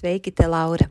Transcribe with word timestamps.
Sveiki, 0.00 0.32
te 0.32 0.46
Laura! 0.48 0.90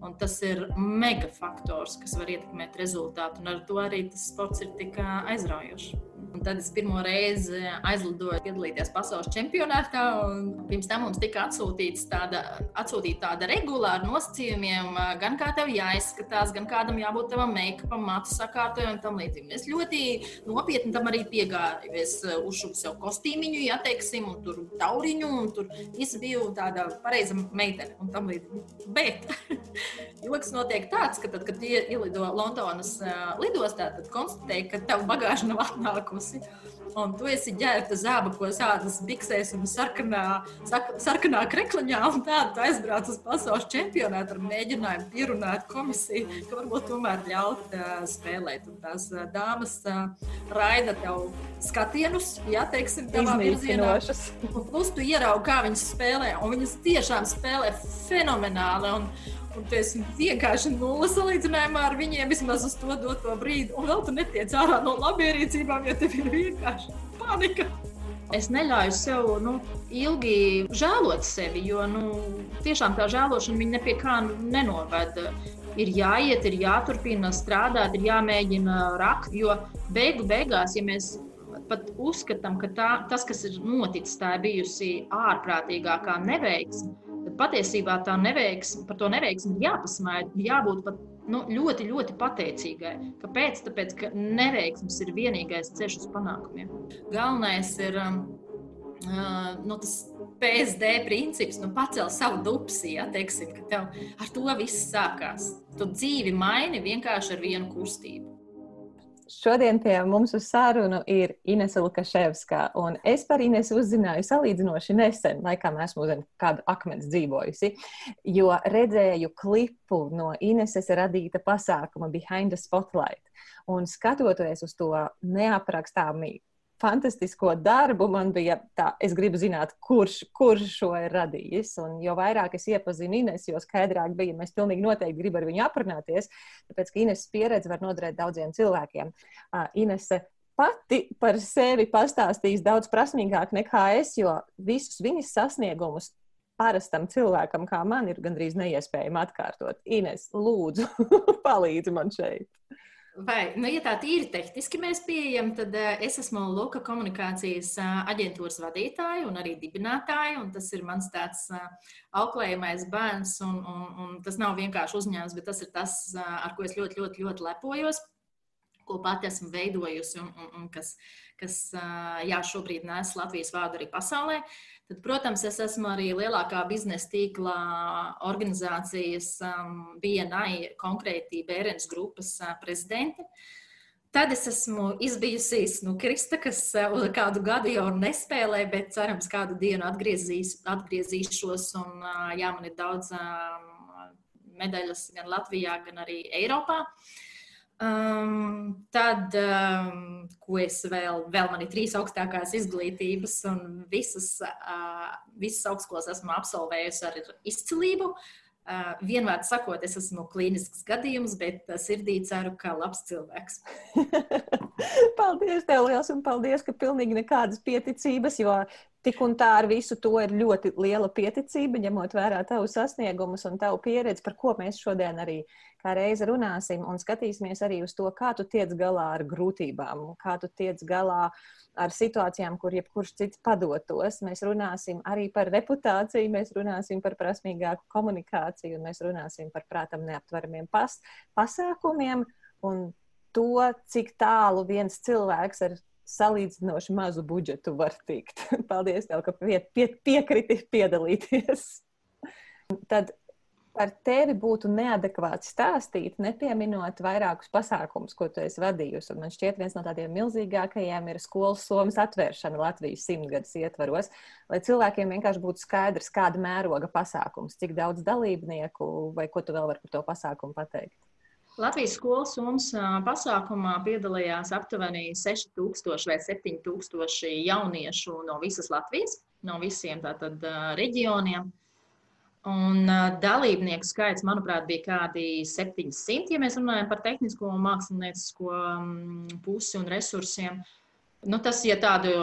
Un 0.00 0.14
tas 0.20 0.38
ir 0.46 0.62
mega 0.76 1.28
faktors, 1.36 1.98
kas 2.00 2.16
var 2.16 2.30
ietekmēt 2.32 2.78
rezultātu. 2.80 3.42
Un 3.42 3.52
ar 3.52 3.64
to 3.68 3.80
arī 3.82 4.06
tas 4.12 4.30
sports 4.32 4.64
ir 4.64 4.72
tik 4.78 4.96
aizraujošs. 5.00 5.92
Un 6.30 6.44
tad 6.46 6.60
es 6.60 6.68
pirmo 6.72 7.00
reizi 7.02 7.58
aizlidoju 7.86 8.38
piedalīties 8.44 8.92
pasaules 8.94 9.28
čempionātā. 9.34 10.02
Pirms 10.68 10.88
tam 10.90 11.04
mums 11.04 11.18
tika 11.20 11.48
tāda, 11.50 12.42
atsūtīta 12.78 13.32
tāda 13.32 13.48
regula 13.50 13.96
ar 13.98 14.04
nosacījumiem, 14.06 14.94
gan 15.20 15.38
kā 15.40 15.50
tev 15.56 15.72
jāizskatās, 15.74 16.52
gan 16.54 16.68
kādam 16.70 17.00
jābūt 17.02 17.32
tavam 17.34 17.54
make-upam, 17.56 18.04
matu 18.06 18.32
sakārtojumam 18.34 18.96
un 18.96 19.02
tam 19.02 19.18
līdzīgi. 19.20 19.50
Es 19.56 19.66
ļoti 19.68 20.02
nopietni 20.46 20.94
tam 20.94 21.10
arī 21.10 21.24
piegāju. 21.30 21.90
Es 21.98 22.20
uzšuvu 22.22 22.78
sev 22.78 22.96
kostīmiņu, 23.02 23.64
ja 23.66 23.80
teiksim, 23.82 24.28
un 24.30 24.40
tur 24.46 24.62
tauriņu, 24.80 25.32
un 25.42 25.50
tur 25.56 25.70
viss 25.98 26.18
bija 26.22 26.46
tāda 26.56 26.86
pareiza 27.02 27.36
meitene 27.36 27.98
un 28.00 28.14
tam 28.14 28.30
līdzīgi. 28.30 28.88
Bet 28.94 29.26
joks 30.24 30.54
notiek 30.54 30.90
tāds, 30.92 31.20
ka 31.22 31.30
tad, 31.32 31.46
kad 31.48 31.62
ielido 31.64 32.26
Londonas 32.34 32.96
lidostā, 33.42 33.90
tad 33.98 34.10
konstatēja, 34.12 34.68
ka 34.72 34.84
tavu 34.94 35.08
bagāžu 35.10 35.50
nav 35.50 35.64
atnākusi 35.66 36.10
nākusi. 36.10 36.42
Un 36.98 37.12
tu 37.14 37.28
esi 37.30 37.52
ģērbta 37.54 37.94
zābakos, 37.94 38.56
ādas 38.66 38.96
biksēs 39.06 39.52
un 39.54 39.62
sarkanā, 39.70 40.42
sarkanā 40.98 41.44
krekliņā. 41.46 42.00
Un 42.10 42.24
tādu 42.26 42.56
tu 42.56 42.64
aizbrauc 42.64 43.06
uz 43.12 43.20
pasaules 43.22 43.68
čempionātu 43.70 44.34
ar 44.34 44.40
mēģinājumu 44.42 45.06
pierunāt 45.12 45.68
komisiju, 45.70 46.42
ka 46.50 46.58
varbūt 46.58 46.88
tomēr 46.90 47.22
ļaut 47.30 47.76
uh, 47.78 48.02
spēlēt. 48.10 48.66
Un 48.66 48.80
tās 48.82 49.06
uh, 49.14 49.22
dāmas 49.30 49.76
uh, 49.86 50.08
raida 50.50 50.96
tev 50.98 51.30
skatienus, 51.62 52.40
ja 52.50 52.66
teiksim, 52.66 53.06
tādā 53.14 53.38
virzienā. 53.38 53.94
Un 54.50 54.66
plus 54.66 54.90
tu 54.90 55.06
ieraugi, 55.06 55.46
kā 55.46 55.60
viņas 55.68 55.90
spēlē. 55.94 56.34
Un 56.42 56.56
viņas 56.56 56.80
tiešām 56.82 57.30
spēlē 57.36 57.70
fenomenāli. 58.08 58.96
Un, 58.98 59.06
Un 59.60 59.66
tu 59.68 59.76
esi 59.76 60.00
vienkārši 60.16 60.70
nulle 60.72 61.04
salīdzinājumā 61.12 61.82
ar 61.90 61.94
viņiem 61.98 62.30
vismaz 62.32 62.62
uz 62.64 62.72
to 62.80 62.94
doto 63.02 63.34
brīdi. 63.36 63.74
Un 63.76 63.90
vēl 63.90 64.00
tu 64.06 64.14
netiec 64.16 64.54
ārā 64.56 64.78
no 64.86 64.94
labierīcībām, 65.02 65.84
jo 65.84 65.96
tev 66.00 66.14
ir 66.16 66.30
vienkārši 66.32 66.94
panika. 67.20 67.66
Es 68.32 68.48
neļauju 68.54 68.94
sev 68.96 69.28
nu, 69.44 69.58
ilgi 69.92 70.64
žēlot 70.80 71.26
sevi, 71.26 71.60
jo 71.66 71.84
nu, 71.92 72.22
tiešām 72.64 72.96
tā 72.96 73.10
žēlošana 73.12 73.68
ne 73.74 73.82
pie 73.84 73.98
kā 74.00 74.20
nenoveda. 74.30 75.34
Ir 75.80 75.92
jāiet, 75.92 76.46
ir 76.48 76.56
jāturpina 76.62 77.28
strādāt, 77.36 77.98
ir 77.98 78.08
jāmēģina 78.08 78.78
rakt. 79.02 79.36
Jo 79.36 79.58
beigu 79.92 80.24
beigās, 80.30 80.78
ja 80.78 80.86
mēs 80.86 81.18
pat 81.68 81.92
uzskatām, 82.00 82.56
ka 82.62 82.72
tā, 82.80 82.88
tas, 83.12 83.28
kas 83.28 83.44
ir 83.50 83.60
noticis, 83.60 84.16
tā 84.22 84.38
ir 84.38 84.46
bijusi 84.46 84.90
ārprātīgākā 85.14 86.16
neveiksme 86.24 87.09
tad 87.24 87.36
patiesībā 87.40 88.00
tā 88.06 88.16
neveiksme, 88.20 88.86
par 88.88 88.98
to 89.00 89.08
neveiksmi 89.12 89.56
ir 89.56 89.66
jāpasmaida, 89.68 90.44
jābūt 90.50 90.84
pat 90.86 91.00
nu, 91.30 91.44
ļoti, 91.50 91.88
ļoti 91.90 92.16
pateicīgai. 92.20 92.94
Kāpēc? 93.22 93.64
Tāpēc, 93.66 93.96
ka 94.00 94.12
neveiksmes 94.16 95.00
ir 95.04 95.14
vienīgais 95.16 95.72
ceļš 95.78 96.00
uz 96.02 96.08
panākumiem. 96.14 96.70
Galvenais 97.12 97.72
ir 97.82 97.98
um, 98.00 98.20
uh, 99.04 99.52
nu, 99.64 99.78
tas 99.82 99.94
PSD 100.42 100.92
princips, 101.06 101.60
nu, 101.62 101.70
pacelt 101.76 102.14
savu 102.14 102.42
dupsi, 102.46 102.96
ja 102.96 103.06
teiksim, 103.12 103.54
ka 103.56 103.68
tev 103.70 104.02
ar 104.20 104.34
to 104.34 104.58
viss 104.60 104.90
sākās. 104.92 105.52
Tu 105.78 105.88
dzīvi 105.92 106.34
maini 106.36 106.82
vienkārši 106.84 107.36
ar 107.36 107.44
vienu 107.44 107.72
kustību. 107.74 108.29
Šodien 109.30 109.78
pie 109.78 109.94
mums 110.04 110.32
uz 110.34 110.48
sarunu 110.50 111.02
ir 111.06 111.32
Inese 111.44 111.80
Lukaševska. 111.80 112.64
Es 113.06 113.22
par 113.28 113.40
Inesu 113.40 113.76
uzzināju 113.78 114.24
salīdzinoši 114.26 114.96
nesen, 114.98 115.42
laikam 115.46 115.78
esmu 115.84 116.06
zem 116.10 116.24
kāda 116.40 116.64
akmens 116.66 117.06
dzīvojusi, 117.12 117.70
jo 118.34 118.50
redzēju 118.74 119.30
klipu 119.38 120.00
no 120.16 120.32
Ineses 120.40 120.90
radīta 120.98 121.38
pasākuma 121.46 122.10
Behind 122.10 122.50
the 122.50 122.58
Spotlight. 122.58 123.22
Un 123.70 123.86
skatoties 123.86 124.64
uz 124.66 124.74
to 124.74 124.90
neaprakstāmī 125.22 126.40
fantastisko 126.80 127.54
darbu. 127.60 128.08
Man 128.12 128.32
bija 128.34 128.58
tā, 128.78 128.92
es 129.02 129.14
gribu 129.16 129.40
zināt, 129.40 129.74
kurš, 129.84 130.22
kurš 130.36 130.66
šo 130.80 130.90
ir 130.98 131.12
radījis. 131.14 131.76
Un 131.84 132.00
jo 132.04 132.16
vairāk 132.18 132.56
es 132.58 132.66
iepazinu 132.72 133.20
Ines, 133.20 133.46
jo 133.50 133.60
skaidrāk 133.62 134.16
bija, 134.18 134.36
mēs 134.38 134.54
pilnīgi 134.56 134.84
noteikti 134.84 135.18
gribam 135.20 135.42
ar 135.42 135.48
viņu 135.50 135.64
aprunāties, 135.66 136.30
tāpēc 136.70 136.92
ka 136.92 137.02
Ines 137.04 137.24
pieredze 137.32 137.70
var 137.72 137.82
noderēt 137.84 138.18
daudziem 138.18 138.54
cilvēkiem. 138.56 139.12
Uh, 139.50 139.66
Inese 139.80 140.22
pati 140.60 141.06
par 141.20 141.38
sevi 141.40 141.86
pastāstīs 141.90 142.64
daudz 142.64 142.90
prasmīgāk 142.92 143.54
nekā 143.56 143.84
es, 144.00 144.16
jo 144.20 144.34
visus 144.60 145.00
viņas 145.04 145.34
sasniegumus 145.36 146.10
parastam 146.60 147.06
cilvēkam, 147.08 147.64
kā 147.68 147.80
man, 147.88 148.10
ir 148.12 148.20
gandrīz 148.20 148.56
neiespējami 148.60 149.20
atkārtot. 149.22 149.80
Ines, 149.88 150.28
lūdzu, 150.36 150.88
palīdzi 151.46 151.94
man 151.96 152.12
šeit. 152.12 152.48
Vai, 153.26 153.52
nu, 153.58 153.68
ja 153.68 153.82
tā 153.84 153.92
tīri 154.00 154.28
tehniski 154.32 154.78
mēs 154.80 155.02
pieejam, 155.04 155.50
tad 155.56 155.74
uh, 155.76 155.98
es 156.04 156.16
esmu 156.22 156.40
Luka 156.54 156.80
komunikācijas 156.84 157.72
uh, 157.82 158.04
aģentūras 158.08 158.60
vadītāja 158.62 159.26
un 159.28 159.36
arī 159.40 159.56
dibinātāja. 159.60 160.38
Un 160.40 160.48
tas 160.54 160.70
ir 160.76 160.84
mans 160.86 161.10
tāds 161.12 161.42
uh, 161.52 161.66
auklējamais 162.22 162.86
bērns. 162.92 163.34
Un, 163.44 163.58
un, 163.60 163.82
un 164.04 164.14
tas 164.24 164.38
nav 164.40 164.56
vienkārši 164.60 165.00
uzņēmums, 165.02 165.36
bet 165.36 165.48
tas 165.50 165.60
ir 165.64 165.72
tas, 165.74 165.96
ar 166.16 166.54
ko 166.56 166.64
es 166.64 166.76
ļoti, 166.78 167.00
ļoti, 167.02 167.26
ļoti 167.26 167.46
lepojos, 167.48 168.00
ko 168.88 169.00
pati 169.04 169.28
esmu 169.28 169.50
veidojusi 169.52 170.22
un, 170.22 170.30
un, 170.30 170.50
un 170.62 170.70
kas, 170.72 170.94
kas 171.38 171.60
jā, 172.26 172.40
šobrīd 172.46 172.88
nes 172.88 173.12
Latvijas 173.18 173.52
vārdu 173.54 173.80
arī 173.80 173.90
pasaulē. 173.92 174.40
Tad, 174.90 174.98
protams, 175.04 175.44
es 175.46 175.60
esmu 175.62 175.86
arī 175.92 176.08
lielākā 176.18 176.64
biznesa 176.66 177.06
tīkla 177.12 177.52
organizācijas 178.26 179.28
um, 179.46 179.76
BNI, 180.02 180.72
konkrēti 180.80 181.44
Bērens 181.46 181.86
grupas 181.86 182.32
uh, 182.42 182.56
prezidente. 182.58 183.22
Tad 184.10 184.34
es 184.34 184.42
esmu 184.50 184.96
izbijusi 184.98 185.62
nu, 185.86 185.94
Krista, 185.94 186.40
kas 186.42 186.64
uh, 186.74 187.06
kādu 187.14 187.38
gadu 187.46 187.70
jau 187.70 187.86
nespēlē, 187.94 188.64
bet 188.72 188.90
cerams, 188.96 189.30
kādu 189.30 189.54
dienu 189.62 189.86
atgriezīs, 189.86 190.56
atgriezīšos. 190.66 191.70
Un, 191.84 192.02
uh, 192.02 192.34
jā, 192.34 192.50
man 192.56 192.66
ir 192.66 192.74
daudz 192.74 193.14
um, 193.14 193.72
medaļas 194.58 195.06
gan 195.14 195.30
Latvijā, 195.30 195.78
gan 195.86 196.02
arī 196.02 196.24
Eiropā. 196.42 196.82
Uh, 196.82 197.29
Um, 197.80 198.74
tad, 198.92 199.32
um, 199.40 200.26
ko 200.44 200.58
es 200.60 200.82
vēl, 200.84 201.22
vēl 201.32 201.48
man 201.48 201.62
ir 201.64 201.70
trīs 201.72 201.94
augstākās 201.96 202.52
izglītības, 202.58 203.38
un 203.48 203.62
visas, 203.88 204.34
uh, 204.44 205.06
visas 205.40 205.64
augstskolas 205.70 206.10
esmu 206.12 206.34
absolvējusi 206.34 207.06
ar 207.08 207.16
izcilību. 207.48 208.10
Uh, 208.70 208.92
vienmēr 209.00 209.40
sakot, 209.48 209.80
es 209.86 209.96
esmu 209.96 210.26
klīnisks 210.28 210.84
gadījums, 210.86 211.38
bet 211.40 211.72
sirdī 211.80 212.18
ceru, 212.28 212.52
ka 212.60 212.74
labs 212.76 213.00
cilvēks. 213.08 213.62
paldies, 215.20 215.64
tev 215.64 215.88
liels, 215.88 216.12
un 216.12 216.20
paldies, 216.26 216.62
ka 216.66 216.76
pilnīgi 216.76 217.16
nekādas 217.16 217.64
pieticības, 217.64 218.36
jo 218.44 218.58
tik 219.04 219.20
un 219.24 219.34
tā 219.38 219.48
ar 219.58 219.68
visu 219.70 219.96
to 219.96 220.12
ir 220.20 220.32
ļoti 220.36 220.74
liela 220.80 221.08
pieticība, 221.12 221.80
ņemot 221.80 222.14
vērā 222.16 222.42
tavu 222.48 222.68
sasniegumus 222.68 223.46
un 223.48 223.56
tavu 223.60 223.80
pieredzi, 223.84 224.24
par 224.24 224.36
ko 224.40 224.54
mēs 224.58 224.80
šodien 224.82 225.20
arī 225.22 225.40
kā 225.80 225.94
reizi 225.96 226.28
runāsim 226.28 226.84
un 226.84 227.00
skatīsimies 227.00 227.62
arī 227.64 227.80
uz 227.84 227.94
to, 227.96 228.08
kā 228.16 228.34
tu 228.36 228.44
tiec 228.44 228.72
galā 228.76 229.06
ar 229.16 229.24
grūtībām, 229.28 230.04
kā 230.20 230.36
tu 230.42 230.50
tiec 230.60 230.82
galā 230.86 231.30
ar 231.80 231.94
situācijām, 231.94 232.58
kur 232.60 232.74
jebkurš 232.76 233.14
cits 233.22 233.40
padotos. 233.44 234.20
Mēs 234.26 234.44
runāsim 234.44 235.00
arī 235.08 235.30
par 235.32 235.48
reputāciju, 235.54 236.32
mēs 236.32 236.52
runāsim 236.56 237.00
par 237.04 237.16
prasmīgāku 237.20 237.86
komunikāciju, 237.94 238.76
un 238.76 238.88
mēs 238.90 239.00
runāsim 239.06 239.52
par 239.54 239.64
prātam 239.70 240.04
neaptveramiem 240.08 240.68
pas 240.70 240.98
pasākumiem 241.38 242.26
un 242.66 242.90
to, 243.32 243.70
cik 243.88 244.12
tālu 244.20 244.66
viens 244.68 245.00
cilvēks 245.06 245.64
ar 245.68 245.78
salīdzinoši 246.10 246.96
mazu 246.96 247.24
budžetu 247.26 247.74
var 247.78 247.94
tikt. 248.08 248.42
Paldies, 248.70 249.08
tev, 249.10 249.22
ka 249.26 249.34
pie, 249.36 249.60
pie, 249.74 249.88
piekriti 250.04 250.60
piedalīties. 250.72 251.66
Tad 252.90 253.14
par 253.76 253.92
tevi 254.04 254.34
būtu 254.36 254.68
neadekvāti 254.70 255.48
stāstīt, 255.48 256.18
nepieminot 256.22 256.98
vairākus 257.04 257.50
pasākumus, 257.54 258.16
ko 258.18 258.28
tu 258.28 258.42
esi 258.42 258.62
vadījusi. 258.62 259.12
Un 259.14 259.22
man 259.24 259.34
šķiet, 259.34 259.60
viens 259.60 259.76
no 259.76 259.84
tādiem 259.86 260.12
milzīgākajiem 260.16 261.10
ir 261.12 261.20
skolas 261.22 261.64
somas 261.68 261.98
atvēršana 262.02 262.60
Latvijas 262.60 263.06
simtgadus 263.08 263.54
ietvaros, 263.60 264.10
lai 264.50 264.60
cilvēkiem 264.66 265.14
vienkārši 265.16 265.44
būtu 265.44 265.64
skaidrs, 265.64 266.10
kāda 266.14 266.42
mēroga 266.42 266.90
pasākums, 266.92 267.58
cik 267.60 267.76
daudz 267.78 268.04
dalībnieku 268.06 268.90
vai 269.16 269.30
ko 269.32 269.44
tu 269.44 269.56
vēl 269.56 269.70
vari 269.70 269.82
par 269.84 269.94
to 269.96 270.04
pasākumu 270.10 270.56
pateikt. 270.56 270.98
Latvijas 271.60 271.94
skolas 271.98 272.34
summas 272.36 272.70
pasākumā 273.04 273.74
piedalījās 273.84 274.52
aptuveni 274.56 275.10
6000 275.18 276.08
vai 276.08 276.16
7000 276.24 277.32
jauniešu 277.44 278.20
no 278.28 278.38
visas 278.40 278.70
Latvijas, 278.72 279.18
no 279.44 279.58
visiem 279.60 280.00
tātad 280.04 280.40
reģioniem. 280.80 281.50
Un 282.48 282.88
dalībnieku 283.20 283.84
skaits, 283.84 284.24
manuprāt, 284.24 284.64
bija 284.68 284.86
kādi 284.86 285.42
700, 285.44 286.32
ja 286.32 286.40
mēs 286.40 286.56
runājam 286.56 286.88
par 286.88 287.02
tehnisko 287.04 287.50
un 287.52 287.60
māksliniecisko 287.66 288.60
pusi 289.44 289.76
un 289.76 289.84
resursiem. 289.92 290.62
Nu, 291.28 291.36
tas 291.44 291.60
ir 291.66 291.74
ja 291.74 291.80
tādu 291.82 292.14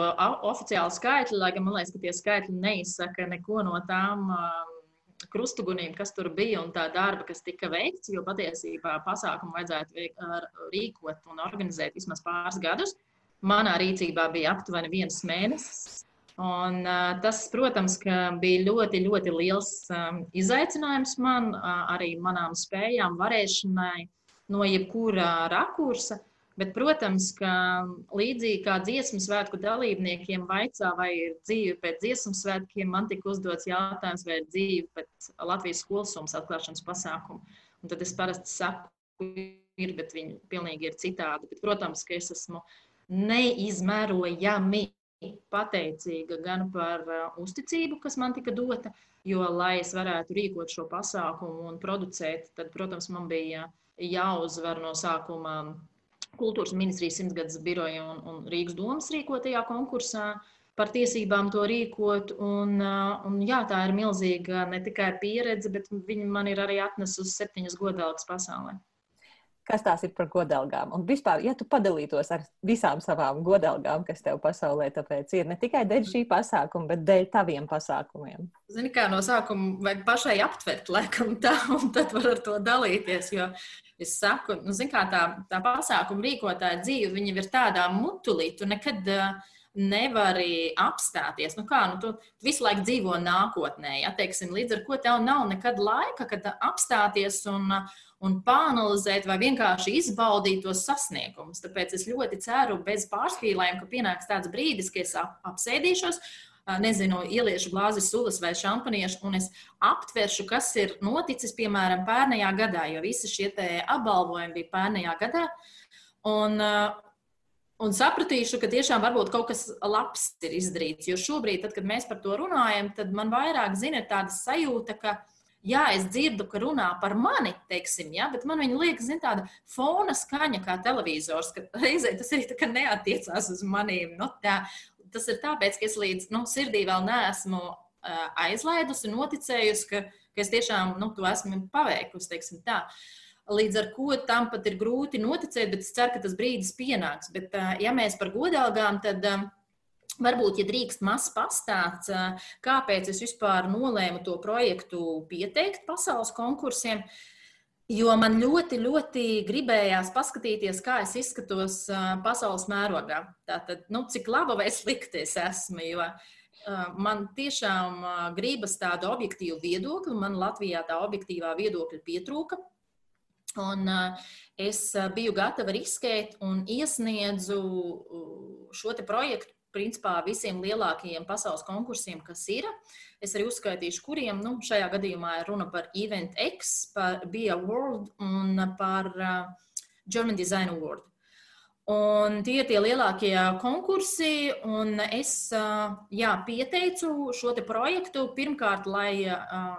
oficiālu 0.50 0.90
skaitli, 0.90 1.38
lai 1.38 1.52
gan 1.54 1.62
man 1.62 1.76
liekas, 1.76 1.94
ka 1.94 2.02
tie 2.02 2.16
skaitļi 2.16 2.56
neizsaka 2.58 3.28
neko 3.30 3.62
no 3.62 3.78
tām 3.86 4.26
uh, 4.34 4.77
krustugunīm, 5.32 5.94
kas 5.98 6.14
tur 6.16 6.30
bija 6.34 6.62
un 6.62 6.72
tā 6.74 6.86
darba, 6.94 7.26
kas 7.28 7.42
tika 7.46 7.70
veikts, 7.72 8.10
jo 8.14 8.22
patiesībā 8.26 9.00
pasākumu 9.06 9.56
vajadzētu 9.56 10.08
rīkot 10.74 11.24
un 11.32 11.42
organizēt 11.44 11.98
vismaz 11.98 12.22
pāris 12.24 12.60
gadus. 12.62 12.94
Manā 13.42 13.76
rīcībā 13.78 14.28
bija 14.34 14.54
aptuveni 14.56 14.90
viens 14.92 15.22
mēnesis. 15.26 16.04
Un, 16.38 16.84
uh, 16.86 17.16
tas, 17.22 17.40
protams, 17.50 17.96
bija 18.38 18.62
ļoti, 18.62 19.00
ļoti 19.02 19.32
liels 19.34 19.72
um, 19.90 20.20
izaicinājums 20.38 21.16
man, 21.18 21.50
uh, 21.56 21.88
arī 21.96 22.12
manām 22.22 22.54
spējām, 22.54 23.16
varēšanai 23.18 24.06
no 24.54 24.62
jebkura 24.66 25.48
rakursa. 25.50 26.20
Bet, 26.58 26.72
protams, 26.74 27.28
ka 27.38 27.50
līdzīgi 28.18 28.64
kā 28.64 28.80
dziesmu 28.82 29.20
svētku 29.22 29.60
dalībniekiem 29.62 30.46
vaicā, 30.48 30.90
vai 30.98 31.12
ir 31.14 31.36
dzīve 31.46 31.76
pēc 31.84 32.00
dziesmu 32.02 32.32
svētkiem, 32.34 32.88
man 32.90 33.06
tika 33.10 33.30
uzdots 33.30 33.68
jautājums, 33.68 34.24
vai 34.26 34.40
ir 34.40 34.48
dzīve 34.50 34.88
pēc 34.98 35.28
Latvijas 35.38 35.84
skolsums 35.84 36.34
atklāšanas 36.34 36.82
pasākumu. 36.86 37.44
Un 37.78 37.92
tad 37.92 38.02
es 38.02 38.10
parasti 38.18 38.50
saku, 38.50 38.90
ir, 39.78 39.92
bet 39.98 40.14
viņi 40.16 40.40
pilnīgi 40.50 40.88
ir 40.90 40.96
citādi. 40.98 41.46
Bet, 41.52 41.60
protams, 41.62 42.02
ka 42.06 42.16
es 42.18 42.32
esmu 42.34 42.64
neizmērojami 43.08 44.82
pateicīga 45.50 46.40
gan 46.42 46.68
par 46.74 47.04
uh, 47.06 47.38
uzticību, 47.42 48.00
kas 48.02 48.18
man 48.18 48.34
tika 48.34 48.54
dota, 48.54 48.90
jo, 49.26 49.44
lai 49.54 49.78
es 49.82 49.94
varētu 49.94 50.34
rīkot 50.36 50.74
šo 50.74 50.88
pasākumu 50.90 51.70
un 51.70 51.78
producēt, 51.82 52.50
tad, 52.58 52.70
protams, 52.74 53.08
man 53.14 53.30
bija 53.30 53.68
jāuzvar 53.98 54.82
no 54.82 54.92
sākuma 54.98 55.54
kultūras 56.38 56.74
ministrijas 56.76 57.18
simtgadus 57.20 57.58
biroja 57.64 58.04
un, 58.04 58.22
un 58.30 58.40
Rīgas 58.52 58.76
domas 58.78 59.10
rīkotajā 59.14 59.64
konkursā 59.68 60.28
par 60.78 60.92
tiesībām 60.94 61.50
to 61.54 61.64
rīkot. 61.66 62.36
Un, 62.38 62.78
un, 62.80 63.40
jā, 63.46 63.64
tā 63.70 63.84
ir 63.88 63.96
milzīga 63.96 64.66
ne 64.70 64.82
tikai 64.84 65.12
pieredze, 65.22 65.72
bet 65.74 65.90
viņa 65.90 66.28
man 66.38 66.50
ir 66.50 66.62
arī 66.62 66.78
atnesusi 66.84 67.34
septiņas 67.34 67.78
godalgas 67.80 68.28
pasaulē 68.28 68.78
kas 69.68 69.84
tās 69.84 70.04
ir 70.06 70.12
par 70.16 70.28
godalgām. 70.32 70.92
Un 70.96 71.04
vispār, 71.08 71.42
ja 71.44 71.54
tu 71.56 71.66
padalītos 71.68 72.30
ar 72.34 72.46
visām 72.66 73.02
savām 73.04 73.42
godalgām, 73.46 74.04
kas 74.06 74.24
tev 74.24 74.40
pasaulē 74.42 74.88
tāpēc 74.94 75.34
ir 75.36 75.50
ne 75.50 75.58
tikai 75.60 75.84
dēļ 75.88 76.08
šī 76.08 76.24
pasākuma, 76.30 76.88
bet 76.94 77.04
dēļ 77.08 77.28
taviem 77.34 77.68
pasākumiem. 77.70 78.48
Zini, 78.72 78.92
kā 78.94 79.08
no 79.12 79.20
sākuma 79.24 79.76
vajag 79.84 80.02
pašai 80.08 80.38
aptvert, 80.44 80.88
laikam 80.92 81.36
tā, 81.42 81.54
un 81.76 81.92
tad 81.94 82.14
var 82.16 82.32
ar 82.32 82.42
to 82.44 82.56
dalīties, 82.64 83.30
jo 83.36 83.50
es 84.00 84.16
saku, 84.20 84.58
nu, 84.64 84.74
zini, 84.76 84.92
kā 84.92 85.04
tā, 85.12 85.22
tā 85.50 85.62
pasākuma 85.64 86.24
rīkotāja 86.24 86.82
dzīve, 86.84 87.12
viņa 87.16 87.36
ir 87.36 87.52
tādā 87.52 87.88
mutulī, 87.92 88.52
tu 88.58 88.68
nekad 88.68 89.08
uh, 89.14 89.54
nevari 89.78 90.72
apstāties. 90.78 91.54
Nu 91.58 91.64
kā, 91.68 91.84
nu 91.92 92.00
tu, 92.02 92.12
tu 92.18 92.48
visu 92.48 92.64
laiku 92.66 92.82
dzīvo 92.86 93.14
nākotnē, 93.22 94.00
ja 94.02 94.10
teiksim, 94.18 94.50
līdz 94.54 94.76
ar 94.76 94.82
to 94.86 94.98
tev 95.04 95.22
nav 95.22 95.46
nekad 95.50 95.78
laika, 95.78 96.26
kad 96.28 96.50
apstāties 96.54 97.40
un, 97.50 97.70
un 98.24 98.36
pāanalizēt 98.46 99.28
vai 99.30 99.38
vienkārši 99.44 99.94
izbaudīt 100.00 100.64
tos 100.66 100.82
sasniegumus. 100.88 101.62
Tāpēc 101.64 101.94
es 101.94 102.08
ļoti 102.10 102.40
ceru, 102.42 102.80
bez 102.84 103.06
pārspīlējuma, 103.12 103.80
ka 103.80 103.90
pienāks 103.90 104.30
tāds 104.30 104.50
brīdis, 104.52 104.90
kad 104.94 105.06
es 105.06 105.16
ap, 105.18 105.38
apsēdīšos. 105.54 106.20
Nezinu, 106.82 107.22
ieliešu 107.32 107.70
glāzi 107.72 108.02
sulas 108.04 108.42
vai 108.42 108.50
šampaniešu, 108.52 109.22
un 109.24 109.38
es 109.38 109.46
aptveršu, 109.80 110.44
kas 110.50 110.66
ir 110.76 110.98
noticis, 111.00 111.54
piemēram, 111.56 112.02
pērnajā 112.04 112.50
gadā, 112.58 112.82
jo 112.92 113.00
visi 113.00 113.30
šie 113.30 113.48
apbalvojumi 113.88 114.52
bija 114.58 114.68
pērnajā 114.74 115.14
gadā. 115.22 115.46
Un, 116.28 116.60
un 117.82 117.94
sapratīšu, 117.94 118.58
ka 118.60 118.70
tiešām 118.70 119.02
varbūt 119.04 119.32
kaut 119.32 119.48
kas 119.52 119.68
labs 119.84 120.30
ir 120.44 120.54
izdarīts. 120.58 121.08
Jo 121.10 121.18
šobrīd, 121.20 121.62
tad, 121.64 121.74
kad 121.76 121.86
mēs 121.88 122.08
par 122.10 122.20
to 122.24 122.36
runājam, 122.40 122.92
tad 122.96 123.12
man 123.14 123.32
vairāk 123.32 123.76
zina 123.78 124.02
tāda 124.08 124.34
sajūta, 124.34 124.96
ka, 124.98 125.14
jā, 125.66 125.84
es 125.96 126.08
dzirdu, 126.10 126.48
ka 126.50 126.62
runā 126.62 126.88
par 127.02 127.14
mani, 127.18 127.54
teiksim, 127.70 128.10
ja, 128.16 128.28
bet 128.32 128.46
man 128.48 128.62
viņa 128.62 128.80
liekas, 128.82 129.10
zina, 129.10 129.22
tāda 129.24 129.46
fona 129.70 130.16
skaņa 130.18 130.62
kā 130.66 130.78
televizors, 130.86 131.52
ka 131.54 131.66
reizē 131.78 132.14
tas 132.18 132.32
arī 132.34 132.72
neatiecās 132.74 133.52
uz 133.54 133.62
maniem. 133.66 134.16
Nu, 134.18 134.30
tā, 134.42 134.62
tas 135.14 135.28
ir 135.30 135.38
tāpēc, 135.44 135.78
ka 135.78 135.88
es 135.88 135.98
līdz 136.00 136.32
nu, 136.34 136.44
sirdī 136.50 136.82
vēl 136.88 137.06
neesmu 137.06 137.62
uh, 137.62 138.26
aizlaidusi, 138.48 139.14
noticējusi, 139.14 139.88
ka, 139.92 140.04
ka 140.34 140.44
es 140.44 140.52
tiešām 140.54 140.98
nu, 140.98 141.12
to 141.14 141.26
esmu 141.30 141.62
paveikusi, 141.74 142.34
teiksim 142.34 142.66
tā. 142.66 142.82
Uh, 142.82 143.24
Līdz 143.48 143.78
ar 143.80 143.86
to 143.96 144.16
tam 144.28 144.50
pat 144.52 144.66
ir 144.68 144.76
grūti 144.80 145.20
noticēt, 145.22 145.70
bet 145.72 145.84
es 145.84 145.94
ceru, 145.96 146.12
ka 146.14 146.20
tas 146.24 146.34
brīdis 146.36 146.74
pienāks. 146.76 147.32
Bet, 147.32 147.54
ja 147.80 147.94
mēs 147.96 148.18
par 148.20 148.32
godalgām, 148.34 149.00
tad 149.04 149.24
varbūt, 150.18 150.60
ja 150.60 150.66
drīkst 150.68 151.00
mazs 151.06 151.30
pastāsts, 151.32 152.12
kāpēc 152.64 153.08
es 153.12 153.22
vispār 153.24 153.70
nolēmu 153.72 154.20
to 154.26 154.36
projektu 154.42 155.24
pieteikt 155.30 155.86
pasaules 155.88 156.34
konkursiem. 156.36 157.04
Jo 157.88 158.12
man 158.20 158.36
ļoti, 158.36 158.82
ļoti 158.84 159.26
gribējās 159.48 160.10
paskatīties, 160.12 160.82
kā 160.84 160.98
es 161.06 161.14
izskatos 161.16 161.86
pasaules 162.20 162.66
mērogā. 162.68 163.22
Tātad, 163.48 163.86
nu, 163.88 164.02
cik 164.12 164.28
laba 164.28 164.58
vai 164.60 164.68
slikta 164.68 165.22
es 165.22 165.38
esmu. 165.40 165.86
Jo 165.86 166.10
man 167.00 167.30
tiešām 167.38 168.02
gribas 168.36 168.76
tādu 168.76 169.08
objektīvu 169.14 169.56
viedokli, 169.62 170.12
man 170.20 170.36
Latvijā 170.36 170.82
tā 170.84 170.98
objektīvā 171.00 171.54
viedokļa 171.56 172.02
pietrūka. 172.04 172.58
Un 173.58 173.90
es 174.58 174.80
biju 175.14 175.34
gatava 175.36 175.74
riskēt 175.74 176.38
un 176.44 176.64
iesniedzu 176.66 177.60
šo 178.74 178.94
projektu 179.06 179.54
principā 179.74 180.18
visiem 180.26 180.62
lielākajiem 180.64 181.26
pasaules 181.28 181.64
konkursiem, 181.66 182.22
kas 182.24 182.46
ir. 182.52 182.66
Es 183.20 183.34
arī 183.36 183.48
uzskaitīšu, 183.48 184.02
kuriem 184.06 184.40
nu, 184.44 184.56
šajā 184.64 184.88
gadījumā 184.94 185.40
ir 185.40 185.50
runa 185.50 185.68
par 185.72 185.90
Event 185.94 186.38
X, 186.40 186.90
par 186.94 187.26
Be 187.32 187.48
a 187.52 187.58
World 187.58 188.08
un 188.22 188.58
par 188.78 189.12
German 190.08 190.38
Design 190.38 190.72
Award. 190.72 191.04
Un 191.88 192.42
tie 192.44 192.58
ir 192.60 192.66
tie 192.68 192.80
lielākie 192.84 193.32
konkursi, 193.62 194.50
un 194.68 195.00
es 195.00 195.48
jā, 195.48 196.32
pieteicu 196.44 197.32
šo 197.32 197.54
projektu 197.64 198.26
pirmkārt, 198.36 198.84
lai 198.84 199.24
uh, 199.24 199.78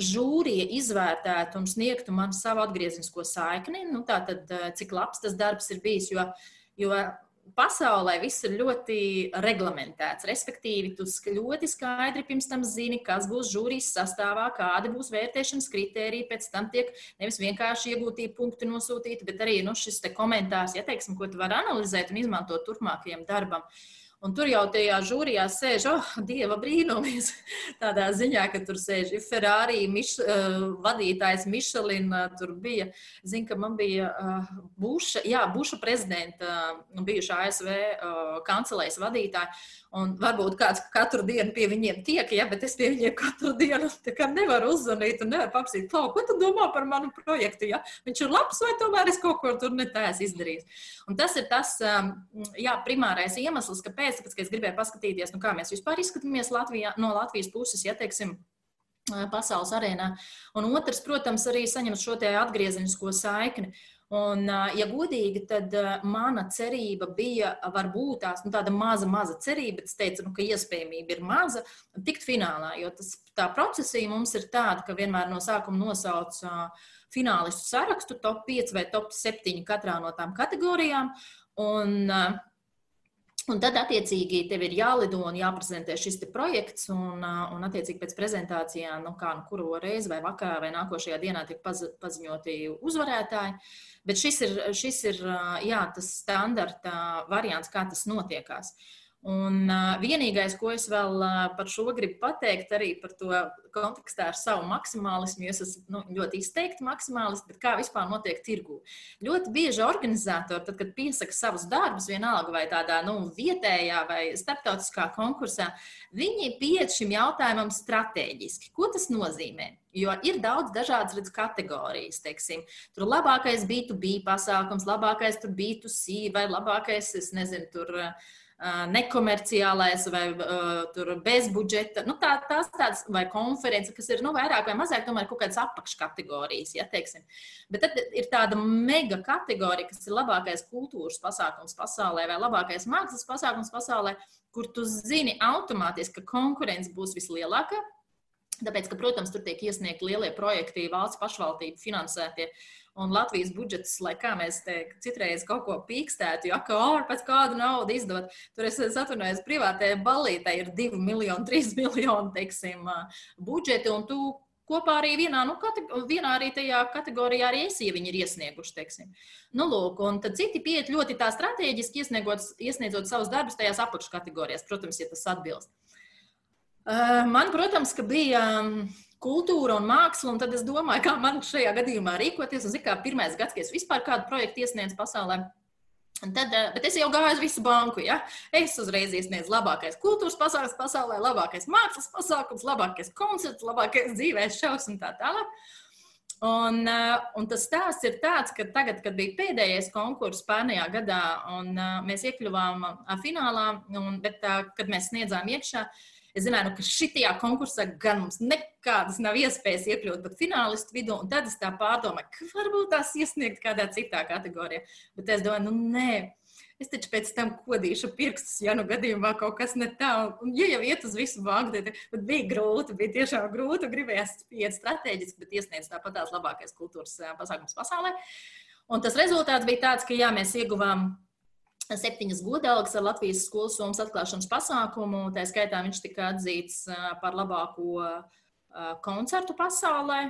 žūrija 0.00 0.68
izvērtētu 0.78 1.60
un 1.60 1.66
sniegtu 1.68 2.14
man 2.14 2.32
savu 2.36 2.62
atgrieznisko 2.64 3.24
saikni, 3.28 3.84
nu, 3.90 4.04
tātad, 4.08 4.48
eh, 4.50 4.70
cik 4.78 4.92
labs 4.92 5.20
tas 5.20 5.36
darbs 5.36 5.70
ir 5.70 5.82
bijis. 5.84 6.10
Jo, 6.12 6.30
jo 6.76 6.96
pasaulē 7.58 8.14
viss 8.22 8.44
ir 8.46 8.54
ļoti 8.56 8.98
reglamentēts. 9.44 10.24
Respektīvi, 10.24 10.94
tu 10.96 11.04
ļoti 11.04 11.68
skaidri 11.68 12.22
pirms 12.24 12.48
tam 12.48 12.62
zini, 12.64 13.02
kas 13.04 13.26
būs 13.28 13.50
žūrijas 13.52 13.92
sastāvā, 13.92 14.48
kādi 14.56 14.88
būs 14.94 15.10
vērtēšanas 15.12 15.68
kritēriji. 15.68 16.28
Pēc 16.30 16.50
tam 16.50 16.70
tiek 16.70 16.94
nevis 17.20 17.40
vienkārši 17.42 17.92
iegūtie 17.92 18.32
punkti 18.36 18.64
nosūtīti, 18.70 19.26
bet 19.28 19.42
arī 19.42 19.62
nu, 19.62 19.74
šis 19.74 20.00
komentārs, 20.16 20.76
ja 20.78 20.82
teiksim, 20.86 21.18
ko 21.18 21.26
tu 21.26 21.36
vari 21.36 21.58
analizēt 21.58 22.10
un 22.14 22.22
izmantot 22.22 22.64
turpmākajam 22.64 23.26
darbam. 23.28 23.66
Uh, 23.66 24.01
Un 24.22 24.30
tur 24.38 24.46
jau 24.46 24.60
tajā 24.70 25.00
žūrijā 25.02 25.48
sēž, 25.50 25.88
oh, 25.90 26.10
dieva 26.22 26.54
brīnums. 26.62 27.32
Tādā 27.82 28.04
ziņā, 28.14 28.44
ka 28.52 28.60
tur 28.62 28.78
sēž 28.78 29.10
Ferrari 29.24 29.80
miš, 29.90 30.12
uh, 30.22 30.68
vadītājs 30.84 31.48
Mišelina. 31.50 32.28
Tur 32.38 32.52
bija, 32.62 32.86
zinu, 33.26 33.48
ka 33.48 33.58
man 33.58 33.74
bija 33.80 34.12
uh, 34.12 34.52
Buša, 34.78 35.24
jā, 35.26 35.42
Buša 35.50 35.80
prezidenta, 35.82 36.52
uh, 36.78 37.02
bijušā 37.02 37.40
ASV 37.48 37.72
uh, 37.72 38.36
kancelēs 38.46 39.00
vadītāja. 39.02 39.50
Un 39.92 40.14
varbūt 40.16 40.54
kāds 40.56 40.80
katru 40.92 41.20
dienu 41.28 41.52
pie 41.52 41.66
viņiem 41.68 41.98
tiek, 42.06 42.30
ja, 42.32 42.46
bet 42.48 42.62
es 42.64 42.78
pie 42.78 42.86
viņiem 42.94 43.12
katru 43.16 43.50
dienu 43.58 43.90
nevaru 44.32 44.70
uzzvanīt 44.72 45.20
un 45.20 45.28
nevaru 45.34 45.52
paprasīt, 45.52 45.90
ko 45.92 46.22
tu 46.28 46.36
domā 46.40 46.70
par 46.72 46.86
manu 46.88 47.10
projektu. 47.12 47.68
Ja? 47.68 47.82
Viņš 48.08 48.22
ir 48.24 48.32
labs 48.32 48.62
vai 48.64 48.72
tomēr 48.80 49.10
es 49.12 49.20
kaut 49.20 49.42
ko 49.42 49.52
tur 49.60 49.74
netēs 49.76 50.22
izdarījis. 50.24 50.86
Un 51.12 51.18
tas 51.20 51.36
ir 51.36 51.44
tas 51.50 51.74
um, 51.84 52.08
jā, 52.56 52.78
primārais 52.86 53.36
iemesls, 53.36 53.84
kāpēc, 53.84 54.22
tāpēc, 54.22 54.38
ka 54.38 54.46
es 54.46 54.54
gribēju 54.54 54.78
paskatīties, 54.80 55.34
nu, 55.36 55.42
kā 55.44 55.52
mēs 55.58 55.74
vispār 55.74 56.00
izskatāmies 56.00 56.48
Latvijā, 56.54 56.94
no 56.96 57.12
Latvijas 57.12 57.52
puses, 57.52 57.84
ja 57.84 57.92
teiksim, 57.98 58.38
uh, 59.12 59.26
pasaules 59.32 59.76
arēnā. 59.76 60.14
Un 60.56 60.72
otrs, 60.72 61.04
protams, 61.04 61.44
arī 61.50 61.66
saņemt 61.68 62.00
šo 62.00 62.16
atgriezenisko 62.16 63.12
saikni. 63.12 63.74
Un, 64.12 64.44
ja 64.76 64.84
godīgi, 64.90 65.40
tad 65.48 65.72
mana 66.04 66.42
cerība 66.52 67.06
bija, 67.16 67.54
varbūt 67.72 68.18
tās, 68.26 68.42
nu, 68.44 68.50
tāda 68.52 68.68
maza, 68.74 69.06
maza 69.08 69.38
cerība, 69.40 69.80
bet 69.80 69.88
es 69.88 69.96
teicu, 69.96 70.26
nu, 70.26 70.32
ka 70.36 70.44
iespējamība 70.44 71.14
ir 71.14 71.22
maza, 71.24 71.62
tikt 71.96 72.26
finālā. 72.28 72.74
Jo 72.82 72.90
tas, 72.98 73.14
tā 73.38 73.46
procesija 73.56 74.10
mums 74.12 74.34
ir 74.36 74.50
tāda, 74.52 74.84
ka 74.84 74.96
vienmēr 74.98 75.32
no 75.32 75.40
sākuma 75.40 75.80
nosauc 75.86 76.36
finālistu 77.12 77.64
sarakstu, 77.70 78.18
top 78.20 78.44
5 78.48 78.76
vai 78.76 78.84
top 78.92 79.16
7 79.16 79.64
katrā 79.68 79.96
no 80.04 80.12
tām 80.18 80.36
kategorijām. 80.36 81.14
Un, 81.62 82.12
Un 83.50 83.58
tad, 83.58 83.74
attiecīgi, 83.74 84.44
tev 84.46 84.62
ir 84.62 84.74
jālido 84.76 85.18
un 85.26 85.34
jāprezentē 85.34 85.96
šis 85.98 86.20
projekts, 86.30 86.86
un, 86.94 87.24
un 87.24 87.66
attiecīgi, 87.66 87.98
pēc 87.98 88.14
prezentācijām, 88.14 89.02
nu, 89.02 89.16
kā 89.18 89.32
nu 89.34 89.42
kuru 89.48 89.80
reizi, 89.82 90.10
vai 90.12 90.20
vakarā, 90.22 90.60
vai 90.62 90.70
nākošajā 90.76 91.18
dienā 91.22 91.42
tiek 91.48 91.58
paziņoti 91.64 92.56
uzvarētāji. 92.78 93.56
Bet 94.06 94.20
šis 94.22 94.40
ir, 94.46 94.56
šis 94.78 95.00
ir 95.10 95.20
jā, 95.66 95.82
tas 95.96 96.12
standarta 96.22 96.94
variants, 97.30 97.70
kā 97.72 97.82
tas 97.90 98.06
notiekās. 98.10 98.76
Un 99.22 99.68
uh, 99.70 100.00
vienīgais, 100.02 100.56
ko 100.58 100.72
es 100.74 100.88
vēl 100.90 101.20
uh, 101.22 101.42
par 101.54 101.68
šo 101.70 101.92
gribu 101.94 102.16
pateikt, 102.24 102.72
arī 102.74 102.88
par 102.98 103.12
to 103.14 103.28
kontekstā 103.70 104.32
ar 104.32 104.34
savu 104.34 104.64
maksimālismu, 104.66 105.44
jo 105.46 105.52
es 105.52 105.62
esmu 105.62 105.94
nu, 105.94 106.00
ļoti 106.16 106.40
izteikti 106.42 106.82
maksimālists, 106.82 107.46
bet 107.46 107.60
kā 107.62 107.76
vispār 107.78 108.10
notiek 108.10 108.40
tirgū. 108.42 108.80
Ļoti 109.22 109.52
bieži 109.54 109.84
organizatori, 109.86 110.66
tad, 110.66 110.74
kad 110.80 110.90
piesaka 110.98 111.38
savus 111.38 111.68
darbus, 111.70 112.10
vienalga 112.10 112.50
vai 112.50 112.64
tādā 112.66 112.98
nu, 113.06 113.14
vietējā 113.38 114.02
vai 114.10 114.24
starptautiskā 114.42 115.06
konkursā, 115.14 115.70
viņi 116.18 116.56
pieiet 116.58 116.90
šim 116.90 117.14
jautājumam 117.14 117.70
strateģiski. 117.70 118.74
Ko 118.74 118.90
tas 118.90 119.06
nozīmē? 119.14 119.76
Jo 119.94 120.18
ir 120.26 120.42
daudz 120.42 120.74
dažādas 120.74 121.14
redz, 121.14 121.30
kategorijas. 121.30 122.24
Teiksim. 122.24 122.66
Tur 122.96 123.06
labākais 123.06 123.68
B2B 123.70 124.22
pasākums, 124.26 124.88
labākais 124.88 125.38
tur 125.38 125.54
B2C 125.54 126.32
vai 126.34 126.48
labākais, 126.50 127.14
es 127.22 127.30
nezinu, 127.36 127.70
tur. 127.70 128.00
Uh, 128.10 128.38
nekomerciālais 128.92 130.04
vai 130.12 130.22
uh, 130.34 131.14
bez 131.24 131.48
budžeta. 131.52 132.04
Nu, 132.06 132.14
tā, 132.20 132.36
tās 132.48 132.68
tādas 132.70 133.02
vai 133.10 133.24
konferences, 133.30 133.94
kas 133.96 134.10
ir 134.12 134.22
nu, 134.22 134.30
vairāk 134.36 134.68
vai 134.68 134.76
mazāk 134.78 135.06
tomēr 135.06 135.26
kaut 135.30 135.40
kādas 135.42 135.58
apakškategorijas. 135.64 136.74
Ja, 136.78 136.86
teiksim. 136.90 137.24
Bet 137.72 137.82
tad 137.86 137.98
ir 138.14 138.28
tāda 138.32 138.58
mega 138.58 139.18
kategorija, 139.24 139.90
kas 139.90 140.06
ir 140.06 140.14
labākais 140.14 140.66
kultūras 140.70 141.18
pasākums 141.22 141.74
pasaulē 141.78 142.28
vai 142.30 142.38
labākais 142.38 142.86
mākslas 142.90 143.26
pasākums 143.26 143.72
pasaulē, 143.74 144.14
kur 144.54 144.68
tu 144.70 144.86
zini 144.86 145.38
automātiski, 145.42 146.20
ka 146.20 146.30
konkurence 146.36 146.92
būs 146.94 147.16
vislielākā. 147.18 147.80
Tāpēc, 148.62 148.86
ka, 148.86 148.94
protams, 148.94 149.32
tur 149.34 149.42
tiek 149.42 149.58
iesniegti 149.66 150.06
lielie 150.06 150.30
projekti, 150.36 150.86
valsts 150.92 151.18
pašvaldību 151.18 151.82
finansētie 151.82 152.46
uh, 152.46 152.60
Un 153.00 153.08
Latvijas 153.08 153.54
budžets, 153.56 153.94
lai 154.04 154.12
kā 154.20 154.34
mēs 154.36 154.58
te 154.66 154.74
citreiz 155.00 155.46
kaut 155.48 155.64
ko 155.64 155.78
pīkstētu, 155.88 156.50
jo 156.50 156.58
kā 156.66 156.76
ar 156.76 157.06
pēc 157.08 157.22
kādu 157.24 157.56
naudu 157.56 157.94
izdot, 157.96 158.28
tur 158.52 158.68
es, 158.68 158.76
es 158.84 158.98
atvainojos, 159.00 159.40
privātajai 159.46 159.96
balītei 160.04 160.58
ir 160.60 160.72
2 160.76 161.00
miljoni, 161.00 161.46
3 161.48 161.72
miljoni, 161.80 162.32
teiksim, 162.36 162.84
budžeti, 163.40 163.88
un 163.88 164.04
tu 164.08 164.18
kopā 164.68 164.98
arī 165.00 165.14
vienā, 165.22 165.44
nu, 165.48 165.56
vienā 166.08 166.34
arī 166.36 166.50
tajā 166.54 166.82
kategorijā 166.92 167.48
arī 167.48 167.64
esi, 167.70 167.88
ja 167.88 167.96
viņi 167.96 168.12
ir 168.12 168.18
iesnieguši, 168.22 168.74
teiksim. 168.76 169.14
Nu, 169.56 169.66
lūk, 169.72 170.00
un 170.04 170.20
tad 170.24 170.36
citi 170.38 170.60
pieiet 170.64 170.92
ļoti 170.92 171.16
tā 171.20 171.30
strateģiski 171.32 172.04
iesniedzot, 172.04 172.52
iesniedzot 172.60 173.08
savus 173.08 173.32
darbus 173.32 173.56
tajās 173.56 173.80
apakškategorijās, 173.86 174.68
protams, 174.68 175.00
ja 175.00 175.08
tas 175.08 175.24
atbilst. 175.32 175.72
Man, 176.84 177.52
protams, 177.54 177.92
ka 177.94 178.04
bija 178.06 178.42
kultūra 179.22 179.78
un 179.80 179.88
māksla. 179.88 180.34
Un 180.34 180.40
tad 180.42 180.54
es 180.56 180.64
domāju, 180.66 181.06
kā 181.06 181.16
man 181.20 181.40
šajā 181.46 181.72
gadījumā 181.78 182.18
rīkoties. 182.20 182.68
Un, 182.68 182.78
kā 182.84 182.96
pirmais 183.04 183.36
gads, 183.38 183.54
kad 183.54 183.64
es 183.64 183.74
vispār 183.74 184.04
kādu 184.06 184.28
projektu 184.30 184.64
iesniedzu 184.64 184.98
pasaulē. 184.98 185.42
Tad, 186.22 186.52
eh, 186.54 186.70
bet 186.74 186.84
es 186.86 186.96
jau 187.00 187.08
gāju 187.10 187.34
uz 187.34 187.42
visu 187.42 187.62
banku. 187.64 188.02
Ja? 188.04 188.20
Es 188.54 188.76
uzreiz 188.78 189.14
iesniedzu 189.16 189.50
labākais 189.50 189.98
kultūras 190.02 190.38
pasākums 190.38 190.76
pasaulē, 190.78 191.18
labākais 191.18 191.66
mākslas 191.66 192.10
pasākums, 192.14 192.66
labākais 192.66 193.10
koncerts, 193.18 193.66
labākais 193.66 194.14
dzīvēs 194.14 194.60
šovs 194.60 194.86
un 194.92 195.00
tā 195.02 195.16
tālāk. 195.18 195.56
Un, 196.42 196.80
eh, 196.88 197.18
un 197.38 197.46
tas 197.46 197.66
stāsts 197.66 198.06
ir 198.06 198.20
tāds, 198.22 198.54
ka 198.54 198.66
tagad, 198.74 199.02
kad 199.02 199.18
bija 199.18 199.34
pēdējais 199.38 199.92
konkurss 199.94 200.46
pērnajā 200.46 200.88
gadā, 200.90 201.22
un 201.58 201.78
uh, 201.78 202.00
mēs 202.02 202.24
iekļuvām 202.26 202.82
finālā, 203.22 203.68
un, 203.94 204.18
bet 204.20 204.42
kad 204.42 204.90
mēs 204.90 205.12
sniedzām 205.12 205.46
iekšā, 205.46 205.84
uh, 205.86 206.11
Es 206.32 206.46
zināju, 206.46 206.70
nu, 206.70 206.76
ka 206.78 206.84
šajā 206.86 207.30
konkursā 207.42 207.84
gan 208.00 208.22
mums 208.22 208.38
nekādas 208.40 209.18
nav 209.20 209.36
iespējas 209.36 209.84
iekļūt 209.90 210.22
pat 210.24 210.38
finālistu 210.40 210.96
vidū, 210.96 211.18
un 211.20 211.28
tad 211.28 211.50
es 211.50 211.58
tā 211.60 211.68
pārdomāju, 211.76 212.30
ka 212.32 212.46
varbūt 212.54 212.92
tās 212.94 213.10
iesniegt 213.20 213.60
kādā 213.60 213.84
citā 213.92 214.22
kategorijā. 214.30 214.80
Bet 215.18 215.32
es 215.34 215.44
domāju, 215.44 215.68
nu 215.68 215.90
nē. 215.92 216.14
Es 216.80 216.88
taču 216.90 217.10
pēc 217.12 217.28
tam 217.36 217.52
kodīšu 217.66 218.10
pirkstus, 218.16 218.56
ja 218.64 218.72
nu 218.74 218.82
gadījumā 218.88 219.34
kaut 219.38 219.54
kas 219.60 219.76
ne 219.78 219.86
tā, 219.98 220.10
un 220.42 220.54
ja 220.56 220.66
jau 220.72 220.80
iet 220.88 221.04
uz 221.06 221.12
visu 221.14 221.44
banku, 221.44 221.78
tad 221.84 222.24
bija 222.26 222.48
grūti, 222.50 222.96
bija 222.98 223.12
tiešām 223.20 223.46
grūti, 223.52 223.90
gribējās 223.92 224.40
iet 224.50 224.74
strateģiski, 224.74 225.44
bet 225.44 225.54
iesniedz 225.60 225.92
tāpat 225.92 226.16
tās 226.16 226.32
labākais 226.34 226.74
kultūras 226.74 227.14
pasākums 227.38 227.76
pasaulē. 227.76 228.16
Un 228.90 229.04
tas 229.04 229.14
rezultāts 229.20 229.68
bija 229.68 229.84
tāds, 229.84 230.08
ka 230.08 230.16
jā, 230.16 230.32
mēs 230.34 230.56
ieguvām 230.58 231.12
septiņas 231.90 232.42
godalgas 232.44 232.94
ar 232.96 233.06
Latvijas 233.06 233.46
skolas 233.46 233.76
somas 233.78 234.00
atklāšanas 234.02 234.48
pasākumu. 234.50 235.26
Tā 235.34 235.44
skaitā 235.48 235.82
viņš 235.84 236.00
tika 236.04 236.30
atzīts 236.32 236.84
par 237.22 237.36
labāko 237.36 238.06
koncertu 239.04 239.56
pasaulē. 239.58 240.24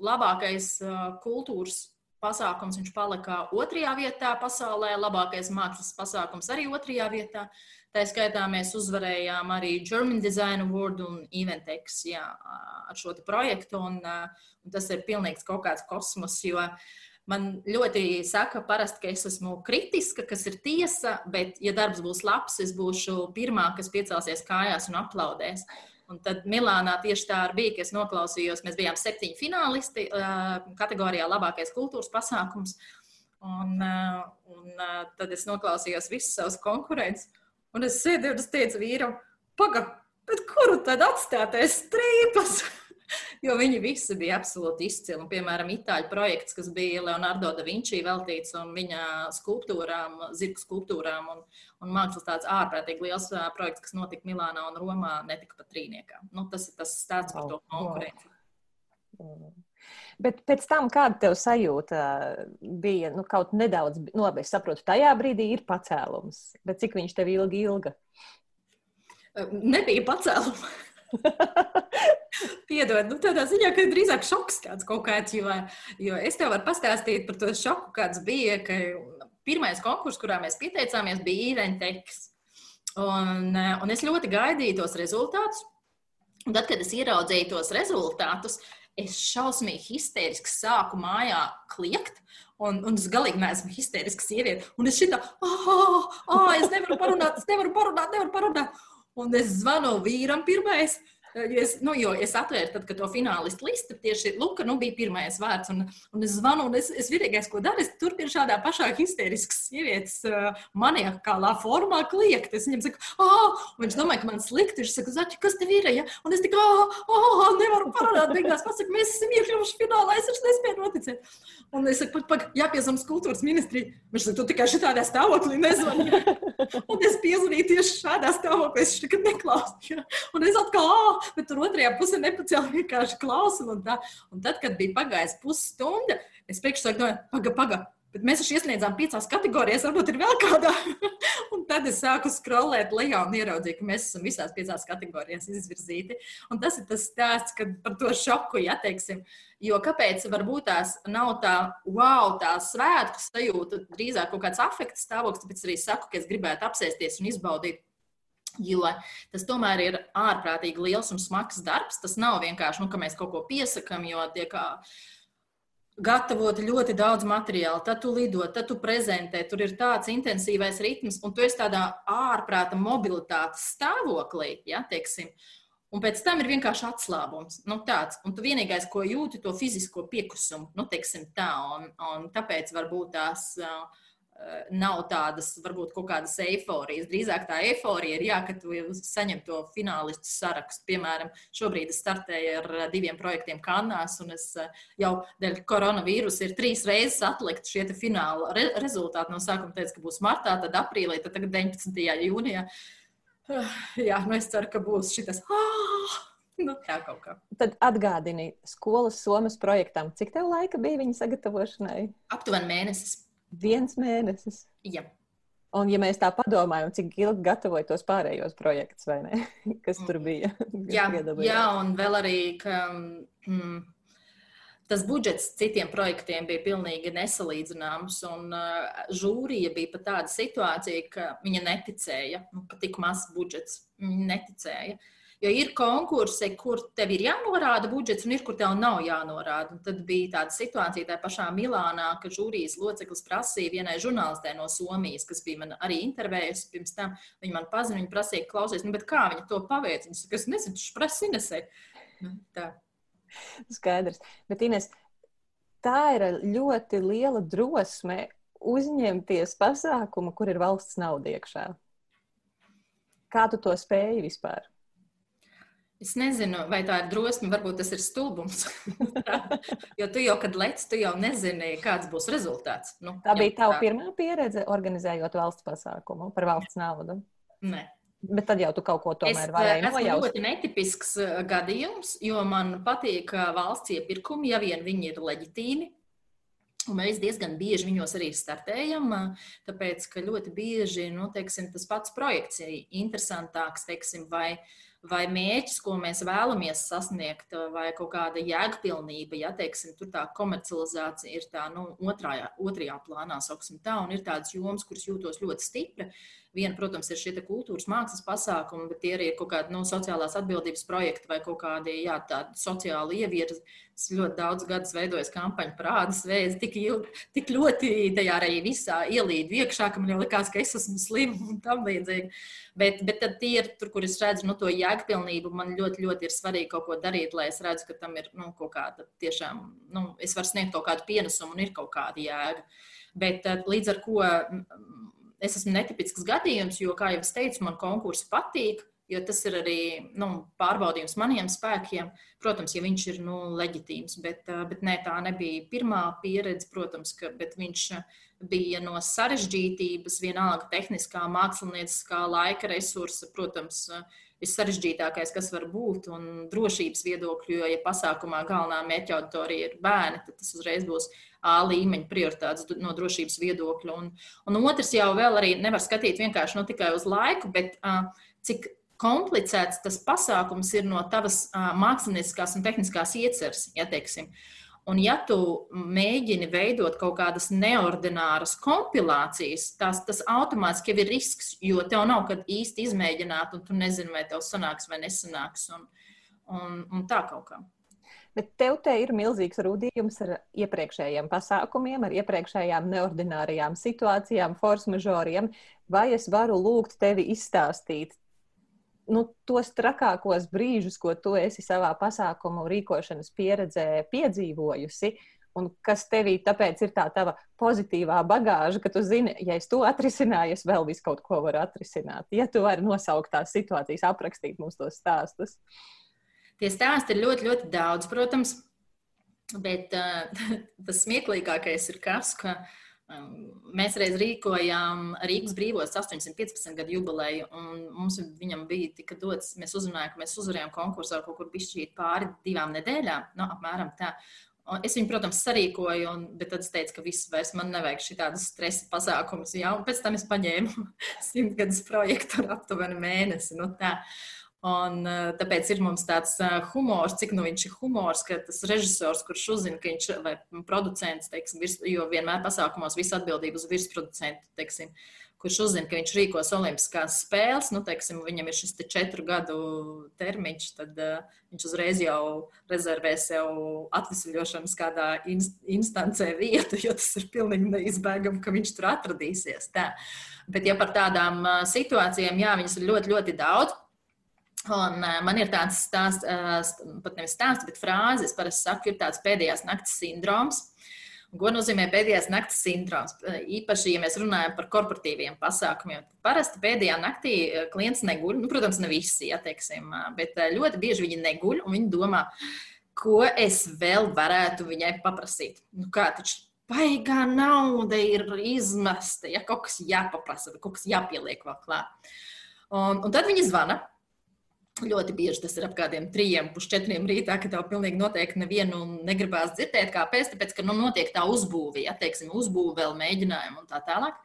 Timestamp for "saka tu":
124.26-124.48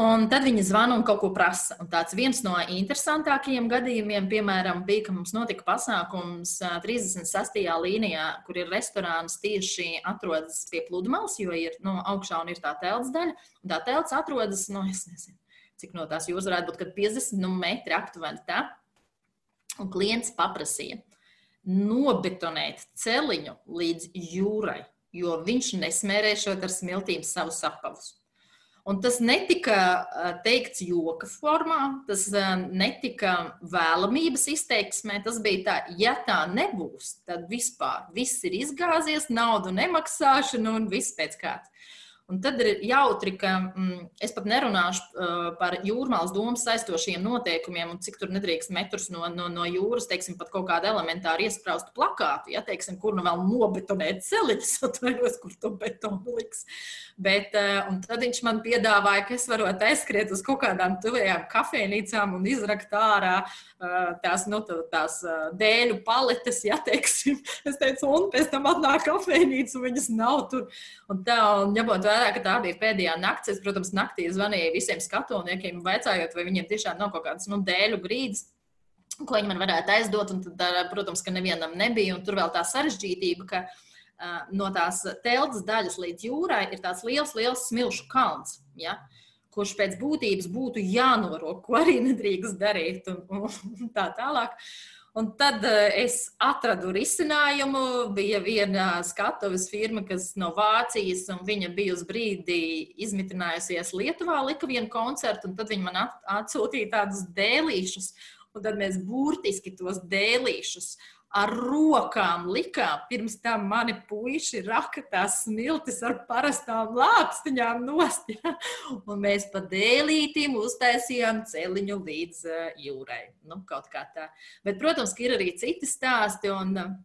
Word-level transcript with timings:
Un 0.00 0.28
tad 0.30 0.44
viņi 0.46 0.62
zvana 0.64 0.94
un 0.94 1.02
kaut 1.04 1.18
ko 1.20 1.28
prasa. 1.34 1.74
Un 1.82 1.88
tāds 1.90 2.14
viens 2.16 2.38
no 2.46 2.54
interesantākajiem 2.72 3.66
gadījumiem, 3.68 4.28
piemēram, 4.30 4.84
bija, 4.86 5.08
ka 5.08 5.14
mums 5.14 5.34
notika 5.34 5.66
pasākums 5.66 6.54
36. 6.84 7.58
līnijā, 7.82 8.28
kur 8.46 8.60
ir 8.62 8.70
restorāns 8.70 9.40
tieši 9.42 9.98
atrodas 10.06 10.62
pie 10.70 10.84
pludmales, 10.86 11.36
jo 11.42 11.52
ir 11.52 11.74
no 11.82 11.98
nu, 11.98 12.04
augšā 12.14 12.38
un 12.44 12.52
ir 12.54 12.62
tā 12.62 12.76
telts 12.80 13.10
daļa. 13.12 13.34
Un 13.64 13.74
tā 13.74 13.80
telts 13.88 14.14
atrodas, 14.14 14.68
nu, 14.72 14.86
es 14.88 15.04
nezinu, 15.10 15.36
cik 15.82 15.98
no 15.98 16.06
tās 16.08 16.30
jūs 16.30 16.46
varētu 16.48 16.70
būt, 16.70 16.80
kad 16.84 16.94
50 16.96 17.42
nu, 17.42 17.50
metri 17.58 17.98
aptuveni 17.98 18.46
tā. 18.46 18.68
Un 19.78 19.90
klients 19.92 20.32
paprasīja 20.36 20.98
nobetonēt 21.70 22.82
celiņu 22.98 23.54
līdz 23.68 24.08
jūrai, 24.14 24.80
jo 25.12 25.36
viņš 25.44 25.74
nesmērēšot 25.82 26.64
ar 26.64 26.72
smiltīm 26.72 27.22
savus 27.26 27.60
apavus. 27.68 28.14
Un 28.88 28.98
tas 29.04 29.18
netika 29.20 29.76
teikts 30.42 30.80
joka 30.82 31.28
formā, 31.28 32.00
tas 32.08 32.24
netika 32.72 33.34
vēlamības 33.60 34.46
izteiksmē. 34.54 35.20
Tas 35.24 35.36
bija 35.44 35.62
tā, 35.66 35.76
ja 36.00 36.14
tā 36.26 36.40
nebūs, 36.50 37.18
tad 37.28 37.44
vispār 37.52 38.08
viss 38.16 38.40
ir 38.48 38.56
izgāzies, 38.62 39.28
naudu 39.28 39.74
nemaksāšana 39.76 40.72
un 40.78 40.88
viss 40.90 41.12
pēc 41.18 41.36
kārtas. 41.42 41.90
Un 42.30 42.38
tad 42.42 42.60
ir 42.62 42.84
jautri, 42.86 43.32
ka 43.38 43.52
mm, 43.58 44.02
es 44.22 44.30
pat 44.36 44.46
nerunāšu 44.46 45.02
uh, 45.02 45.46
par 45.58 45.80
jūrmālas 45.86 46.30
domas 46.34 46.62
saistošiem 46.66 47.24
noteikumiem 47.24 47.90
un 47.90 47.98
cik 48.02 48.20
tur 48.20 48.30
nedrīkst 48.30 48.70
metrus 48.74 49.08
no, 49.10 49.24
no, 49.34 49.48
no 49.50 49.66
jūras, 49.66 50.06
teiksim, 50.10 50.36
pat 50.38 50.52
kaut 50.52 50.68
kādu 50.68 50.86
elementāru 50.92 51.48
iesprāstu 51.48 51.90
plakātu, 51.96 52.52
ja, 52.54 52.62
teiksim, 52.66 53.00
kur 53.02 53.16
nu 53.18 53.24
vēl 53.26 53.42
nobetonēt 53.48 54.22
celiņus, 54.28 54.76
atvainojos, 54.90 55.40
kur 55.42 55.56
to 55.58 55.72
betonu 55.80 56.36
liks. 56.38 56.62
Bet, 57.20 57.50
uh, 57.58 57.90
tad 58.06 58.22
viņš 58.22 58.42
man 58.46 58.62
piedāvāja, 58.64 59.26
ka 59.26 59.34
es 59.34 59.48
varu 59.50 59.66
aizskriet 59.70 60.30
uz 60.30 60.44
kaut 60.46 60.62
kādām 60.62 61.00
tuvējām 61.02 61.48
kafejnīcām 61.50 62.38
un 62.38 62.46
izrakt 62.48 62.94
ārā 62.94 63.40
uh, 63.42 64.14
tās, 64.22 64.46
nu, 64.48 64.62
tās 64.92 65.18
uh, 65.26 65.50
dēļu 65.58 65.98
paletes, 66.06 66.62
ja 66.68 66.78
teiksim. 66.86 67.42
Es 67.66 67.76
teicu, 67.82 68.06
un 68.06 68.30
pēc 68.32 68.48
tam 68.54 68.70
atnāk 68.70 69.04
kafejnīca, 69.08 69.80
un 69.80 69.86
viņas 69.88 70.08
nav 70.14 70.46
tur. 70.52 70.70
Un 71.10 71.24
tā, 71.26 71.40
un 71.64 71.74
ņemot 71.74 72.06
vērā 72.06 72.19
vērā, 72.20 72.32
ka 72.36 72.42
tā 72.44 72.56
bija 72.64 72.78
pēdējā 72.80 73.16
naktis. 73.20 73.56
Es, 73.56 73.60
protams, 73.64 73.92
naktī 73.96 74.28
zvanīju 74.32 74.72
visiem 74.76 75.02
skatuniekiem, 75.02 75.82
vaicājot, 75.84 76.34
vai 76.36 76.46
viņiem 76.48 76.68
tiešām 76.70 77.00
nav 77.00 77.12
kaut 77.14 77.26
kādas 77.26 77.48
nu, 77.50 77.60
dēļu 77.66 78.00
grīdas. 78.04 78.46
Ko 79.20 79.36
viņi 79.36 79.50
man 79.50 79.60
varētu 79.60 79.92
aizdot, 79.96 80.32
un 80.32 80.42
tad, 80.44 80.82
protams, 80.92 81.24
ka 81.24 81.32
nevienam 81.34 81.74
nebija. 81.76 82.14
Un 82.16 82.24
tur 82.24 82.38
vēl 82.38 82.52
tā 82.54 82.62
sarežģītība, 82.64 83.48
ka 83.50 83.64
uh, 83.66 84.38
no 84.56 84.70
tās 84.72 85.02
telpas 85.24 85.64
daļas 85.66 85.98
līdz 86.00 86.28
jūrai 86.30 86.66
ir 86.70 86.84
tāds 86.84 87.02
liels, 87.08 87.34
liels 87.36 87.66
smilšu 87.68 88.06
kalns. 88.12 88.60
Ja? 88.80 89.00
kurš 89.54 89.74
pēc 89.78 89.96
būtības 90.00 90.48
būtu 90.50 90.82
jānorok, 90.94 91.64
ko 91.66 91.78
arī 91.80 91.98
nedrīkst 92.04 92.58
darīt, 92.60 93.08
un, 93.10 93.46
un 93.48 93.90
tā 93.94 94.08
tālāk. 94.16 94.54
Un 95.18 95.32
tad 95.34 95.64
eh, 95.66 96.04
es 96.04 96.28
atradu 96.38 96.92
risinājumu. 96.94 97.82
Bija 98.14 98.38
viena 98.44 98.86
skatuves 99.06 99.66
firma, 99.70 100.04
kas 100.06 100.30
no 100.38 100.52
Vācijas, 100.54 101.24
un 101.34 101.40
viņa 101.46 101.72
bija 101.74 101.96
uz 101.96 102.04
brīdi 102.06 102.60
izmitinājusies 103.02 103.90
Lietuvā, 103.98 104.38
lika 104.46 104.70
vienu 104.70 104.86
koncertu, 104.92 105.50
un 105.50 105.56
tad 105.58 105.72
viņi 105.72 105.86
man 105.88 105.98
atsūtīja 106.04 106.92
tādus 106.94 107.24
dēlīšus. 107.34 108.12
Un 108.54 108.62
tad 108.62 108.78
mēs 108.78 108.98
burtiski 109.06 109.74
tos 109.78 109.98
dēlīšus 110.10 110.94
ar 111.36 111.52
rokām 111.54 112.48
likām. 112.50 113.04
Pirms 113.10 113.36
tam 113.42 113.68
mani 113.70 113.94
puiši 114.08 114.64
raka 114.66 115.02
tās 115.12 115.42
smiltis 115.44 116.00
ar 116.06 116.18
parastām 116.28 116.96
lāpstiņām 116.98 117.84
nost. 117.86 118.32
Ja? 118.34 118.54
Un 119.04 119.22
mēs 119.22 119.46
pa 119.52 119.62
dēlītīm 119.70 120.56
uztaisījām 120.58 121.44
celiņu 121.50 122.00
līdz 122.06 122.42
uh, 122.48 122.66
jūrai. 122.80 123.22
Nu, 123.46 123.62
kaut 123.68 123.88
kā 123.92 124.04
tā. 124.14 124.30
Bet, 124.66 124.80
protams, 124.82 125.14
ir 125.22 125.36
arī 125.36 125.52
citi 125.60 125.88
stāsti. 125.88 126.50
Un, 126.54 126.74
uh, 126.80 126.98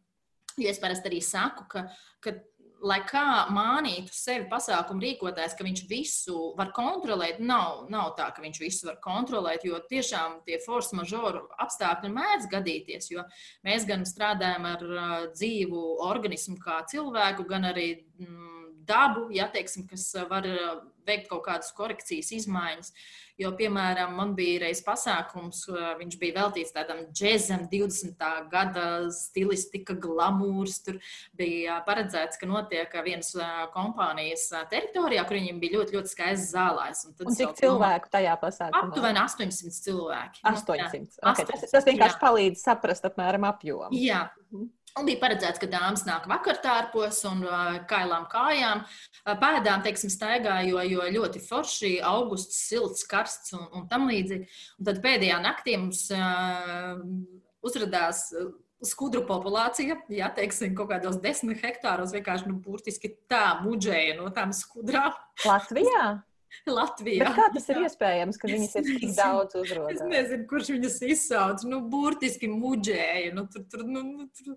es 0.64 0.82
parasti 0.82 1.12
arī 1.12 1.22
saku, 1.24 1.68
ka, 1.70 1.86
ka 2.24 2.38
lai 2.86 3.00
kā 3.08 3.46
mānītu 3.54 4.14
sevi 4.14 4.46
pasākumu 4.52 5.04
rīkotājs, 5.04 5.56
ka 5.58 5.66
viņš 5.66 5.84
visu 5.90 6.38
var 6.58 6.72
kontrolēt, 6.76 7.42
nav, 7.42 7.86
nav 7.92 8.14
tā, 8.20 8.30
ka 8.36 8.44
viņš 8.44 8.62
visu 8.62 8.90
var 8.90 9.00
kontrolēt, 9.04 9.66
jo 9.66 9.80
tiešām 9.90 10.40
tie 10.48 10.60
force 10.64 10.96
majeure 10.98 11.46
apstākļi 11.66 12.12
mēdz 12.14 12.50
gadīties, 12.52 13.10
jo 13.14 13.26
mēs 13.66 13.88
gan 13.90 14.06
strādājam 14.08 14.68
ar 14.70 14.86
dzīvu 15.34 15.86
organismu 16.06 16.60
kā 16.62 16.82
cilvēku, 16.92 17.48
gan 17.50 17.72
arī 17.72 17.90
mm, 18.22 18.68
dabu, 18.86 19.30
ja 19.34 19.50
teiksim, 19.52 19.88
kas 19.90 20.12
var 20.30 20.46
veikt 21.08 21.30
kaut 21.32 21.46
kādas 21.48 21.72
korekcijas, 21.76 22.32
izmaiņas. 22.40 22.92
Jo, 23.36 23.50
piemēram, 23.52 24.14
man 24.16 24.30
bija 24.32 24.62
reiz 24.64 24.80
pasākums, 24.86 25.66
viņš 26.00 26.16
bija 26.22 26.38
veltīts 26.38 26.72
tādam 26.72 27.02
džēzam, 27.10 27.66
20. 27.68 28.22
gada 28.52 28.86
stilistika, 29.12 29.92
glamūrs. 30.06 30.78
Tur 30.86 31.02
bija 31.36 31.82
paredzēts, 31.88 32.40
ka 32.40 32.48
notiek 32.48 32.96
vienas 33.04 33.34
kompānijas 33.76 34.48
teritorijā, 34.72 35.26
kur 35.28 35.40
viņiem 35.42 35.60
bija 35.60 35.82
ļoti, 35.82 35.98
ļoti 35.98 36.14
skaists 36.14 36.56
zālājs. 36.56 37.04
Un, 37.10 37.18
un 37.28 37.36
cik 37.36 37.60
cilvēku 37.60 38.14
tajā 38.16 38.38
pasākumā? 38.40 38.86
Aptuveni 38.88 39.24
800 39.26 39.84
cilvēki. 39.90 40.44
800. 40.56 41.04
Nu, 41.20 41.34
okay. 41.34 41.44
800. 41.44 41.60
Tas, 41.60 41.76
tas 41.76 41.92
vienkārši 41.92 42.16
jā. 42.16 42.24
palīdz 42.24 42.66
saprast 42.70 43.12
apmēram 43.12 43.52
apjomu. 43.52 43.92
Jā. 44.00 44.30
Un 44.96 45.08
bija 45.10 45.20
paredzēts, 45.20 45.60
ka 45.60 45.68
dāmas 45.68 46.06
nāk 46.08 46.28
vakartārpos 46.32 47.18
un 47.28 47.42
uh, 47.44 47.80
kailām 47.90 48.30
kājām, 48.32 48.86
uh, 48.86 49.34
pēdām, 49.42 49.82
teiksim, 49.84 50.12
staigā, 50.14 50.62
jo, 50.70 50.80
jo 50.88 51.08
ļoti 51.18 51.42
forši, 51.44 51.98
augusts, 52.08 52.62
silts, 52.70 53.04
karsts 53.12 53.58
un, 53.58 53.66
un 53.76 53.90
tam 53.92 54.08
līdzīgi. 54.08 54.48
Un 54.80 54.88
tad 54.88 55.02
pēdējā 55.04 55.42
naktī 55.44 55.76
mums 55.82 56.06
uh, 56.16 57.02
uzrādījās 57.68 58.30
skudru 58.86 59.26
populācija, 59.28 59.98
ja 60.16 60.30
teiksim, 60.36 60.72
kaut 60.78 60.94
kādos 60.94 61.20
desmit 61.24 61.60
hektāros 61.64 62.16
vienkārši 62.16 62.48
nu, 62.48 62.62
burtiski 62.64 63.12
tā 63.32 63.58
muģēja 63.66 64.16
no 64.20 64.32
tām 64.36 64.56
skudrām. 64.56 65.12
Latvijā? 65.44 66.06
Latvijā. 66.78 67.26
Bet 67.26 67.38
kā 67.38 67.48
tas 67.54 67.70
ir 67.72 67.82
iespējams, 67.86 68.40
ka 68.42 68.50
viņas 68.50 68.76
ir 68.80 68.90
tik 68.90 69.16
daudz 69.18 69.58
uzrodētas? 69.60 70.02
Es 70.02 70.12
nezinu, 70.12 70.48
kurš 70.50 70.72
viņas 70.76 70.98
izsauc. 71.10 71.66
Nu, 71.70 71.82
burtiski 71.92 72.50
muģēja. 72.52 73.34
Nu, 73.36 73.46
tur, 73.52 73.66
tur, 73.72 73.86
nu, 73.88 74.04
nu, 74.06 74.28
tur. 74.38 74.56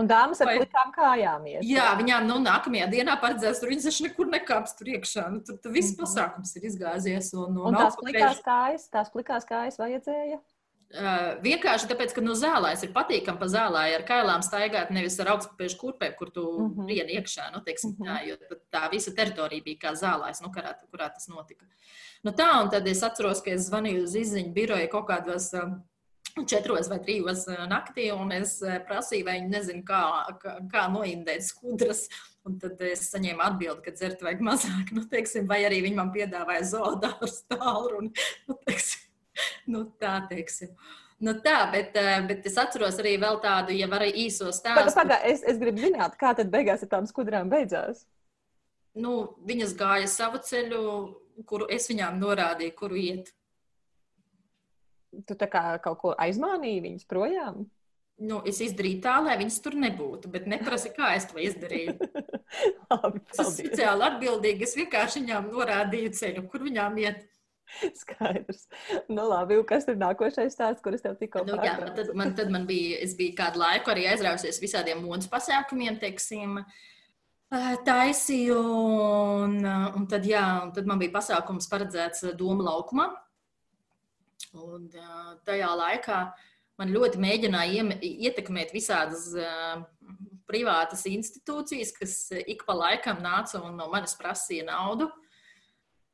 Un 0.00 0.08
dāmas 0.10 0.40
ar 0.44 0.52
plikām 0.54 0.94
kājām 0.94 1.48
iet. 1.50 1.66
Jā, 1.66 1.90
viņām 1.98 2.28
nu, 2.28 2.38
nākamajā 2.44 2.86
dienā 2.92 3.16
paredzēs, 3.20 3.60
tur 3.60 3.72
viņas 3.72 3.90
taču 3.90 4.06
nekur 4.08 4.30
nekāps 4.32 4.76
tur 4.78 4.92
iekšā. 4.94 5.26
Nu, 5.34 5.42
tur, 5.46 5.58
tur 5.60 5.74
viss 5.74 5.92
-hmm. 5.92 6.04
pasākums 6.04 6.56
ir 6.56 6.70
izgāzies. 6.70 7.34
Un, 7.36 7.58
un, 7.58 7.68
un 7.72 7.80
tās 7.82 7.98
plikās 8.00 8.40
kājas, 8.46 8.88
tās 8.92 9.12
plikās 9.12 9.48
kājas 9.48 9.80
vajadzēja? 9.80 10.40
Uh, 10.90 11.36
vienkārši 11.38 11.86
tāpēc, 11.86 12.10
ka 12.16 12.22
no 12.22 12.32
nu, 12.32 12.38
zālēs 12.38 12.80
ir 12.82 12.90
patīkami 12.90 13.38
pa 13.38 13.46
zālē 13.46 13.84
ar 13.94 14.02
kailām 14.08 14.42
staigāt, 14.42 14.88
nevis 14.90 15.20
ar 15.22 15.28
augstspēju 15.36 15.76
kurpēm, 15.78 16.16
kur 16.18 16.32
tu 16.34 16.42
uh 16.42 16.64
-huh. 16.66 16.88
rieni 16.88 17.14
iekšā. 17.20 17.52
Nu, 17.54 17.60
teiksim, 17.62 17.92
tā, 18.00 18.16
jo 18.26 18.34
tā 18.74 18.90
visa 18.90 19.14
teritorija 19.14 19.62
bija 19.62 19.78
kā 19.84 19.92
zālēs, 19.94 20.42
nu, 20.42 20.50
kurā, 20.50 20.74
kurā 20.90 21.08
tas 21.14 21.28
notika. 21.28 21.66
Nu, 22.24 22.32
tā, 22.32 22.50
un 22.62 22.70
tad 22.70 22.88
es 22.88 23.02
atceros, 23.02 23.40
ka 23.40 23.50
es 23.50 23.70
zvanīju 23.70 24.02
uz 24.02 24.14
izziņu 24.14 24.52
biroju 24.52 24.88
kaut 24.88 25.06
kādos. 25.08 25.52
Uh, 25.54 25.78
četros 26.46 26.88
vai 26.88 26.98
trijos 27.02 27.44
naktī, 27.68 28.10
un 28.14 28.32
es 28.32 28.58
prasīju, 28.88 29.26
vai 29.26 29.36
viņi 29.40 29.50
nezina, 29.50 29.82
kā, 29.86 30.02
kā, 30.42 30.56
kā 30.72 30.86
noindēt 30.92 31.44
skudras. 31.46 32.08
Un 32.48 32.56
tad 32.58 32.80
es 32.80 33.02
saņēmu 33.12 33.42
atbildi, 33.44 33.82
ka 33.84 33.92
dzert 33.92 34.22
vajag 34.24 34.40
mazāk, 34.40 34.92
nu, 34.96 35.04
teiksim, 35.10 35.46
vai 35.50 35.60
arī 35.68 35.82
viņi 35.84 35.98
man 35.98 36.12
piedāvāja 36.14 36.64
zoodāru 36.72 37.28
tālruni. 37.52 38.14
Nu, 38.48 38.56
teiksim, 38.64 39.09
nu, 39.72 39.84
tā 40.00 40.18
teiksim. 40.30 40.74
Nu 41.20 41.34
tā, 41.44 41.58
bet, 41.72 41.96
eh, 42.00 42.20
bet 42.24 42.46
es 42.48 42.56
atceros 42.56 42.96
arī 43.02 43.18
tādu, 43.20 43.74
ja 43.76 43.88
var 43.88 44.06
īso 44.08 44.48
stāstu. 44.56 44.94
Paga, 44.94 45.20
es, 45.28 45.42
es 45.42 45.58
gribu 45.60 45.82
zināt, 45.84 46.16
kā 46.16 46.32
tad 46.34 46.48
beigās 46.50 46.82
ar 46.82 46.88
tām 46.88 47.06
skudrām 47.06 47.50
beidzās. 47.52 48.06
Nu, 48.96 49.36
viņas 49.46 49.76
gāja 49.76 50.08
savu 50.08 50.40
ceļu, 50.42 50.80
kuru 51.46 51.68
es 51.70 51.88
viņām 51.90 52.16
norādīju, 52.18 52.76
kuru 52.78 52.96
iet. 52.96 53.34
Tu 55.26 55.34
tā 55.34 55.46
kā 55.50 55.76
kaut 55.82 55.98
ko 56.00 56.14
aizmānīji 56.18 56.82
viņas 56.86 57.06
projām? 57.10 57.66
Nu, 58.20 58.42
es 58.44 58.58
izdarīju 58.60 59.00
tā, 59.00 59.14
lai 59.24 59.38
viņas 59.40 59.56
tur 59.64 59.74
nebūtu, 59.80 60.28
bet 60.32 60.48
neprasa, 60.50 60.90
kā 60.92 61.14
es 61.16 61.24
to 61.30 61.40
izdarīju. 61.40 61.94
Labi, 62.90 63.22
es 63.24 63.38
esmu 63.38 63.54
speciāli 63.54 64.04
atbildīga. 64.10 64.66
Es 64.66 64.76
vienkārši 64.76 65.22
viņām 65.22 65.48
norādīju 65.54 66.12
ceļu, 66.18 66.44
kur 66.52 66.66
viņām 66.66 66.98
iet. 67.00 67.24
Skaidrs. 68.00 68.66
Nu, 69.08 69.24
labi, 69.30 69.58
kas 69.68 69.86
ir 69.90 69.98
nākošais 70.00 70.54
stāsts, 70.54 70.82
kurus 70.84 71.04
tev 71.04 71.16
tikko 71.20 71.44
nu, 71.46 71.56
jā, 71.64 71.76
tad 71.96 72.12
man, 72.18 72.34
tad 72.38 72.52
man 72.52 72.66
bija, 72.68 72.98
es 73.04 73.16
biju 73.18 73.36
kādu 73.38 73.62
laiku 73.62 73.92
arī 73.92 74.06
aizrausies 74.10 74.60
visādiem 74.62 75.02
mūnas 75.04 75.30
pasākumiem, 75.30 75.98
teiksim, 76.02 76.60
taisīju, 77.86 78.58
un, 79.46 79.56
un, 79.64 80.06
tad, 80.10 80.28
jā, 80.28 80.44
un 80.66 80.74
tad 80.76 80.90
man 80.90 81.00
bija 81.02 81.16
pasākums 81.18 81.68
paredzēts 81.70 82.30
Doma 82.38 82.68
laukumā. 82.70 83.10
Un 84.60 84.86
tajā 85.46 85.70
laikā 85.78 86.20
man 86.80 86.92
ļoti 86.94 87.20
mēģināja 87.22 87.84
ietekmēt 88.00 88.72
visādas 88.74 89.28
privātas 90.50 91.04
institūcijas, 91.06 91.92
kas 91.94 92.14
ik 92.40 92.64
pa 92.66 92.74
laikam 92.74 93.20
nāca 93.22 93.60
un 93.62 93.76
no 93.78 93.86
manis 93.92 94.16
prasīja 94.18 94.64
naudu. 94.66 95.06
Uh, 95.06 95.26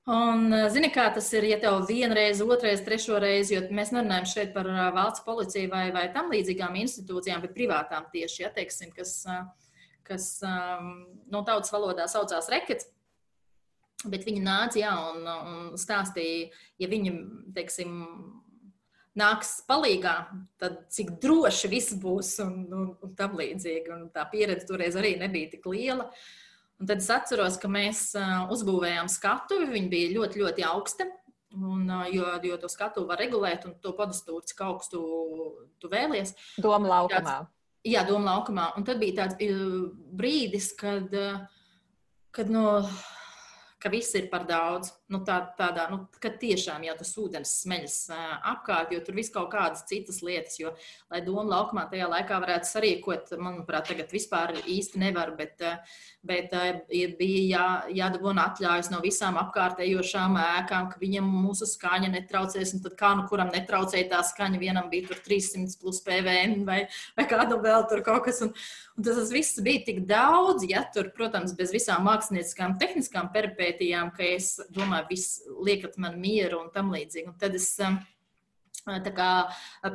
Un, 0.07 0.53
eh, 0.55 0.69
zini, 0.71 0.87
kā 0.95 1.09
tas 1.11 1.27
ir, 1.35 1.49
ja 1.51 1.57
tev 1.59 1.81
vienreiz, 1.89 2.39
otrreiz, 2.39 2.79
trešo 2.87 3.19
reizi, 3.19 3.57
jo 3.57 3.63
mēs 3.75 3.91
nerunājam 3.91 4.29
šeit 4.31 4.53
par 4.55 4.69
eh, 4.71 4.83
valsts 4.95 5.25
policiju 5.27 5.71
vai, 5.73 5.89
vai 5.95 6.05
tam 6.15 6.31
līdzīgām 6.31 6.79
institūcijām, 6.79 7.43
bet 7.43 7.57
privātām 7.57 8.07
tieši, 8.13 8.45
ja 8.45 8.53
teiksim, 8.55 8.93
kas, 8.95 9.17
eh, 9.27 9.41
kas 10.07 10.29
no 10.47 11.43
tautas 11.43 11.75
valodā 11.75 12.07
saucās 12.07 12.47
rekets. 12.53 12.87
Bet 14.07 14.23
viņi 14.23 14.45
nāca 14.45 14.79
jā, 14.79 14.95
un, 15.11 15.27
un 15.27 15.75
stāstīja, 15.81 16.53
ja 16.79 16.87
viņi, 16.87 17.17
teiksim, 17.57 17.97
nāks 19.19 19.57
palīdzīgā, 19.67 20.17
tad 20.63 20.85
cik 20.95 21.17
droši 21.19 21.73
viss 21.73 21.99
būs 21.99 22.37
un, 22.47 22.61
un, 22.71 22.89
un 23.03 23.19
tam 23.19 23.35
līdzīgi. 23.41 23.91
Un 23.91 24.11
tā 24.15 24.29
pieredze 24.31 24.69
toreiz 24.69 24.95
arī 24.95 25.17
nebija 25.19 25.57
tik 25.57 25.67
liela. 25.67 26.07
Uh, 26.07 26.46
Un 26.77 26.89
tad 26.89 27.01
es 27.01 27.09
atceros, 27.13 27.57
ka 27.61 27.71
mēs 27.73 28.11
uzbūvējām 28.53 29.09
skatuvi. 29.09 29.71
Viņa 29.73 29.93
bija 29.93 30.13
ļoti, 30.17 30.43
ļoti 30.43 30.67
augsta. 30.69 31.09
Un, 31.57 31.89
jo, 32.13 32.27
jo 32.45 32.57
to 32.61 32.69
skatu 32.69 33.07
var 33.09 33.21
regulēt, 33.23 33.65
un 33.65 33.79
to 33.81 33.95
podestūri, 33.97 34.45
cik 34.51 34.61
augstu 34.67 35.01
tu 35.81 35.89
vēlies. 35.89 36.35
Doma 36.61 36.91
laukumā. 36.91 37.23
Tāds, 37.23 37.53
jā, 37.89 38.03
doma 38.05 38.35
laukumā. 38.35 38.67
Un 38.77 38.85
tad 38.85 39.01
bija 39.01 39.23
tāds 39.23 39.41
brīdis, 40.21 40.75
kad, 40.77 41.17
kad 42.37 42.53
no 42.53 42.67
ka 43.81 43.93
viss 43.93 44.17
ir 44.19 44.29
par 44.33 44.47
daudz. 44.49 44.91
Nu, 45.07 45.21
tā, 45.23 45.37
tādā, 45.55 45.85
nu, 45.87 46.01
ka 46.19 46.33
tiešām 46.35 46.83
jau 46.83 46.95
tas 46.99 47.13
ūdens 47.23 47.51
smeļas 47.63 47.97
apkārt, 48.51 48.91
jo 48.91 48.99
tur 49.07 49.15
viss 49.15 49.31
kaut 49.31 49.53
kādas 49.53 49.85
citas 49.87 50.19
lietas. 50.27 50.57
Jo, 50.59 50.73
lai 51.13 51.21
doma 51.23 51.45
laukumā 51.53 51.85
tajā 51.93 52.09
laikā 52.11 52.41
varētu 52.43 52.67
sarīkot, 52.73 53.31
manuprāt, 53.39 53.87
tagad 53.87 54.11
vispār 54.11 54.57
īsti 54.65 54.99
nevar, 55.05 55.31
bet, 55.39 55.63
bet 56.27 56.57
bija 57.21 57.45
jā, 57.53 57.67
jādabūna 58.01 58.49
atļaujas 58.51 58.91
no 58.91 58.99
visām 59.05 59.39
apkārtējošām 59.45 60.41
ēkām, 60.43 60.91
ka 60.91 60.99
viņam 61.05 61.31
mūsu 61.47 61.71
skaņa 61.71 62.11
netraucēs. 62.17 62.75
Un 62.75 62.83
tad 62.89 62.99
kā 62.99 63.13
nu 63.15 63.29
kuram 63.31 63.55
netraucēja 63.55 64.11
tā 64.11 64.25
skaņa, 64.27 64.59
vienam 64.59 64.91
bija 64.91 65.13
tur 65.13 65.23
300 65.29 65.79
plus 65.79 66.03
PVN 66.03 66.67
vai, 66.67 66.83
vai 67.15 67.29
kādam 67.31 67.63
vēl 67.63 67.87
tur 67.87 68.03
kaut 68.11 68.27
kas. 68.27 68.43
Un, 68.43 68.51
Un 68.97 69.05
tas 69.05 69.29
viss 69.29 69.59
bija 69.61 69.83
tik 69.85 69.99
daudz, 70.09 70.63
ja 70.65 70.81
tur, 70.89 71.11
protams, 71.13 71.53
bez 71.57 71.69
visām 71.75 72.07
mākslinieckām, 72.09 72.79
tehniskām 72.81 73.27
peripētijām, 73.35 74.09
ka 74.17 74.25
es 74.25 74.55
domāju, 74.73 74.96
viss 75.09 75.41
liekat 75.67 75.97
man 76.01 76.21
mieru 76.21 76.61
un 76.65 76.71
tam 76.75 76.93
līdzīgi. 76.95 77.31
Un 77.31 77.39
tad 77.41 77.57
es 77.59 77.69
um, 77.85 77.99
kā, 78.87 79.31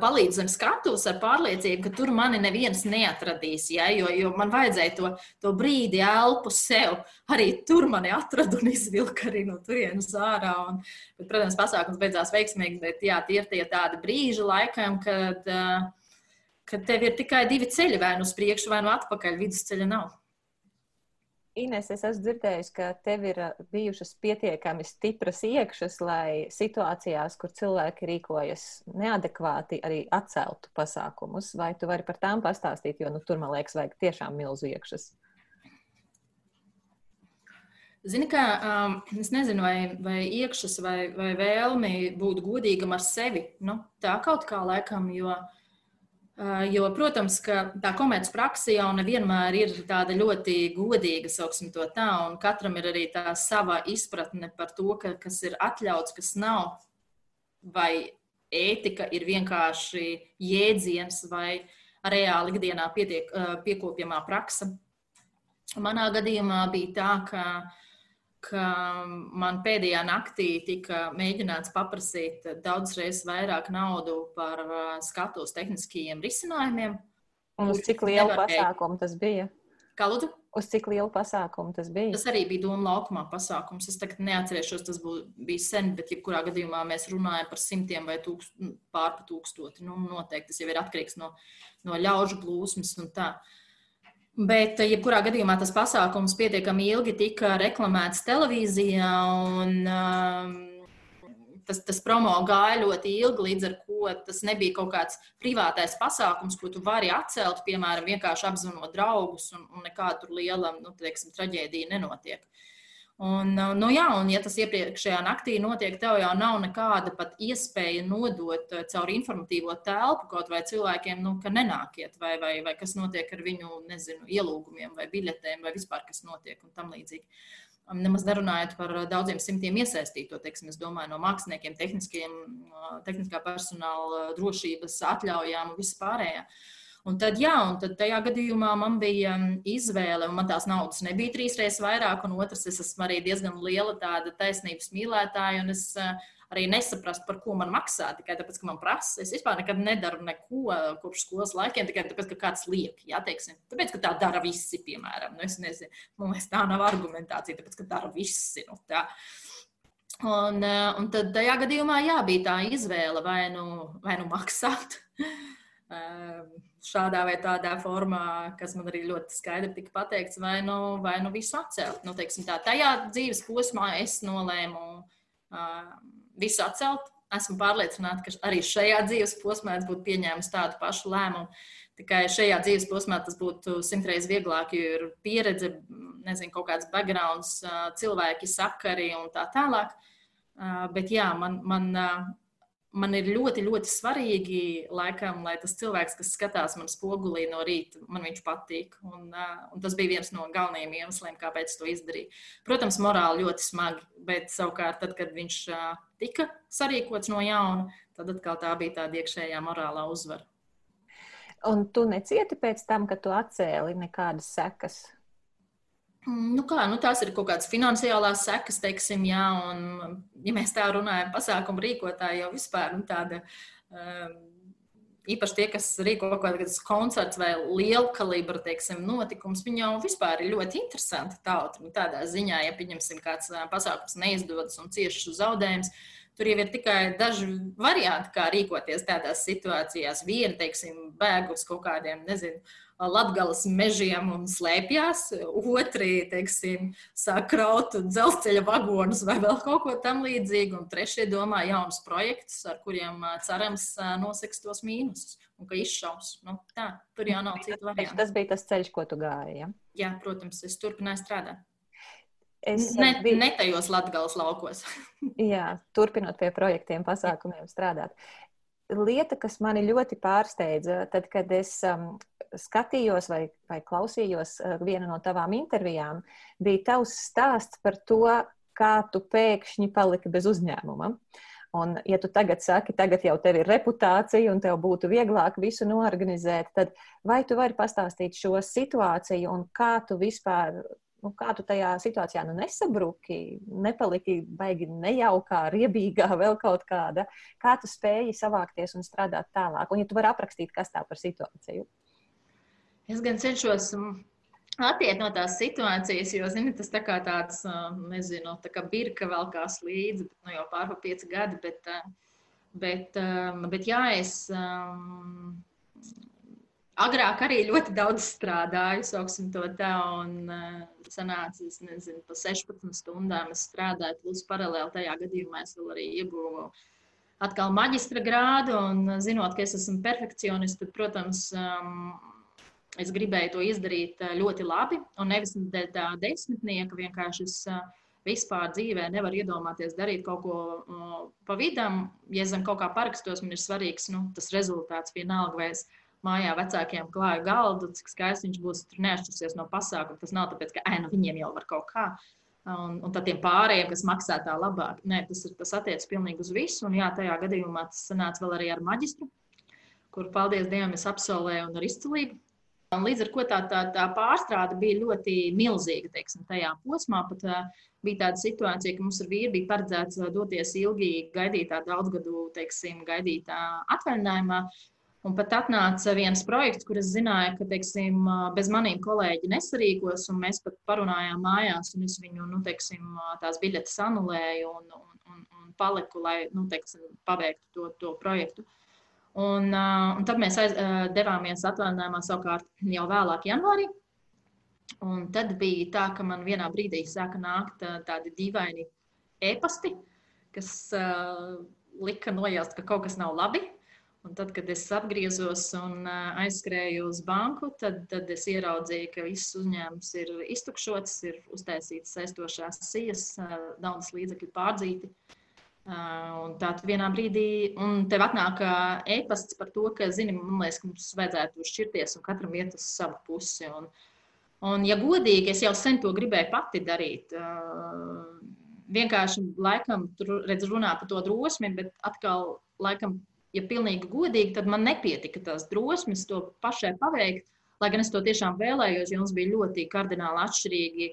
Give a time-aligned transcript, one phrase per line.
[0.00, 3.70] palīdzu zem skatuves ar pārliecību, ka tur mani neviens neatradīs.
[3.72, 7.00] Ja, jo, jo man vajadzēja to, to brīdi, elpu sev.
[7.32, 10.54] Arī tur mani atrada un izvilka arī no turienes ārā.
[10.68, 10.82] Un,
[11.18, 15.42] bet, protams, pasākums beidzās veiksmīgi, bet jā, tie ir tie tādi brīži laikam, kad.
[15.48, 15.90] Uh,
[16.72, 19.38] ka tev ir tikai divi ceļi, vai nu uz priekšu, vai nu atpakaļ.
[19.40, 20.12] Vidusceļa nav.
[21.52, 23.38] Ines, es esmu dzirdējusi, ka tev ir
[23.74, 31.50] bijušas pietiekami stipras iekšas, lai situācijās, kur cilvēki rīkojas neadekvāti, arī atceltu pasākumus.
[31.60, 35.10] Vai tu vari par tām pastāstīt, jo nu, tur, man liekas, vajag tiešām milzu iekšas?
[38.08, 43.44] Zini, kā um, es nezinu, vai, vai iekšas vai, vai vēlmi būt godīgam ar sevi.
[43.60, 45.61] Nu, tā kaut kā laikam, jo uh,
[46.72, 52.06] Jo, protams, ka tā komerces praksa jau nevienmēr ir tāda ļoti godīga, sauksim to tā,
[52.24, 56.78] un katram ir arī tā sava izpratne par to, ka, kas ir atļauts, kas nav,
[57.60, 58.16] vai
[58.48, 60.06] ētika ir vienkārši
[60.40, 61.66] jēdziens vai
[62.02, 63.28] reāli ikdienā pietiek,
[63.66, 64.72] piekopjamā praksa.
[65.76, 67.44] Manā gadījumā bija tā, ka
[68.42, 68.66] ka
[69.06, 76.98] man pēdējā naktī tika mēģināts paprasīt daudz reizes vairāk naudu par uh, skatuves tehniskajiem risinājumiem.
[77.62, 79.46] Un uz cik lielu pasākumu tas bija?
[79.98, 80.30] Kā lūdzu?
[80.56, 82.12] Uz cik lielu pasākumu tas bija?
[82.16, 83.86] Tas arī bija Doma laukumā pasākums.
[83.88, 88.18] Es tagad neatcerēšos, tas bū, bija sen, bet jebkurā gadījumā mēs runājam par simtiem vai
[88.24, 88.56] tūkst,
[88.92, 89.86] pārpa tūkstoti.
[89.86, 91.30] Nu, noteikti tas jau ir atkarīgs no,
[91.88, 93.34] no ļaužu plūsmas un tā.
[93.36, 93.61] Uh,
[94.32, 99.10] Bet, eh, jebkurā gadījumā, tas pasākums pietiekami ilgi tika reklamēts televīzijā,
[99.60, 100.54] un um,
[101.68, 106.56] tas, tas promo gāja ļoti ilgi, līdz ar to tas nebija kaut kāds privātais pasākums,
[106.56, 111.92] ko tu vari atcelt, piemēram, vienkārši apzvanot draugus, un, un nekāda liela nu, teiksim, traģēdija
[111.92, 112.40] nenotiek.
[113.22, 117.36] Un, uh, nu, jā, un, ja tas iepriekšējā naktī notiek, tev jau nav nekāda pat
[117.38, 122.74] iespēja nodot uh, caur informatīvo telpu kaut vai cilvēkiem, nu, ka nenākiet, vai, vai, vai
[122.80, 127.22] kas notiek ar viņu, nezinu, ielūgumiem vai biļetēm, vai vispār kas notiek un tam līdzīgi.
[127.86, 134.98] Um, nemaz nerunājot par uh, daudziem simtiem iesaistīto, teiksim, domāju, no māksliniekiem, tehniskā personāla, drošības
[135.14, 136.42] atļaujām un vispārējā.
[137.02, 141.02] Un tad, jā, un tad tajā gadījumā man bija um, izvēle, un man tās naudas
[141.02, 145.72] nebija trīs reizes vairāk, un otrs, es esmu arī diezgan liela tāda taisnības mīlētāja, un
[145.74, 146.12] es uh,
[146.52, 149.24] arī nesaprastu, par ko man maksā, tikai tāpēc, ka man prasa.
[149.24, 153.56] Es vispār nekad nedaru neko kopš skolas laikiem, tikai tāpēc, ka kāds liek, jā, teiksim,
[153.72, 155.34] tāpēc, ka tā dara visi, piemēram.
[155.38, 155.90] Nu, es nezinu,
[156.22, 158.62] man liekas, tā nav argumentācija, tāpēc, ka dara visi.
[158.68, 159.08] Nu, tā.
[160.22, 165.00] Un, uh, un tad tajā gadījumā jā, bija tā izvēle vai nu, vai nu maksāt.
[165.92, 166.52] Um,
[166.82, 171.30] šādā vai tādā formā, kas man arī ļoti skaidri tika pateikts, vai nu, vai nu
[171.34, 172.00] visu atcelt.
[172.06, 175.90] Nu, tā, tajā dzīves posmā es nolēmu uh,
[176.40, 177.10] visu atcelt.
[177.32, 181.62] Esmu pārliecināta, ka arī šajā dzīves posmā es būtu pieņēmis tādu pašu lēmumu.
[181.96, 185.74] Tikai šajā dzīves posmā tas būtu simtreiz vieglāk, jo ir pieredze,
[186.24, 187.58] nezinu, kaut kāds backgrounds,
[188.00, 189.92] cilvēki, sakari un tā tālāk.
[190.92, 191.88] Bet jā, man, man
[192.92, 194.60] man ir ļoti, ļoti svarīgi,
[194.92, 198.98] laikam, lai tas cilvēks, kas skatās man spogulī no rīta, man viņš patīk.
[199.08, 202.30] Un, un tas bija viens no galvenajiem iemesliem, kāpēc to izdarīju.
[202.68, 205.58] Protams, morāli ļoti smagi, bet savukārt, tad, kad viņš
[206.22, 210.44] tika sarīkots no jauna, tad atkal tā bija tāda iekšējā morālā uzvara.
[211.68, 215.04] Un tu necieti pēc tam, kad tu atcēli nekādas sekas
[216.26, 220.86] nu kā, nu tās ir kaut kādas finansiālās sekas, teiksim, jā, un, ja mēs tā
[220.94, 223.42] runājam, pasākumu rīkotāji jau vispār nu, tāda.
[223.92, 224.40] Um,
[225.30, 230.42] īpaši tie, kas rīko kaut kādas koncerts vai liela kalibra teiksim, notikums, viņi jau vispār
[230.42, 231.82] ir ļoti interesanti tauta.
[231.82, 235.92] Nu, tādā ziņā, ja pieņemsim, kāds pasākums neizdodas un cieši zaudējums,
[236.38, 237.46] tur jau ir tikai daži
[237.78, 240.24] varianti, kā rīkoties tādās situācijās.
[240.26, 242.58] Viena, teiksim, bēg uz kaut kādiem, nezinu,
[243.10, 250.22] Latgales mežiem un slēpjas, otri, teiksim, sāk kraut dzelzceļa vagonus vai vēl kaut ko tam
[250.26, 256.36] līdzīgu, un trešie domā jaunus projektus, ar kuriem cerams noseks tos mīnusus un ka izšaus.
[256.46, 258.18] Nu, tā, tur jau nav citu variantu.
[258.18, 259.70] Tas bija tas ceļš, ko tu gāji, ja?
[259.98, 261.62] Jā, protams, es turpināju strādāt.
[262.62, 263.40] Es ne, biju...
[263.40, 264.84] ne tajos latgāles laukos.
[265.52, 268.14] Jā, turpinot pie projektiem, pasākumiem strādāt.
[268.92, 272.16] Lieta, kas mani ļoti pārsteidza, tad, kad es um,
[272.58, 276.20] skatījos vai, vai klausījos uh, vienu no tavām intervijām,
[276.60, 278.26] bija tavs stāsts par to,
[278.76, 281.12] kā tu pēkšņi paliki bez uzņēmuma.
[281.72, 285.86] Un, ja tu tagad saki, tagad jau tev ir reputācija un tev būtu vieglāk visu
[285.88, 286.92] noorganizēt, tad
[287.24, 290.82] vai tu vari pastāstīt šo situāciju un kā tu vispār,
[291.22, 293.38] nu, kā tu tajā situācijā nu nesabruki,
[293.84, 297.26] nepaliki baigi nejaukā, riebīgā, vēl kaut kāda,
[297.62, 299.90] kā tu spēji savākties un strādāt tālāk?
[299.90, 301.86] Un, ja tu vari aprakstīt, kas tā par situāciju?
[303.10, 304.12] Es gan cenšos mm,
[304.88, 307.62] attiekt no tās situācijas, jo, zini, tas tā kā tāds,
[308.12, 311.90] nezinu, tā kā birka vēl kās līdzi, bet, nu, jau pārpa pieci gadi, bet,
[312.72, 313.18] bet,
[313.74, 314.48] bet jā, es
[317.00, 322.96] agrāk arī ļoti daudz strādāju, sauksim to tā, un uh, sanāca, es nezinu, pa 16
[322.96, 326.68] stundām es strādāju, plus paralēli tajā gadījumā es vēl arī ieguvu
[327.42, 332.12] atkal maģistra grādu, un zinot, ka es esmu perfekcionists, tad, protams, um,
[333.00, 335.56] es gribēju to izdarīt ļoti labi, un nevis
[335.96, 337.58] tā desmitnieka vienkārši es
[338.26, 341.16] vispār dzīvē nevaru iedomāties darīt kaut ko uh,
[341.48, 342.04] pa vidam.
[342.30, 345.86] Ja zem kaut kā parakstos, man ir svarīgs nu, tas rezultāts vienalga, vai es
[346.26, 348.84] mājā vecākiem klāju galdu, cik skaisti viņš būs.
[348.90, 350.20] Tur neatšķirsies no pasākuma.
[350.20, 352.06] Tas nav tāpēc, ka nu, viņiem jau var kaut kā.
[352.62, 356.44] Un, un tad tiem pārējiem, kas maksā tā labāk, Nē, tas, ir, tas attiecas pilnīgi
[356.44, 356.86] uz visu.
[356.86, 359.26] Un jā, tajā gadījumā tas sanāca vēl arī ar maģistru,
[360.14, 362.38] kur, paldies Dievam, es absolvēju un ar izcilību.
[362.92, 366.10] Un līdz ar to tā, tā, tā pārstrāde bija ļoti milzīga.
[366.12, 370.74] Teiksim, tajā posmā pat uh, bija tāda situācija, ka mums ar vīru bija paredzēts doties
[370.78, 373.58] ilgi gaidītā, daudzgadu teiksim, gaidītā
[373.96, 374.60] atvaļinājumā.
[375.22, 378.24] Un pat atnāca viens projekts, kur es zināju, ka teiksim,
[378.56, 383.04] bez maniem kolēģi nesarīkos, un mēs pat parunājām mājās, un es viņu nu, teiksim,
[383.42, 388.66] tās biļetes anulēju un, un, un, un paliku, lai nu, teiksim, pabeigtu to, to projektu.
[389.38, 390.74] Un, un tad mēs aiz,
[391.14, 393.86] devāmies atvaļinājumā savukārt jau vēlāk, janvārī.
[395.06, 398.84] Un tad bija tā, ka man vienā brīdī sāka nākt tādi dīvaini
[399.42, 399.94] e-pasti,
[400.54, 401.62] kas uh,
[402.02, 403.62] lika nojaust, ka kaut kas nav labi.
[404.22, 409.56] Un tad, kad es atgriezos un aizskrēju uz banku, tad, tad es ieraudzīju, ka viss
[409.58, 413.24] uzņēmums ir iztukšots, ir uztaisīts saistošās sijas,
[413.82, 415.10] naudas līdzekļi pārdzīti.
[415.90, 417.74] Un tā vienā brīdī,
[418.12, 418.62] tev atnāk
[419.10, 422.86] e-pasts par to, ka, zini, man liekas, ka mums vajadzētu šķirties un katram iet uz
[422.92, 423.66] savu pusi.
[423.66, 423.90] Un,
[424.70, 427.34] un ja godīgi, es jau sen to gribēju pati darīt.
[428.94, 433.18] Vienkārši laikam tur redz runā par to drosmi, bet atkal laikam
[433.56, 437.48] ja pilnīgi godīgi, tad man nepietika tās drosmes to pašai paveikt.
[437.82, 441.08] Lai gan es to tiešām vēlējos, jo mums bija ļoti kardināli atšķirīgi,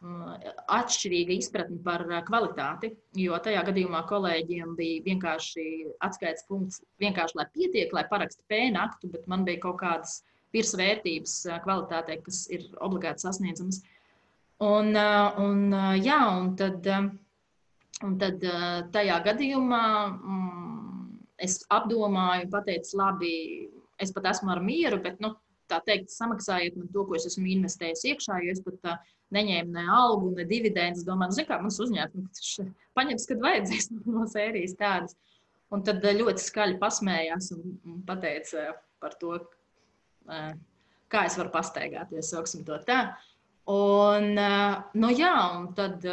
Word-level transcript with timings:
mm, 0.00 0.52
atšķirīga 0.72 1.34
izpratne 1.36 1.80
par 1.84 2.06
uh, 2.08 2.20
kvalitāti. 2.24 2.94
Jo 3.20 3.36
tajā 3.44 3.60
gadījumā 3.68 4.00
kolēģiem 4.08 4.72
bija 4.78 5.02
vienkārši 5.04 5.66
atskaites 6.06 6.46
punkts, 6.48 6.80
vienkārši 7.02 7.38
lai 7.40 7.48
pietiek, 7.52 7.92
lai 7.92 8.06
parakstu 8.08 8.40
pēnu 8.48 8.80
aktu, 8.86 9.12
bet 9.12 9.28
man 9.30 9.44
bija 9.44 9.66
kaut 9.66 9.82
kādas 9.84 10.22
virsvērtības 10.56 11.36
uh, 11.50 11.60
kvalitātei, 11.66 12.22
kas 12.24 12.46
ir 12.56 12.70
obligāti 12.80 13.26
sasniedzamas. 13.26 13.82
Un, 14.64 14.94
uh, 14.96 15.36
un, 15.44 15.76
jā, 16.00 16.20
un 16.40 16.54
tad, 16.56 16.88
un 18.00 18.18
tad 18.22 18.48
tajā 18.96 19.20
gadījumā. 19.28 19.84
Mm, 20.08 20.63
es 21.44 21.60
apdomāju, 21.72 22.50
pateicu, 22.52 22.96
labi, 23.00 23.34
es 24.02 24.12
pat 24.14 24.32
esmu 24.32 24.52
ar 24.54 24.62
mieru, 24.64 24.98
bet, 25.04 25.20
nu, 25.22 25.34
tā 25.70 25.78
teikt, 25.86 26.12
samaksājiet 26.12 26.76
man 26.76 26.90
to, 26.92 27.06
ko 27.08 27.16
es 27.16 27.28
esmu 27.30 27.46
investējis 27.54 28.04
iekšā, 28.10 28.40
jo 28.44 28.52
es 28.52 28.62
pat 28.64 28.90
uh, 28.90 29.12
neņēmu 29.34 29.74
ne 29.74 29.84
algu, 29.90 30.32
ne 30.36 30.46
dividendus. 30.48 31.04
Domāju, 31.06 31.38
nu, 31.38 31.46
kā 31.48 31.58
mums 31.62 31.80
uzņēmums 31.82 32.50
paņems, 32.96 33.28
kad 33.30 33.44
vajadzēs 33.44 33.90
no 34.14 34.26
sērijas 34.30 34.76
tādas. 34.80 35.16
Un 35.72 35.82
tad 35.86 36.04
ļoti 36.04 36.42
skaļi 36.44 36.78
pasmējās 36.82 37.50
un, 37.56 37.78
pateica 38.06 38.74
par 39.02 39.16
to, 39.20 39.38
kā 41.10 41.24
es 41.26 41.38
varu 41.40 41.50
pastaigāties, 41.54 42.30
sauksim 42.30 42.62
to 42.68 42.76
tā. 42.86 43.00
Un, 43.72 44.36
nu 45.00 45.10
jā, 45.16 45.34
un 45.56 45.70
tad, 45.76 46.04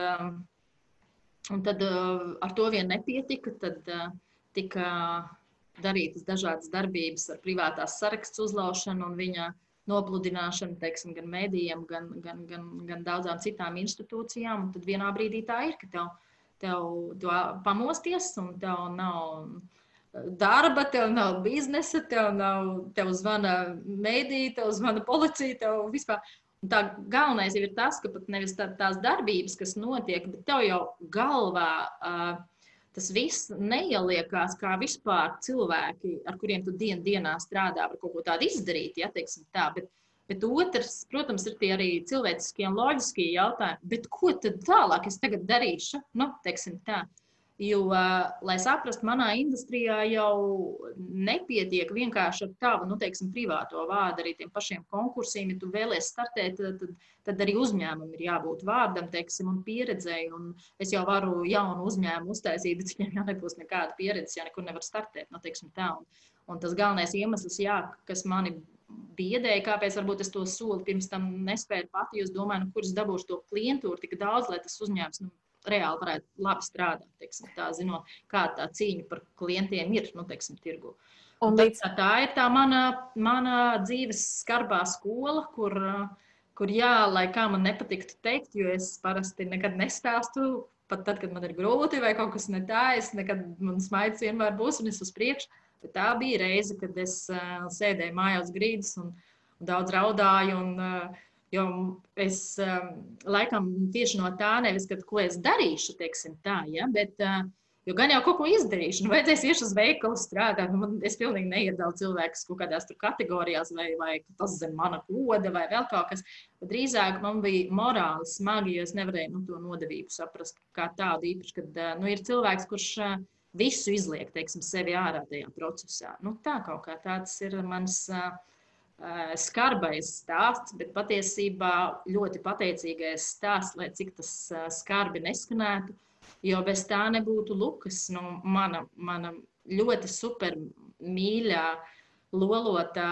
un 1.52 1.64
tad 1.68 1.84
ar 1.84 2.56
to 2.58 2.70
vien 2.74 2.90
nepietika. 2.90 3.54
Tad, 3.62 3.92
tika 4.58 4.88
darītas 5.82 6.26
dažādas 6.28 6.70
darbības 6.72 7.30
ar 7.34 7.42
privātās 7.44 7.98
sarakstu 8.02 8.46
uzlaušanu 8.46 9.08
un 9.08 9.18
viņa 9.20 9.52
nopludināšanu, 9.90 10.78
teiksim, 10.82 11.16
gan 11.18 11.30
mēdījiem, 11.32 11.86
gan, 11.90 12.10
gan, 12.24 12.44
gan, 12.50 12.68
gan 12.88 13.06
daudzām 13.08 13.42
citām 13.44 13.80
institūcijām. 13.82 14.68
Un 14.68 14.74
tad 14.76 14.86
vienā 14.88 15.10
brīdī 15.16 15.42
tā 15.48 15.64
ir, 15.72 15.78
ka 15.82 15.90
tev, 15.96 16.12
tev, 16.62 16.86
tev 17.22 17.62
pamosties 17.66 18.30
un 18.42 18.54
tev 18.62 18.86
nav 18.96 19.48
darba, 20.38 20.86
tev 20.92 21.10
nav 21.14 21.42
biznesa, 21.46 22.04
tev, 22.12 22.30
nav, 22.36 22.70
tev 22.96 23.12
zvana 23.18 23.56
mēdīja, 23.86 24.56
tev 24.60 24.72
zvana 24.78 25.04
policija, 25.08 25.60
tev 25.66 25.86
vispār. 25.94 26.22
Un 26.62 26.70
tā 26.70 26.82
galvenais 27.10 27.56
ir 27.58 27.72
tas, 27.74 27.98
ka 28.04 28.12
pat 28.14 28.28
nevis 28.30 28.54
tā, 28.54 28.68
tās 28.78 29.00
darbības, 29.02 29.56
kas 29.58 29.72
notiek, 29.82 30.28
bet 30.30 30.44
tev 30.46 30.62
jau 30.62 30.82
galvā 31.10 31.72
uh, 31.90 32.36
tas 32.96 33.08
viss 33.16 33.52
neieliekās 33.56 34.58
kā 34.60 34.76
vispār 34.82 35.38
cilvēki, 35.46 36.18
ar 36.28 36.38
kuriem 36.42 36.66
tu 36.66 36.74
dien, 36.76 37.02
dienā 37.04 37.38
strādā, 37.44 37.88
var 37.88 37.98
kaut 38.02 38.16
ko 38.16 38.24
tādu 38.26 38.48
izdarīt. 38.50 39.00
Ja, 39.00 39.12
tā, 39.14 39.70
bet, 39.76 39.88
bet 40.32 40.44
otrs, 40.48 41.02
protams, 41.12 41.48
ir 41.48 41.58
tie 41.62 41.72
arī 41.78 41.90
cilvēciskie 42.08 42.68
un 42.68 42.78
loģiskie 42.80 43.32
jautājumi. 43.32 43.92
Bet 43.96 44.12
ko 44.12 44.36
tad 44.44 44.60
tālāk 44.68 45.08
es 45.12 45.20
tagad 45.24 45.48
darīšu? 45.50 46.04
Nu, 46.20 46.34
teiksim, 46.46 46.82
tā. 46.88 47.06
Jo, 47.62 47.84
lai 48.42 48.56
saprastu, 48.58 49.06
manā 49.06 49.28
industrijā 49.38 50.00
jau 50.10 50.80
nepietiek 50.98 51.92
vienkārši 51.94 52.48
ar 52.48 52.54
tavu, 52.64 52.88
nu, 52.90 52.96
teiksim, 52.98 53.30
privāto 53.36 53.84
vārdu, 53.86 54.24
arī 54.24 54.32
tiem 54.40 54.50
pašiem 54.50 54.82
konkursiem. 54.90 55.52
Ja 55.54 55.60
tu 55.62 55.70
vēlēsies 55.70 56.10
startēt, 56.10 56.58
tad, 56.58 56.96
tad 57.28 57.44
arī 57.46 57.54
uzņēmumam 57.62 58.16
ir 58.18 58.24
jābūt 58.26 58.66
vārdam, 58.66 59.12
teiksim, 59.14 59.52
un 59.52 59.60
pieredzēji. 59.68 60.32
Un 60.34 60.48
es 60.82 60.96
jau 60.96 61.04
varu 61.06 61.44
jaunu 61.46 61.86
uzņēmumu 61.92 62.34
uztaisīt, 62.34 62.82
bet 62.82 62.96
viņiem 62.96 63.20
jau 63.20 63.28
nebūs 63.30 63.60
nekāda 63.60 63.94
pieredze, 64.00 64.40
ja 64.40 64.48
nekur 64.50 64.66
nevar 64.66 64.88
startēt. 64.88 65.30
Nu, 65.30 65.44
teiksim, 65.46 65.70
tā. 65.78 65.92
un, 66.00 66.26
un 66.50 66.64
tas 66.66 66.74
galvenais 66.74 67.14
iemesls, 67.20 67.60
jā, 67.62 67.78
kas 68.10 68.26
mani 68.26 68.56
biedēja, 69.22 69.62
kāpēc 69.70 70.02
varbūt 70.02 70.26
es 70.26 70.34
to 70.34 70.48
soli 70.50 70.82
pirms 70.88 71.14
tam 71.14 71.30
nespēju 71.46 71.92
pati, 71.94 72.26
es 72.26 72.34
domāju, 72.34 72.66
nu, 72.66 72.74
kurš 72.74 72.96
dabūšu 72.98 73.30
to 73.30 73.40
klientūru 73.54 74.02
tik 74.02 74.18
daudz, 74.18 74.50
lai 74.50 74.58
tas 74.66 74.82
uzņēmums 74.82 75.22
nu, 75.28 75.30
reāli 75.70 76.02
varētu 76.02 76.46
labi 76.46 76.66
strādāt, 76.66 77.08
teiksim, 77.22 77.50
tā, 77.58 77.70
zinot, 77.78 78.10
kāda 78.32 78.56
tā 78.58 78.68
cīņa 78.80 79.08
par 79.10 79.24
klientiem 79.40 79.94
ir, 79.98 80.10
nu, 80.18 80.26
teiksim, 80.30 80.58
tirgu. 80.64 80.96
Un 81.42 81.58
līdz... 81.58 81.82
tā, 81.84 81.94
tā 81.98 82.10
ir 82.26 82.34
tā 82.38 82.48
mana, 82.54 82.82
mana 83.18 83.56
dzīves 83.82 84.24
skarbā 84.42 84.84
skola, 84.90 85.48
kur, 85.56 85.78
kur 86.58 86.74
jā, 86.74 86.94
lai 87.10 87.28
kā 87.34 87.48
man 87.50 87.66
nepatiktu 87.66 88.20
teikt, 88.26 88.54
jo 88.58 88.70
es 88.70 88.94
parasti 89.02 89.48
nekad 89.50 89.78
nestāstu, 89.80 90.68
pat 90.92 91.06
tad, 91.08 91.22
kad 91.24 91.34
man 91.34 91.46
ir 91.48 91.56
grūti 91.58 92.02
vai 92.04 92.12
kaut 92.18 92.34
kas 92.36 92.50
ne 92.52 92.62
tā, 92.68 92.92
es 93.00 93.14
nekad, 93.18 93.46
man 93.64 93.80
smaids 93.82 94.22
vienmēr 94.22 94.58
būs 94.60 94.82
un 94.84 94.92
es 94.92 95.02
uz 95.04 95.14
priekšu. 95.16 95.50
Bet 95.82 95.96
tā 95.96 96.12
bija 96.20 96.44
reize, 96.44 96.76
kad 96.78 96.98
es 97.02 97.24
uh, 97.34 97.66
sēdēju 97.74 98.14
mājās 98.14 98.52
grīdas 98.54 98.92
un, 99.02 99.16
un 99.58 99.70
daudz 99.70 99.94
raudāju. 99.96 100.60
Un, 100.60 100.76
uh, 100.78 101.24
Jo 101.52 101.66
es 102.16 102.56
um, 102.64 102.92
laikam 103.28 103.66
tieši 103.92 104.22
no 104.22 104.30
tā 104.40 104.54
nevis, 104.64 104.86
kad, 104.88 105.02
ko 105.08 105.20
es 105.20 105.36
darīšu, 105.44 105.98
teiksim 106.00 106.38
tā, 106.46 106.62
ja, 106.72 106.86
bet 106.92 107.20
uh, 107.20 107.42
jo 107.86 107.96
gan 107.98 108.14
jau 108.14 108.22
kaut 108.24 108.38
ko 108.40 108.48
izdarīšu, 108.48 109.04
nu, 109.06 109.12
vajadzēs 109.12 109.44
iešu 109.50 109.66
uz 109.68 109.74
veikalu 109.76 110.20
strādāt. 110.20 110.72
Nu, 110.72 110.80
man, 110.84 110.94
es 111.08 111.18
pilnīgi 111.20 111.50
neiedalu 111.52 111.98
cilvēkus 112.00 112.46
kaut 112.48 112.62
kādās 112.62 112.88
tur 112.88 112.96
kategorijās, 113.02 113.74
vai, 113.76 113.90
vai 114.00 114.14
tas 114.40 114.56
zem 114.62 114.78
mana 114.78 115.02
koda, 115.10 115.52
vai 115.54 115.66
vēl 115.72 115.90
kaut 115.92 116.14
kas. 116.14 116.24
Drīzāk 116.64 117.20
man 117.26 117.42
bija 117.44 117.68
morāli 117.82 118.30
smagi, 118.32 118.78
jo 118.78 118.86
es 118.88 118.96
nevarēju 118.98 119.34
nu, 119.34 119.44
to 119.50 119.60
nodevību 119.60 120.14
saprast 120.14 120.62
kā 120.78 120.88
tādu 120.98 121.34
īpaši, 121.34 121.58
kad 121.58 121.82
uh, 121.84 121.92
nu, 122.00 122.08
ir 122.14 122.24
cilvēks, 122.28 122.70
kurš 122.72 122.88
uh, 123.02 123.18
visu 123.58 123.92
izliek, 123.92 124.32
teiksim, 124.32 124.64
sevi 124.64 124.96
ārā 124.96 125.26
tajā 125.28 125.52
procesā. 125.58 126.16
Nu, 126.24 126.38
tā 126.46 126.62
kaut 126.64 126.86
kā 126.88 126.96
tāds 127.04 127.36
ir 127.44 127.60
mans. 127.66 128.06
Uh, 128.14 128.32
skarbais 129.40 130.10
stāsts, 130.22 130.76
bet 130.78 130.94
patiesībā 130.94 131.74
ļoti 132.10 132.42
pateicīgais 132.46 133.32
stāsts, 133.36 133.78
lai 133.80 133.90
cik 133.98 134.14
tas 134.20 134.32
skarbi 134.82 135.24
neskanētu. 135.24 135.96
Jo 136.46 136.62
bez 136.66 136.86
tā 136.90 137.08
nebūtu 137.14 137.56
Lukas, 137.58 138.06
nu, 138.14 138.22
mana, 138.44 138.84
mana 138.96 139.34
ļoti 139.70 140.10
super 140.10 140.56
mīļā, 141.02 141.66
lolotā, 142.32 143.10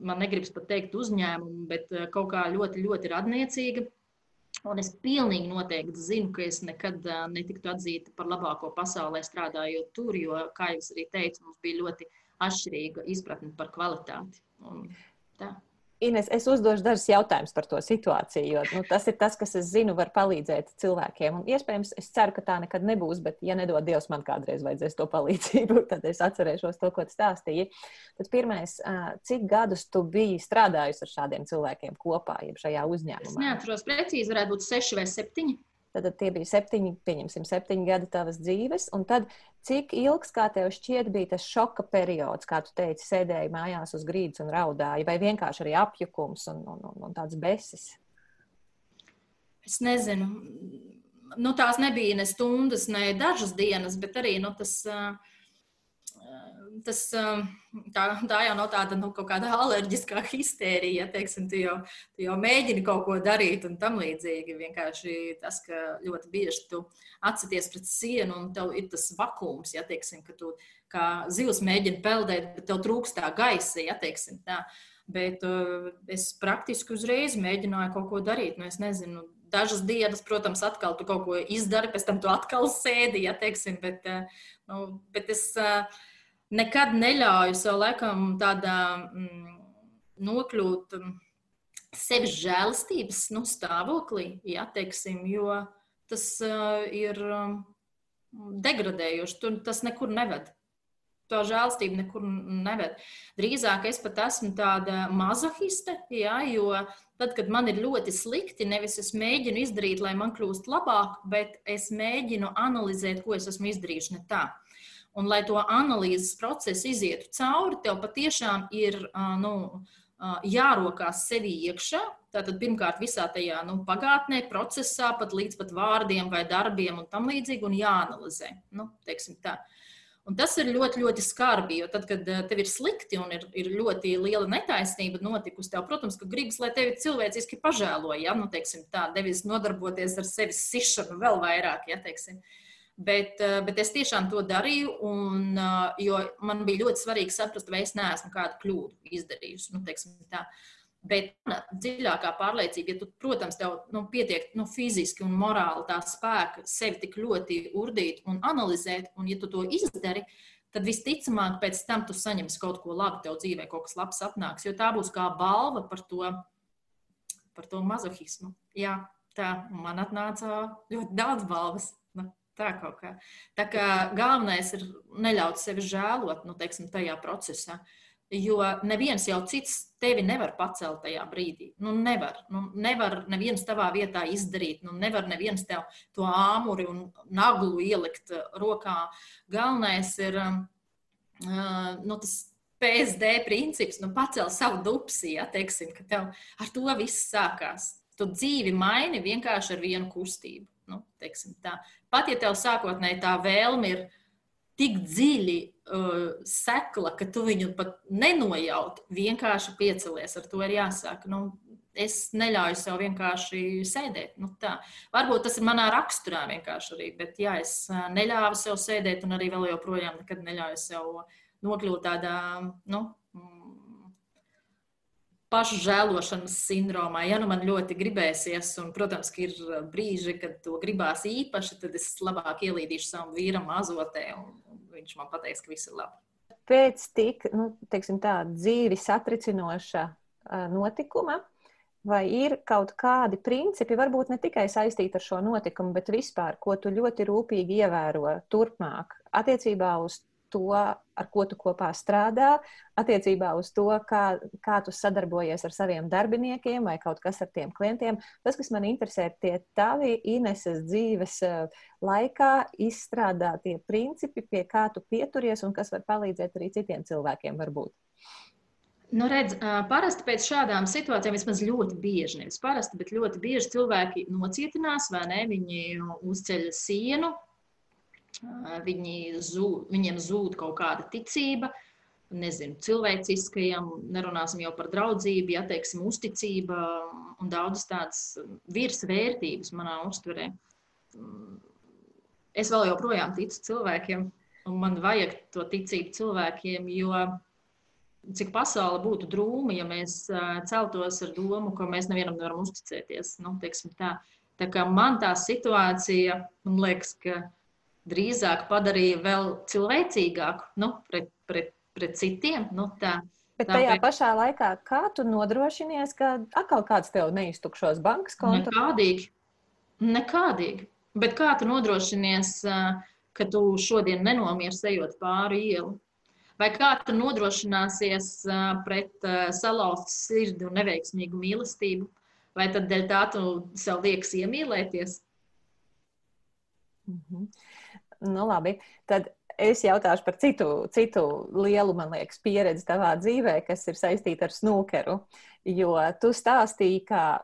man 0.00 0.22
negribas 0.22 0.52
pat 0.54 0.68
teikt 0.70 0.94
uzņēmumu, 0.96 1.66
bet 1.68 1.90
kaut 2.14 2.30
kā 2.32 2.46
ļoti, 2.52 2.84
ļoti 2.86 3.12
radniecīga. 3.12 3.84
Un 4.66 4.80
es 4.80 4.88
pilnīgi 5.04 5.50
noteikti 5.50 6.00
zinu, 6.00 6.30
ka 6.34 6.46
es 6.46 6.62
nekad 6.64 7.04
netiktu 7.30 7.70
atzīta 7.70 8.14
par 8.16 8.30
labāko 8.30 8.72
pasaulē 8.74 9.20
strādājot 9.26 9.92
tur, 9.94 10.16
jo, 10.16 10.38
kā 10.56 10.72
jau 10.72 10.80
es 10.80 10.88
arī 10.94 11.04
teicu, 11.12 11.44
mums 11.44 11.60
bija 11.62 11.82
ļoti 11.82 12.08
atšķirīga 12.46 13.04
izpratne 13.12 13.52
par 13.58 13.70
kvalitāti. 13.74 14.40
Un 14.64 14.86
tā. 15.40 15.54
Ines, 15.96 16.26
es 16.28 16.44
uzdošu 16.44 16.84
dažus 16.84 17.06
jautājumus 17.08 17.54
par 17.56 17.64
to 17.70 17.78
situāciju, 17.80 18.48
jo 18.52 18.62
nu, 18.76 18.82
tas 18.84 19.06
ir 19.08 19.14
tas, 19.16 19.32
kas, 19.40 19.54
es 19.56 19.70
zinu, 19.70 19.94
var 19.96 20.10
palīdzēt 20.12 20.74
cilvēkiem. 20.82 21.38
Un, 21.38 21.46
iespējams, 21.48 21.94
es 21.96 22.10
ceru, 22.12 22.34
ka 22.36 22.44
tā 22.44 22.58
nekad 22.66 22.84
nebūs, 22.84 23.22
bet, 23.24 23.38
ja 23.40 23.56
nedod 23.56 23.80
Dievs, 23.86 24.10
man 24.12 24.20
kādreiz 24.26 24.60
vajadzēs 24.66 24.98
to 24.98 25.06
palīdzību, 25.08 25.78
tad 25.94 26.04
es 26.04 26.20
atcerēšos 26.20 26.76
to, 26.82 26.90
ko 26.92 27.06
tu 27.08 27.16
stāstīji. 27.16 27.70
Tad 28.20 28.28
pirmais, 28.32 28.76
cik 29.24 29.48
gadus 29.48 29.86
tu 29.88 30.04
biji 30.04 30.36
strādājusi 30.44 31.06
ar 31.06 31.12
šādiem 31.14 31.48
cilvēkiem 31.48 31.96
kopā, 31.96 32.42
jeb 32.44 32.60
šajā 32.60 32.84
uzņēmumā? 32.92 33.32
Es 33.32 33.40
neatceros 33.40 33.88
precīzi, 33.88 34.28
varētu 34.34 34.52
būt 34.52 34.68
seši 34.68 35.00
vai 35.00 35.08
septiņi. 35.08 35.56
Tad 35.96 36.16
tie 36.20 36.30
bija 36.34 36.48
septiņi, 36.50 36.92
pieņemsim, 37.08 37.46
septiņi 37.48 37.86
gadi 37.88 38.08
tavas 38.12 38.40
dzīves. 38.42 38.88
Un 38.96 39.06
tad, 39.08 39.28
cik 39.66 39.94
ilgs, 39.96 40.32
kā 40.34 40.48
tev 40.52 40.68
šķiet, 40.74 41.08
bija 41.14 41.32
tas 41.34 41.46
šoka 41.46 41.86
periods, 41.88 42.48
kā 42.48 42.60
tu 42.66 42.74
teici, 42.76 43.06
sēdēji 43.06 43.52
mājās 43.54 43.96
uz 43.96 44.04
grīdas 44.08 44.44
un 44.44 44.52
raudāji, 44.52 45.06
vai 45.08 45.16
vienkārši 45.22 45.64
arī 45.64 45.76
apjukums 45.80 46.48
un, 46.52 46.64
un, 46.74 46.84
un, 46.90 47.06
un 47.08 47.16
tāds 47.16 47.38
besis? 47.40 47.88
Es 49.66 49.80
nezinu. 49.82 50.28
Nu, 51.36 51.52
tās 51.58 51.80
nebija 51.82 52.14
ne 52.16 52.26
stundas, 52.28 52.86
ne 52.92 53.10
dažas 53.18 53.56
dienas, 53.58 53.96
bet 54.00 54.20
arī 54.20 54.36
nu, 54.42 54.54
tas. 54.58 54.78
Uh, 54.86 55.34
tas, 56.84 57.00
um, 57.16 57.42
tā, 57.94 58.04
tā 58.28 58.40
jau 58.46 58.54
nav 58.58 58.68
tāda 58.72 58.96
nu, 58.98 59.10
kaut 59.14 59.28
kāda 59.30 59.52
alerģiskā 59.56 60.22
histērija. 60.32 61.08
Teiksim, 61.12 61.46
tu, 61.50 61.60
jau, 61.60 61.76
tu 62.16 62.26
jau 62.26 62.36
mēģini 62.40 62.84
kaut 62.86 63.04
ko 63.06 63.18
darīt 63.22 63.66
un 63.68 63.76
tam 63.80 64.00
līdzīgi. 64.02 64.56
Vienkārši 64.60 65.14
tas, 65.42 65.60
ka 65.66 65.98
ļoti 66.04 66.32
bieži 66.32 66.66
tu 66.70 66.82
atsities 67.26 67.70
pret 67.72 67.88
sienu 67.88 68.40
un 68.40 68.50
tev 68.56 68.74
ir 68.76 68.90
tas 68.92 69.08
vakums, 69.18 69.76
ja 69.76 69.84
teiksim, 69.86 70.24
ka 70.26 70.36
tu 70.38 70.52
kā 70.92 71.06
zivs 71.32 71.62
mēģini 71.66 72.02
peldēt, 72.04 72.52
bet 72.58 72.68
tev 72.70 72.82
trūkst 72.84 73.18
tā 73.20 73.30
gaisa. 73.36 73.80
Ja, 73.84 73.96
teiksim, 74.00 74.42
tā. 74.46 74.64
Bet 75.06 75.44
uh, 75.46 75.92
es 76.10 76.32
praktiski 76.40 76.96
uzreiz 76.96 77.38
mēģināju 77.38 77.94
kaut 77.94 78.10
ko 78.10 78.20
darīt. 78.26 78.58
Nu, 78.58 78.66
es 78.66 78.80
nezinu, 78.82 79.22
dažas 79.52 79.84
dienas, 79.86 80.24
protams, 80.26 80.64
atkal 80.66 80.96
tu 80.98 81.06
kaut 81.06 81.22
ko 81.28 81.38
izdari, 81.38 81.92
pēc 81.92 82.08
tam 82.08 82.18
tu 82.22 82.30
atkal 82.32 82.66
sēdi, 82.72 83.22
ja 83.28 83.36
teiksim, 83.38 83.78
bet, 83.82 84.02
uh, 84.10 84.44
nu, 84.70 85.00
bet 85.14 85.30
es. 85.34 85.48
Uh, 85.54 85.86
nekad 86.54 86.94
neļauju 86.94 87.54
sev 87.58 87.80
laikam 87.80 88.34
tādā 88.40 88.78
mm, 89.12 89.54
nokļūt 90.26 90.98
mm, 90.98 91.14
sevis 91.96 92.36
žēlastības 92.42 93.22
nu, 93.34 93.44
stāvoklī, 93.48 94.28
ja, 94.46 94.66
teiksim, 94.74 95.24
jo 95.30 95.64
tas 96.10 96.28
uh, 96.44 96.84
ir 96.92 97.18
um, 97.24 97.56
degradējoši. 98.62 99.40
Tur 99.42 99.58
tas 99.66 99.82
nekur 99.86 100.12
neved. 100.12 100.52
Tā 101.26 101.40
žēlstība 101.42 102.04
nekur 102.04 102.22
neved. 102.22 103.00
Drīzāk 103.38 103.88
es 103.90 103.98
pat 103.98 104.20
esmu 104.28 104.52
tāda 104.58 105.08
mazohiste, 105.10 105.96
ja, 106.14 106.36
jo 106.46 106.70
tad, 107.18 107.32
kad 107.34 107.50
man 107.50 107.66
ir 107.72 107.80
ļoti 107.82 108.14
slikti, 108.14 108.68
nevis 108.68 108.94
es 109.02 109.10
mēģinu 109.16 109.64
izdarīt, 109.64 110.02
lai 110.04 110.14
man 110.18 110.36
kļūst 110.36 110.70
labāk, 110.70 111.18
bet 111.26 111.58
es 111.66 111.88
mēģinu 111.90 112.52
analizēt, 112.54 113.24
ko 113.24 113.34
es 113.34 113.48
esmu 113.50 113.72
izdarījis 113.72 114.12
ne 114.14 114.22
tā. 114.30 114.44
Un, 115.16 115.30
lai 115.30 115.40
to 115.48 115.56
analīzes 115.56 116.34
procesu 116.36 116.90
izietu 116.90 117.30
cauri, 117.32 117.78
tev 117.84 118.02
patiešām 118.02 118.66
ir 118.76 118.98
nu, 119.40 119.54
jārokās 120.44 121.24
sevi 121.30 121.54
iekšā. 121.70 122.02
Tātad 122.36 122.58
pirmkārt 122.60 123.00
visā 123.00 123.24
tajā 123.32 123.62
nu, 123.64 123.78
pagātnē, 123.88 124.42
procesā, 124.50 125.14
pat 125.16 125.32
līdz 125.32 125.56
pat 125.56 125.72
vārdiem 125.72 126.28
vai 126.32 126.42
darbiem 126.48 127.00
un 127.00 127.08
tam 127.08 127.30
līdzīgi, 127.32 127.64
un 127.64 127.76
jāanalizē. 127.78 128.52
Nu, 128.76 128.90
Un 130.26 130.34
tas 130.34 130.56
ir 130.58 130.72
ļoti, 130.74 131.00
ļoti 131.04 131.22
skarbi, 131.22 131.76
jo 131.78 131.86
tad, 131.86 132.04
kad 132.10 132.26
tev 132.26 132.58
ir 132.58 132.66
slikti 132.66 133.14
un 133.22 133.30
ir, 133.30 133.44
ir 133.54 133.68
ļoti 133.70 134.16
liela 134.18 134.48
netaisnība 134.50 135.20
notikusi, 135.22 135.70
tev, 135.70 135.84
protams, 135.86 136.18
ka 136.18 136.26
gribas, 136.26 136.58
lai 136.58 136.72
tevi 136.74 136.96
cilvēciski 136.98 137.60
pažēlo, 137.62 138.10
ja 138.18 138.34
nu, 138.34 138.50
teiksim, 138.50 138.88
tā, 138.90 139.06
nevis 139.14 139.44
nodarboties 139.46 140.18
ar 140.18 140.26
sevis 140.26 140.64
sišanu 140.72 141.20
vēl 141.22 141.38
vairāk, 141.44 141.86
ja 141.92 142.00
teiksim. 142.02 142.42
Uh, 142.42 142.65
Bet, 142.96 143.40
eh, 143.44 143.58
bet 143.60 143.78
es 143.78 143.90
tiešām 143.92 144.30
to 144.32 144.40
darīju, 144.40 144.94
un, 145.04 145.58
eh, 145.58 145.94
jo 146.06 146.16
man 146.40 146.64
bija 146.64 146.86
ļoti 146.86 147.02
svarīgi 147.02 147.34
saprast, 147.34 147.68
vai 147.68 147.82
es 147.82 147.92
neesmu 147.92 148.30
kādu 148.32 148.56
kļūdu 148.62 149.12
izdarījusi. 149.12 149.72
Nu, 149.72 149.84
Bet 151.06 151.36
dziļākā 151.46 152.32
pārliecība, 152.34 152.88
ja 152.88 152.98
tu, 152.98 153.06
protams, 153.20 153.54
tev 153.56 153.76
nu, 153.92 154.08
pietiek 154.10 154.48
nu, 154.58 154.64
fiziski 154.66 155.22
un 155.22 155.36
morāli 155.38 155.84
tā 155.86 156.00
spēka 156.02 156.64
sevi 156.66 156.98
tik 156.98 157.14
ļoti 157.14 157.58
urdīt 157.78 158.24
un 158.26 158.40
analizēt, 158.40 159.12
un 159.16 159.28
ja 159.28 159.36
tu 159.38 159.46
to 159.46 159.62
izdari, 159.62 160.24
tad 160.72 160.82
visticamāk 160.82 161.60
pēc 161.62 161.86
tam 161.86 162.02
tu 162.08 162.12
saņemsi 162.12 162.58
kaut 162.58 162.82
ko 162.82 162.96
labu, 162.96 163.20
tev 163.22 163.38
dzīvē 163.38 163.68
kaut 163.70 163.86
kas 163.86 163.94
labs 163.94 164.18
atnāks, 164.26 164.66
jo 164.66 164.72
tā 164.72 164.90
būs 164.96 165.12
kā 165.14 165.28
balva 165.38 165.84
par 165.86 166.02
to, 166.10 166.24
par 167.54 167.70
to 167.70 167.84
mazohismu. 167.86 168.50
Jā, 168.74 169.06
tā 169.36 169.68
man 169.70 170.02
atnāca 170.02 170.72
ļoti 170.90 171.14
daudz 171.14 171.46
balvas. 171.46 171.92
Tā 172.56 172.72
kā. 172.80 173.12
Tā 173.56 173.66
kā 173.68 173.86
galvenais 174.16 174.72
ir 174.76 174.86
neļaut 175.12 175.60
sevi 175.60 175.84
žēlot, 175.84 176.46
nu, 176.48 176.56
teiksim, 176.58 176.88
tajā 176.92 177.16
procesā. 177.20 177.80
Jo 178.32 178.58
neviens 178.82 179.22
jau 179.28 179.38
cits 179.46 179.74
tevi 180.02 180.24
nevar 180.26 180.56
pacelt 180.58 181.04
tajā 181.04 181.22
brīdī. 181.30 181.68
Nu, 181.78 181.92
nevar. 181.94 182.40
Nu, 182.50 182.64
nevar 182.74 183.20
neviens 183.30 183.62
tavā 183.68 183.86
vietā 183.94 184.24
izdarīt. 184.26 184.82
Nu, 184.82 184.96
nevar 184.96 185.28
neviens 185.30 185.62
tev 185.68 185.84
to 186.16 186.26
āmuri 186.26 186.88
un 186.90 187.04
naglu 187.30 187.78
ielikt 187.84 188.34
rokā. 188.58 188.96
Galvenais 189.52 190.10
ir 190.18 190.40
uh, 190.42 190.58
nu, 192.02 192.18
tas 192.18 192.34
PSD 192.82 193.44
princips, 193.46 194.00
nu, 194.02 194.10
pacelt 194.16 194.52
savu 194.52 194.82
dupsi, 194.84 195.36
ja 195.36 195.46
teiksim, 195.48 195.92
ka 195.96 196.04
tev 196.08 196.26
ar 196.60 196.72
to 196.74 196.88
viss 196.98 197.30
sākās. 197.30 197.94
Tu 198.16 198.26
dzīvi 198.32 198.72
maini 198.72 199.20
vienkārši 199.24 199.76
ar 199.76 199.80
vienu 199.84 200.10
kustību. 200.12 200.66
Nu, 200.90 201.02
Pat 202.12 202.30
ja 202.30 202.38
tev 202.40 202.56
sākotnēji 202.58 203.20
tā 203.22 203.34
vēlme 203.42 203.90
ir 203.90 204.02
tik 204.76 204.98
dziļi 205.06 205.58
uh, 205.64 206.26
sekla, 206.46 207.14
ka 207.16 207.28
tu 207.32 207.46
viņu 207.46 207.72
pat 207.78 207.96
nenojaut, 208.12 209.00
vienkārši 209.14 209.76
piecelies. 209.78 210.36
Ar 210.36 210.50
to 210.50 210.60
ir 210.66 210.76
jāsāk. 210.76 211.24
Nu, 211.32 211.56
es 211.96 212.18
neļauju 212.36 212.76
sev 212.76 213.00
vienkārši 213.00 213.62
sēdēt. 213.88 214.36
Nu, 214.42 214.50
tā. 214.60 214.76
Varbūt 215.16 215.46
tas 215.48 215.56
ir 215.56 215.64
manā 215.66 215.88
raksturā 215.94 216.44
vienkārši 216.52 216.94
arī, 216.98 217.10
bet 217.18 217.40
jā, 217.40 217.56
es 217.64 217.86
uh, 217.92 218.06
neļāvu 218.12 218.58
sev 218.60 218.78
sēdēt 218.80 219.24
un 219.26 219.36
arī 219.38 219.50
vēl 219.54 219.70
joprojām 219.72 220.20
nekad 220.20 220.44
neļauju 220.44 220.82
sev 220.82 221.12
nokļūt 221.66 222.04
tādā, 222.04 222.36
nu, 222.92 223.06
pašu 225.52 225.78
žēlošanas 225.84 226.58
sindromā. 226.66 227.24
Ja 227.28 227.38
nu 227.42 227.48
man 227.50 227.64
ļoti 227.66 227.96
gribēsies, 227.98 228.72
un, 228.82 228.92
protams, 228.96 229.32
ir 229.40 229.54
uh, 229.64 229.80
brīži, 229.92 230.36
kad 230.40 230.60
to 230.64 230.80
gribās 230.82 231.26
īpaši, 231.28 231.80
tad 231.82 231.96
es 231.98 232.12
labāk 232.24 232.66
ielīdīšu 232.66 233.08
savam 233.08 233.34
vīram 233.36 233.68
azotē, 233.76 234.28
un, 234.38 234.54
viņš 234.96 235.18
man 235.20 235.30
pateiks, 235.32 235.62
ka 235.64 235.72
viss 235.72 235.90
ir 235.90 235.98
labi. 236.00 236.56
Pēc 236.66 237.02
tik 237.14 237.46
nu, 237.54 237.70
teiksim, 237.92 238.18
tā, 238.22 238.40
dzīvi 238.50 238.98
satricinoša 238.98 240.06
uh, 240.08 240.64
notikuma, 240.72 241.40
vai 242.06 242.24
ir 242.30 242.60
kaut 242.66 242.94
kādi 242.98 243.38
principi, 243.42 243.98
varbūt 243.98 244.30
ne 244.30 244.38
tikai 244.42 244.66
saistīti 244.70 245.18
ar 245.18 245.24
šo 245.24 245.40
notikumu, 245.42 245.94
bet 245.94 246.10
vispār, 246.14 246.58
ko 246.62 246.76
tu 246.78 246.90
ļoti 246.94 247.26
rūpīgi 247.26 247.80
ievēro 247.82 248.38
turpmāk 248.50 249.14
attiecībā 249.34 249.96
uz 250.02 250.20
to, 250.56 250.72
ar 251.16 251.28
ko 251.32 251.44
tu 251.48 251.56
kopā 251.60 251.90
strādā, 251.96 252.56
attiecībā 252.98 253.52
uz 253.60 253.70
to, 253.76 253.86
kā, 254.08 254.24
kā 254.64 254.80
tu 254.84 254.94
sadarbojies 254.94 255.64
ar 255.68 255.74
saviem 255.76 256.08
darbiniekiem 256.12 256.88
vai 256.88 256.96
kaut 257.02 257.20
kas 257.24 257.42
ar 257.44 257.52
tiem 257.52 257.72
klientiem. 257.76 258.20
Tas, 258.46 258.58
kas 258.58 258.72
man 258.74 258.88
interesē, 258.88 259.28
ir 259.30 259.36
tie 259.42 259.54
tavi 259.76 260.16
Ineses 260.36 260.82
dzīves 260.88 261.38
eh, 261.46 261.84
laikā 262.04 262.52
izstrādātie 262.88 263.78
principi, 263.88 264.44
pie 264.44 264.64
kā 264.68 264.88
tu 264.94 265.04
pieturies 265.04 265.64
un 265.66 265.76
kas 265.76 265.92
var 265.94 266.04
palīdzēt 266.08 266.56
arī 266.56 266.72
citiem 266.74 267.04
cilvēkiem 267.06 267.60
varbūt. 267.60 267.92
Nu, 269.16 269.28
redz, 269.30 269.54
parasti 269.86 270.24
pēc 270.26 270.48
šādām 270.48 270.86
situācijām, 270.90 271.36
vismaz 271.36 271.60
ļoti 271.62 271.94
bieži, 272.02 272.40
nevis 272.40 272.58
parasti, 272.58 272.98
bet 272.98 273.12
ļoti 273.14 273.38
bieži 273.38 273.70
cilvēki 273.76 274.24
nocietinās, 274.34 275.06
vai 275.14 275.22
ne? 275.30 275.44
Viņi 275.52 275.82
uzceļ 276.26 276.64
sienu, 276.74 277.30
Viņi 278.86 279.40
zūd, 279.40 279.86
viņiem 279.92 280.18
zūd 280.20 280.56
kaut 280.60 280.76
kāda 280.80 281.06
ticība, 281.12 281.70
nezinu, 282.34 282.76
cilvēciskajam, 282.82 283.88
nerunāsim 284.12 284.64
jau 284.64 284.72
par 284.76 284.90
draudzību, 284.92 285.54
ja 285.54 285.62
teiksim, 285.68 286.02
uzticība 286.06 286.78
un 287.40 287.52
daudzas 287.52 287.86
tādas 287.88 288.22
virsvērtības 288.74 289.72
manā 289.78 290.00
uztverē. 290.08 290.50
Es 292.56 292.72
vēl 292.72 292.88
joprojām 292.90 293.34
ticu 293.36 293.62
cilvēkiem, 293.70 294.28
un 294.66 294.78
man 294.82 294.98
vajag 295.04 295.36
to 295.54 295.64
ticību 295.70 296.14
cilvēkiem, 296.16 296.88
jo 296.96 297.26
cik 298.34 298.50
pasaule 298.54 298.98
būtu 299.04 299.28
drūma, 299.30 299.76
ja 299.76 299.86
mēs 299.86 300.24
celtos 300.70 301.20
ar 301.22 301.34
domu, 301.36 301.72
ka 301.76 301.86
mēs 301.88 302.08
nevienam 302.10 302.38
nevaram 302.38 302.64
uzticēties. 302.64 303.36
Nu, 303.44 303.54
tā. 303.98 304.16
tā 304.58 304.68
kā 304.72 304.86
man 304.90 305.20
tā 305.22 305.30
situācija, 305.38 306.40
man 306.66 306.82
liekas, 306.82 307.14
ka 307.22 307.44
drīzāk 308.06 308.68
padarīja 308.68 309.22
vēl 309.24 309.50
cilvēcīgāku 309.70 310.82
nu, 310.82 310.92
pret, 311.10 311.32
pret 311.46 311.76
pret 311.96 312.16
citiem. 312.20 312.68
Nu, 312.76 312.90
tā, 313.00 313.20
Bet 313.56 313.70
tajā 313.72 313.96
tā, 313.96 314.00
pašā 314.02 314.30
laikā, 314.36 314.70
kā 314.84 315.06
tu 315.16 315.24
nodrošinies, 315.24 316.12
ka 316.18 316.34
atkal 316.60 316.84
kāds 316.84 317.12
tev 317.14 317.32
neiztukšos 317.36 318.02
bankas 318.04 318.36
kontu? 318.36 318.68
Nekādīgi. 318.68 319.30
Nekādīgi. 320.04 320.88
Bet 321.16 321.38
kā 321.38 321.54
tu 321.56 321.68
nodrošinies, 321.70 322.50
ka 323.36 323.46
tu 323.52 323.62
šodien 323.80 324.20
nenomiers 324.26 324.82
ejot 324.84 325.16
pāri 325.22 325.62
ielu? 325.70 325.94
Vai 326.60 326.68
kā 326.72 326.90
tu 327.04 327.14
nodrošināsies 327.16 328.28
pret 328.84 329.24
salauztu 329.56 330.12
sirdi 330.12 330.68
un 330.68 330.76
neveiksmīgu 330.76 331.40
mīlestību? 331.40 332.10
Vai 332.56 332.68
tad 332.72 332.90
dēļ 332.92 333.08
tā 333.08 333.22
tu 333.32 333.42
sev 333.76 334.04
liekas 334.04 334.36
iemīlēties? 334.36 335.18
Mm 337.08 337.20
-hmm. 337.24 337.48
Nu, 338.20 338.46
labi. 338.48 338.76
Tad 339.08 339.28
es 339.58 339.82
jautāšu 339.84 340.24
par 340.26 340.36
citu, 340.40 340.68
citu 340.92 341.24
lielu, 341.56 341.94
man 341.96 342.12
liekas, 342.14 342.40
pieredzi 342.44 342.86
tavā 342.88 343.14
dzīvē, 343.20 343.58
kas 343.66 343.86
ir 343.90 343.98
saistīta 343.98 344.48
ar 344.48 344.54
snookeru. 344.54 345.18
Jo 345.66 345.96
tu 346.20 346.30
stāstīji, 346.36 347.02
ka 347.08 347.42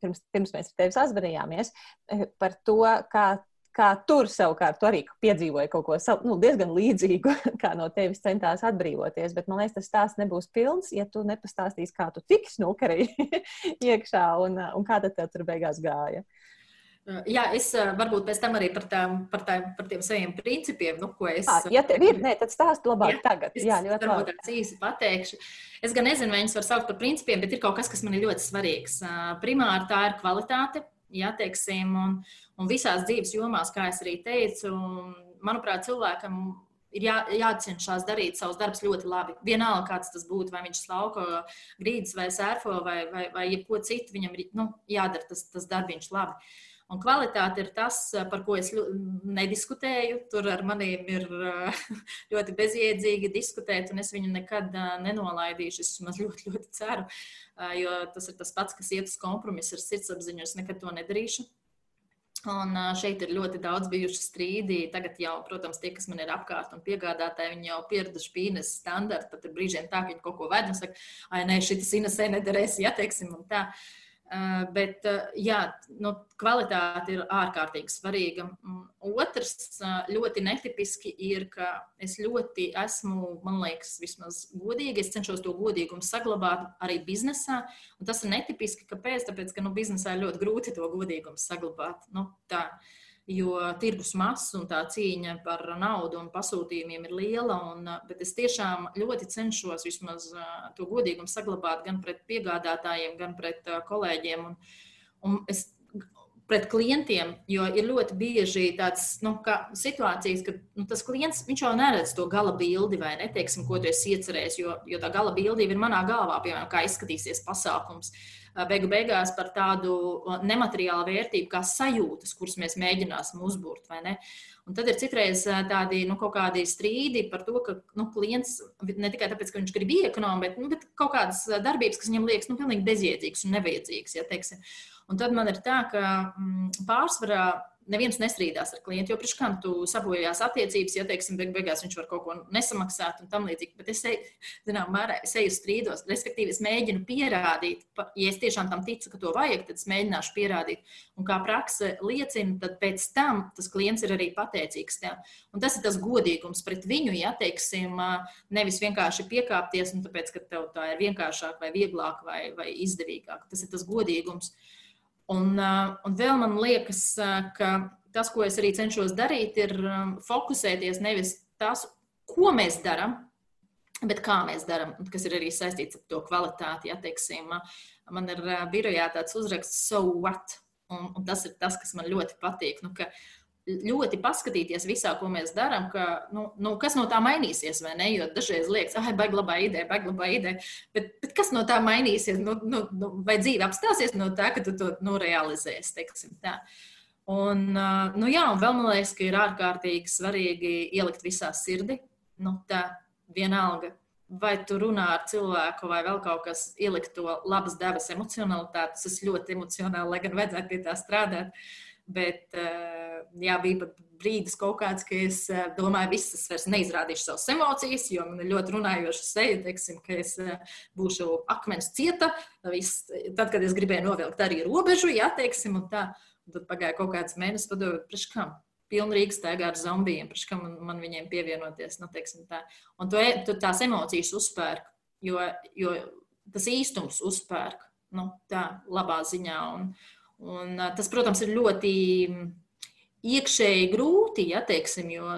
pirms, 0.00 0.22
pirms 0.34 0.54
mēs 0.54 0.70
ar 0.70 0.78
tevi 0.82 0.94
sazvanījāmies 0.96 1.72
eh, 2.12 2.26
par 2.40 2.56
to, 2.66 2.80
kā, 3.12 3.26
kā 3.74 3.90
tur 4.08 4.28
savukārt 4.30 4.80
tu 4.80 4.88
arī 4.90 5.04
piedzīvoji 5.24 5.70
kaut 5.72 5.86
ko 5.86 5.98
nu, 6.26 6.36
diezgan 6.42 6.74
līdzīgu, 6.76 7.34
kā 7.62 7.74
no 7.78 7.88
tevis 7.94 8.22
centās 8.24 8.66
atbrīvoties. 8.66 9.36
Bet 9.36 9.50
man 9.50 9.62
liekas, 9.62 9.78
tas 9.78 9.90
stāsts 9.90 10.20
nebūs 10.20 10.50
pilns, 10.54 10.92
ja 10.94 11.06
tu 11.06 11.24
nepastāstīsi, 11.26 11.96
kā 11.96 12.10
tu 12.14 12.22
tiki 12.26 12.52
snookerī 12.52 13.08
iekšā 13.90 14.26
un, 14.44 14.58
un 14.74 14.86
kā 14.88 15.00
tad 15.04 15.16
tev 15.16 15.32
tur 15.32 15.46
beigās 15.48 15.80
gāja. 15.84 16.24
Uh, 16.24 16.42
Jā, 17.28 17.50
es 17.52 17.66
varbūt 17.98 18.24
pēc 18.24 18.38
tam 18.40 18.54
arī 18.56 18.70
par, 18.72 18.86
tām, 18.88 19.16
par, 19.28 19.42
tām, 19.44 19.66
par 19.76 19.88
tiem 19.90 20.00
saviem 20.04 20.30
principiem, 20.32 20.96
nu, 21.02 21.10
ko 21.18 21.28
es. 21.28 21.44
À, 21.52 21.58
ja 21.72 21.82
tev 21.84 22.00
ir, 22.06 22.16
nē, 22.24 22.32
tad 22.40 22.54
stāst 22.54 22.88
labāk 22.88 23.18
jā, 23.18 23.20
tagad. 23.26 23.58
Jā, 23.60 23.82
ļoti 23.84 24.08
labi. 24.08 24.32
Varbūt 24.32 24.48
īsi 24.54 24.78
pateikšu. 24.80 25.40
Es 25.84 25.92
gan 25.96 26.08
nezinu, 26.08 26.32
vai 26.32 26.40
viņas 26.40 26.56
var 26.56 26.66
saukt 26.70 26.88
par 26.88 26.96
principiem, 27.02 27.44
bet 27.44 27.52
ir 27.52 27.60
kaut 27.60 27.76
kas, 27.76 27.92
kas 27.92 28.00
man 28.06 28.16
ir 28.16 28.24
ļoti 28.24 28.46
svarīgs. 28.46 29.02
Primāri 29.44 29.90
tā 29.90 30.00
ir 30.08 30.16
kvalitāte, 30.22 30.86
jā, 31.12 31.34
teiksim, 31.36 31.92
un, 31.92 32.18
un 32.56 32.72
visās 32.72 33.04
dzīves 33.04 33.36
jomās, 33.36 33.74
kā 33.74 33.90
es 33.92 34.00
arī 34.00 34.16
teicu, 34.24 34.72
manuprāt, 35.44 35.84
cilvēkam 35.84 36.40
ir 36.94 37.08
jā, 37.08 37.20
jācenšas 37.36 38.06
darīt 38.08 38.38
savus 38.38 38.58
darbus 38.60 38.84
ļoti 38.84 39.08
labi. 39.10 39.36
Vienalga, 39.46 39.84
kāds 39.92 40.12
tas 40.14 40.24
būtu, 40.28 40.54
vai 40.54 40.64
viņš 40.66 40.84
slauko 40.86 41.24
grīdas, 41.82 42.14
vai 42.16 42.30
sērfo, 42.32 42.78
vai, 42.86 43.02
vai, 43.12 43.26
vai 43.34 43.48
jebko 43.50 43.82
citu, 43.84 44.14
viņam 44.14 44.38
ir 44.38 44.46
nu, 44.56 44.70
jādara 44.90 45.28
tas, 45.28 45.50
tas 45.52 45.68
darbiņš 45.70 46.14
labi. 46.14 46.54
Un 46.92 47.00
kvalitāte 47.00 47.62
ir 47.62 47.70
tas, 47.72 47.96
par 48.28 48.42
ko 48.44 48.58
es 48.60 48.68
nediskutēju. 48.74 50.18
Tur 50.32 50.50
ar 50.52 50.60
maniem 50.68 51.08
ir 51.08 51.24
ļoti 52.32 52.54
bezjēdzīgi 52.58 53.32
diskutēt, 53.32 53.92
un 53.94 54.02
es 54.02 54.12
viņu 54.12 54.28
nekad 54.34 54.76
nenolaidīšu. 55.06 55.80
Es 55.80 55.96
maz 56.04 56.20
ļoti, 56.20 56.46
ļoti 56.52 56.72
ceru, 56.76 57.06
jo 57.80 57.98
tas 58.14 58.28
ir 58.28 58.38
tas 58.40 58.52
pats, 58.56 58.76
kas 58.76 58.92
iet 58.92 59.08
uz 59.08 59.16
kompromisu 59.20 59.78
ar 59.78 59.84
sirdsapziņu. 59.86 60.44
Es 60.44 60.56
nekad 60.60 60.82
to 60.84 60.92
nedarīšu. 60.92 61.48
Un 62.52 62.76
šeit 63.00 63.22
ir 63.24 63.32
ļoti 63.32 63.56
daudz 63.64 63.88
bijuši 63.88 64.20
strīdi. 64.20 64.80
Tagad 64.92 65.16
jau, 65.22 65.38
protams, 65.48 65.80
tie, 65.80 65.94
kas 65.96 66.10
man 66.12 66.20
ir 66.20 66.28
apkārt 66.34 66.76
un 66.76 66.84
piegādātāji, 66.84 67.54
viņi 67.54 67.70
jau 67.70 67.80
pieraduši 67.88 68.32
pie 68.34 68.48
Ines 68.50 68.76
standarta. 68.82 69.32
Pat 69.32 69.48
ir 69.48 69.56
brīžiem 69.56 69.88
tā, 69.88 70.02
ka 70.02 70.12
viņi 70.12 70.20
kaut 70.20 70.36
ko 70.36 70.52
ved 70.52 70.68
un 70.68 70.76
saka, 70.76 71.00
ah, 71.30 71.46
nē, 71.48 71.62
šis 71.64 71.96
Inesē 72.02 72.28
nederēs, 72.36 72.76
ja 72.84 72.92
teiksim, 72.92 73.32
un 73.32 73.48
tā. 73.48 73.70
Uh, 73.70 74.03
Eh, 74.03 74.03
bet 74.74 75.04
eh, 75.06 75.26
jā, 75.44 75.58
nu, 76.00 76.14
kvalitāte 76.40 77.12
ir 77.12 77.22
ārkārtīgi 77.28 77.92
svarīga. 77.92 78.46
Mm, 78.64 78.80
otrs, 79.20 79.52
eh, 79.84 80.10
ļoti 80.16 80.42
netipiski 80.46 81.12
ir, 81.28 81.46
ka 81.52 81.74
es 82.02 82.16
ļoti 82.22 82.70
esmu, 82.84 83.34
man 83.44 83.60
liekas, 83.62 83.98
vismaz 84.02 84.40
godīgi. 84.56 85.04
Es 85.04 85.12
cenšos 85.14 85.44
to 85.44 85.54
godīgumu 85.58 86.04
saglabāt 86.04 86.66
arī 86.82 86.98
biznesā. 87.06 87.62
Un 88.00 88.10
tas 88.10 88.24
ir 88.24 88.32
netipiski, 88.32 88.88
kāpēc? 88.90 89.28
Tāpēc, 89.28 89.54
ka 89.54 89.64
nu, 89.64 89.74
biznesā 89.76 90.16
ir 90.16 90.24
ļoti 90.24 90.42
grūti 90.42 90.76
to 90.76 90.88
godīgumu 90.96 91.40
saglabāt. 91.40 92.08
Nu, 92.16 92.30
tā. 92.50 92.66
Uh, 92.74 93.03
jo 93.26 93.56
tirgus 93.80 94.12
masa 94.20 94.58
un 94.58 94.66
tā 94.68 94.82
cīņa 94.92 95.38
par 95.44 95.62
naudu 95.80 96.18
un 96.20 96.30
pasūtījumiem 96.32 97.06
ir 97.08 97.14
liela. 97.16 97.56
Un, 97.72 97.88
bet 98.08 98.20
es 98.24 98.34
tiešām 98.36 98.90
ļoti 99.00 99.28
cenšos 99.32 99.86
vismaz 99.88 100.30
to 100.76 100.88
godīgumu 100.90 101.30
saglabāt 101.30 101.86
gan 101.86 102.02
pret 102.04 102.24
piegādātājiem, 102.28 103.16
gan 103.20 103.36
pret 103.38 103.64
kolēģiem. 103.88 104.44
Un, 104.50 104.58
un 105.24 105.40
es 105.48 105.70
pret 106.48 106.66
klientiem, 106.68 107.32
jo 107.48 107.64
ir 107.72 107.86
ļoti 107.88 108.16
bieži 108.20 108.66
tādas 108.76 109.16
nu, 109.24 109.38
situācijas, 109.78 110.42
ka 110.44 110.52
nu, 110.76 110.84
tas 110.88 111.02
klients 111.06 111.40
jau 111.48 111.72
neredz 111.76 112.12
to 112.16 112.26
gala 112.28 112.52
bildi 112.58 112.98
vai 113.00 113.14
neteiksim, 113.20 113.64
ko 113.68 113.80
tu 113.80 113.88
esi 113.88 114.12
iecerējis, 114.12 114.58
jo, 114.60 114.74
jo 114.90 115.00
tā 115.00 115.08
gala 115.14 115.32
bildi 115.36 115.64
ir 115.64 115.80
manā 115.80 116.02
galvā, 116.08 116.42
piemēram, 116.44 116.68
kā 116.68 116.84
izskatīsies 116.84 117.40
pasākums. 117.46 118.12
Beigu 118.54 118.86
beigās 118.90 119.32
par 119.34 119.48
tādu 119.54 119.94
nemateriālu 120.46 121.08
vērtību, 121.08 121.48
kā 121.50 121.64
sajūtas, 121.66 122.36
kuras 122.38 122.54
mēs 122.62 122.76
mēģināsim 122.78 123.42
uzbūvēt? 123.42 123.90
Un 124.64 124.76
tad 124.78 124.88
ir 124.88 124.96
citreiz 125.00 125.42
tādi 125.68 126.04
nu, 126.08 126.16
strīdi 126.70 127.26
par 127.32 127.42
to, 127.44 127.58
ka 127.66 127.76
nu, 127.98 128.06
klients 128.14 128.60
ne 128.86 129.10
tikai 129.12 129.28
tāpēc, 129.32 129.50
ka 129.50 129.60
viņš 129.60 129.74
grib 129.74 129.90
iekonomēt, 129.98 130.54
bet, 130.54 130.62
nu, 130.62 130.70
bet 130.70 130.86
kaut 130.94 131.12
kādas 131.16 131.42
darbības, 131.66 131.98
kas 132.00 132.12
viņam 132.12 132.30
liekas 132.30 132.50
nu, 132.52 132.58
pilnīgi 132.60 132.86
bezjēdzīgas 132.86 133.44
un 133.44 133.56
nevajadzīgas. 133.58 134.16
Ja, 134.16 134.24
teiksim. 134.30 134.62
Un 135.10 135.20
tad 135.20 135.34
man 135.36 135.50
ir 135.50 135.58
tā, 135.64 135.82
ka 135.90 136.04
mm, 136.38 136.86
pārsvarā 136.88 137.48
neviens 137.90 138.18
nestrīdās 138.20 138.74
ar 138.76 138.82
klientu, 138.84 139.12
jo 139.12 139.18
priekš 139.20 139.34
kam 139.38 139.56
tu 139.62 139.72
sabojājās 139.88 140.40
attiecības, 140.46 140.96
ja, 140.98 141.04
teiksim, 141.08 141.38
beig 141.40 141.52
beigās 141.54 141.82
viņš 141.84 141.96
var 141.98 142.06
kaut 142.10 142.24
ko 142.26 142.36
nesamaksāt 142.54 143.22
un 143.22 143.30
tam 143.32 143.48
līdzīgi. 143.48 143.74
Bet 143.78 143.90
es, 143.92 144.02
zinām, 144.66 144.92
mērā, 144.94 145.18
es 145.26 145.34
eju 145.40 145.52
strīdos, 145.54 146.04
respektīvi, 146.08 146.54
es 146.54 146.62
mēģinu 146.64 147.04
pierādīt, 147.08 147.84
ja 148.20 148.30
es 148.30 148.40
tiešām 148.42 148.70
tam 148.72 148.84
ticu, 148.86 149.12
ka 149.12 149.20
to 149.20 149.32
vajag, 149.36 149.66
tad 149.68 149.80
es 149.80 149.88
mēģināšu 149.90 150.34
pierādīt. 150.36 150.94
Un 151.20 151.28
kā 151.28 151.38
prakse 151.44 151.94
liecina, 152.04 152.56
tad 152.62 152.78
pēc 152.82 153.08
tam 153.16 153.44
tas 153.56 153.70
klients 153.72 154.06
ir 154.06 154.14
arī 154.16 154.30
pateicīgs 154.36 155.02
tev. 155.02 155.34
Un 155.54 155.64
tas 155.64 155.76
ir 155.78 155.84
tas 155.84 155.98
godīgums 156.00 156.64
pret 156.66 156.86
viņu, 156.88 157.14
ja, 157.18 157.34
teiksim, 157.40 158.00
nevis 158.54 158.80
vienkārši 158.82 159.28
piekāpties, 159.30 159.94
un 159.96 160.06
tāpēc, 160.06 160.32
ka 160.34 160.46
tev 160.48 160.70
tā 160.74 160.92
ir 160.94 161.02
vienkāršāk 161.02 161.60
vai 161.60 161.74
vieglāk 161.74 162.24
vai, 162.26 162.40
vai 162.56 162.70
izdevīgāk. 162.86 163.46
Tas 163.50 163.66
ir 163.66 163.70
tas 163.72 163.86
godīgums. 163.88 164.54
Uh, 164.54 164.72
un 165.32 166.16
vēl 166.18 166.40
man 166.40 166.56
liekas, 166.60 167.04
uh, 167.22 167.52
ka 167.56 167.74
tas, 168.14 168.30
ko 168.30 168.44
es 168.46 168.58
arī 168.60 168.72
cenšos 168.76 169.14
darīt, 169.18 169.58
ir 169.58 169.74
um, 169.82 170.16
fokusēties 170.24 171.00
nevis 171.04 171.36
tas, 171.60 171.86
ko 172.30 172.52
mēs 172.54 172.80
darām, 172.84 173.16
bet 174.04 174.20
kā 174.24 174.42
mēs 174.48 174.66
darām, 174.68 174.94
kas 175.12 175.26
ir 175.26 175.38
arī 175.38 175.50
saistīts 175.54 175.98
ar 175.98 176.04
to 176.10 176.20
kvalitāti. 176.28 176.90
Ja, 176.92 176.98
teiksim, 177.00 177.50
man 178.14 178.30
ir 178.30 178.44
uh, 178.44 178.62
birojā 178.70 179.08
tāds 179.16 179.36
uzraksts, 179.38 179.86
so 179.88 180.04
what? 180.12 180.60
Un, 180.92 181.08
un 181.16 181.24
tas 181.26 181.46
ir 181.48 181.56
tas, 181.58 181.78
kas 181.80 181.94
man 181.96 182.10
ļoti 182.12 182.36
patīk. 182.42 182.82
Nu, 182.84 182.92
ļoti 183.64 184.18
paskatīties 184.20 184.84
visā, 184.84 185.14
ko 185.16 185.30
mēs 185.32 185.54
darām, 185.56 185.86
ka, 185.92 186.26
nu, 186.36 186.46
nu, 186.60 186.74
kas 186.80 186.96
no 186.98 187.06
tā 187.08 187.20
mainīsies, 187.24 187.80
vai 187.84 187.94
ne? 187.96 188.10
Jo 188.12 188.28
dažreiz 188.34 188.68
liekas, 188.68 188.96
ah, 189.00 189.08
baigi 189.16 189.38
labā 189.38 189.56
ideja, 189.64 189.86
baigi 189.88 190.10
labā 190.10 190.28
ideja, 190.36 190.58
bet, 190.96 191.14
bet 191.22 191.32
kas 191.36 191.52
no 191.56 191.64
tā 191.68 191.78
mainīsies? 191.84 192.40
Nu, 192.42 192.58
nu, 192.60 192.84
nu, 192.92 193.10
vai 193.24 193.38
dzīve 193.40 193.64
apstāsies 193.64 194.12
no 194.18 194.28
tā, 194.36 194.50
ka 194.54 194.64
tu 194.66 194.76
to 194.76 194.90
nu, 195.04 195.16
realizēsi, 195.20 195.94
teiksim 195.96 196.36
tā. 196.44 196.58
Un, 197.32 197.70
nu, 197.72 198.28
jā, 198.28 198.44
un 198.52 198.60
vēl 198.60 198.76
man 198.76 198.90
liekas, 198.92 199.14
ka 199.16 199.24
ir 199.24 199.38
ārkārtīgi 199.40 200.12
svarīgi 200.12 200.74
ielikt 200.98 201.24
visā 201.24 201.48
sirdi. 201.56 202.02
Nu, 202.44 202.58
tā 202.68 202.82
vienalga, 203.32 203.94
vai 204.28 204.58
tu 204.68 204.76
runā 204.82 205.06
ar 205.14 205.24
cilvēku, 205.30 205.88
vai 205.88 206.02
vēl 206.04 206.20
kaut 206.24 206.44
kas, 206.50 206.66
ielikt 206.76 207.14
to 207.16 207.38
labas 207.48 207.78
dabas 207.80 208.10
emocionalitāti. 208.12 209.00
Tas 209.06 209.16
ir 209.22 209.30
ļoti 209.30 209.56
emocionāli, 209.56 210.10
lai 210.12 210.20
gan 210.20 210.36
vajadzētu 210.36 210.72
pie 210.74 210.82
tā 210.84 210.98
strādāt. 211.00 211.64
Bet, 212.04 212.50
uh, 212.52 213.03
jā, 213.40 213.56
bija 213.62 213.80
pat 213.84 213.94
brīdis 214.20 214.56
kaut 214.60 214.78
kāds, 214.80 215.06
ka 215.06 215.16
es 215.26 215.44
eh, 215.52 215.66
domāju, 215.76 216.12
visas 216.14 216.38
es 216.38 216.50
vairs 216.50 216.66
neizrādīšu 216.72 217.26
savas 217.26 217.46
emocijas, 217.54 218.06
jo 218.14 218.26
man 218.28 218.42
ir 218.44 218.50
ļoti 218.52 218.76
runājoša 218.76 219.24
seja, 219.26 219.62
teiksim, 219.64 220.00
ka 220.04 220.18
es 220.20 220.36
eh, 220.42 220.76
būšu 220.98 221.28
akmens 221.54 221.92
cieta. 221.96 222.30
Viss, 222.72 223.08
tad, 223.36 223.50
kad 223.52 223.62
es 223.64 223.76
gribēju 223.76 224.08
novilkt 224.08 224.44
arī 224.44 224.62
robežu, 224.66 225.12
jā, 225.12 225.30
teiksim, 225.36 225.80
un 225.80 225.88
tā, 225.92 226.08
un 226.46 226.58
tad 226.58 226.68
pagāja 226.70 226.96
kaut 226.98 227.12
kāds 227.16 227.38
mēnesis, 227.40 227.70
padomāju, 227.70 228.06
priekš 228.10 228.30
kam? 228.34 228.54
pilna 228.94 229.16
Rīgas 229.16 229.40
staigā 229.40 229.70
ar 229.70 229.78
zombijiem, 229.78 230.28
priekš 230.30 230.44
kam 230.50 230.60
man, 230.64 230.74
man 230.90 231.00
viņiem 231.02 231.30
pievienoties. 231.30 231.98
Nu, 232.02 232.10
tā. 232.50 232.60
Un 233.00 233.10
to, 233.10 233.18
e, 233.18 233.40
tu 233.46 233.56
tās 233.60 233.80
emocijas 233.82 234.30
uzpērk, 234.36 234.86
jo, 235.24 235.40
jo 235.78 235.94
tas 236.52 236.68
īstums 236.70 237.22
uzpērk 237.24 237.80
nu, 238.14 238.28
tā 238.50 238.64
labā 238.92 239.20
ziņā. 239.26 239.58
Un, 239.74 239.88
un, 240.44 240.84
tas, 240.96 241.10
protams, 241.12 241.42
ir 241.44 241.54
ļoti 241.56 241.94
iekšēji 243.24 243.88
grūti, 243.94 244.48
ja 244.52 244.60
teiksim, 244.66 245.10
jo 245.14 245.30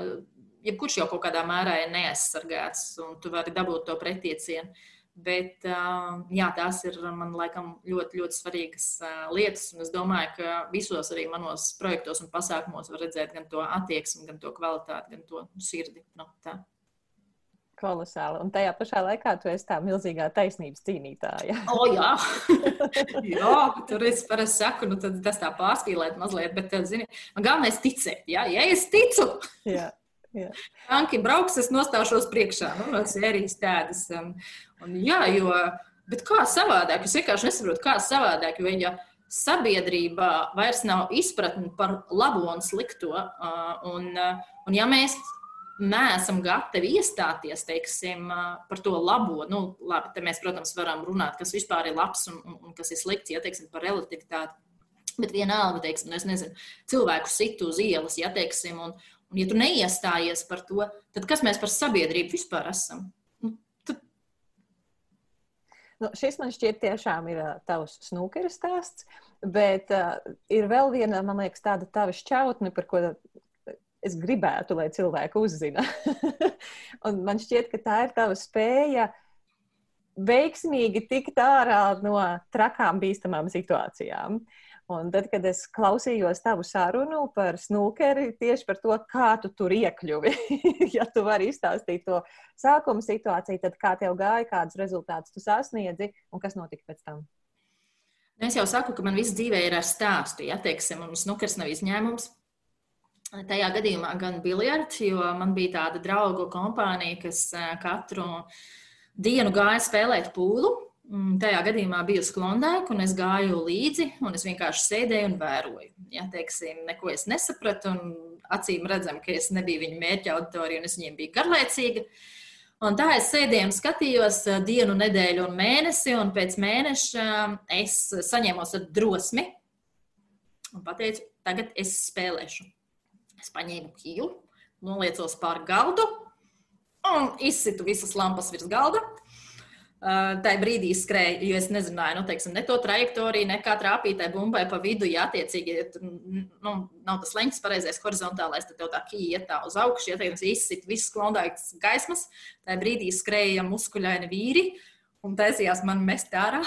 jebkurš 0.67 1.01
jau 1.01 1.07
kaut 1.11 1.23
kādā 1.27 1.45
mērā 1.47 1.79
ir 1.85 1.95
neaizsargāts, 1.95 2.91
un 3.05 3.17
tu 3.23 3.31
vari 3.33 3.55
dabūt 3.55 3.87
to 3.89 3.97
pretiecienu. 4.01 4.75
Bet 5.17 5.65
jā, 5.65 6.47
tās 6.59 6.83
ir 6.85 6.99
man 7.17 7.31
laikam 7.33 7.71
ļoti, 7.89 8.19
ļoti 8.21 8.37
svarīgas 8.37 8.89
lietas. 9.33 9.71
Un 9.73 9.87
es 9.87 9.93
domāju, 9.95 10.35
ka 10.37 10.57
visos 10.75 11.09
arī 11.15 11.25
manos 11.33 11.71
projektos 11.81 12.21
un 12.21 12.29
pasākumos 12.35 12.93
var 12.93 13.07
redzēt 13.07 13.33
gan 13.33 13.49
to 13.49 13.65
attieksmi, 13.65 14.27
gan 14.29 14.43
to 14.43 14.53
kvalitāti, 14.59 15.15
gan 15.15 15.25
to 15.31 15.47
sirdi. 15.57 16.05
No, 16.13 16.27
nu, 16.27 16.35
tā. 16.45 16.59
Kolosāli. 17.77 18.41
Un 18.41 18.51
tajā 18.55 18.73
pašā 18.79 19.03
laikā 19.05 19.35
tu 19.43 19.51
esi 19.53 19.67
tā 19.69 19.77
milzīgā 19.85 20.31
taisnības 20.35 20.85
cīnītāja. 20.87 21.59
O, 21.69 21.83
oh, 21.83 21.93
jā, 21.93 22.13
jā 23.37 23.59
tur 23.91 24.05
es 24.09 24.23
parasti 24.29 24.63
saku, 24.63 24.89
nu, 24.89 24.97
tas 25.01 25.41
tā 25.43 25.51
pārspīlēt 25.59 26.17
mazliet, 26.21 26.55
bet, 26.57 26.73
zini, 26.89 27.09
man 27.37 27.47
galvenais 27.47 27.81
ticēt. 27.85 28.25
Jā, 28.33 28.47
ja 28.53 28.65
es 28.73 28.87
ticu, 28.93 29.29
jā, 29.69 29.91
jā. 30.37 30.49
tanki 30.89 31.21
brauks, 31.25 31.59
es 31.61 31.69
nostāšos 31.75 32.31
priekšā. 32.33 32.73
Nu, 32.81 32.89
no 32.95 33.05
sērijas 33.09 33.59
tādas. 33.61 34.07
Un, 34.17 34.33
un, 34.85 34.97
jā, 35.05 35.21
jo, 35.37 35.53
bet 36.09 36.25
kā 36.29 36.47
savādāk? 36.49 37.05
Es 37.05 37.19
vienkārši 37.21 37.51
nesaprotu, 37.51 37.85
kā 37.85 37.99
savādāk. 38.01 38.63
Jo, 38.65 38.73
ja 38.73 38.97
sabiedrībā 39.33 40.31
vairs 40.57 40.85
nav 40.87 41.11
izpratne 41.15 41.71
par 41.77 42.05
labo 42.15 42.47
un 42.53 42.63
slikto, 42.65 43.13
un, 43.91 44.13
un 44.17 44.77
ja 44.77 44.87
mēs 44.89 45.17
neesam 45.83 46.41
gatavi 46.45 46.95
iestāties 46.99 47.65
teiksim, 47.69 48.31
par 48.69 48.81
to 48.85 48.95
labo. 48.97 49.45
Nu, 49.51 49.61
labi, 49.85 50.13
te 50.15 50.23
mēs, 50.25 50.41
protams, 50.43 50.75
varam 50.77 51.05
runāt, 51.07 51.37
kas 51.41 51.53
vispār 51.57 51.91
ir 51.91 51.99
labs 51.99 52.27
un, 52.33 52.39
un, 52.45 52.57
un 52.69 52.77
kas 52.77 52.93
ir 52.95 53.01
slikts, 53.01 53.33
ja 53.35 53.43
teiksim, 53.45 53.69
par 53.73 53.85
relativitāti. 53.85 54.57
Bet 55.17 55.33
vienalga, 55.33 55.81
teiksim, 55.85 56.13
nu, 56.13 56.21
nezinu, 56.29 56.65
cilvēku 56.93 57.31
situ 57.33 57.71
uz 57.71 57.81
ielas, 57.81 58.19
ja 58.21 58.29
teiksim, 58.33 58.81
un, 58.85 58.97
un 59.33 59.41
ja 59.41 59.47
tu 59.49 59.57
neiestājies 59.57 60.45
par 60.49 60.65
to, 60.69 60.83
tad 61.17 61.29
kas 61.29 61.45
mēs 61.47 61.61
par 61.63 61.73
sabiedrību 61.73 62.37
vispār 62.37 62.69
esam? 62.73 63.07
Nu, 63.45 63.55
tad... 63.89 64.03
Nu, 66.03 66.13
šis 66.21 66.37
man 66.41 66.53
šķiet 66.53 66.83
tiešām 66.85 67.31
ir 67.33 67.41
tavs 67.69 67.97
snūkeris 68.11 68.61
stāsts, 68.61 69.09
bet 69.41 69.93
uh, 69.97 70.19
ir 70.53 70.69
vēl 70.69 70.93
viena, 70.93 71.25
man 71.25 71.41
liekas, 71.41 71.65
tāda 71.65 71.89
tava 71.89 72.13
šķautne, 72.17 72.75
par 72.77 72.89
ko 72.91 73.01
es 74.07 74.17
gribētu, 74.19 74.77
lai 74.79 74.89
cilvēki 74.95 75.41
uzzina. 75.41 75.85
man 77.27 77.41
šķiet, 77.43 77.71
ka 77.73 77.83
tā 77.83 78.03
ir 78.07 78.15
tava 78.17 78.37
spēja 78.39 79.11
veiksmīgi 80.17 81.05
tikt 81.11 81.37
ārā 81.43 81.99
no 82.05 82.17
trakām, 82.55 83.03
bīstamām 83.03 83.51
situācijām. 83.53 84.41
Un 84.87 85.09
tad, 85.11 85.27
kad 85.33 85.43
es 85.51 85.65
klausījos 85.75 86.45
tavu 86.45 86.63
sarunu 86.65 87.25
par 87.35 87.57
snukeri, 87.59 88.29
tieši 88.39 88.69
par 88.69 88.79
to, 88.79 88.95
kā 89.11 89.33
tu 89.43 89.51
tur 89.51 89.75
iekļuvi, 89.75 90.31
ja 90.97 91.09
tu 91.11 91.25
vari 91.27 91.51
izstāstīt 91.51 92.07
to 92.07 92.21
sākuma 92.55 93.03
situāciju, 93.03 93.59
tad 93.65 93.75
kā 93.83 93.97
tev 93.99 94.15
gāja, 94.19 94.47
kādus 94.47 94.79
rezultātus 94.79 95.35
tu 95.35 95.43
sasniedzi 95.43 96.13
un 96.31 96.43
kas 96.43 96.55
notika 96.55 96.87
pēc 96.87 97.03
tam? 97.03 97.25
Es 98.37 98.55
jau 98.55 98.67
saku, 98.69 98.93
ka 98.95 99.03
man 99.03 99.17
viss 99.17 99.35
dzīvē 99.35 99.65
ir 99.65 99.75
ar 99.79 99.85
stāstu. 99.87 100.45
Ja 100.47 100.61
teiksim, 100.63 101.03
un 101.03 101.19
snukers 101.19 101.57
nav 101.59 101.73
izņēmums. 101.73 102.29
Tajā 103.27 103.69
gadījumā 103.75 104.13
gan 104.21 104.39
biljards, 104.45 105.01
jo 105.03 105.23
man 105.37 105.53
bija 105.57 105.73
tāda 105.81 106.03
draugu 106.03 106.47
kompānija, 106.53 107.19
kas 107.25 107.49
katru 107.83 108.45
dienu 109.19 109.51
gāja 109.55 109.81
spēlēt 109.83 110.31
pūlu. 110.37 110.71
Tajā 111.43 111.59
gadījumā 111.69 112.01
bija 112.07 112.23
sklondēka, 112.27 112.91
un 112.95 113.03
es 113.05 113.13
gāju 113.19 113.61
līdzi, 113.67 114.09
un 114.27 114.35
es 114.35 114.47
vienkārši 114.47 114.83
sēdēju 114.83 115.29
un 115.29 115.37
vēroju. 115.43 115.91
Ja, 116.15 116.27
teiksim, 116.31 116.81
neko 116.89 117.13
es 117.13 117.27
nesapratu, 117.31 117.93
un 117.95 118.15
acīm 118.55 118.87
redzam, 118.91 119.21
ka 119.23 119.35
es 119.35 119.53
nebiju 119.55 119.85
viņu 119.85 120.01
mērķa 120.03 120.35
auditorija, 120.35 120.83
un 120.83 120.89
es 120.89 120.97
viņiem 120.99 121.19
biju 121.19 121.35
garlaicīga. 121.37 122.07
Un 122.87 122.99
tā 122.99 123.09
es 123.17 123.31
sēdēju 123.33 123.71
un 123.71 123.75
skatījos 123.75 124.41
dienu, 124.67 124.99
nedēļu 124.99 125.47
un 125.47 125.55
mēnesi, 125.59 126.15
un 126.19 126.35
pēc 126.35 126.59
mēneša 126.63 127.27
es 127.79 128.01
saņēmos 128.31 128.75
ar 128.79 128.89
drosmi 128.99 129.47
un 130.75 130.83
pateicu, 130.87 131.25
tagad 131.47 131.71
es 131.79 131.95
spēlēšu. 132.11 132.67
Es 133.47 133.53
paņēmu 133.55 133.93
kīlu, 133.95 134.33
noliecos 134.83 135.37
pār 135.39 135.63
galdu 135.69 136.03
un 137.07 137.29
izsitu 137.47 137.87
visas 137.87 138.17
lampas 138.19 138.51
virs 138.51 138.67
galda. 138.67 138.99
Tajā 140.07 140.59
brīdī 140.61 140.91
skrēja, 140.95 141.39
jo 141.47 141.57
es 141.57 141.69
nezināju, 141.73 142.19
nu, 142.19 142.25
teiksim, 142.29 142.53
ne 142.55 142.65
to 142.67 142.75
trajektoriju, 142.83 143.49
ne 143.49 143.57
kā 143.65 143.77
trāpītai 143.81 144.29
bumbai 144.35 144.65
pa 144.71 144.81
vidu. 144.83 145.07
Jā, 145.09 145.29
attiecīgi, 145.31 145.77
ja 145.79 145.87
nu, 146.03 146.75
nav 147.07 147.23
tas 147.23 147.33
leņķis 147.39 147.63
pareizais 147.63 148.03
horizontālais, 148.03 148.67
tad 148.69 148.77
tev 148.83 148.91
tā 148.93 149.01
kīja 149.09 149.39
iet 149.39 149.47
tā 149.49 149.63
uz 149.67 149.79
augšu, 149.81 150.11
ja 150.13 150.19
teiksim, 150.21 150.51
izsit 150.51 150.85
visas 150.91 151.15
klondaikas 151.15 151.71
gaismas. 151.83 152.27
Tajā 152.67 152.83
brīdī 152.83 153.09
skrēja 153.15 153.65
muskuļaini 153.67 154.31
vīri 154.31 154.67
un 155.27 155.39
taisījās 155.39 155.87
man 155.87 156.05
mest 156.07 156.35
ārā. 156.35 156.61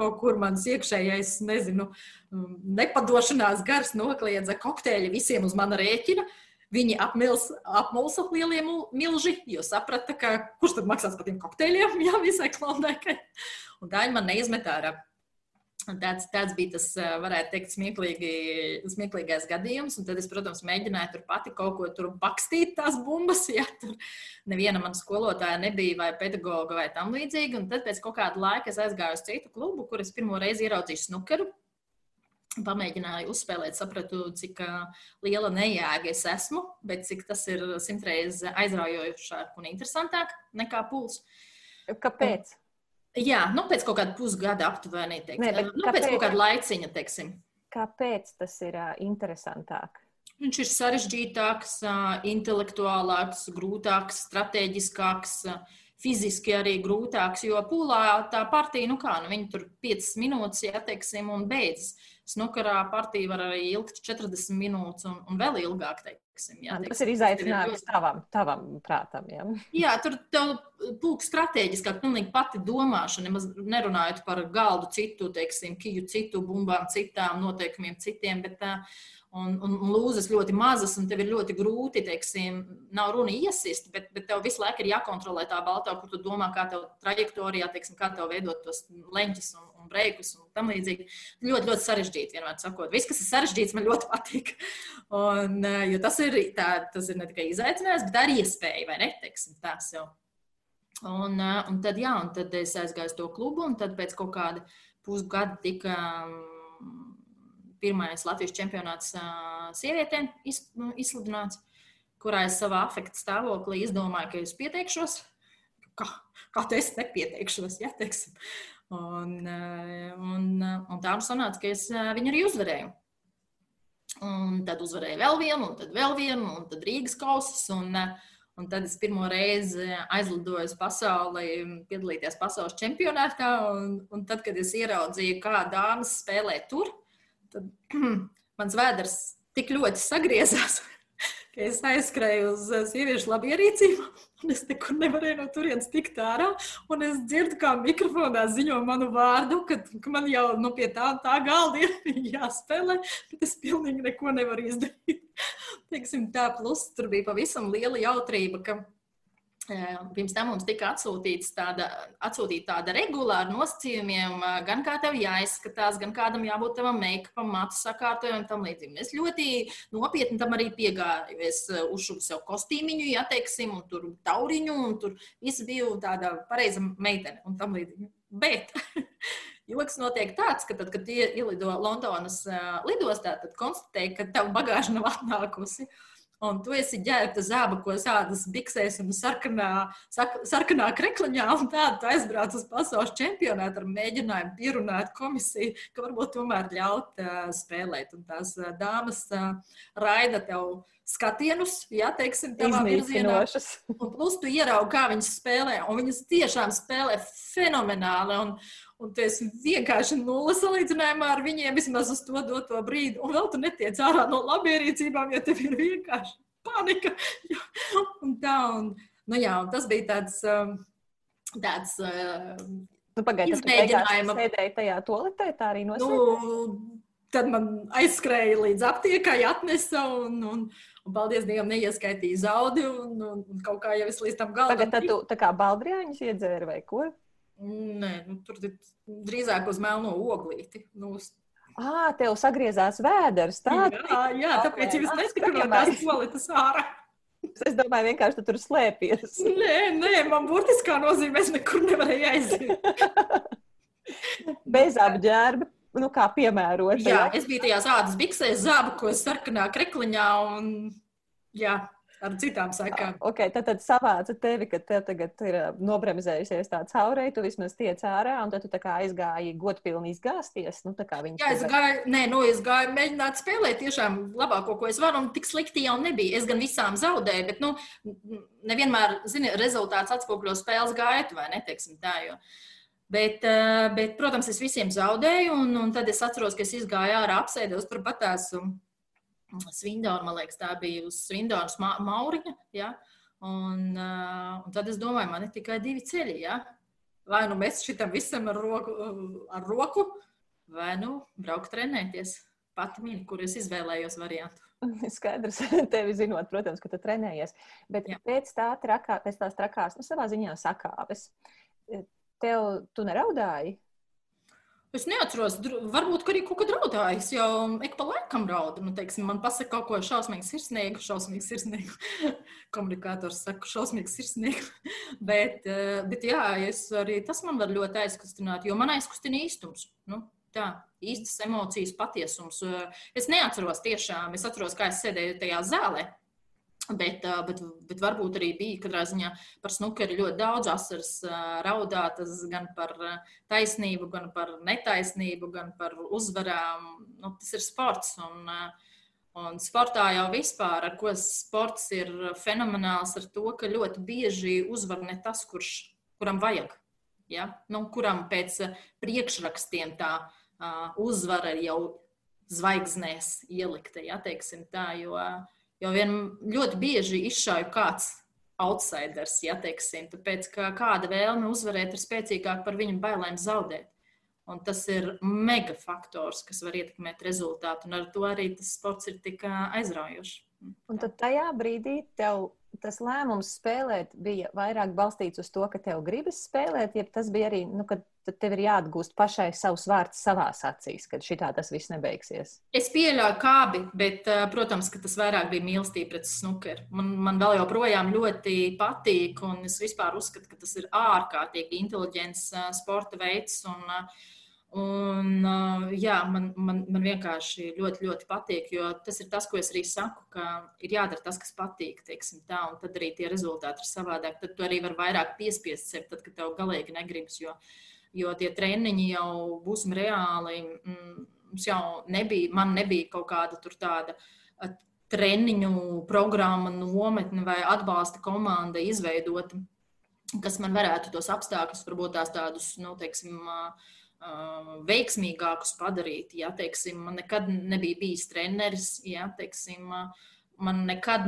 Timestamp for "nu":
43.54-43.64, 45.66-45.82, 58.90-58.96, 59.24-59.30, 110.80-110.92, 150.60-150.72, 219.30-219.42, 223.18-223.24, 226.44-227.00, 238.24-238.38, 240.96-241.14, 256.00-256.10, 270.86-270.94, 272.32-272.42, 277.64-277.74, 297.50-297.56, 301.00-301.20, 309.98-310.06, 318.82-318.90, 330.10-330.24, 347.20-347.34, 357.70-357.84, 387.66-387.84, 432.78-432.94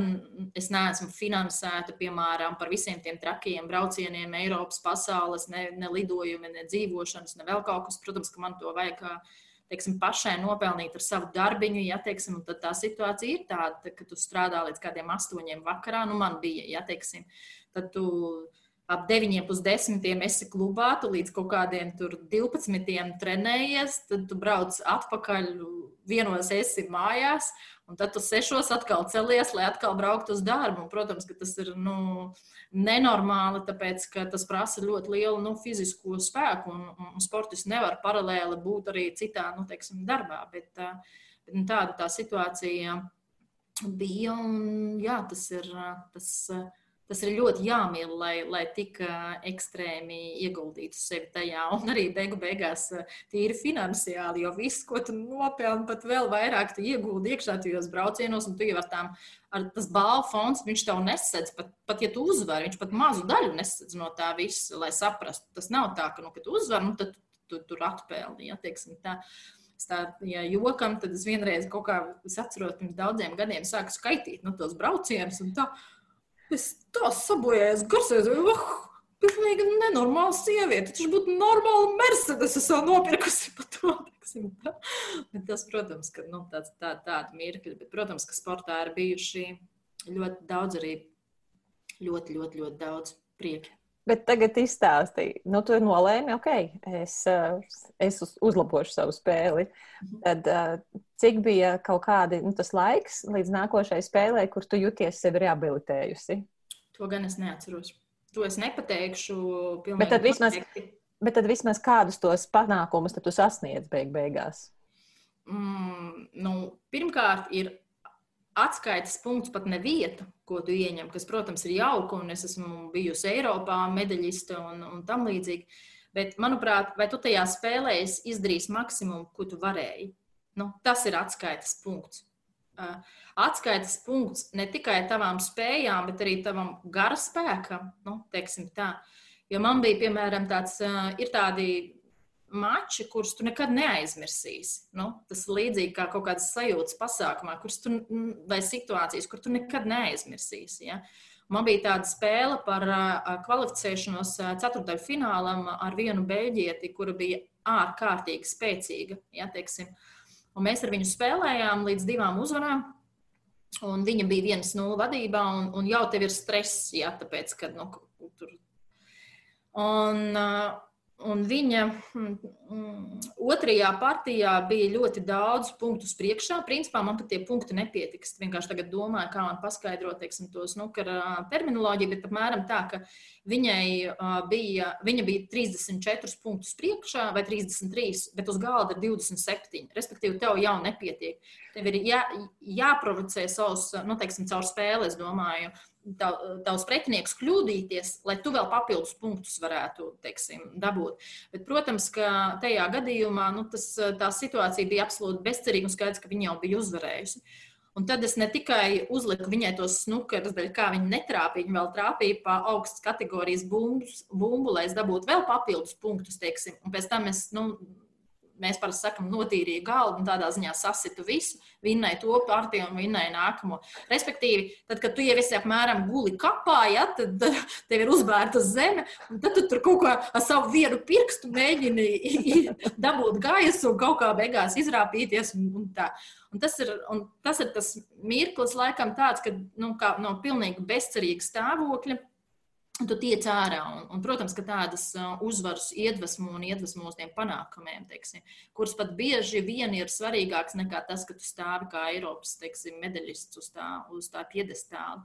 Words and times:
es 0.57 0.69
neesmu 0.73 1.09
finansēta, 1.13 1.95
piemēram, 1.97 2.57
par 2.59 2.69
visiem 2.69 3.01
tiem 3.01 3.17
trakajiem 3.21 3.67
braucieniem, 3.69 4.35
Eiropas, 4.43 4.81
pasaules, 4.83 5.47
ne, 5.49 5.71
ne 5.77 5.89
lidojumi, 5.89 6.53
ne 6.53 6.67
dzīvošanas, 6.69 7.39
ne 7.39 7.47
vēl 7.49 7.65
kaut 7.65 7.89
kas. 7.89 7.97
Protams, 8.03 8.29
ka 8.29 8.43
man 8.45 8.59
to 8.61 8.73
vajag 8.77 9.01
teiksim, 9.73 9.97
pašai 10.01 10.35
nopelnīt 10.43 10.93
ar 10.93 11.01
savu 11.01 11.31
darbiņu, 11.33 11.81
ja 11.87 11.97
teiksim, 12.03 12.43
tā 12.45 12.75
situācija 12.77 13.39
ir 13.39 13.45
tāda, 13.49 13.93
ka 13.97 14.05
tu 14.05 14.17
strādā 14.19 14.61
līdz 14.67 14.81
kādiem 14.83 15.09
astoņiem 15.15 15.63
vakarā, 15.65 16.03
nu 16.09 16.19
man 16.19 16.37
bija, 16.43 16.67
ja 16.75 16.83
teiksim, 16.85 17.25
tad 17.73 17.89
tu 17.95 18.05
ap 18.93 19.07
9 19.09 19.43
pus 19.47 19.59
10 19.65 20.23
esi 20.25 20.47
klubā, 20.51 20.93
tu 21.01 21.09
līdz 21.13 21.33
kaut 21.35 21.49
kādiem 21.51 21.91
12 21.97 23.17
trenējies, 23.21 24.03
tad 24.09 24.27
tu 24.29 24.37
brauc 24.39 24.77
atpakaļ, 24.95 25.49
vienos 26.09 26.51
esi 26.51 26.85
mājās, 26.91 27.49
un 27.87 27.97
tad 27.99 28.13
tu 28.15 28.21
sešos 28.23 28.71
atkal 28.75 29.05
celies, 29.11 29.53
lai 29.55 29.67
atkal 29.67 29.95
brauktu 29.99 30.35
uz 30.35 30.43
darbu. 30.45 30.85
Un, 30.85 30.91
protams, 30.91 31.27
ka 31.27 31.35
tas 31.39 31.55
ir 31.61 31.73
nu, 31.79 32.33
nenormāli, 32.73 33.63
tāpēc 33.67 34.05
ka 34.13 34.27
tas 34.33 34.45
prasa 34.49 34.83
ļoti 34.83 35.13
lielu 35.13 35.41
nu, 35.43 35.55
fizisko 35.63 36.19
spēku, 36.21 36.73
un, 36.73 37.09
un 37.13 37.23
sportists 37.23 37.69
nevar 37.69 37.99
paralēli 38.03 38.59
būt 38.63 38.93
arī 38.93 39.09
citā 39.17 39.51
nu, 39.57 39.67
teiksim, 39.69 40.05
darbā. 40.07 40.41
Bet, 40.53 40.71
bet 40.73 41.53
nu, 41.55 41.65
tāda 41.69 41.97
tā 42.03 42.09
situācija 42.11 43.01
bija, 43.87 44.37
un 44.37 44.97
jā, 45.03 45.19
tas 45.29 45.49
ir. 45.53 45.69
Tas, 46.13 46.31
tas 47.09 47.21
ir 47.25 47.33
ļoti 47.37 47.65
jāmīl, 47.67 48.11
lai, 48.19 48.33
lai 48.47 48.63
tik 48.75 48.99
ekstrēmi 49.49 50.19
ieguldītu 50.45 50.97
sevi 50.97 51.29
tajā. 51.33 51.65
Un 51.77 51.93
arī 51.93 52.07
beigu 52.15 52.39
beigās 52.39 52.87
tīri 53.31 53.55
finansiāli, 53.59 54.45
jo 54.45 54.53
viss, 54.57 54.85
ko 54.87 55.01
tu 55.03 55.15
nopelni, 55.17 55.87
pat 55.89 56.05
vēl 56.07 56.29
vairāk 56.31 56.75
tu 56.77 56.85
ieguldi 56.85 57.35
iekšā 57.35 57.59
tajos 57.63 57.89
braucienos, 57.93 58.47
un 58.49 58.57
tu 58.59 58.67
jau 58.67 58.79
ar 58.81 58.89
tām, 58.91 59.11
ar 59.53 59.67
tas 59.75 59.89
balvu 59.93 60.29
fonds, 60.31 60.63
viņš 60.67 60.85
tev 60.87 61.01
nesedz, 61.05 61.53
pat, 61.57 61.73
pat 61.89 62.05
ja 62.05 62.11
tu 62.13 62.25
uzvari, 62.33 62.69
viņš 62.69 62.79
pat 62.81 62.95
mazu 63.03 63.27
daļu 63.29 63.51
nesedz 63.57 63.97
no 63.99 64.09
tā 64.17 64.31
visa, 64.39 64.79
lai 64.81 64.93
saprastu. 64.95 65.49
Tas 65.57 65.69
nav 65.73 65.91
tā, 65.97 66.09
ka, 66.15 66.25
nu, 66.25 66.31
kad 66.35 66.47
tu 66.47 66.55
uzvari, 66.57 66.87
nu, 66.87 66.95
tad 66.99 67.13
tu, 67.13 67.21
tu 67.51 67.59
tur 67.69 67.83
atpelni, 67.85 68.49
ja, 68.51 68.57
teiksim 68.61 68.97
tā. 69.03 69.19
Tā, 69.83 69.97
ja 70.23 70.45
jokam, 70.47 70.93
tad 71.01 71.11
es 71.11 71.25
vienreiz 71.27 71.65
kaut 71.67 71.89
kā, 71.89 71.97
es 72.23 72.37
atceros, 72.39 72.77
pirms 72.77 72.95
daudziem 72.95 73.33
gadiem 73.35 73.65
sāku 73.67 73.91
skaitīt 73.91 74.45
nu, 74.45 74.53
tos 74.55 74.77
braucienus, 74.79 75.41
un 75.43 75.49
tā, 75.57 75.65
Es 76.53 76.65
tā 76.93 77.09
sabojājos 77.17 77.85
garsies. 77.89 78.29
Oh, 78.29 78.65
pilnīgi 79.23 79.67
nenormāla 79.81 80.35
sieviete. 80.37 80.91
Taču 80.91 81.09
būtu 81.13 81.37
normāla 81.39 81.93
Mercedes, 81.99 82.57
es 82.59 82.69
jau 82.69 82.81
nopirkusi 82.85 83.53
par 83.57 83.69
to. 83.77 83.95
Bet 85.33 85.43
tas, 85.45 85.65
protams, 85.69 86.09
ka 86.13 86.25
nu, 86.25 86.43
tāds, 86.51 86.73
tā, 86.81 86.95
tāda 87.05 87.37
mirkļa, 87.37 87.75
bet, 87.81 87.89
protams, 87.91 88.25
ka 88.25 88.33
sportā 88.33 88.79
ir 88.85 88.93
bijuši 88.95 89.45
ļoti 90.09 90.47
daudz 90.49 90.79
arī 90.79 90.93
ļoti, 92.03 92.37
ļoti, 92.39 92.61
ļoti 92.63 92.79
daudz 92.81 93.15
prieka. 93.39 93.73
Bet 94.03 94.25
tagad 94.27 94.57
izstāstīja, 94.59 95.39
nu, 95.47 95.61
tu 95.63 95.77
nolēmi, 95.79 96.33
ok, 96.35 96.47
es, 96.99 97.21
es 98.03 98.17
uzlabošu 98.43 98.91
savu 98.91 99.13
spēli. 99.15 99.69
Mhm. 100.03 100.17
Tad 100.25 100.49
cik 101.23 101.39
bija 101.45 101.77
kaut 101.83 102.03
kādi 102.03 102.41
nu, 102.43 102.51
tas 102.57 102.73
laiks 102.75 103.21
līdz 103.31 103.53
nākošajai 103.53 104.03
spēlē, 104.03 104.43
kur 104.51 104.67
tu 104.67 104.79
jūties 104.79 105.21
sevi 105.23 105.45
rehabilitējusi? 105.45 106.41
To 106.97 107.07
gan 107.11 107.23
es 107.29 107.39
neatceros. 107.39 107.93
To 108.35 108.43
es 108.43 108.57
nepateikšu. 108.59 109.37
Bet 109.95 110.11
tad, 110.11 110.25
vismaz, 110.25 110.57
bet 111.23 111.37
tad 111.37 111.47
vismaz 111.47 111.79
kādus 111.83 112.19
tos 112.19 112.43
panākumus 112.51 113.15
tu 113.15 113.31
sasniedz 113.31 113.87
beig 113.91 114.11
beigās? 114.13 114.67
Mm, 115.47 116.27
nu, 116.43 116.53
pirmkārt, 116.91 117.51
ir 117.55 117.71
atskaites 118.59 119.17
punkts, 119.23 119.51
pat 119.53 119.65
ne 119.69 119.79
vieta, 119.81 120.25
ko 120.47 120.59
tu 120.65 120.73
ieņem, 120.75 121.09
kas, 121.13 121.25
protams, 121.29 121.65
ir 121.67 121.77
jauka, 121.79 122.19
un 122.19 122.33
es 122.33 122.45
esmu 122.47 122.89
bijusi 122.93 123.29
Eiropā, 123.31 123.79
medaļiste 123.93 124.57
un, 124.59 124.83
un 124.89 125.01
tam 125.07 125.25
līdzīgi. 125.29 125.65
Bet, 126.13 126.35
manuprāt, 126.41 126.93
vai 126.97 127.07
tu 127.09 127.17
tajā 127.21 127.45
spēlē 127.49 127.95
izdarīsi 128.03 128.73
maksimumu, 128.75 129.31
ko 129.33 129.47
tu 129.49 129.57
varēji? 129.61 130.11
Nu, 130.61 130.69
tas 130.85 131.07
ir 131.09 131.17
atskaites 131.17 131.79
punkts. 131.81 132.27
Atskaites 133.37 133.99
punkts 134.05 134.47
ne 134.57 134.67
tikai 134.69 135.03
tavām 135.09 135.39
spējām, 135.41 136.07
bet 136.09 136.21
arī 136.25 136.37
tavam 136.45 136.75
gara 136.93 137.17
spēkam. 137.17 137.89
Nu, 138.05 138.19
jo 139.49 139.61
man 139.61 139.81
bija, 139.81 139.99
piemēram, 140.05 140.45
tāds, 140.49 140.79
ir 141.21 141.33
tādi 141.33 141.67
mači, 142.53 143.07
kurus 143.09 143.33
tu 143.37 143.45
nekad 143.47 143.71
neaizmirsīsi. 143.73 144.89
Nu, 144.97 145.09
tas 145.29 145.43
ir 145.47 145.57
līdzīgi 145.57 145.93
kā 145.95 146.07
kaut 146.11 146.27
kādas 146.27 146.51
sajūtas 146.53 146.97
pasākumā, 146.99 147.57
tu, 147.83 147.93
vai 148.49 148.59
situācijas, 148.63 149.27
kur 149.29 149.41
tu 149.43 149.53
nekad 149.53 149.87
neaizmirsīsi. 149.89 150.87
Ja? 150.87 150.99
Man 151.53 151.67
bija 151.67 151.83
tāda 151.89 152.09
spēle 152.09 152.59
par 152.65 152.85
kvalificēšanos 153.45 154.35
ceturdaļu 154.61 155.03
finālam 155.03 155.67
ar 155.73 155.97
vienu 155.97 156.25
beļģieti, 156.29 156.93
kura 156.95 157.15
bija 157.17 157.41
ārkārtīgi 157.69 158.49
spēcīga. 158.49 159.19
Ja, 159.35 159.49
teiksim. 159.51 159.91
un 160.55 160.67
mēs 160.67 160.83
ar 160.85 160.93
viņu 160.93 161.09
spēlējām 161.09 161.85
līdz 161.87 162.07
divām 162.09 162.39
uzvarām. 162.43 162.85
Un 163.83 164.05
viņa 164.05 164.25
bija 164.29 164.45
viens 164.51 164.75
no 164.77 164.93
vadībā, 164.99 165.41
un, 165.57 165.69
un 165.73 165.87
jau 165.89 166.03
tev 166.13 166.27
ir 166.27 166.31
stress, 166.31 166.91
ja, 166.93 167.09
tāpēc, 167.17 167.55
ka 167.57 167.71
nu, 167.73 167.89
tur. 168.37 168.51
Un, 169.73 170.27
uh, 170.37 170.75
Un 171.23 171.43
viņa 171.47 171.81
mm, 171.87 172.33
otrajā 173.39 173.89
partijā 174.01 174.53
bija 174.67 174.89
ļoti 174.95 175.23
daudz 175.23 175.71
punktu 175.79 176.09
priekšā. 176.19 176.57
Principā 176.67 177.03
man 177.05 177.19
pat 177.19 177.29
tie 177.31 177.39
punkti 177.47 177.77
nepietiks. 177.77 178.35
Vienkārši 178.41 178.71
tagad 178.73 178.89
domāju, 178.91 179.31
kā 179.31 179.45
man 179.45 179.61
paskaidrot 179.63 180.19
teiksim, 180.19 180.49
to 180.51 180.65
snukara 180.67 181.45
terminoloģiju, 181.51 182.11
bet 182.11 182.27
apmēram 182.27 182.65
tā, 182.67 182.81
ka 182.91 183.01
viņai 183.49 183.85
bija, 184.51 184.91
viņa 185.07 185.27
bija 185.29 185.45
34 185.53 186.35
punktus 186.43 186.75
priekšā 186.79 187.29
vai 187.35 187.45
33, 187.47 188.35
bet 188.35 188.51
uz 188.51 188.59
galda 188.61 188.97
ir 188.97 189.03
27. 189.05 189.87
Respektīvi, 189.95 190.41
tev 190.43 190.59
jau 190.59 190.75
nepietiek. 190.83 191.39
Tev 191.73 191.89
ir 191.89 192.01
jā, 192.03 192.21
jāprovocē 192.81 193.47
savs, 193.51 193.91
nu, 194.07 194.19
teiksim, 194.19 194.49
caur 194.51 194.67
spēli, 194.67 195.07
es 195.07 195.19
domāju 195.19 195.71
tavs 196.19 196.85
pretinieks 196.87 197.35
kļūdīties, 197.39 198.13
lai 198.27 198.37
tu 198.43 198.51
vēl 198.53 198.67
papildus 198.71 199.13
punktus 199.19 199.59
varētu 199.63 200.13
teiksim, 200.23 200.73
dabūt. 200.83 201.21
Bet, 201.53 201.65
protams, 201.67 202.09
ka 202.13 202.29
tajā 202.63 202.87
gadījumā 202.97 203.49
nu, 203.55 203.67
tas, 203.71 203.87
tā 204.19 204.31
situācija 204.35 204.89
bija 204.89 205.05
absolūti 205.07 205.45
bezcerīga 205.45 205.89
un 205.89 205.93
skaidrs, 205.93 206.23
ka 206.23 206.31
viņa 206.31 206.49
jau 206.49 206.57
bija 206.63 206.81
uzvarējusi. 206.81 207.43
Un 207.93 208.07
tad 208.09 208.23
es 208.25 208.33
ne 208.41 208.47
tikai 208.49 209.05
uzliku 209.13 209.45
viņai 209.51 209.75
tos 209.77 209.99
snukarus, 210.01 210.55
daļai 210.57 210.71
kā 210.73 210.87
viņa 210.95 211.11
netrāpīja, 211.11 211.67
viņa 211.67 211.77
vēl 211.77 211.89
trāpīja 211.93 212.39
pa 212.45 212.55
augstas 212.71 213.03
kategorijas 213.05 213.67
bumbu, 213.69 214.73
lai 214.73 214.87
es 214.87 214.95
dabūtu 214.97 215.29
vēl 215.29 215.43
papildus 215.45 215.93
punktus, 216.01 216.39
teiksim. 216.41 216.79
Un 216.81 216.95
pēc 216.95 217.05
tam 217.11 217.29
es 217.29 217.45
nu, 217.53 217.67
mēs 218.63 218.79
parasti 218.81 219.07
sakām, 219.07 219.29
notīrīja 219.31 219.83
galdu 219.85 220.21
un 220.21 220.27
tādā 220.27 220.49
ziņā 220.55 220.73
sasitu 220.77 221.25
visu, 221.27 221.59
vinnēja 221.83 222.21
to 222.23 222.39
partiju 222.47 222.87
un 222.89 222.99
vinnēja 223.01 223.33
nākamo. 223.35 223.79
Respektīvi, 224.11 224.69
tad, 224.89 225.01
kad 225.03 225.15
tu 225.17 225.25
jau 225.25 225.37
esi 225.39 225.57
apmēram 225.57 226.05
guli 226.09 226.35
kapā, 226.39 226.79
ja, 226.93 227.05
tad 227.17 227.41
tev 227.89 228.05
ir 228.05 228.13
uzbērta 228.13 228.63
zeme, 228.63 229.05
un 229.29 229.41
tad 229.43 229.57
tu 229.57 229.65
tur 229.71 229.83
kaut 229.85 230.01
ko 230.03 230.13
ar 230.13 230.43
savu 230.43 230.71
vienu 230.73 231.01
pirkstu 231.07 231.51
mēģini 231.53 232.07
dabūt 233.05 233.41
gaisu 233.43 233.91
un 233.91 233.99
kaut 234.01 234.21
kā 234.23 234.31
beigās 234.37 234.79
izrāpīties. 234.79 235.55
Un, 235.59 235.89
tā. 235.95 236.09
Un 236.53 236.61
tas, 236.61 236.75
ir, 236.83 236.91
un 237.09 237.23
tas 237.45 237.57
ir 237.63 237.71
tas 237.73 237.87
mirklis, 238.21 238.75
laikam, 238.77 239.15
tāds, 239.17 239.41
ka 239.41 239.55
nu, 239.81 239.95
no 240.21 240.35
pilnīgi 240.43 240.85
bezcerīga 240.85 241.41
stāvokļa 241.41 242.19
tu 243.01 243.15
tiec 243.17 243.45
ārā. 243.49 243.81
Un, 243.89 244.03
un, 244.13 244.21
protams, 244.23 244.53
ka 244.55 244.65
tādas 244.65 245.07
uzvaras 245.43 245.89
iedvesmo 245.97 246.51
un 246.53 246.65
iedvesmo 246.67 247.07
uz 247.09 247.17
tiem 247.17 247.31
panākumiem, 247.35 248.05
teiksim, 248.09 248.43
kuras 248.77 248.93
pat 248.99 249.15
bieži 249.17 249.63
vien 249.65 249.95
ir 249.97 250.11
svarīgākas 250.13 250.77
nekā 250.77 251.01
tas, 251.07 251.25
ka 251.25 251.37
tu 251.37 251.45
stāvi 251.45 251.89
kā 251.93 252.05
Eiropas 252.13 252.57
teiksim, 252.61 252.99
medaļists 253.01 253.61
uz 253.61 253.71
tā, 253.73 253.89
uz 254.13 254.29
tā 254.33 254.45
piedestāla. 254.51 255.23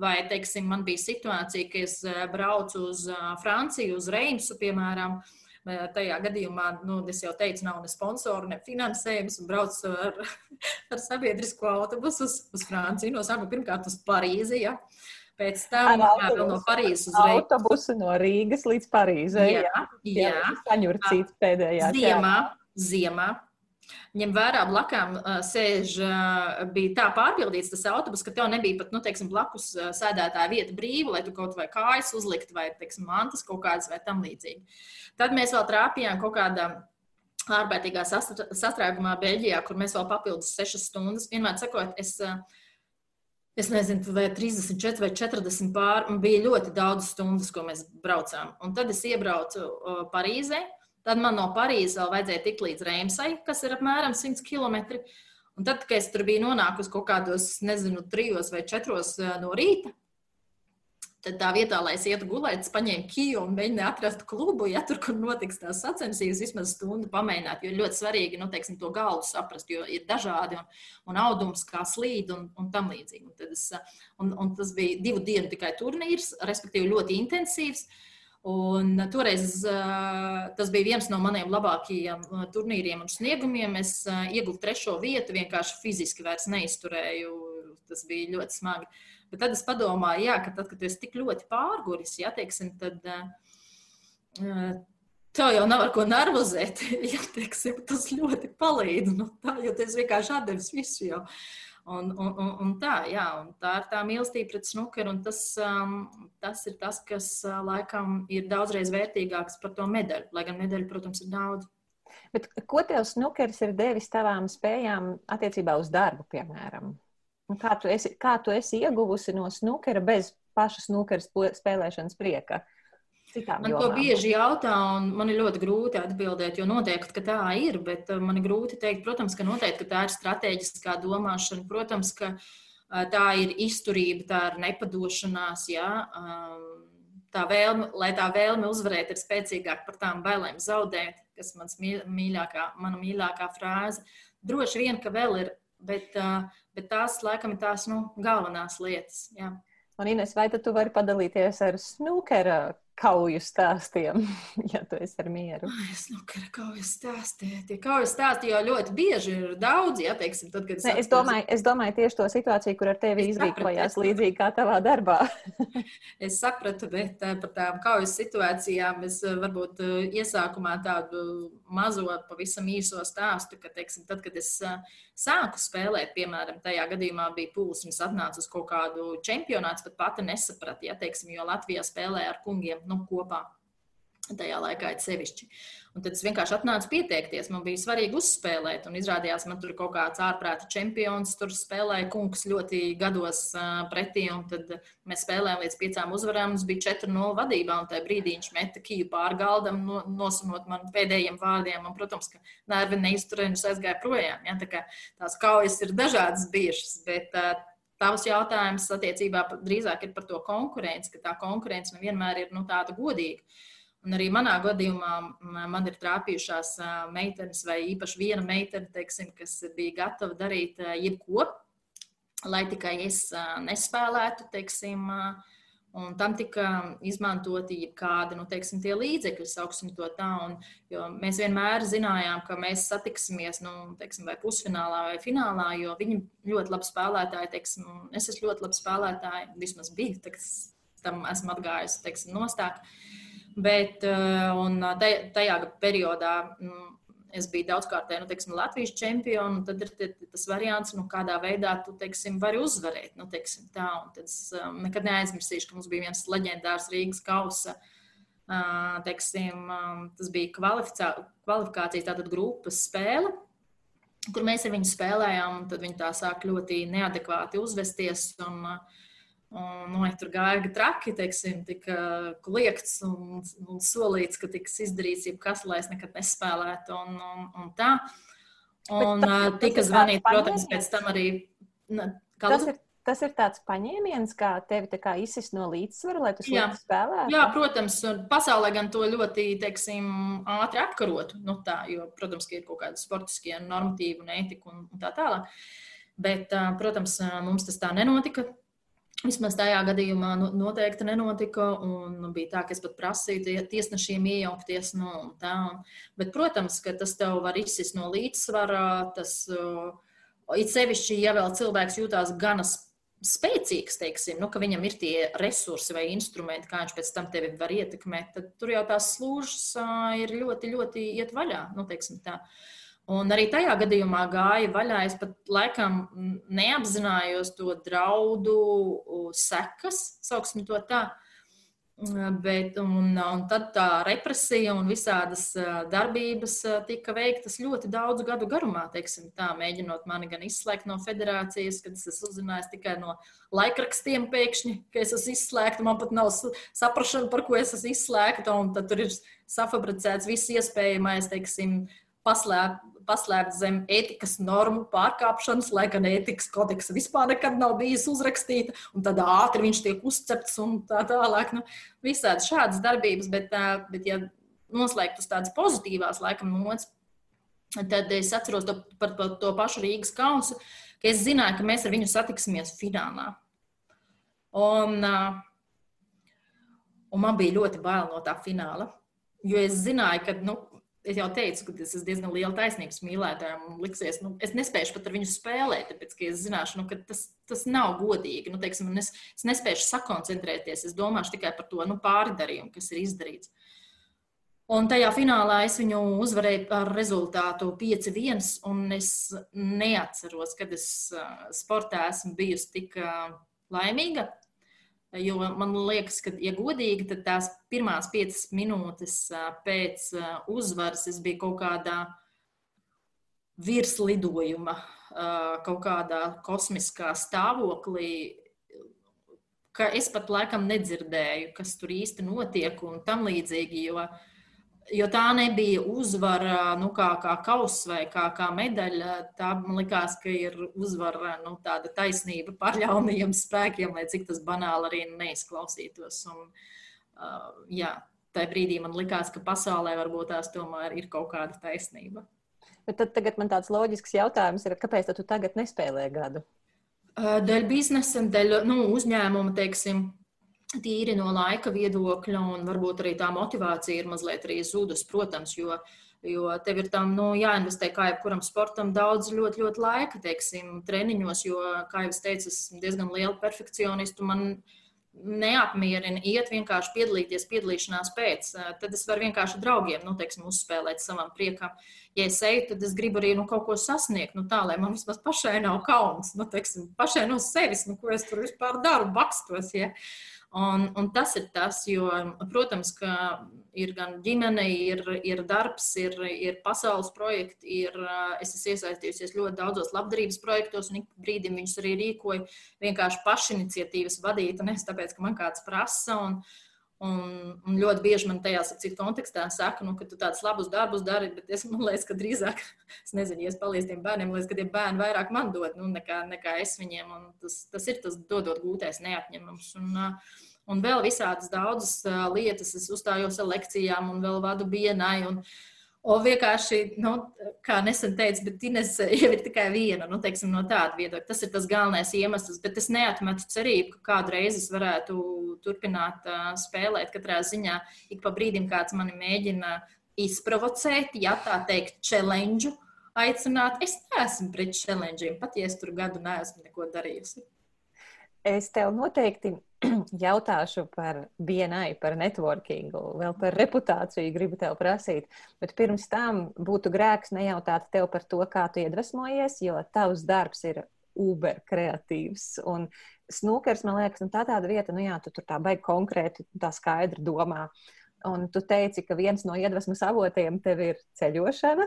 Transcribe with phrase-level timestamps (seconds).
[0.00, 1.98] Vai, teiksim, man bija situācija, ka es
[2.32, 3.04] braucu uz
[3.42, 5.20] Franciju, uz Reimsu, piemēram,
[5.60, 10.16] Tajā gadījumā, nu, es jau teicu, nav ne sponsoru, ne finansējums, un braucu ar,
[10.88, 13.12] ar sabiedrisko autobusu uz, uz Franciju.
[13.12, 14.62] No sākuma pirmkārt uz Parīzi.
[14.62, 14.72] Ja.
[14.72, 17.36] Uh, Pēc tam jā, no Parīzes uz Rīgas.
[17.38, 19.46] Autobusu no Rīgas līdz Parīzei.
[19.54, 19.62] Jā,
[20.04, 20.32] jā.
[20.34, 20.56] jā.
[20.66, 21.94] Saņurcīts pēdējā.
[21.96, 22.34] Ziemā,
[22.76, 23.28] ziemā.
[24.20, 25.16] ņem vērā, blakām
[25.46, 25.96] sēž,
[26.74, 31.16] bija tā pārpildīts tas autobus, ka tev nebija pat, nu, teiksim, blakus sēdētāja vieta brīva,
[31.16, 34.82] lai tu kaut vai kājas uzliktu, vai, teiksim, mantas kaut kādas vai tam līdzīgi.
[35.20, 36.68] Tad mēs vēl trāpījām kaut kādā
[37.50, 41.30] ārkārtīgā sastrēgumā Beļģijā, kur mēs vēl papildus sešas stundas.
[41.32, 42.18] Vienmēr sakot, es,
[43.58, 48.54] es nezinu, vai 34 vai 40 pāri, un bija ļoti daudz stundas, ko mēs braucām.
[48.64, 49.66] Un tad es iebraucu
[50.12, 50.62] Parīzē.
[51.06, 55.00] Tad man no Parīzes vēl vajadzēja tikt līdz Reimsai, kas ir apmēram 100 km.
[55.58, 59.92] Un tad, kad es tur biju nonākusi kaut kādos, nezinu, trijos vai četros no rīta,
[61.20, 64.80] Tad tā vietā, lai es ietu gulēt, es paņēmu kiju un mēģināju atrast klubu, ja
[64.88, 67.66] tur, kur notiks tās sacensības, vismaz stundu pamēģināt.
[67.66, 70.70] Jo ļoti svarīgi nu, teiksim, to galvu saprast, jo ir dažādi un,
[71.12, 73.28] un audums, kā slīd un, un tam līdzīgi.
[73.28, 73.66] Un, es,
[74.16, 77.84] un, un tas bija divu dienu tikai turnīrs, respektīvi ļoti intensīvs.
[78.48, 79.58] Un toreiz
[80.56, 83.76] tas bija viens no maniem labākajiem turnīriem un sniegumiem.
[83.82, 87.34] Es ieguvu trešo vietu, vienkārši fiziski vairs neizturēju.
[87.90, 88.88] Tas bija ļoti smagi.
[89.30, 93.04] Bet tad es padomāju, jā, ka tad, kad es tik ļoti pārguris, ja, teiksim, tad
[93.06, 94.72] uh,
[95.36, 96.84] tev jau nav ar ko nervozēt.
[97.12, 99.16] Ja, teiksim, tas ļoti palīdz.
[99.16, 101.24] Nu, tā, jo tas vienkārši atdevis visu jau.
[101.90, 105.14] Un, un, un, un tā, jā, un tā ir tā mīlestība pret snukeru.
[105.24, 106.00] Tas, um,
[106.42, 110.30] tas ir tas, kas uh, laikam ir daudzreiz vērtīgāks par to medaļu.
[110.36, 111.70] Lai gan medaļu, protams, ir daudz.
[112.34, 116.92] Bet ko tev snukers ir devis tavām spējām attiecībā uz darbu, piemēram?
[117.58, 122.60] Kā tu, esi, kā tu esi ieguvusi no snukera bez paša snukera spēlēšanas prieka?
[123.30, 123.78] Man jomām?
[123.78, 128.10] to bieži jautā, un man ir ļoti grūti atbildēt, jo noteikti, ka tā ir, bet
[128.10, 132.32] uh, man ir grūti teikt, protams, ka noteikti ka tā ir strateģiskā domāšana, protams, ka
[132.34, 136.66] uh, tā ir izturība, tā ir nepadošanās, jā, um,
[137.30, 142.72] tā vēlme, lai tā vēlme uzvarēt ir spēcīgāka par tām bailēm zaudēt, kas mans mīļākā,
[142.82, 144.02] mana mīļākā frāze.
[144.42, 146.16] Droši vien, ka vēl ir Bet,
[146.76, 149.28] bet tās, laikam, ir tās nu, galvenās lietas.
[149.36, 149.54] Jā.
[150.00, 152.60] Un, Ines, vai tu vari padalīties ar snukera
[153.00, 154.24] kauju stāstiem,
[154.72, 155.70] ja tu esi ar mieru.
[155.92, 157.50] Es nu, kā kauju stāstī.
[157.68, 160.86] Tie kauju stāsti jau ļoti bieži ir daudz, ja teiksim, tad, kad es.
[160.88, 164.78] Ne, es, domāju, es domāju tieši to situāciju, kur ar tevi izrīkojās līdzīgi kā tavā
[164.84, 165.18] darbā.
[166.26, 171.22] es sapratu, bet eh, par tām kaujas situācijām es eh, varbūt eh, iesākumā tādu
[171.70, 174.58] mazo, pavisam īso stāstu, ka, teiksim, tad, kad es
[175.20, 180.88] sāku spēlēt, piemēram, tajā gadījumā bija pulsnis atnācis uz kaut kādu čempionātu, pat pati nesapratu,
[180.88, 183.44] ja, teiksim, jo Latvijā spēlē ar kungiem nu, kopā.
[184.30, 185.46] Tajā laikā ir sevišķi.
[185.90, 187.48] Un tad es vienkārši atnācu pieteikties.
[187.50, 192.44] Man bija svarīgi uzspēlēt, un izrādījās, man tur kaut kāds ārprāta čempions tur spēlēja kungs
[192.46, 193.40] ļoti gados
[193.90, 194.28] pretī.
[194.52, 194.70] Tad
[195.10, 196.54] mēs spēlējām līdz piecām uzvarām.
[196.54, 200.86] Mums bija 4-0 vadībā, un tajā brīdī viņš meta kiju pār galdam, no, nosunot man
[200.94, 201.82] pēdējiem vārdiem.
[201.82, 202.38] Un, protams, ka
[202.70, 204.46] nervi neizturēja un es aizgāju projām.
[204.46, 204.54] Ja?
[204.62, 204.84] Tā
[205.18, 207.34] tās kaujas ir dažādas bijušas, bet
[208.00, 212.96] Tavs jautājums attiecībā drīzāk ir par to konkurenci, ka tā konkurence nevienmēr ir nu, tāda
[212.96, 213.44] godīga.
[214.08, 215.14] Un arī manā gadījumā
[215.68, 216.78] man ir trāpījušās
[217.12, 221.44] meitenes, vai īpaši viena meitene, teiksim, kas bija gatava darīt jebko,
[222.48, 223.26] lai tikai es
[223.66, 225.49] nespēlētu, teiksim, uh,
[225.98, 226.64] Un tam tika
[227.02, 230.28] izmantoti kādi nu, teiksim, līdzekļi, sauksim to tā.
[230.46, 230.52] Un,
[231.18, 236.74] mēs vienmēr zinājām, ka mēs satiksimies nu, teiksim, vai pusfinālā vai finālā, jo viņi ļoti
[236.76, 240.38] labi spēlētāji, teiksim, es esmu ļoti labi spēlētāji, vismaz biju, tad,
[241.02, 242.78] tam esmu atgājusi teiksim, nostāk.
[243.58, 244.54] Bet eh,
[245.34, 246.84] tajā periodā nu,
[247.36, 249.92] es biju daudzkārtēji nu, teiksim, Latvijas čempions, tad ir
[250.30, 253.14] tas variants, nu, kādā veidā tu teiksim, vari uzvarēt.
[253.18, 257.76] Nu, teiksim, tā, tad es um, nekad neaizmirsīšu, ka mums bija viens leģendārs Rīgas kausa.
[258.50, 263.30] Uh, teiksim, um, tas bija kvalifikācijas tātad grupas spēle,
[264.34, 268.32] kur mēs ar viņu spēlējām, un tad viņi tā sāk ļoti neadekvāti uzvesties.
[268.46, 269.06] Un, uh,
[269.50, 271.94] Un, nu, tur gāja traki, teiksim, tika
[272.44, 276.94] kliegts un, un solīts, ka tiks izdarīts jebkas, lai es nekad nespēlētu.
[276.94, 277.96] Un, un, un tā.
[278.94, 281.24] Un tas, tika zvanīt, protams, pēc tam arī.
[282.40, 287.34] Tas ir, tas ir tāds paņēmiens, kā tevi kā izsist no līdzsvara, lai tu spēlētu.
[287.34, 287.98] Jā, protams,
[288.30, 290.06] pasaulē gan to ļoti, teiksim,
[290.60, 291.42] ātri apkarotu.
[291.42, 295.10] Nu, tā, jo, protams, ka ir kaut kādi sportiskie normatīvi un ētika un, un tā
[295.18, 295.50] tālāk.
[296.20, 298.46] Bet, protams, mums tas tā nenotika.
[299.20, 301.66] Vismaz tajā gadījumā nu, noteikti nenotika.
[302.32, 304.94] Bija tā, ka es pat prasīju tiesnešiem iejaukties.
[304.96, 305.56] Nu, tā,
[306.20, 308.84] bet, protams, ka tas tev var izsist no līdzsvara.
[309.16, 309.42] Tas
[310.56, 312.64] it sevišķi, ja vēl cilvēks jūtās gana
[313.20, 317.52] spēcīgs, teiksim, nu, ka viņam ir tie resursi vai instrumenti, kā viņš pēc tam tevi
[317.60, 319.66] var ietekmēt, tad tur jau tās slūžas
[320.22, 321.66] ir ļoti, ļoti iet vaļā.
[321.76, 321.84] Nu,
[323.10, 325.00] Un arī tajā gadījumā gāja vaļā.
[325.08, 326.04] Es pat laikam
[326.46, 328.60] neapzinājos to draudu
[329.34, 331.08] sekas, sauksim to tā.
[332.40, 335.50] Bet, un, un tad tā represija un visādas
[335.92, 336.54] darbības
[336.88, 338.86] tika veiktas ļoti daudzu gadu garumā.
[338.94, 343.18] Tā, mēģinot mani gan izslēgt no federācijas, kad es uzzināju tikai no
[343.52, 345.84] laikrakstiem, pēkšņi, ka es esmu izslēgta.
[345.84, 348.56] Man pat nav saprašana, par ko es esmu izslēgta.
[348.78, 349.12] Tad tur ir
[349.50, 351.82] safabricēts viss iespējamais, teiksim,
[352.24, 352.80] paslēp,
[353.10, 359.04] paslēpts zem ētikas normu pārkāpšanas, lai gan ētikas kodeksa vispār nekad nav bijis uzrakstīta, un
[359.06, 361.52] tad ātri viņš tiek uzcepts un tā tālāk.
[361.56, 361.66] Nu,
[362.06, 363.50] visādi šādas darbības, bet,
[363.90, 364.22] bet ja
[364.74, 366.88] noslēgt uz tādas pozitīvās laikam nots,
[367.74, 370.58] tad es atceros to, par, par to pašu Rīgas kausu,
[371.02, 373.32] ka es zināju, ka mēs ar viņu satiksimies finālā.
[374.56, 374.98] Un,
[377.10, 378.88] un man bija ļoti bail no tā fināla,
[379.46, 380.56] jo es zināju, ka nu,
[381.04, 383.58] es jau teicu, ka es esmu diezgan liela taisnības mīlētāja.
[383.62, 387.26] Man liekas, nu, es nespēju pat ar viņu spēlēt, tāpēc es zināšu, nu, ka tas,
[387.48, 388.52] tas nav godīgi.
[388.52, 390.86] Nu, teiksim, es, es nespēju sakoncentrēties.
[390.90, 393.52] Es domāšu tikai par to nu, pārdarījumu, kas ir izdarīts.
[394.70, 398.44] Un tajā finālā es viņu uzvarēju ar rezultātu 5-1.
[398.94, 399.10] Es
[399.56, 400.84] neatceros, kad es
[401.58, 403.00] sportā esmu bijusi tik
[403.74, 404.28] laimīga.
[405.18, 409.16] Jo man liekas, ka, ja godīgi, tad tās pirmās piecas minūtes
[409.64, 410.04] pēc
[410.50, 411.96] uzvaras es biju kaut kādā
[413.60, 414.76] virslidojuma,
[415.66, 418.12] kaut kādā kosmiskā stāvoklī,
[419.74, 423.82] ka es pat laikam nedzirdēju, kas tur īsti notiek un tam līdzīgi.
[423.90, 424.29] Jo, uh,
[424.94, 429.16] jo tā nebija uzvara, nu, kā, kā kauss vai kā, kā medaļa.
[429.38, 434.42] Tā man likās, ka ir uzvara, nu, tāda taisnība par ļaunajiem spēkiem, lai cik tas
[434.44, 436.22] banāli arī neizklausītos.
[436.32, 437.94] Un, uh, jā,
[438.36, 442.24] tajā brīdī man likās, ka pasaulē varbūt tās tomēr ir kaut kāda taisnība.
[442.88, 446.42] Bet tad tagad man tāds loģisks jautājums ir, kāpēc tu tagad nespēlē gadu?
[447.20, 450.06] Dēļ biznesa, dēļ nu, uzņēmuma, teiksim,
[450.78, 455.78] tīri no laika viedokļa, un varbūt arī tā motivācija ir mazliet arī zudus, protams, jo,
[456.22, 461.46] jo tev ir tam nu, jāinvestē kā jebkuram sportam daudz, ļoti, ļoti laika, teiksim, treniņos,
[461.48, 464.26] jo, kā jau es teicu, esmu diezgan liela perfekcionistu.
[464.26, 464.60] Man
[465.20, 468.50] neapmierina iet vienkārši piedalīties piedalīšanās pēc.
[468.80, 471.74] Tad es varu vienkārši draugiem, nu, teiksim, uzspēlēt savam priekam.
[472.18, 474.94] Ja es eju, tad es gribu arī nu, kaut ko sasniegt, nu, tā, lai man
[474.96, 479.10] vismaz pašai nav kauns, nu, teiksim, pašai no sevis, nu, ko es tur vispār daru,
[479.14, 479.74] bakstos.
[479.76, 479.90] Ja?
[480.50, 482.08] Un, un tas ir tas, jo,
[482.50, 483.12] protams, ka
[483.78, 487.94] ir gan ģimene, ir, ir darbs, ir, ir pasaules projekti, ir,
[488.42, 492.48] es esmu iesaistījusies ļoti daudzos labdarības projektos, un ik brīdim viņus arī rīkoju
[492.82, 496.18] vienkārši pašiniciatīvas vadīt, un es tāpēc, ka man kāds prasa.
[496.18, 496.40] Un,
[497.00, 501.00] Un, un ļoti bieži man tajā citu kontekstā saka, nu, ka tu tādus labus darbus
[501.00, 502.60] dari, bet es domāju, ka drīzāk,
[503.06, 506.20] es nezinu, ja es palīdzu tiem bērniem, ka tie bērni vairāk man dod nu, nekā,
[506.28, 507.14] nekā es viņiem.
[507.40, 509.72] Tas, tas ir tas dodot gūtais neatņemams.
[509.80, 509.96] Un,
[510.68, 512.04] un vēl visādas daudzas
[512.34, 515.22] lietas, es uzstājos ar lekcijām un vēl vadu bienai.
[515.30, 515.40] Un,
[516.00, 517.10] Un vienkārši, nu,
[517.64, 521.26] kā nesen teicu, bet Ines jau ir tikai viena nu, teiksim, no tāda viedokļa.
[521.28, 525.18] Tas ir tas galvenais iemesls, bet es neatmetu cerību, ka kādreiz es varētu
[525.64, 527.12] turpināt uh, spēlēt.
[527.12, 527.76] Katrā ziņā
[528.16, 529.76] ik pa brīdim kāds mani mēģina
[530.24, 532.72] izprovocēt, ja tā teikt, challenge,
[533.20, 533.76] aicināt.
[533.84, 537.44] Es neesmu pret challenge, pat ja es tur gadu neesmu neko darījusi.
[538.44, 539.52] Es tev noteikti
[540.24, 545.28] jautāšu par BNI, par networkingu, vēl par reputāciju gribu tev prasīt.
[545.60, 550.64] Bet pirms tam būtu grēks nejautāt tev par to, kā tu iedvesmojies, jo tavs darbs
[550.68, 550.82] ir
[551.20, 552.62] uber kreatīvs.
[552.70, 552.88] Un
[553.32, 556.72] snukers, man liekas, nu, tā tāda vieta, nu jā, tu tur tā baigi konkrēti, tā
[556.72, 557.68] skaidri domā.
[558.28, 561.86] Un tu teici, ka viens no iedvesmas avotiem tev ir ceļošana,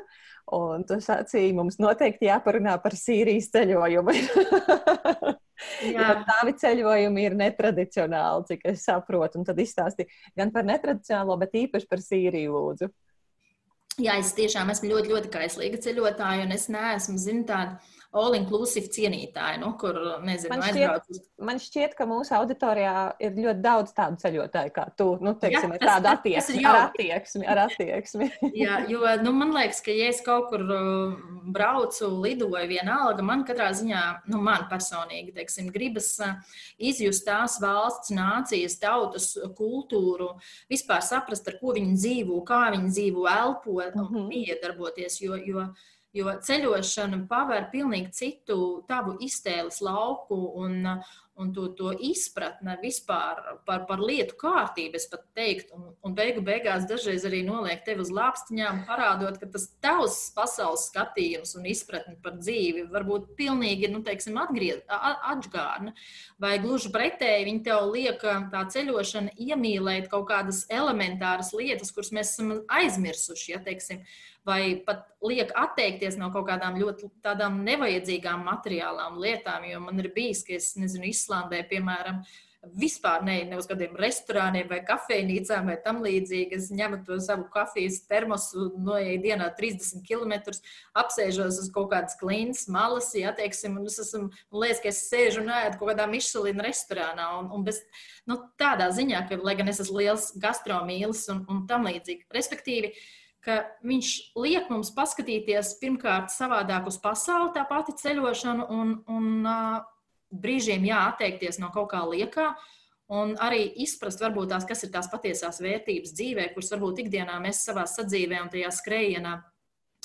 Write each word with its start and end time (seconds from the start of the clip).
un 0.57 0.85
tu 0.89 0.97
sacīji, 1.01 1.53
mums 1.53 1.77
noteikti 1.81 2.29
jāparunā 2.29 2.73
par 2.81 2.97
Sīrijas 2.97 3.51
ceļojumu. 3.53 4.17
Tavi 6.27 6.55
ceļojumi 6.59 7.25
ir 7.27 7.37
netradicionāli, 7.39 8.47
cik 8.49 8.67
es 8.73 8.85
saprotu. 8.87 9.39
Un 9.39 9.47
tad 9.47 9.59
izstāsti 9.61 10.07
gan 10.37 10.51
par 10.55 10.67
netradicionālo, 10.67 11.37
bet 11.41 11.57
īpaši 11.63 11.89
par 11.89 12.03
Sīriju, 12.03 12.53
lūdzu. 12.57 12.89
Jā, 14.01 14.15
es 14.17 14.31
tiešām 14.33 14.71
esmu 14.73 14.89
ļoti, 14.89 15.11
ļoti 15.13 15.29
kaislīga 15.33 15.77
ceļotāja, 15.85 16.47
un 16.47 16.55
es 16.55 16.65
neesmu, 16.73 17.19
zinu, 17.21 17.43
tāda 17.45 17.77
all-inclusive 18.13 18.91
cienītāji, 18.93 19.59
nu, 19.63 19.71
kur 19.81 19.97
nezinu, 20.21 20.51
man 20.53 20.63
šķiet, 20.67 20.83
aizbrauc. 20.83 21.21
Man 21.49 21.59
šķiet, 21.61 21.95
ka 21.97 22.05
mūsu 22.09 22.35
auditorijā 22.37 22.95
ir 23.25 23.37
ļoti 23.39 23.63
daudz 23.63 23.93
tādu 23.97 24.19
ceļotāju 24.21 24.73
kā 24.75 24.85
tu. 24.97 25.07
Nu, 25.23 25.33
teiksim, 25.41 25.73
Jā, 25.73 25.79
tas, 25.81 25.89
tādu 25.89 26.11
attieksmi, 26.11 26.65
ar 26.69 26.79
attieksmi, 26.83 27.47
ar 27.49 27.61
attieksmi. 27.65 28.27
Jā, 28.59 28.77
jo 28.91 29.01
nu, 29.23 29.33
man 29.37 29.53
liekas, 29.55 29.81
ka 29.85 29.95
ja 29.95 30.11
es 30.13 30.21
kaut 30.25 30.51
kur 30.51 30.61
uh, 30.67 31.15
braucu, 31.55 32.11
lidoju 32.23 32.69
vienalga, 32.69 33.25
man 33.25 33.45
katrā 33.47 33.71
ziņā, 33.79 34.03
nu, 34.29 34.41
man 34.45 34.67
personīgi, 34.71 35.33
teiksim, 35.39 35.71
gribas 35.73 36.11
uh, 36.21 36.37
izjust 36.77 37.25
tās 37.25 37.57
valsts, 37.63 38.13
nācijas, 38.13 38.77
tautas 38.83 39.31
kultūru, 39.57 40.35
vispār 40.71 41.01
saprast, 41.05 41.49
ar 41.49 41.57
ko 41.61 41.73
viņi 41.79 41.97
dzīvo, 41.97 42.43
kā 42.45 42.67
viņi 42.75 42.93
dzīvo, 42.93 43.25
elpo 43.31 43.79
mm 43.81 43.97
-hmm. 43.97 44.21
un 44.21 44.31
iedarboties, 44.43 45.21
jo, 45.21 45.35
jo 45.35 45.65
Jo 46.13 46.29
ceļošana 46.45 47.23
paver 47.25 47.71
pilnīgi 47.71 48.11
citu 48.13 48.55
tavu 48.85 49.15
iztēles 49.25 49.79
lauku, 49.81 50.35
un, 50.61 50.85
un 51.41 51.47
to, 51.55 51.63
to 51.73 51.89
izpratne 52.05 52.75
vispār 52.83 53.39
par, 53.65 53.87
par 53.89 54.01
lietu 54.03 54.35
kārtību, 54.37 54.99
es 54.99 55.07
pat 55.09 55.23
teiktu, 55.33 55.73
un, 55.73 55.87
un 56.05 56.13
beigu 56.13 56.43
beigās 56.45 56.85
dažreiz 56.85 57.25
arī 57.25 57.39
noliek 57.47 57.81
tevi 57.87 58.05
uz 58.05 58.11
lāpstiņām, 58.13 58.83
parādot, 58.85 59.39
ka 59.41 59.49
tas 59.55 59.65
tavs 59.81 60.19
pasaules 60.35 60.83
skatījums 60.91 61.55
un 61.57 61.65
izpratne 61.71 62.13
par 62.21 62.37
dzīvi 62.37 62.85
var 62.93 63.07
būt 63.07 63.31
pilnīgi, 63.39 63.89
nu, 63.89 64.03
teiksim, 64.05 64.37
atgriez, 64.43 64.83
atgādna, 65.31 65.95
vai 66.37 66.59
gluži 66.61 66.91
pretēji 66.93 67.47
viņi 67.49 67.63
tev 67.65 67.87
liek 67.89 68.21
tā 68.53 68.61
ceļošana 68.75 69.33
iemīlēt 69.47 70.11
kaut 70.13 70.29
kādas 70.29 70.67
elementāras 70.69 71.49
lietas, 71.57 71.89
kuras 71.95 72.13
mēs 72.13 72.35
esam 72.35 72.59
aizmirsuši, 72.69 73.55
ja, 73.55 73.63
teiksim, 73.65 74.05
vai 74.47 74.83
pat 74.85 75.05
liek 75.23 75.51
atteikties 75.55 76.17
no 76.19 76.29
kaut 76.33 76.47
kādām 76.49 76.79
ļoti 76.81 77.09
tādām 77.23 77.61
nevajadzīgām 77.67 78.43
materiālām 78.47 79.19
lietām. 79.23 79.67
Jo 79.69 79.83
man 79.83 80.01
ir 80.03 80.11
bijis, 80.15 80.43
ka 80.47 80.57
es 80.57 80.73
nezinu, 80.79 81.07
Islandē, 81.11 81.63
piemēram, 81.69 82.23
vispār 82.79 83.23
ne, 83.27 83.35
ne 83.47 83.57
uz 83.59 83.67
kādiem 83.67 83.95
restorāniem 83.99 84.69
vai 84.69 84.79
kafejnīcām 84.87 85.67
vai 85.67 85.75
tam 85.83 85.99
līdzīgi. 86.03 86.59
Es 86.59 86.69
ņemu 86.75 87.01
to 87.07 87.17
savu 87.23 87.47
kafijas 87.51 88.01
termosu, 88.07 88.69
noeju 88.79 89.17
dienā 89.23 89.49
30 89.57 90.03
km, 90.07 90.53
apsēžos 90.99 91.59
uz 91.63 91.71
kaut 91.75 91.89
kādas 91.91 92.15
klīnas 92.19 92.65
malas, 92.71 93.11
ja 93.19 93.33
teiksim, 93.35 93.75
un 93.79 93.89
es 93.91 93.99
esmu, 94.03 94.29
man 94.31 94.63
liekas, 94.63 94.83
ka 94.83 94.91
es 94.93 95.01
sēžu 95.09 95.43
un 95.43 95.51
ēdu 95.55 95.79
kaut 95.81 95.91
kādā 95.91 96.07
Michelin 96.11 96.63
restorānā. 96.63 97.33
Un, 97.41 97.51
un 97.55 97.67
bez, 97.67 97.83
nu, 98.29 98.39
tādā 98.59 98.87
ziņā, 98.95 99.25
ka, 99.27 99.41
lai 99.43 99.57
gan 99.59 99.71
es 99.71 99.83
esmu 99.83 99.99
liels 99.99 100.31
gastromīlis 100.39 101.27
un, 101.35 101.43
un 101.51 101.67
tam 101.67 101.89
līdzīgi. 101.89 102.29
Respektīvi, 102.31 102.93
uh, 102.93 103.11
ka 103.43 103.59
viņš 103.83 104.09
liek 104.39 104.69
mums 104.71 104.91
paskatīties 104.95 105.75
pirmkārt 105.81 106.31
savādāk 106.33 106.87
uz 106.89 106.99
pasauli, 107.01 107.51
tā 107.55 107.65
pati 107.69 107.95
ceļošana, 107.99 108.67
un, 108.71 108.95
un 109.11 109.47
uh, 109.47 109.81
brīžiem 110.31 110.85
jāatteikties 110.87 111.59
no 111.61 111.71
kaut 111.75 111.91
kā 111.93 112.03
liekā. 112.07 112.53
Un 113.13 113.35
arī 113.43 113.65
izprast, 113.83 114.21
varbūt 114.23 114.53
tās, 114.53 114.63
kas 114.65 114.85
ir 114.85 114.93
tās 114.93 115.09
patiesās 115.11 115.59
vērtības 115.61 116.13
dzīvē, 116.15 116.47
kuras 116.53 116.71
varbūt 116.73 117.03
ikdienā 117.03 117.35
mēs 117.43 117.65
savā 117.67 117.83
sadzīvē 117.89 118.39
un 118.41 118.53
tajā 118.53 118.71
skrējienā 118.73 119.33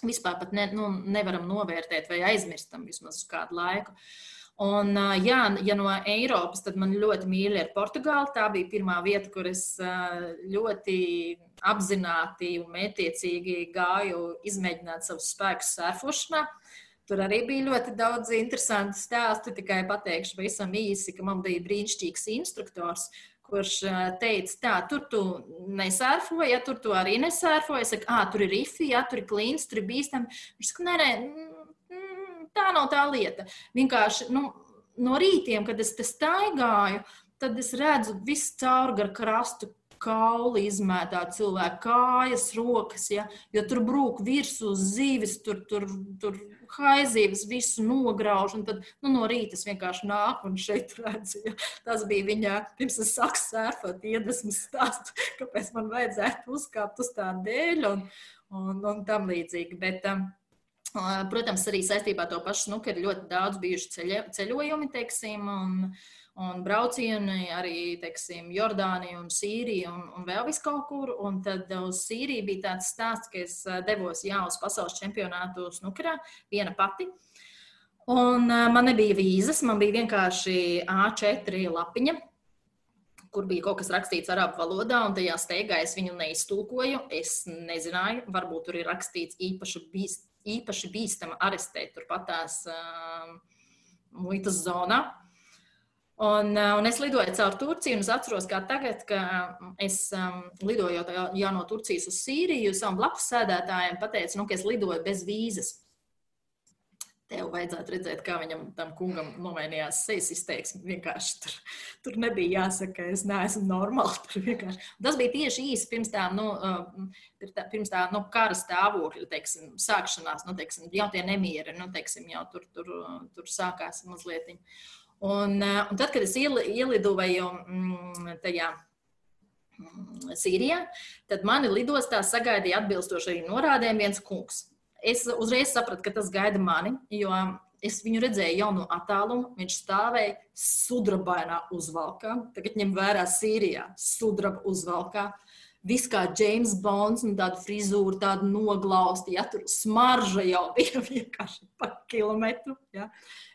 vispār 0.03 0.51
ne, 0.55 0.67
nu, 0.75 0.91
nevaram 1.07 1.47
novērtēt 1.49 2.11
vai 2.11 2.21
aizmirstam 2.33 2.85
vismaz 2.87 3.23
uz 3.23 3.31
kādu 3.31 3.57
laiku. 3.59 3.95
Uh, 3.95 4.38
Un, 4.59 4.91
jā, 5.23 5.43
ja 5.63 5.75
no 5.79 5.87
Eiropas, 6.03 6.65
tad 6.67 6.75
man 6.81 6.91
ļoti 6.99 7.29
mīļa 7.31 7.61
ir 7.63 7.69
Portugāla. 7.77 8.27
Tā 8.35 8.49
bija 8.51 8.67
pirmā 8.73 8.97
vieta, 9.05 9.31
kur 9.31 9.47
es 9.47 9.77
ļoti 9.79 10.99
apzināti 11.63 12.57
un 12.59 12.73
mētiecīgi 12.75 13.69
gāju 13.75 14.25
izmēģināt 14.51 15.07
savus 15.07 15.31
spēkus 15.35 15.77
surfošanā. 15.79 16.43
Tur 17.09 17.23
arī 17.25 17.45
bija 17.47 17.71
ļoti 17.71 17.95
daudz 17.97 18.35
interesantu 18.37 18.99
stāstu. 18.99 19.55
Tikai 19.57 19.85
pateikšu 19.89 20.37
pavisam 20.37 20.75
īsi, 20.77 21.15
ka 21.17 21.25
man 21.25 21.39
bija 21.45 21.63
brīnišķīgs 21.65 22.27
instruktors, 22.35 23.07
kurš 23.49 23.79
teica, 24.21 24.57
tā, 24.61 24.75
tur 24.91 25.07
tu 25.09 25.23
nesērfoji, 25.79 26.51
ja 26.53 26.59
tur 26.67 26.83
tu 26.85 26.93
arī 26.93 27.17
nesērfoji. 27.23 27.87
Es 27.87 27.95
saku, 27.95 28.09
ah, 28.13 28.27
tur 28.33 28.45
ir 28.45 28.53
rifi, 28.53 28.91
ja 28.91 29.07
tur 29.09 29.23
ir 29.23 29.29
klīns, 29.31 29.65
tur 29.71 29.81
ir 29.81 29.89
bīstami. 29.89 30.29
Viņš 30.59 30.73
saka, 30.75 30.85
nē, 30.91 30.99
nē, 31.01 31.48
tā 32.59 32.69
nav 32.75 32.91
tā 32.93 33.07
lieta. 33.13 33.47
Vienkārši 33.79 34.29
nu, 34.35 34.51
no 34.99 35.19
rītiem, 35.21 35.67
kad 35.67 35.81
es 35.81 35.95
te 35.97 36.07
staigāju, 36.07 37.03
tad 37.39 37.59
es 37.59 37.73
redzu 37.79 38.19
visu 38.27 38.57
cauri 38.63 38.99
gar 39.03 39.13
krastu. 39.17 39.73
Kauli 39.99 40.61
izmētā 40.69 41.25
cilvēka 41.35 41.81
kājas, 41.83 42.45
rokas, 42.55 43.09
ja, 43.11 43.25
jo 43.51 43.65
tur 43.67 43.81
brūk 43.83 44.21
virsū 44.23 44.71
zīves, 44.79 45.41
tur, 45.43 45.65
tur, 45.67 45.89
tur 46.23 46.37
haizīves 46.77 47.43
visu 47.51 47.83
nograuž. 47.83 48.55
Tad 48.69 48.85
nu, 49.03 49.11
no 49.11 49.27
rīta 49.27 49.59
es 49.59 49.67
vienkārši 49.67 50.07
nāku 50.07 50.53
un 50.53 50.55
šeit 50.55 50.95
redzu. 51.01 51.43
Ja. 51.49 51.57
Tas 51.83 52.07
bija 52.07 52.29
viņa, 52.31 52.55
pirms 52.79 53.01
es 53.03 53.11
sāku 53.19 53.43
sērfot, 53.43 54.07
iedvesmas 54.07 54.63
stāstu, 54.69 55.19
kāpēc 55.41 55.75
man 55.75 55.91
vajadzētu 55.91 56.55
uzkāpt 56.61 57.03
uz 57.03 57.11
tā 57.19 57.33
dēļ 57.43 57.91
un, 57.91 58.07
un, 58.55 58.85
un 58.93 59.03
tam 59.09 59.27
līdzīgi. 59.33 59.83
Bet, 59.83 60.07
um, 60.15 60.29
Protams, 60.93 61.67
arī 61.69 61.83
saistībā 61.85 62.25
ar 62.25 62.31
to 62.31 62.39
pašu 62.45 62.69
snuku 62.69 62.93
ir 62.93 63.03
ļoti 63.05 63.27
daudz 63.31 63.59
bijuši 63.61 63.91
ceļa, 63.93 64.21
ceļojumi, 64.35 64.89
teiksim, 64.95 65.51
un, 65.53 65.75
un 66.41 66.63
braucieni 66.65 67.51
arī, 67.53 67.99
teiksim, 68.01 68.49
Jordānija 68.55 69.19
un 69.21 69.29
Sīrija 69.33 69.93
un, 69.93 70.07
un 70.17 70.25
vēl 70.29 70.47
vis 70.49 70.63
kaut 70.65 70.87
kur. 70.89 71.13
Un 71.25 71.43
tad 71.45 71.69
uz 71.83 72.05
Sīriju 72.07 72.47
bija 72.49 72.65
tāds 72.71 72.93
stāsts, 72.95 73.29
ka 73.33 73.45
es 73.45 73.61
devos 73.87 74.25
jā 74.25 74.41
uz 74.47 74.57
pasaules 74.63 74.97
čempionātu 74.99 75.69
snukarā 75.77 76.17
viena 76.51 76.73
pati. 76.79 77.11
Un 78.09 78.49
man 78.49 78.89
nebija 78.89 79.13
vīzas, 79.19 79.61
man 79.69 79.77
bija 79.83 79.99
vienkārši 79.99 80.87
A4 80.89 81.67
lapiņa, 81.69 82.15
kur 83.35 83.47
bija 83.49 83.67
kaut 83.69 83.81
kas 83.83 83.93
rakstīts 83.93 84.31
arābu 84.33 84.61
valodā, 84.61 85.03
un 85.07 85.15
tajā 85.17 85.37
steigā 85.41 85.83
es 85.85 85.95
viņu 85.99 86.17
neiztulkoju. 86.19 87.05
Es 87.15 87.43
nezināju, 87.49 88.27
varbūt 88.35 88.69
tur 88.69 88.81
ir 88.81 88.89
rakstīts 88.89 89.39
īpaši 89.51 89.85
bīst, 89.93 90.27
īpaši 90.49 90.93
bīstama 90.95 91.39
arestēt 91.49 91.95
turpatās 91.97 92.63
uh, 92.71 93.33
muitas 94.19 94.63
zonā. 94.65 95.03
Un, 96.19 96.57
un 96.59 96.87
es 96.91 96.97
lidoju 96.99 97.31
caur 97.39 97.55
Turciju, 97.55 97.95
un 97.95 98.01
es 98.03 98.09
atceros, 98.11 98.47
kā 98.51 98.59
tagad, 98.67 99.05
ka 99.07 99.21
es 99.79 100.09
um, 100.17 100.49
lidojot 100.67 101.13
jau 101.39 101.53
no 101.55 101.61
Turcijas 101.71 102.09
uz 102.11 102.17
Sīriju, 102.25 102.73
savam 102.75 102.99
blakus 102.99 103.29
sēdētājiem 103.31 104.01
pateicu, 104.03 104.41
nu, 104.41 104.49
ka 104.49 104.57
es 104.57 104.65
lidoju 104.67 104.99
bez 105.05 105.23
vīzes. 105.29 105.77
Tev 107.29 107.51
vajadzētu 107.53 107.93
redzēt, 107.93 108.21
kā 108.25 108.39
viņam 108.41 108.63
tam 108.77 108.95
kungam 108.97 109.35
nomainījās 109.45 109.99
sejas 110.07 110.31
izteiksme. 110.33 110.81
Vienkārši 110.89 111.35
tur, 111.43 111.57
tur 112.07 112.15
nebija 112.23 112.63
jāsaka, 112.63 112.95
ka 112.97 113.09
es 113.13 113.27
neesmu 113.29 113.67
normāli. 113.69 114.47
Tas 115.05 115.19
bija 115.21 115.35
tieši 115.35 115.67
īsi 115.75 115.91
pirms 115.91 116.09
tā, 116.15 116.31
nu, 116.33 116.47
pirms 117.75 117.93
tā 117.93 118.07
nu, 118.15 118.23
kara 118.33 118.57
stāvokļa, 118.57 119.27
teiksim, 119.29 119.75
sākšanās, 119.77 120.47
nu, 120.49 120.55
teiksim, 120.57 120.89
jau 120.97 121.11
tie 121.13 121.21
nemieri, 121.27 121.77
nu, 121.77 121.91
teiksim, 121.93 122.31
jau 122.33 122.47
tur, 122.55 122.65
tur, 122.73 122.89
tur 123.37 123.53
sākās 123.53 124.07
mazliet. 124.09 124.49
Un, 125.21 125.61
un 125.61 125.93
tad, 125.93 126.09
kad 126.15 126.25
es 126.25 126.33
ielidoju 126.41 127.53
mm, 127.59 128.41
tajā 128.41 128.73
mm, 129.77 130.33
Sīrijā, 130.33 130.81
tad 131.29 131.45
mani 131.45 131.69
lidostā 131.77 132.25
sagaidīja 132.25 132.81
atbilstoši 132.81 133.35
arī 133.35 133.47
norādēm 133.51 134.01
viens 134.01 134.25
kungs 134.25 134.65
es 135.03 135.25
uzreiz 135.39 135.73
sapratu, 135.75 136.03
ka 136.05 136.13
tas 136.19 136.31
gaida 136.33 136.61
mani, 136.63 136.95
jo 137.13 137.33
es 137.85 138.01
viņu 138.05 138.23
redzēju 138.25 138.59
jau 138.59 138.71
no 138.75 138.87
attāluma. 138.91 139.53
Viņš 139.59 139.77
stāvēja 139.83 140.37
sudrabainā 140.59 141.63
uzvalkā. 141.75 142.35
Tagad 142.57 142.79
ņem 142.81 142.95
vērā 142.97 143.25
Sīrijā, 143.31 143.89
sudraba 143.99 144.65
uzvalkā. 144.69 145.31
Viss 145.89 146.11
kā 146.11 146.25
James 146.37 146.75
Bonds, 146.83 147.23
un 147.25 147.37
tāda 147.39 147.61
frizūra, 147.63 148.19
tāda 148.21 148.49
noglausta, 148.49 149.31
ja 149.33 149.45
tur 149.49 149.63
smarža 149.71 150.43
jau 150.49 150.65
bija 150.77 151.03
vienkārši 151.05 151.69
pa 151.79 151.93
kilometru. 152.11 152.75
Ja. 152.95 153.09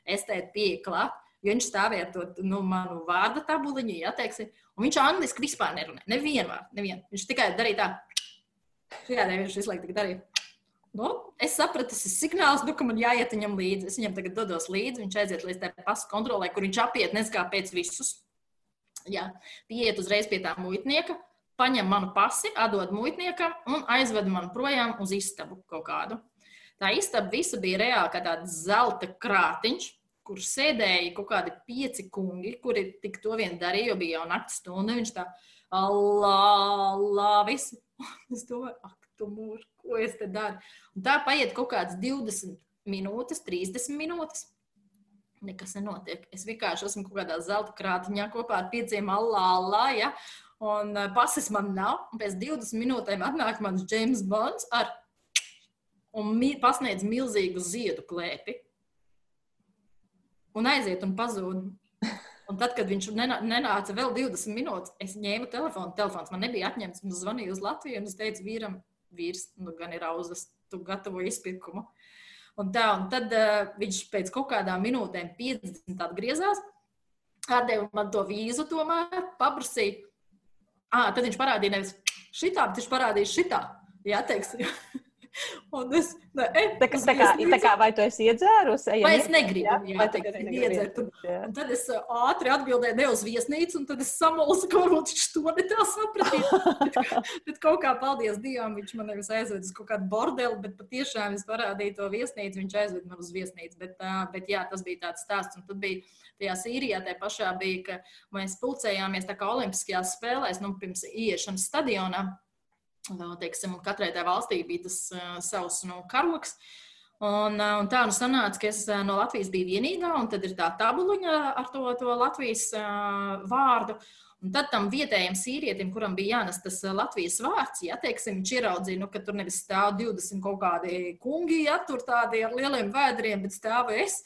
Es 0.07 0.23
teicu, 0.27 0.53
pieeja 0.55 0.79
klāt, 0.87 1.19
jo 1.43 1.51
viņš 1.51 1.67
stāvēja 1.67 2.09
to 2.15 2.25
nu, 2.47 2.63
manu 2.65 3.03
vārdu 3.07 3.43
tabuliņu, 3.47 3.99
ja 4.05 4.15
teiksim, 4.15 4.49
un 4.77 4.87
viņš 4.87 5.01
angliski 5.03 5.43
vispār 5.43 5.75
nerunāja. 5.75 6.07
Nevienu 6.15 6.47
vārdu, 6.47 6.79
nevienu. 6.79 7.03
Viņš 7.11 7.27
tikai 7.29 7.51
darīja 7.59 7.81
tā. 7.83 7.89
Jā, 9.11 9.27
viņš 9.27 9.59
visu 9.59 9.73
laiku 9.73 9.91
darīja. 9.93 10.23
Nu, 10.93 11.09
es 11.41 11.55
sapratu, 11.57 11.89
tas 11.89 12.03
ir 12.05 12.11
signāls, 12.13 12.61
nu, 12.67 12.75
ka 12.77 12.85
man 12.85 12.99
jāiet 13.01 13.31
viņam 13.33 13.55
līdzi. 13.57 13.87
Es 13.89 13.97
viņam 13.97 14.13
tagad 14.17 14.35
dodos 14.37 14.67
līdzi, 14.69 15.01
viņš 15.01 15.15
aiziet 15.23 15.45
līdz 15.47 15.61
tā 15.63 15.71
pasu 15.87 16.05
kontrolē, 16.11 16.51
kur 16.53 16.65
viņš 16.67 16.79
apiet 16.83 17.15
nezinu 17.17 17.33
kā 17.33 17.47
pēc 17.49 17.71
visus. 17.73 18.19
Jā, 19.09 19.31
pieiet 19.67 19.97
uzreiz 19.99 20.29
pie 20.29 20.37
tā 20.43 20.53
muitnieka, 20.61 21.17
paņem 21.59 21.89
manu 21.89 22.11
pasi, 22.15 22.51
atdod 22.53 22.93
muitniekam 22.93 23.55
un 23.73 23.83
aizved 23.91 24.29
man 24.29 24.51
projām 24.53 24.93
uz 25.03 25.15
istabu 25.17 25.59
kaut 25.67 25.87
kādu. 25.89 26.19
Tā 26.77 26.93
istaba 26.93 27.33
visa 27.33 27.57
bija 27.63 27.81
reāli 27.81 28.13
kā 28.13 28.21
tāds 28.23 28.61
zelta 28.67 29.09
krātiņš, 29.25 29.89
kur 30.23 30.39
sēdēja 30.39 31.11
kaut 31.17 31.29
kādi 31.33 31.57
pieci 31.67 32.07
kungi, 32.13 32.53
kuri 32.63 32.85
tik 33.01 33.17
to 33.23 33.35
vien 33.39 33.57
darīja, 33.59 33.91
jo 33.91 33.99
bija 33.99 34.21
jau 34.21 34.29
naktas 34.29 34.61
stunda. 34.61 34.95
Viņš 35.01 35.13
tā, 35.17 35.25
Allah, 35.73 36.93
Allah, 36.93 37.39
visi. 37.49 37.81
Es 38.33 38.45
domāju, 38.45 38.77
ak, 38.85 38.97
tu 39.19 39.27
mūžs, 39.29 39.67
ko 39.83 39.99
es 40.01 40.15
te 40.19 40.29
daru. 40.31 40.57
Un 40.95 41.05
tā 41.05 41.19
paiet 41.25 41.53
kaut 41.57 41.71
kādas 41.75 41.99
20 42.01 42.57
minūtes, 42.89 43.43
30 43.45 43.99
minūtes. 43.99 44.47
Nekas 45.43 45.75
nenotiek. 45.75 46.23
Es 46.31 46.47
vienkārši 46.47 46.87
esmu 46.87 47.03
kaut 47.09 47.19
kādā 47.19 47.37
zelta 47.43 47.75
krātiņā 47.75 48.29
kopā 48.31 48.61
ar 48.61 48.71
pieciem 48.71 49.11
allā, 49.11 49.87
ja? 49.99 50.13
un 50.63 50.95
uh, 50.95 51.09
pasis 51.15 51.49
man 51.51 51.73
nav. 51.75 52.07
Un 52.13 52.21
pēc 52.21 52.37
20 52.39 52.79
minūtēm 52.79 53.23
atnāk 53.25 53.61
mans 53.63 53.83
James 53.89 54.23
Bonds 54.23 54.67
ar 54.71 54.91
un 56.13 56.35
mi 56.37 56.53
pasniedz 56.61 57.03
milzīgu 57.03 57.61
ziedu 57.63 58.05
klēpi. 58.07 58.59
Un 60.53 60.69
aiziet 60.69 61.03
un 61.05 61.15
pazūd. 61.17 61.71
Un 62.51 62.57
tad, 62.59 62.73
kad 62.75 62.89
viņš 62.89 63.07
nenāca 63.15 63.95
vēl 63.95 64.11
20 64.13 64.51
minūtes, 64.53 64.91
es 65.01 65.15
ņēmu 65.17 65.47
telefonu. 65.49 65.93
Telefons 65.97 66.31
man 66.33 66.43
nebija 66.43 66.69
atņemts. 66.69 67.05
Es 67.07 67.21
zvanīju 67.23 67.55
uz 67.55 67.61
Latviju 67.63 68.01
un 68.01 68.09
es 68.09 68.17
teicu 68.19 68.43
vīram, 68.45 68.75
vīrs, 69.17 69.49
nu, 69.61 69.73
gan 69.77 69.93
ir 69.95 70.05
auzas, 70.07 70.47
tu 70.71 70.81
gatavo 70.85 71.21
izpirkumu. 71.23 71.85
Un 72.61 72.69
tā, 72.73 72.85
un 72.97 73.07
tad 73.09 73.31
uh, 73.33 73.71
viņš 73.81 74.03
pēc 74.13 74.29
kaut 74.33 74.51
kādām 74.51 74.83
minūtēm, 74.85 75.33
50, 75.39 75.95
atgriezās. 76.05 76.61
atdeva 77.49 77.89
man 77.93 78.11
to 78.13 78.21
vīzu, 78.27 78.67
tomēr 78.69 79.33
paprasīja. 79.39 80.03
À, 80.93 81.09
tad 81.09 81.23
viņš 81.25 81.37
parādīja 81.39 81.73
nevis 81.73 81.95
šitā, 82.29 82.67
bet 82.67 82.77
viņš 82.77 82.89
parādīja 82.91 83.31
šitā. 83.31 83.61
Jā, 84.05 84.21
teiksim. 84.27 84.67
Un 85.77 85.93
es, 85.97 86.11
ne, 86.37 86.45
e, 86.53 86.63
tā, 86.79 86.87
kā, 86.91 86.99
tā, 87.01 87.15
kā, 87.17 87.29
tā 87.37 87.59
kā 87.61 87.73
vai 87.79 87.89
tu 87.95 88.03
esi 88.03 88.27
iedzērusi? 88.29 88.99
Vai 89.03 89.13
es 89.17 89.29
negribu, 89.31 89.65
jā, 89.65 89.77
jā, 89.89 90.07
teikt, 90.13 90.37
iedzert. 90.53 90.99
Un 91.01 91.55
tad 91.57 91.71
es 91.73 91.85
ātri 91.89 92.51
atbildēju 92.53 92.97
ne 92.99 93.07
uz 93.09 93.23
viesnīcu, 93.25 93.79
un 93.81 93.87
tad 93.89 94.03
es 94.03 94.13
samulsu, 94.19 94.69
ka 94.71 94.83
varbūt 94.83 95.13
viņš 95.13 95.25
to 95.33 95.43
ne 95.57 95.65
tā 95.71 95.87
sapratīs. 95.93 96.51
bet, 96.85 97.31
bet 97.47 97.61
kaut 97.63 97.81
kā, 97.85 97.95
paldies 98.01 98.39
Dievam, 98.43 98.77
viņš 98.77 98.95
man 98.99 99.09
nevis 99.13 99.31
aizved 99.33 99.65
uz 99.65 99.73
kaut 99.75 99.89
kādu 99.89 100.09
bordeli, 100.11 100.59
bet 100.63 100.77
patiešām 100.79 101.37
es 101.37 101.47
parādīju 101.49 101.97
to 101.97 102.11
viesnīcu, 102.13 102.61
viņš 102.61 102.77
aizved 102.83 103.09
man 103.09 103.23
uz 103.23 103.33
viesnīcu. 103.33 103.79
Bet, 103.81 103.97
bet 104.35 104.53
jā, 104.53 104.63
tas 104.69 104.85
bija 104.85 105.07
tāds 105.07 105.25
stāsts. 105.25 105.57
Un 105.57 105.65
tad 105.69 105.81
bija 105.81 106.03
tajā 106.41 106.59
Sīrijā, 106.61 107.01
tajā 107.05 107.19
pašā 107.21 107.51
bija, 107.59 107.81
ka 107.89 107.99
mēs 108.37 108.59
pulcējāmies 108.61 109.29
tā 109.29 109.37
kā 109.39 109.49
Olimpiskajās 109.53 110.17
spēlēs, 110.19 110.61
nu, 110.63 110.75
pirms 110.81 111.05
ieiešanas 111.09 111.69
stadionā 111.69 112.27
teiksim, 113.39 113.75
katrai 113.83 114.11
tā 114.15 114.23
valstī 114.23 114.63
bija 114.67 114.87
tas 114.87 114.97
uh, 115.11 115.37
savs 115.43 115.83
nu, 115.89 116.03
karoks. 116.09 116.57
Un, 117.23 117.55
uh, 117.59 117.79
un 117.79 117.87
tā 117.87 118.03
nu 118.05 118.11
sanāca, 118.11 118.59
ka 118.59 118.67
es 118.67 118.83
uh, 118.89 119.03
no 119.03 119.15
Latvijas 119.19 119.51
biju 119.51 119.69
vienīgā, 119.69 120.11
un 120.19 120.27
tad 120.27 120.43
ir 120.43 120.55
tā 120.57 120.69
tabuliņa 120.79 121.55
ar 121.55 121.71
to, 121.71 121.85
to 121.99 122.15
Latvijas 122.19 122.69
uh, 122.75 123.43
vārdu. 123.47 123.97
Un 124.43 124.51
tad 124.51 124.67
tam 124.73 124.89
vietējam 124.91 125.37
sīrietim, 125.39 125.93
kuram 125.93 126.17
bija 126.17 126.39
jānes 126.39 126.59
tas 126.59 126.81
Latvijas 126.83 127.37
vārds, 127.43 127.85
ja 127.85 127.95
teiksim, 127.95 128.41
viņš 128.41 128.51
ieraudzīja, 128.57 128.99
nu, 128.99 129.07
ka 129.11 129.21
tur 129.23 129.37
nevis 129.39 129.61
stāv 129.63 129.93
20 130.01 130.43
kaut 130.43 130.59
kādi 130.59 131.13
kungi, 131.23 131.61
ja 131.63 131.77
tur 131.87 132.03
tādi 132.03 132.43
ar 132.43 132.51
lieliem 132.51 132.91
vēdriem, 132.91 133.45
bet 133.45 133.55
stāvu 133.55 133.95
es. 133.95 134.19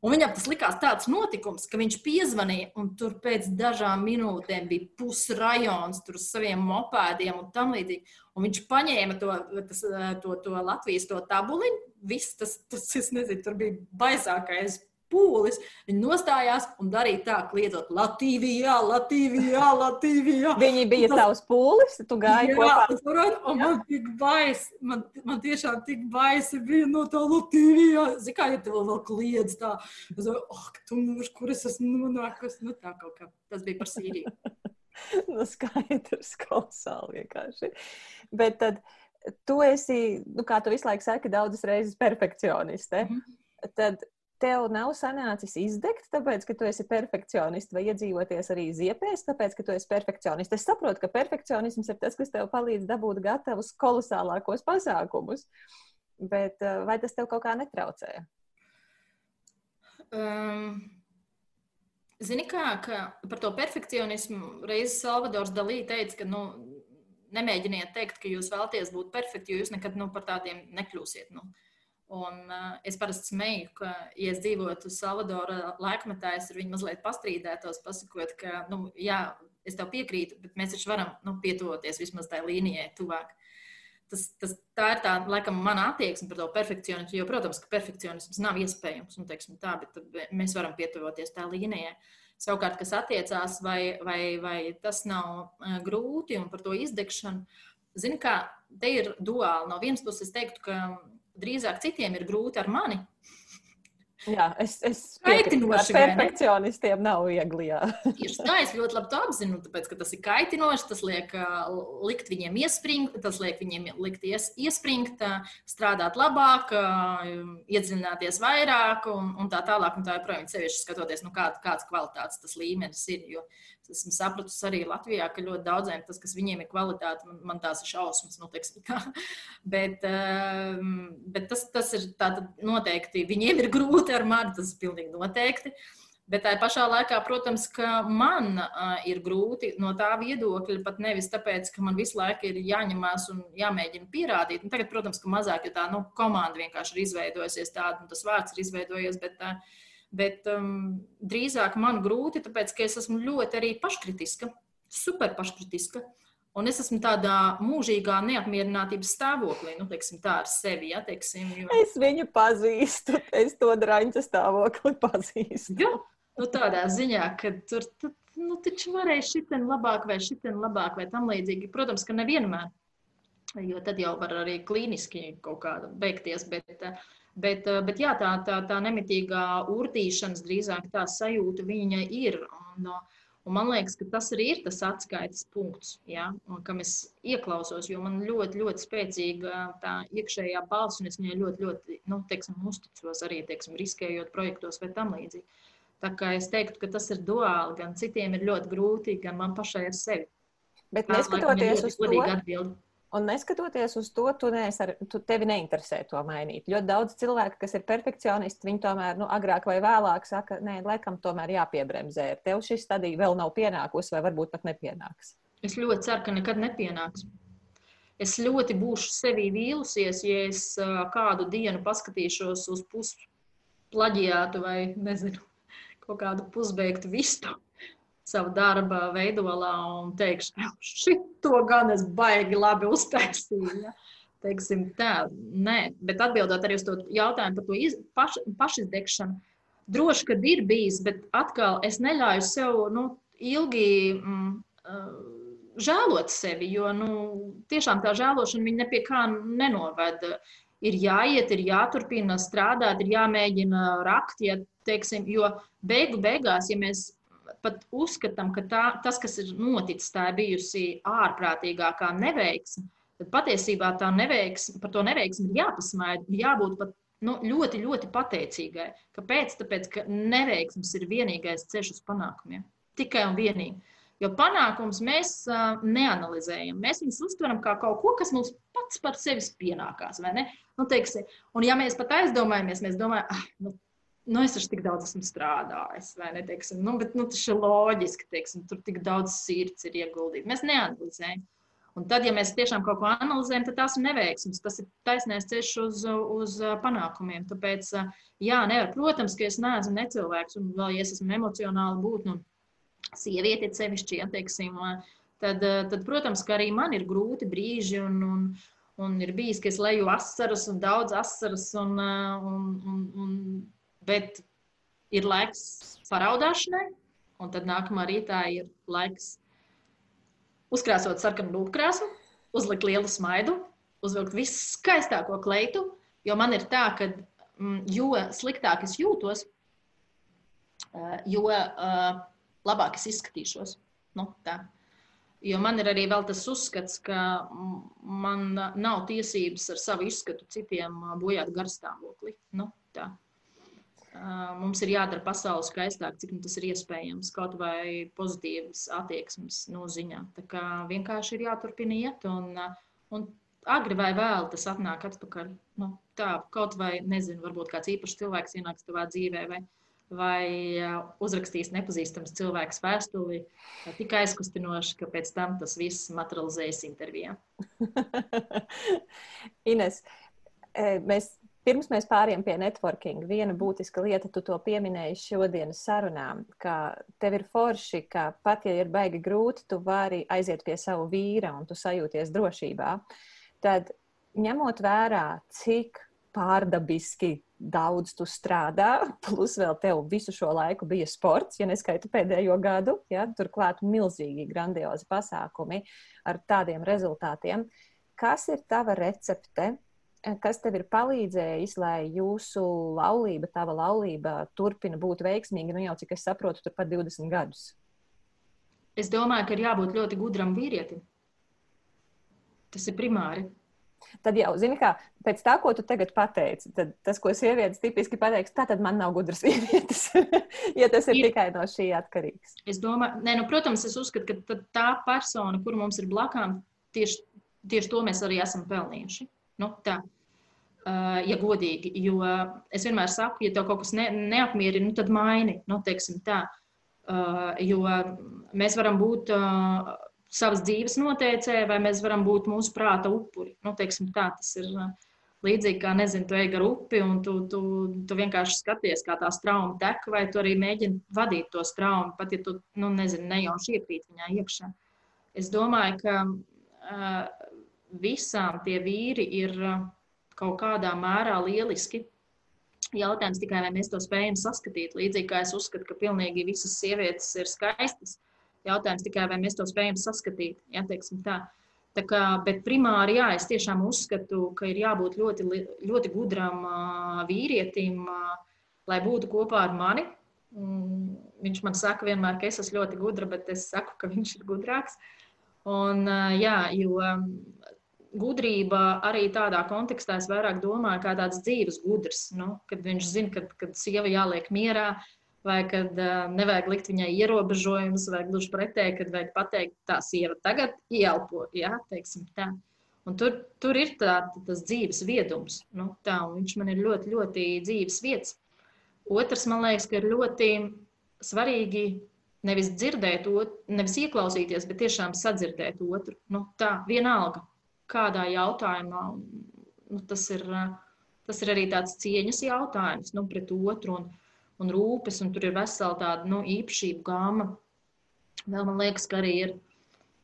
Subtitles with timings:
[0.00, 4.88] Un viņam tas likās tāds notikums, ka viņš piezvanīja, un tur pēc dažām minūtēm bija
[4.96, 8.16] pusrajons ar saviem mopēdiem un tam līdzīgi.
[8.32, 9.34] Un viņš paņēma to,
[9.68, 9.82] tas,
[10.22, 11.82] to, to Latvijas to tabuliņu.
[12.08, 14.78] Viss tas, tas, es nezinu, tur bija baisākais
[15.10, 15.58] pūlis.
[15.88, 20.54] Viņi nostājās un darīja tā, kliedzot Latvijā, Latvijā, Latvijā.
[20.60, 21.22] Viņi bija tas...
[21.22, 22.98] tavs pūlis, tu gāji jā, kopā.
[23.04, 23.20] Tur,
[23.52, 28.06] un man tik baisi, man, man tiešām tik baisi bija no tā Latvijā.
[28.20, 29.76] Zini, kā ja tev vēl kliedz tā,
[30.16, 33.30] es domāju, oh, tu mūž, kur es esmu nonākusi, nu tā kaut kā.
[33.50, 34.30] Tas bija par Sīriju.
[35.34, 37.70] nu, skaidrs, kolosāli vienkārši.
[38.36, 38.80] Bet tad
[39.48, 43.04] tu esi, nu, kā tu visu laiku saki, daudzas reizes perfekcioniste.
[43.04, 43.70] Mm -hmm.
[43.76, 44.02] Tad
[44.40, 49.66] tev nav sanācis izdegt, tāpēc, ka tu esi perfekcionists, vai iedzīvoties arī ziepēs, tāpēc, ka
[49.66, 50.56] tu esi perfekcionists.
[50.56, 55.46] Es saprotu, ka perfekcionisms ir tas, kas tev palīdz dabūt gatavus kolosālākos pasākumus,
[56.18, 58.16] bet eh, vai tas tev kaut kā netraucē?
[60.10, 60.80] Um.
[62.20, 66.42] Zini, kā par to perfekcionismu reizes Salvadors Dalī teica, ka nu,
[67.32, 71.30] nemēģiniet teikt, ka jūs vēlaties būt perfekti, jo jūs nekad nu, par tādiem nekļūsiet.
[71.32, 71.46] Nu.
[71.46, 71.69] Uh,
[72.10, 77.04] Un, uh, es parasti smēju, ka, ja es dzīvotu Salvadorā laikmetā, es ar viņu mazliet
[77.04, 79.20] pastrīdētos, pasakot, ka, nu, jā,
[79.62, 83.30] es tev piekrītu, bet mēs taču varam nu, pietuvoties vismaz tai līnijai tuvāk.
[84.10, 87.20] Tas, tas, tā ir tā, laikam, mana attieksme par to perfekcionismu.
[87.20, 91.94] Jo, protams, ka perfekcionisms nav iespējams, nu, teiksim, tā, bet mēs varam pietuvoties tā līnijai.
[92.40, 97.46] Savukārt, kas attiecās, vai, vai, vai tas nav uh, grūti un par to izdegšanu,
[98.00, 98.34] zini, kā
[98.82, 99.70] te ir duāli.
[99.70, 100.80] No vienas puses, es teiktu, ka
[101.42, 103.00] drīzāk citiem ir grūti ar mani.
[104.28, 105.94] Jā, es, es kaitinoši.
[105.96, 107.70] Perfekcionistiem nav viegli.
[108.18, 111.32] Tieši tā, es ļoti labi to apzinu, tāpēc, ka tas ir kaitinoši, tas liek
[112.04, 115.24] likt viņiem iespringt, tas liek viņiem likt ies, iespringt,
[115.68, 116.74] strādāt labāk,
[117.72, 119.96] iedziļināties vairāk un, un tā tālāk.
[119.96, 123.24] Un tā joprojām sevišķi skatoties, nu, kāda, kāds kvalitātes tas līmenis ir.
[123.38, 123.46] Jo
[123.90, 127.82] esmu sapratusi arī Latvijā, ka ļoti daudziem tas, kas viņiem ir kvalitāte, man, man tās
[127.84, 128.38] ir šausmas.
[128.40, 128.84] Nu, teiksim,
[129.74, 130.04] bet
[131.34, 132.06] bet tas, tas ir
[132.66, 133.26] noteikti.
[133.28, 135.74] Viņiem ir grūti ar mani, tas ir pilnīgi noteikti.
[136.30, 141.26] Bet tā pašā laikā, protams, ka man uh, ir grūti no tā viedokļa, pat nevis
[141.32, 144.62] tāpēc, ka man visu laiku ir jāņemās un jāmēģina pierādīt.
[144.62, 148.22] Un tagad, protams, ka mazāk, jo tā nu, komanda vienkārši ir izveidojusies tāda, un tas
[148.28, 149.18] vārds ir izveidojies.
[149.18, 149.58] Bet, uh,
[150.10, 154.48] Bet um, drīzāk man grūti, tāpēc ka es esmu ļoti arī paškritiska,
[154.90, 156.02] super paškritiska.
[156.58, 160.90] Un es esmu tādā mūžīgā neapmierinātības stāvoklī, nu, teiksim, tā ar sevi.
[160.90, 161.68] Ja, teiksim, jo...
[161.78, 165.78] Es viņu pazīstu, es to drāņķa stāvokli pazīstu.
[165.78, 165.92] Ja?
[166.40, 167.86] Nu, tādā ziņā, ka tur
[168.40, 171.70] nu, taču varēja šitien labāk vai šitien labāk vai tam līdzīgi.
[171.70, 172.66] Protams, ka nevienmēr,
[173.68, 176.66] jo tad jau var arī klīniski kaut kāda beigties, bet
[177.38, 182.40] Bet, bet jā, tā, tā, tā nemitīgā urdīšanas, drīzāk tā sajūta viņa ir.
[182.74, 186.28] Un, eh, un man liekas, ka tas arī ir tas atskaites punkts, ja,
[186.66, 186.94] kam es
[187.24, 192.20] ieklausos, jo man ļoti, ļoti spēcīga tā iekšējā balss, un es viņai ļoti, ļoti nu,
[192.30, 195.46] teiksim, uzticos arī teiksim, riskējot projektos vai tam līdzīgi.
[196.00, 197.76] Tā kā es teiktu, ka tas ir duāli.
[197.76, 200.24] Gan citiem ir ļoti grūti, gan man pašai ar sevi.
[200.94, 202.72] Bet neskatoties uz to, atbildi.
[203.10, 206.68] Un neskatoties uz to, tu, ar, tu tevi neinteresē to mainīt.
[206.70, 211.16] Ļoti daudz cilvēku, kas ir perfekcionisti, viņi tomēr nu, agrāk vai vēlāk saka, nē, laikam
[211.18, 212.28] tomēr jāpiebremzē.
[212.46, 215.34] Tev šī stadija vēl nav pienākusi, vai varbūt pat nepienāks.
[215.66, 217.26] Es ļoti ceru, ka nekad nepienāks.
[218.20, 220.62] Es ļoti būšu sevī vīlusies, ja es
[221.10, 225.42] kādu dienu paskatīšos uz pusplaģiātu vai nezinu,
[226.04, 227.56] kaut kādu pusbeigtu vistu
[228.30, 233.84] savu darba veidolā un teikšu, šito gan es baigi labi uztaisīju.
[233.84, 233.94] Ja?
[234.40, 239.36] Teiksim, tā, nē, bet atbildot arī uz to jautājumu par to iz, paš, pašizdegšanu,
[239.92, 243.04] droši, ka ir bijis, bet atkal es neļauju sev nu,
[243.36, 244.54] ilgi mm,
[244.88, 245.10] uh,
[245.80, 247.12] žēlot sevi, jo nu,
[247.72, 250.38] tiešām tā žēlošana viņa nepie kā nenoveda.
[250.80, 254.56] Ir jāiet, ir jāturpina strādāt, ir jāmēģina rakt, ja,
[254.88, 255.50] teiksim, jo
[255.84, 257.10] beigu beigās, ja mēs
[257.64, 262.86] pat uzskatām, ka tā, tas, kas ir noticis, tā ir bijusi ārprātīgākā neveiksme,
[263.20, 266.96] tad patiesībā tā neveiksme, par to neveiksmi ir jāpasmaida, jābūt pat
[267.26, 268.88] nu, ļoti, ļoti pateicīgai.
[269.16, 269.56] Kāpēc?
[269.60, 272.64] Tāpēc, ka neveiksmes ir vienīgais ceļš uz panākumiem.
[272.98, 273.96] Tikai un vienīgi.
[274.20, 276.80] Jo panākums mēs uh, neanalizējam.
[276.80, 280.20] Mēs viņus uztveram kā kaut ko, kas mums pats par sevi pienākās.
[280.20, 281.24] Nu, teiksim,
[281.56, 283.72] un, ja mēs pat aizdomājamies, mēs domājam, ah, nu,
[284.26, 286.42] nu, es taču tik daudz esmu strādājis, vai ne?
[286.46, 290.48] Teiksim, nu, bet nu, tas ir loģiski, teiksim, tur tik daudz sirds ir ieguldīts.
[290.50, 291.46] Mēs neanalizējam.
[291.98, 294.60] Un tad, ja mēs tiešām kaut ko analizējam, tad tās ir neveiksmes.
[294.62, 297.48] Tas ir taisnēs ceļš uz, uz panākumiem.
[297.50, 297.90] Tāpēc,
[298.46, 298.92] jā, nevar.
[298.94, 304.20] Protams, ka es neesmu necilvēks, un vēl, ja es esmu emocionāli būtne, un sieviete sevišķi,
[304.20, 304.78] ja teiksim,
[305.42, 308.46] tad, tad, protams, ka arī man ir grūti brīži, un, un,
[309.02, 313.34] un ir bijis, ka es leju asaras un daudz asaras, un, un, un, un,
[314.06, 314.40] bet
[315.14, 316.88] ir laiks paraudāšanai,
[317.40, 319.36] un tad nākamā rītā ir laiks
[320.74, 322.06] uzkrāsot sarkanu lūpkrāsu,
[322.56, 323.56] uzlikt lielu smaidu,
[324.04, 325.84] uzvilkt viskaistāko kleitu,
[326.24, 327.10] jo man ir tā, ka
[327.60, 329.46] mm, jo sliktāk es jūtos,
[330.94, 332.20] eh, jo uh,
[332.66, 333.78] labāk es izskatīšos.
[334.18, 334.60] Nu, tā.
[335.40, 337.48] Jo man ir arī tas uzskats, ka
[338.02, 342.34] man nav tiesības ar savu izskatu citiem bojāt garstāvokli.
[342.52, 343.08] Nu, tā.
[344.10, 349.84] Mums ir jādara pasaule skaistāka, cik nu tas ir iespējams, kaut vai pozitīvas attieksmes no
[349.86, 350.24] ziņā.
[350.34, 352.58] Tā kā vienkārši ir jāturpina iet, un,
[353.14, 353.28] un
[353.70, 355.52] agri vai vēl tas atnāk atpakaļ.
[355.78, 359.60] Nu, tā kaut vai, nezinu, varbūt kāds īpašs cilvēks ienāks tavā dzīvē, vai,
[360.10, 360.44] vai
[361.22, 363.44] uzrakstīs nepazīstams cilvēks vēstuli,
[364.00, 367.38] tik aizkustinoši, ka pēc tam tas viss materializējas intervijā.
[369.70, 370.02] Ines,
[371.06, 376.30] mēs Pirms mēs pāriem pie networking, viena būtiska lieta, tu to pieminēji šodienas sarunā,
[376.62, 376.76] ka
[377.20, 381.52] tev ir forši, ka pat ja ir baigi grūti, tu vari aiziet pie savu vīra
[381.58, 382.94] un tu sajūties drošībā.
[383.60, 383.92] Tad
[384.40, 386.00] ņemot vērā, cik
[386.32, 388.94] pārdabiski daudz tu strādā,
[389.26, 394.48] plus vēl tev visu šo laiku bija sports, ja neskaitu pēdējo gadu, ja, turklāt milzīgi
[394.48, 395.82] grandiozi pasākumi
[396.24, 397.68] ar tādiem rezultātiem.
[398.16, 399.74] Kas ir tava recepte,
[400.42, 402.62] kas tev ir palīdzējis, lai jūsu
[402.98, 407.70] laulība, tava laulība turpina būt veiksmīga, nu jau cik es saprotu, turpat 20 gadus?
[408.98, 411.00] Es domāju, ka ir jābūt ļoti gudram vīrietim.
[412.70, 413.46] Tas ir primāri.
[414.24, 414.94] Tad jau, zini, kā
[415.26, 418.96] pēc tā, ko tu tagad pateici, tad tas, ko sievietes tipiski pateiks, tā tad man
[419.00, 420.06] nav gudras sievietes,
[420.78, 422.62] ja tas ir, ir tikai no šī atkarīgs.
[422.68, 426.58] Es domāju, nē, nu, protams, es uzskatu, ka tā persona, kuru mums ir blakām,
[426.96, 427.20] tieši,
[427.70, 429.28] tieši to mēs arī esam pelnījuši.
[429.60, 430.00] Nu, tā.
[430.80, 432.22] Uh, ja godīgi, jo
[432.72, 435.58] es vienmēr saku, ja tev kaut kas ne, neapmierina, nu, tad maini.
[435.68, 436.40] Nu, tā.
[437.10, 437.82] Uh, jo
[438.56, 439.90] mēs varam būt uh,
[440.30, 443.56] savas dzīves noteicēji, vai mēs varam būt mūsu prāta upuri.
[443.66, 444.70] Nu, tā, tas ir
[445.46, 447.60] līdzīgi kā, nezinu, tu ej gar upi un tu, tu,
[448.06, 452.34] tu vienkārši skaties, kā tā strauma tek, vai tu arī mēģini vadīt to straumu, pat
[452.36, 454.70] ja tu, nu, nezinu, nejauši iekrīt viņā iekšā.
[455.40, 456.16] Es domāju, ka
[458.02, 459.84] visām tie vīri ir uh,
[460.40, 462.04] kaut kādā mērā lieliski.
[462.96, 464.96] Jautājums tikai, vai mēs to spējam saskatīt.
[464.98, 468.16] Līdzīgi kā es uzskatu, ka pilnīgi visas sievietes ir skaistas.
[468.66, 470.58] Jautājums tikai, vai mēs to spējam saskatīt.
[470.74, 471.40] Ja, tā.
[471.90, 475.46] Tā kā, bet primāri, jā, es tiešām uzskatu, ka ir jābūt ļoti,
[475.90, 478.36] ļoti gudram uh, vīrietim, uh,
[478.90, 480.04] lai būtu kopā ar mani.
[480.54, 484.36] Mm, viņš man saka vienmēr, ka es esmu ļoti gudra, bet es saku, ka viņš
[484.38, 484.98] ir gudrāks.
[485.68, 486.06] Un,
[486.40, 487.02] jā, jo
[488.16, 492.28] gudrība arī tādā kontekstā es vairāk domāju kā tāds dzīves gudrs.
[492.36, 494.88] Nu, kad viņš zina, kad, kad sieva jāliek mierā,
[495.46, 500.36] vai kad uh, nevajag likt viņai ierobežojumus, vai gluži pretēji, kad vajag pateikt, tā sieva
[500.44, 501.46] tagad ieelpo.
[501.56, 502.50] Jā, teiksim, tā.
[503.08, 505.62] Un tur, tur ir tā, tas dzīves viedums.
[505.72, 508.36] Nu, tā, viņš man ir ļoti, ļoti dzīves vietas.
[509.10, 510.50] Otrs, man liekas, ka ir ļoti
[511.24, 511.84] svarīgi
[512.46, 516.14] nevis dzirdēt, otru, nevis ieklausīties, bet tiešām sadzirdēt otru.
[516.32, 517.42] Nu, tā, vienalga,
[517.90, 519.04] kādā jautājumā.
[519.90, 520.44] Nu, tas, ir,
[521.26, 524.06] tas ir arī tāds cieņas jautājums nu, pret otru un,
[524.62, 527.50] un rūpes, un tur ir vesela tāda nu, īpašība gama.
[528.46, 529.58] Vēl man liekas, ka arī ir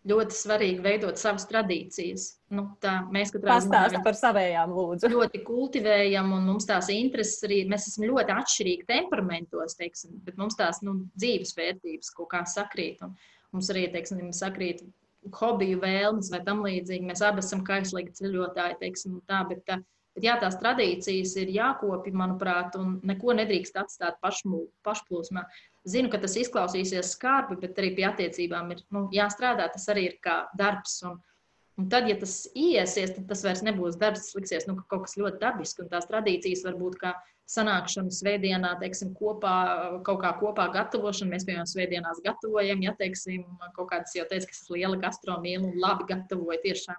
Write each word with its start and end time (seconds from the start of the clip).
ļoti 0.06 0.36
svarīgi 0.38 0.82
veidot 0.84 1.18
savas 1.18 1.46
tradīcijas. 1.50 2.26
Nu, 2.54 2.68
tā, 2.82 3.00
mēs 3.12 3.32
katrā 3.34 3.58
ziņā 3.64 4.02
par 4.04 4.18
savējām 4.18 4.74
lūdzu. 4.76 5.10
Ļoti 5.10 5.40
kultivējam, 5.46 6.30
un 6.36 6.46
mums 6.52 6.68
tās 6.68 6.90
intereses 6.94 7.42
arī, 7.46 7.64
mēs 7.70 7.88
esam 7.90 8.06
ļoti 8.10 8.34
atšķirīgi 8.36 8.86
temperamentos, 8.90 9.74
teiksim, 9.80 10.20
bet 10.26 10.38
mums 10.40 10.58
tās 10.58 10.82
nu, 10.86 11.00
dzīves 11.18 11.56
vērtības 11.58 12.12
kaut 12.14 12.30
kā 12.36 12.44
sakrīt. 12.48 13.02
Un 13.02 13.16
mums 13.56 13.72
arī, 13.74 13.88
teiksim, 13.94 14.22
sakrīt 14.36 14.84
hobiju 15.34 15.80
vēlmes 15.82 16.30
vai 16.32 16.40
tam 16.46 16.62
līdzīgi. 16.66 17.06
Mēs 17.06 17.22
abi 17.24 17.42
esam 17.44 17.62
kaislīgi 17.66 18.14
ceļotāji, 18.18 18.78
teiksim, 18.80 19.20
tā, 19.28 19.42
bet, 19.48 19.62
bet 20.16 20.26
jā, 20.26 20.36
tās 20.42 20.58
tradīcijas 20.60 21.36
ir 21.42 21.52
jākopja, 21.54 22.14
manuprāt, 22.16 22.76
un 22.80 22.98
neko 23.06 23.36
nedrīkst 23.38 23.78
atstāt 23.82 24.18
pašmū, 24.24 24.66
pašplūsmā. 24.86 25.46
Zinu, 25.86 26.10
ka 26.10 26.20
tas 26.22 26.34
izklausīsies 26.40 27.14
skarbi, 27.14 27.60
bet 27.62 27.78
arī 27.78 27.92
pie 27.98 28.08
attiecībām 28.08 28.74
ir 28.74 28.82
nu, 28.94 29.06
jāstrādā. 29.14 29.68
Tas 29.72 29.86
arī 29.92 30.08
ir 30.10 30.18
kā 30.24 30.40
darbs. 30.58 30.98
Un, 31.06 31.20
un 31.78 31.88
tad, 31.92 32.10
ja 32.10 32.18
tas 32.18 32.44
iesies, 32.54 33.14
tad 33.14 33.28
tas 33.30 33.44
vairs 33.46 33.62
nebūs 33.66 33.98
darbs. 34.00 34.32
Liksies 34.38 34.66
nu, 34.70 34.78
kaut 34.90 35.06
kas 35.06 35.18
ļoti 35.20 35.42
dabisks, 35.44 35.84
un 35.84 35.92
tās 35.92 36.10
tradīcijas 36.10 36.66
var 36.66 36.78
būt 36.80 36.98
kā 37.04 37.14
sanākšana 37.50 38.10
svētdienā, 38.14 38.72
teiksim, 38.80 39.12
kopā, 39.16 39.54
kaut 40.06 40.18
kā 40.24 40.32
kopā 40.40 40.66
gatavošana. 40.74 41.30
Mēs, 41.34 41.46
piemēram, 41.46 41.68
svētdienās 41.70 42.22
gatavojam, 42.24 42.82
ja, 42.82 42.94
teiksim, 42.98 43.44
kaut 43.76 43.92
kādas 43.92 44.16
jau 44.18 44.26
teica, 44.26 44.48
ka 44.48 44.56
es 44.56 44.64
esmu 44.64 44.78
liela 44.80 44.98
gastronomija 45.04 45.62
un 45.62 45.78
labi 45.82 46.08
gatavoju 46.10 46.58
tiešām. 46.64 46.98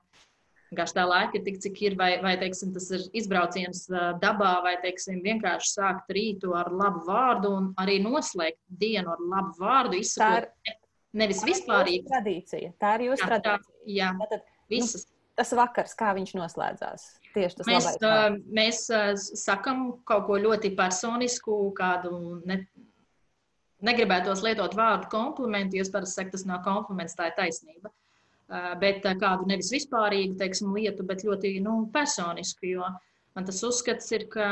Vienkārši 0.68 0.96
tā 0.98 1.04
laika 1.08 1.38
ir 1.40 1.44
tik, 1.46 1.60
cik 1.64 1.78
ir, 1.86 1.94
vai, 2.00 2.10
vai 2.24 2.34
teiksim, 2.40 2.74
tas 2.76 2.90
ir 2.92 3.06
izbrauciens 3.16 3.86
dabā, 4.24 4.54
vai 4.66 4.74
teiksim, 4.84 5.22
vienkārši 5.24 5.70
sākt 5.78 6.12
rītu 6.16 6.52
ar 6.60 6.72
labu 6.76 7.06
vārdu 7.08 7.54
un 7.56 7.70
arī 7.80 8.02
noslēgt 8.04 8.60
dienu 8.68 9.14
ar 9.14 9.24
labu 9.36 9.56
vārdu. 9.62 10.02
Izsakot, 10.04 10.50
tā 10.52 10.74
ir 10.74 10.80
nevis 11.24 11.44
vispārīgi. 11.48 12.04
Tradīcija. 12.12 12.74
Tā 12.84 12.98
ir 12.98 13.06
jūsu 13.10 13.30
tradīcija. 13.30 13.56
Jā, 13.56 13.62
tā, 13.64 13.94
jā. 13.96 14.12
Tātad, 14.26 14.52
visas. 14.72 15.08
Nu, 15.08 15.17
tas 15.38 15.54
vakars, 15.58 15.96
kā 15.98 16.12
viņš 16.18 16.34
noslēdzās. 16.38 17.06
Tieši 17.36 17.60
tas 17.60 17.70
mēs, 17.70 17.88
uh, 18.02 18.38
mēs 18.58 18.84
uh, 18.94 19.14
sakam 19.38 19.88
kaut 20.08 20.26
ko 20.30 20.40
ļoti 20.42 20.74
personisku, 20.78 21.60
kādu 21.78 22.42
ne, 22.50 22.64
negribētos 23.86 24.42
lietot 24.46 24.74
vārdu 24.78 25.10
komplimentu, 25.12 25.78
jo 25.78 25.86
es 25.86 25.94
parasti 25.94 26.22
saku, 26.22 26.34
tas 26.34 26.46
nav 26.50 26.64
kompliments, 26.66 27.18
tā 27.18 27.30
ir 27.30 27.38
taisnība. 27.38 27.94
Uh, 28.48 28.72
bet 28.82 29.06
uh, 29.06 29.18
kādu 29.20 29.50
nevis 29.50 29.70
vispārīgu 29.76 30.38
teiksim, 30.40 30.72
lietu, 30.74 31.06
bet 31.06 31.26
ļoti 31.28 31.58
nu, 31.66 31.82
personisku. 31.94 32.72
Jo 32.72 32.88
man 33.38 33.46
tas 33.46 33.60
uzskats 33.68 34.10
ir, 34.16 34.26
ka, 34.34 34.48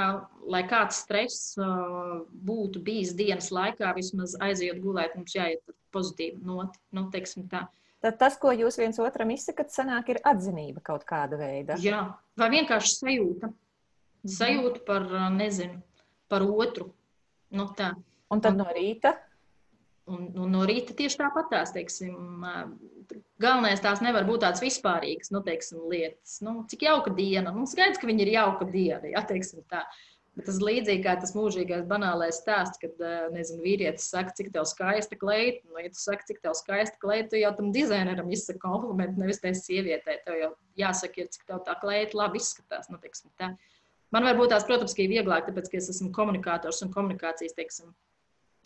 lai 0.51 0.61
kāds 0.69 0.99
stress 1.05 1.55
uh, 1.57 2.19
būtu 2.45 2.83
bijis 2.85 3.15
dienas 3.17 3.49
laikā, 3.55 3.95
vismaz 3.97 4.35
aiziet 4.45 4.83
gulēt, 4.83 5.15
mums 5.17 5.33
jāiet 5.33 5.63
ar 5.65 5.77
pozitīvu 5.95 6.43
noti. 6.45 6.83
Nu, 6.93 7.07
tā. 7.49 7.65
Tad 8.06 8.19
tas, 8.22 8.36
ko 8.38 8.52
jūs 8.53 8.76
viens 8.77 8.99
otram 9.02 9.32
izsakat, 9.34 9.72
sanāk, 9.73 10.11
ir 10.14 10.19
atzinība 10.30 10.84
kaut 10.86 11.07
kāda 11.10 11.40
veida. 11.40 11.77
Jā, 11.82 12.03
vai 12.38 12.49
vienkārši 12.53 12.99
sajūta. 12.99 13.49
Mhm. 13.49 14.34
Sajūta 14.36 14.82
par, 14.86 15.07
nezinu, 15.34 15.80
par 16.30 16.45
otru. 16.45 16.91
Nu, 17.56 17.65
tā. 17.77 17.95
Un 18.30 18.41
tad 18.45 18.60
no 18.60 18.68
rīta? 18.69 19.15
Un, 20.06 20.27
un 20.38 20.52
no 20.53 20.61
rīta 20.69 20.94
tieši 20.98 21.18
tāpat 21.18 21.49
tās, 21.49 21.72
teiksim, 21.73 22.45
galvenais 23.41 23.82
tās 23.82 24.03
nevar 24.06 24.27
būt 24.27 24.44
tādas 24.44 24.61
vispārīgas, 24.61 25.32
nu, 25.34 25.41
teiksim, 25.45 25.88
lietas. 25.90 26.38
Nu, 26.45 26.60
cik 26.69 26.86
jauka 26.86 27.14
diena. 27.18 27.53
Mums 27.56 27.73
skaidrs, 27.73 27.98
ka 28.02 28.10
viņi 28.10 28.27
ir 28.27 28.36
jauka 28.36 28.69
diena, 28.69 29.10
ja, 29.10 29.26
teiksim 29.26 29.65
tā. 29.65 29.82
Uh, 29.82 30.14
Bet 30.35 30.49
tas 30.49 30.57
līdzīgi 30.59 31.03
kā 31.05 31.13
tas 31.15 31.31
mūžīgais 31.31 31.85
banālais 31.87 32.41
stāsts, 32.41 32.79
kad 32.81 32.97
nezinu, 33.31 33.61
vīrietis 33.63 34.09
saka, 34.11 34.33
cik 34.35 34.49
tev 34.51 34.65
skaista 34.67 35.15
kleita. 35.19 35.61
Nu, 35.69 35.79
ja 35.79 35.91
tu 35.93 35.99
saki, 36.01 36.25
cik 36.27 36.41
tev 36.43 36.57
skaista 36.59 36.99
kleita, 36.99 37.29
tu 37.31 37.39
jau 37.39 37.53
tam 37.55 37.69
dizaineram 37.75 38.27
izsaka 38.35 38.59
komplimentu, 38.65 39.21
nevis 39.21 39.39
tai 39.39 39.53
sievietei. 39.55 40.17
Tev 40.25 40.35
jau 40.41 40.49
jāsaka, 40.81 41.23
ir, 41.23 41.29
cik 41.31 41.45
tev 41.47 41.61
tā 41.63 41.77
kleita 41.79 42.19
labi 42.19 42.41
izskatās. 42.43 42.91
Nu, 42.91 42.99
teiksim, 42.99 43.31
tā. 43.39 43.53
Man 44.11 44.27
varbūt 44.27 44.51
tās, 44.51 44.65
protams, 44.67 44.97
ir 44.99 45.13
vieglāk, 45.13 45.47
tāpēc, 45.47 45.69
ka 45.71 45.79
es 45.79 45.87
esmu 45.93 46.11
komunikators 46.15 46.83
un 46.83 46.91
komunikācijas 46.91 47.55
teiksim, 47.55 47.95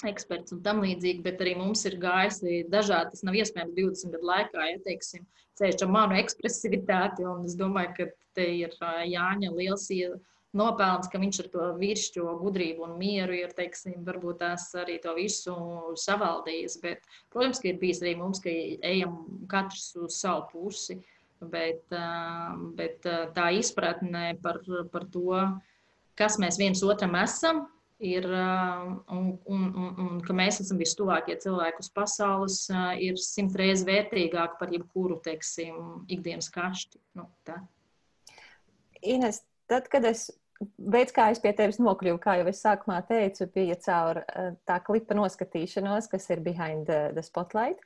eksperts 0.09 0.55
un 0.55 0.63
tam 0.65 0.81
līdzīgi, 0.81 1.21
bet 1.21 1.43
arī 1.45 1.53
mums 1.59 1.85
ir 1.85 1.99
gājusi 2.01 2.63
dažādi. 2.73 3.13
Tas 3.13 3.23
nav 3.27 3.37
iespējams 3.37 3.77
20 3.77 4.17
gadu 4.17 4.31
laikā, 4.31 4.65
ja 4.71 4.81
teiksim, 4.89 5.29
ceļš 5.61 5.85
ar 5.85 5.93
manu 5.93 6.17
ekspresivitāti. 6.17 7.29
Un 7.29 7.45
es 7.45 7.53
domāju, 7.59 7.93
ka 7.99 8.09
te 8.33 8.49
ir 8.63 8.73
Jāņa 8.81 9.53
liels 9.53 9.85
ielikums 9.93 10.25
nopelns, 10.57 11.09
ka 11.11 11.21
viņš 11.21 11.39
ar 11.43 11.49
to 11.53 11.67
virsmu 11.77 12.35
gudrību 12.41 12.85
un 12.87 12.97
mieru 12.97 13.35
ir, 13.37 13.53
teiksim, 13.57 13.99
varbūt 14.07 14.41
tās 14.41 14.69
arī 14.79 14.97
to 15.03 15.13
visu 15.17 15.55
savaldījis. 15.99 16.79
Bet, 16.83 17.05
protams, 17.33 17.61
ka 17.61 17.69
ir 17.71 17.79
bijis 17.81 18.01
arī 18.03 18.15
mums, 18.19 18.41
ka 18.43 18.49
ejam 18.49 19.19
katrs 19.51 19.91
uz 19.99 20.17
savu 20.17 20.47
pusi, 20.53 20.99
bet, 21.39 21.83
bet 22.77 23.05
tā 23.35 23.49
izpratne 23.57 24.33
par, 24.43 24.61
par 24.91 25.05
to, 25.13 25.43
kas 26.19 26.39
mēs 26.41 26.57
viens 26.59 26.81
otram 26.83 27.15
esam, 27.21 27.67
ir, 27.99 28.25
un, 29.11 29.29
un, 29.45 29.63
un, 29.69 29.89
un 30.03 30.19
ka 30.23 30.33
mēs 30.35 30.61
esam 30.63 30.79
vistuvākie 30.79 31.35
cilvēki 31.39 31.83
uz 31.83 31.91
pasaules, 31.93 32.59
ir 32.99 33.19
simt 33.21 33.55
reizes 33.59 33.85
vērtīgāk 33.87 34.57
par 34.59 34.73
jebkuru, 34.73 35.19
teiksim, 35.23 36.07
ikdienas 36.11 36.49
kašti. 36.53 36.99
Nu, 37.19 37.27
tā. 37.47 37.59
Ines, 38.99 39.43
tad, 39.71 39.87
kad 39.91 40.07
es 40.07 40.27
veids, 40.59 41.13
kā 41.15 41.29
es 41.33 41.39
pie 41.43 41.51
tevis 41.55 41.79
nokļuvu, 41.79 42.19
kā 42.23 42.35
jau 42.39 42.47
es 42.51 42.61
sākumā 42.63 42.99
teicu, 43.07 43.47
bija 43.53 43.77
caur 43.83 44.21
uh, 44.23 44.53
tā 44.67 44.79
klipa 44.83 45.17
noskatīšanos, 45.17 46.09
kas 46.11 46.29
ir 46.33 46.43
behind 46.45 46.87
the, 46.89 47.09
the 47.15 47.23
spotlight. 47.25 47.81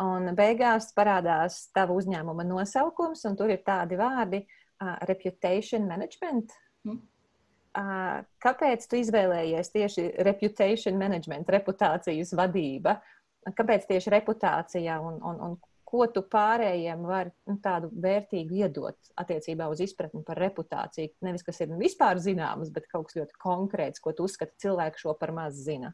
Un 0.00 0.32
beigās 0.36 0.90
parādās 0.96 1.66
tava 1.76 1.94
uzņēmuma 1.96 2.46
nosaukums, 2.48 3.24
un 3.28 3.36
tur 3.38 3.52
ir 3.54 3.64
tādi 3.66 3.98
vārdi 4.00 4.44
uh,- 4.44 4.96
reputation 5.10 5.88
management. 5.90 6.56
Mm. 6.88 7.02
Uh, 7.74 8.22
kāpēc 8.42 8.86
tu 8.86 9.00
izvēlējies 9.02 9.72
tieši 9.74 10.08
reputation 10.26 10.98
management, 10.98 11.48
reputācijas 11.50 12.32
vadība? 12.38 13.00
Kāpēc 13.44 13.88
tieši 13.90 14.12
reputācija 14.14 15.00
un, 15.04 15.18
un, 15.20 15.40
un 15.48 15.56
ko 15.94 16.06
tu 16.10 16.24
pārējiem 16.26 17.04
vari 17.06 17.30
nu, 17.46 17.54
tādu 17.62 17.90
vērtīgu 18.02 18.56
iedot 18.64 19.12
attiecībā 19.20 19.68
uz 19.70 19.82
izpratni 19.84 20.24
par 20.26 20.40
reputāciju? 20.42 21.12
Nevis 21.22 21.46
kas 21.46 21.62
ir 21.62 21.74
vispār 21.78 22.18
zināms, 22.22 22.72
bet 22.74 22.88
kaut 22.90 23.10
kas 23.10 23.20
ļoti 23.20 23.38
konkrēts, 23.44 24.02
ko 24.02 24.14
tu 24.16 24.26
uzskati 24.26 24.58
cilvēku 24.64 25.04
šo 25.04 25.14
par 25.20 25.30
maz 25.36 25.60
zina. 25.62 25.92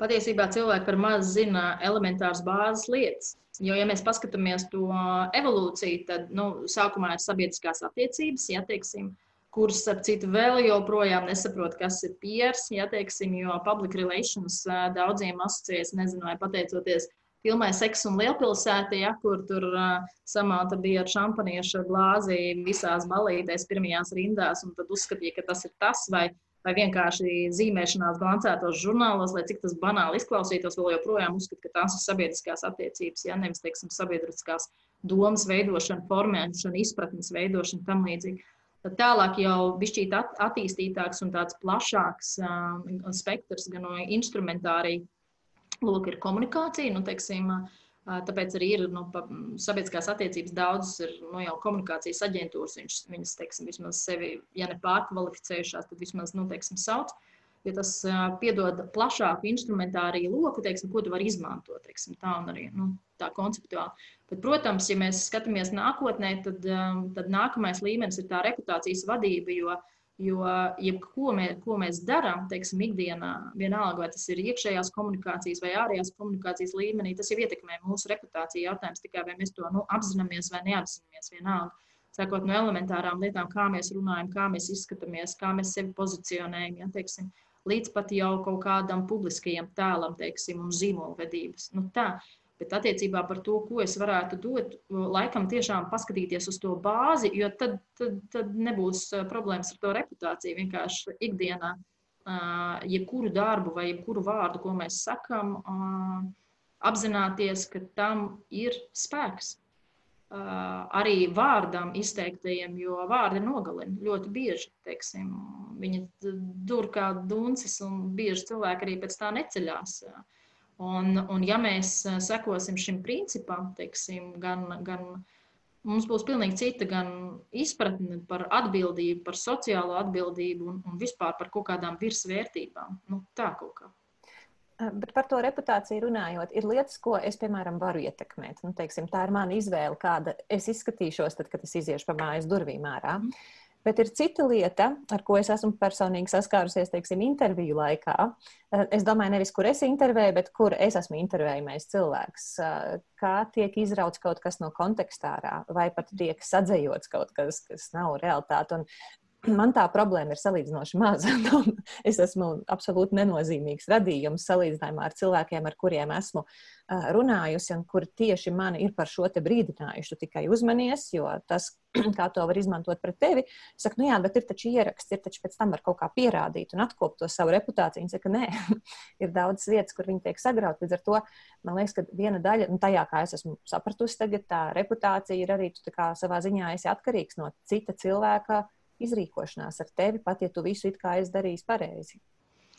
Patiesībā 0.00 0.48
cilvēki 0.50 0.88
par 0.88 0.96
maz 0.98 1.28
zina 1.34 1.76
elementāras 1.84 2.40
bāzes 2.46 2.88
lietas. 2.90 3.34
Jo, 3.60 3.76
ja 3.76 3.84
mēs 3.86 4.00
paskatāmies 4.02 4.64
to 4.72 4.88
evolūciju, 5.36 6.06
tad 6.08 6.32
nu, 6.32 6.64
sākumā 6.72 7.12
ir 7.14 7.20
sabiedriskās 7.22 7.84
attiecības, 7.84 8.48
ja 8.48 8.62
teiksim, 8.66 9.12
kuras, 9.52 9.84
ap 9.92 10.00
citu, 10.06 10.30
vēl 10.32 10.62
joprojām 10.64 11.28
nesaprot, 11.28 11.76
kas 11.78 12.00
ir 12.08 12.16
pieres, 12.24 12.64
ja 12.72 12.88
teiksim, 12.88 13.36
jo 13.44 13.58
public 13.66 13.92
relations 14.00 14.62
daudziem 14.96 15.44
asociējas, 15.44 15.92
nezinu, 16.00 16.24
vai 16.30 16.38
pateicoties 16.40 17.10
filmai 17.42 17.72
Seks 17.74 18.06
un 18.08 18.16
Lielpilsēta, 18.20 18.96
ja, 18.98 19.12
kur 19.22 19.42
tur 19.48 19.66
uh, 19.72 19.98
samāta 20.28 20.78
bija 20.80 21.02
ar 21.02 21.10
šampaniešu 21.10 21.84
glāzi 21.88 22.38
visās 22.66 23.06
balītēs, 23.10 23.66
pirmajās 23.70 24.14
rindās, 24.18 24.64
un 24.66 24.74
tad 24.78 24.90
uzskatīja, 24.94 25.36
ka 25.38 25.46
tas 25.50 25.64
ir 25.66 25.74
tas, 25.82 26.04
vai, 26.14 26.28
vai 26.66 26.76
vienkārši 26.78 27.50
zīmēšanās 27.58 28.20
glancētos 28.22 28.78
žurnālos, 28.84 29.34
lai 29.36 29.44
cik 29.50 29.62
tas 29.64 29.76
banāli 29.82 30.22
izklausītos, 30.22 30.78
vēl 30.78 30.96
joprojām 30.96 31.36
uzskata, 31.38 31.66
ka 31.66 31.74
tās 31.80 31.98
ir 31.98 32.04
sabiedriskās 32.06 32.64
attiecības, 32.70 33.26
ja 33.28 33.38
nevis, 33.40 33.62
teiksim, 33.64 33.90
sabiedriskās 33.92 34.70
domas 35.02 35.46
veidošana, 35.50 36.06
formēšana, 36.10 36.78
izpratnes 36.78 37.32
veidošana, 37.34 37.86
tam 37.88 38.06
līdzīgi. 38.06 38.44
Tad 38.82 38.96
tālāk 38.98 39.36
jau 39.38 39.76
bija 39.78 40.08
at 40.18 40.40
attīstītāks 40.42 41.22
un 41.22 41.30
tāds 41.34 41.54
plašāks 41.62 42.32
um, 42.42 43.02
spektrs 43.14 43.68
gan 43.70 43.84
no 43.86 43.94
instrumentārija 44.02 45.04
Lūk, 45.82 46.08
ir 46.10 46.18
komunikācija. 46.22 46.92
Nu, 46.94 47.02
teiksim, 47.06 47.50
tāpēc 48.06 48.56
arī 48.58 48.70
ir 48.76 48.86
nu, 48.92 49.04
sabiedriskās 49.62 50.10
attiecības 50.12 50.54
daudzas 50.56 51.02
ir 51.06 51.12
nu, 51.24 51.42
jau 51.44 51.58
komunikācijas 51.62 52.22
aģentūras. 52.28 52.78
Viņš, 52.80 53.02
viņas, 53.12 53.36
teiksim, 53.40 53.68
vismaz 53.70 54.00
sevi, 54.06 54.34
ja 54.58 54.70
ne 54.70 54.78
pārkvalificējušās, 54.82 55.90
tad 55.90 56.02
vismaz, 56.02 56.34
nu, 56.38 56.48
teiksim, 56.50 56.80
sauc. 56.80 57.14
Jo 57.62 57.76
tas 57.76 57.92
piedod 58.42 58.80
plašāku 58.90 59.46
instrumentāriju 59.46 60.32
loku, 60.34 60.64
teiksim, 60.64 60.90
ko 60.90 61.04
tu 61.04 61.12
vari 61.12 61.28
izmantot. 61.30 61.78
Teiksim, 61.86 62.16
tā 62.18 62.40
un 62.40 62.50
arī 62.50 62.66
nu, 62.74 62.88
tā 63.22 63.28
konceptuāli. 63.36 64.08
Bet, 64.32 64.40
protams, 64.42 64.88
ja 64.90 64.96
mēs 64.98 65.20
skatāmies 65.28 65.70
nākotnē, 65.70 66.32
tad, 66.42 66.66
tad 67.14 67.30
nākamais 67.30 67.84
līmenis 67.86 68.18
ir 68.18 68.26
tā 68.32 68.40
reputācijas 68.48 69.04
vadība. 69.06 69.54
Jo 69.54 69.76
uh, 69.76 69.84
Jo, 70.20 70.44
jebko 70.78 71.32
mē, 71.34 71.46
ko 71.64 71.78
mēs 71.80 72.02
darām, 72.06 72.44
teiksim, 72.50 72.82
ikdienā, 72.84 73.30
vienalga, 73.58 74.04
vai 74.04 74.08
tas 74.12 74.26
ir 74.30 74.42
iekšējās 74.42 74.92
komunikācijas 74.94 75.62
vai 75.64 75.72
ārējās 75.80 76.12
komunikācijas 76.18 76.74
līmenī, 76.78 77.14
tas 77.18 77.32
jau 77.32 77.38
ietekmē 77.40 77.80
mūsu 77.86 78.10
reputāciju. 78.12 78.66
Jautājums 78.68 79.02
tikai, 79.02 79.24
vai 79.26 79.38
mēs 79.40 79.54
to 79.56 79.66
nu, 79.72 79.86
apzināmies 79.96 80.52
vai 80.52 80.60
neapzināmies. 80.68 81.32
Vienalga. 81.32 81.72
Sākot 82.12 82.44
no 82.44 82.52
elementārām 82.52 83.24
lietām, 83.24 83.48
kā 83.48 83.70
mēs 83.72 83.88
runājam, 83.96 84.28
kā 84.34 84.50
mēs 84.52 84.68
izskatāmies, 84.74 85.32
kā 85.40 85.54
mēs 85.56 85.72
sevi 85.72 85.94
pozicionējam, 85.96 86.82
ja, 86.82 86.88
teiksim, 86.92 87.30
līdz 87.72 87.94
pat 87.94 88.12
jau 88.12 88.34
kaut 88.44 88.60
kādam 88.66 89.06
publiskajam 89.08 89.70
tēlam, 89.78 90.18
teiksim, 90.18 90.60
un 90.60 90.74
zīmolvedības. 90.76 91.70
Nu, 91.72 91.86
tā. 91.96 92.10
Bet 92.62 92.74
attiecībā 92.78 93.24
par 93.26 93.40
to, 93.42 93.58
ko 93.66 93.80
es 93.82 93.96
varētu 93.98 94.38
dot, 94.42 94.76
laikam 94.88 95.48
tiešām 95.50 95.88
paskatīties 95.90 96.46
uz 96.52 96.60
to 96.62 96.76
bāzi, 96.82 97.32
jo 97.34 97.48
tad, 97.58 97.80
tad, 97.98 98.20
tad 98.30 98.52
nebūs 98.54 99.08
problēmas 99.30 99.72
ar 99.74 99.80
to 99.82 99.94
reputāciju. 99.98 100.58
Vienkārši 100.60 101.16
ikdienā, 101.26 101.72
jebkuru 102.86 103.32
darbu 103.34 103.74
vai 103.74 103.88
jebkuru 103.88 104.22
vārdu, 104.22 104.62
ko 104.62 104.76
mēs 104.78 105.00
sakam, 105.08 105.56
apzināties, 106.82 107.66
ka 107.72 107.82
tam 107.98 108.22
ir 108.50 108.78
spēks 108.94 109.56
arī 110.32 111.26
vārdam 111.34 111.90
izteiktajiem, 111.98 112.78
jo 112.80 113.02
vārdi 113.10 113.42
nogalina 113.42 113.98
ļoti 114.06 114.30
bieži. 114.32 114.70
Teiksim, 114.86 115.32
viņi 115.82 116.06
dur 116.70 116.88
kā 116.94 117.10
duncis, 117.28 117.80
un 117.84 118.14
bieži 118.16 118.46
cilvēki 118.52 118.86
arī 118.86 118.96
pēc 119.02 119.18
tā 119.20 119.32
neceļās. 119.34 119.98
Un, 120.82 121.14
un 121.30 121.44
ja 121.46 121.58
mēs 121.62 122.00
sekosim 122.24 122.78
šim 122.80 123.02
principam, 123.04 123.70
teiksim, 123.78 124.32
gan, 124.42 124.64
gan 124.82 125.22
mums 125.86 126.08
būs 126.10 126.24
pilnīgi 126.26 126.58
cita 126.58 126.88
gan 126.90 127.12
izpratne 127.54 128.18
par 128.28 128.48
atbildību, 128.50 129.22
par 129.26 129.38
sociālo 129.38 129.98
atbildību 130.00 130.70
un, 130.72 130.80
un 130.88 131.00
vispār 131.00 131.36
par 131.38 131.52
kaut 131.54 131.68
kādām 131.70 131.98
virsvērtībām. 132.00 133.02
Nu, 133.12 133.22
tā 133.38 133.52
kaut 133.58 133.76
kā. 133.78 133.92
Bet 134.82 135.12
par 135.14 135.28
to 135.30 135.38
reputāciju 135.44 136.08
runājot, 136.08 136.54
ir 136.58 136.66
lietas, 136.66 136.96
ko 136.98 137.14
es, 137.14 137.36
piemēram, 137.38 137.76
varu 137.78 138.02
ietekmēt. 138.02 138.64
Nu, 138.66 138.72
teiksim, 138.74 139.06
tā 139.10 139.26
ir 139.28 139.34
mana 139.34 139.54
izvēle, 139.54 139.94
kāda 140.00 140.34
es 140.50 140.66
izskatīšos, 140.72 141.36
tad, 141.38 141.50
kad 141.52 141.62
es 141.62 141.76
iziešu 141.78 142.08
pa 142.08 142.16
mājas 142.18 142.48
durvīm 142.50 142.88
ārā. 142.90 143.20
Mm. 143.22 143.36
Bet 143.82 143.98
ir 143.98 144.12
cita 144.14 144.44
lieta, 144.46 144.92
ar 145.10 145.24
ko 145.26 145.36
es 145.40 145.50
esmu 145.50 145.72
personīgi 145.80 146.30
saskārusies, 146.30 146.92
teiksim, 146.92 147.22
interviju 147.26 147.80
laikā. 147.80 148.14
Es 148.94 149.02
domāju, 149.06 149.34
nevis 149.34 149.50
kur 149.54 149.66
es 149.66 149.82
intervēju, 149.86 150.36
bet 150.36 150.52
kur 150.54 150.76
es 150.78 150.94
esmu 151.00 151.18
intervējumais 151.18 151.88
cilvēks. 151.90 152.46
Kā 153.18 153.34
tiek 153.54 153.74
izrauts 153.82 154.22
kaut 154.22 154.38
kas 154.44 154.60
no 154.62 154.70
kontekstā, 154.76 155.34
vai 155.74 155.88
pat 155.94 156.14
tiek 156.14 156.38
sadzējots 156.46 157.10
kaut 157.12 157.34
kas, 157.36 157.58
kas 157.66 157.90
nav 157.96 158.20
realitāte. 158.22 158.78
Un 158.78 158.86
man 159.50 159.72
tā 159.74 159.84
problēma 159.90 160.36
ir 160.36 160.40
salīdzinoši 160.40 161.00
maza. 161.00 161.32
Nu, 161.42 161.62
es 162.06 162.18
esmu 162.22 162.62
absolūti 162.70 163.16
nenozīmīgs 163.18 163.88
radījums 163.90 164.44
salīdzinājumā 164.46 165.08
ar 165.08 165.16
cilvēkiem, 165.18 165.66
ar 165.66 165.74
kuriem 165.78 166.12
esmu 166.14 166.44
runājusi, 167.14 167.72
un 167.74 167.82
kuri 167.88 168.08
tieši 168.18 168.52
mani 168.54 168.82
ir 168.84 168.92
par 168.96 169.10
šo 169.10 169.26
te 169.32 169.42
brīdinājuši. 169.44 170.12
Tu 170.12 170.18
tikai 170.26 170.44
uzmanies, 170.52 171.08
jo 171.14 171.26
tas, 171.50 171.70
kā 172.18 172.28
to 172.34 172.44
var 172.48 172.58
izmantot 172.58 173.00
pret 173.02 173.18
tevi, 173.20 173.44
saka, 173.80 173.98
nu 174.00 174.08
jā, 174.08 174.18
bet 174.22 174.38
ir 174.38 174.46
taču 174.48 174.70
ieraksts, 174.72 175.12
ir 175.14 175.22
taču 175.24 175.42
pēc 175.44 175.56
tam 175.58 175.74
var 175.74 175.82
kaut 175.84 175.98
kā 176.00 176.08
pierādīt 176.14 176.76
un 176.76 176.84
atkopt 176.84 177.22
to 177.22 177.30
savu 177.32 177.54
reputāciju. 177.56 178.04
Viņa 178.04 178.14
saka, 178.14 178.32
nē, 178.32 178.50
ir 179.24 179.32
daudz 179.34 179.66
vietas, 179.72 179.96
kur 179.96 180.08
viņi 180.10 180.22
tiek 180.28 180.42
sagrauti. 180.42 180.86
Līdz 180.86 180.98
ar 180.98 181.06
to 181.08 181.18
man 181.66 181.80
liekas, 181.80 181.96
ka 181.98 182.06
viena 182.16 182.42
daļa, 182.42 182.68
un 182.72 182.82
tajā, 182.82 183.06
kā 183.10 183.24
es 183.26 183.34
esmu 183.40 183.56
sapratusi, 183.68 184.20
tagad 184.22 184.46
tā 184.50 184.62
reputācija 184.76 185.38
ir 185.38 185.56
arī 185.56 185.72
tu 185.74 185.92
savā 185.92 186.38
ziņā 186.44 186.74
esi 186.76 186.90
atkarīgs 186.92 187.40
no 187.40 187.50
cita 187.68 187.96
cilvēka 187.98 188.64
izrīkošanās 189.06 189.80
ar 189.82 189.90
tevi, 189.96 190.20
pat 190.22 190.42
ja 190.44 190.50
tu 190.52 190.64
visu 190.64 190.90
it 190.90 190.98
kā 191.00 191.16
esi 191.20 191.32
darījis 191.34 191.66
pareizi. 191.68 192.20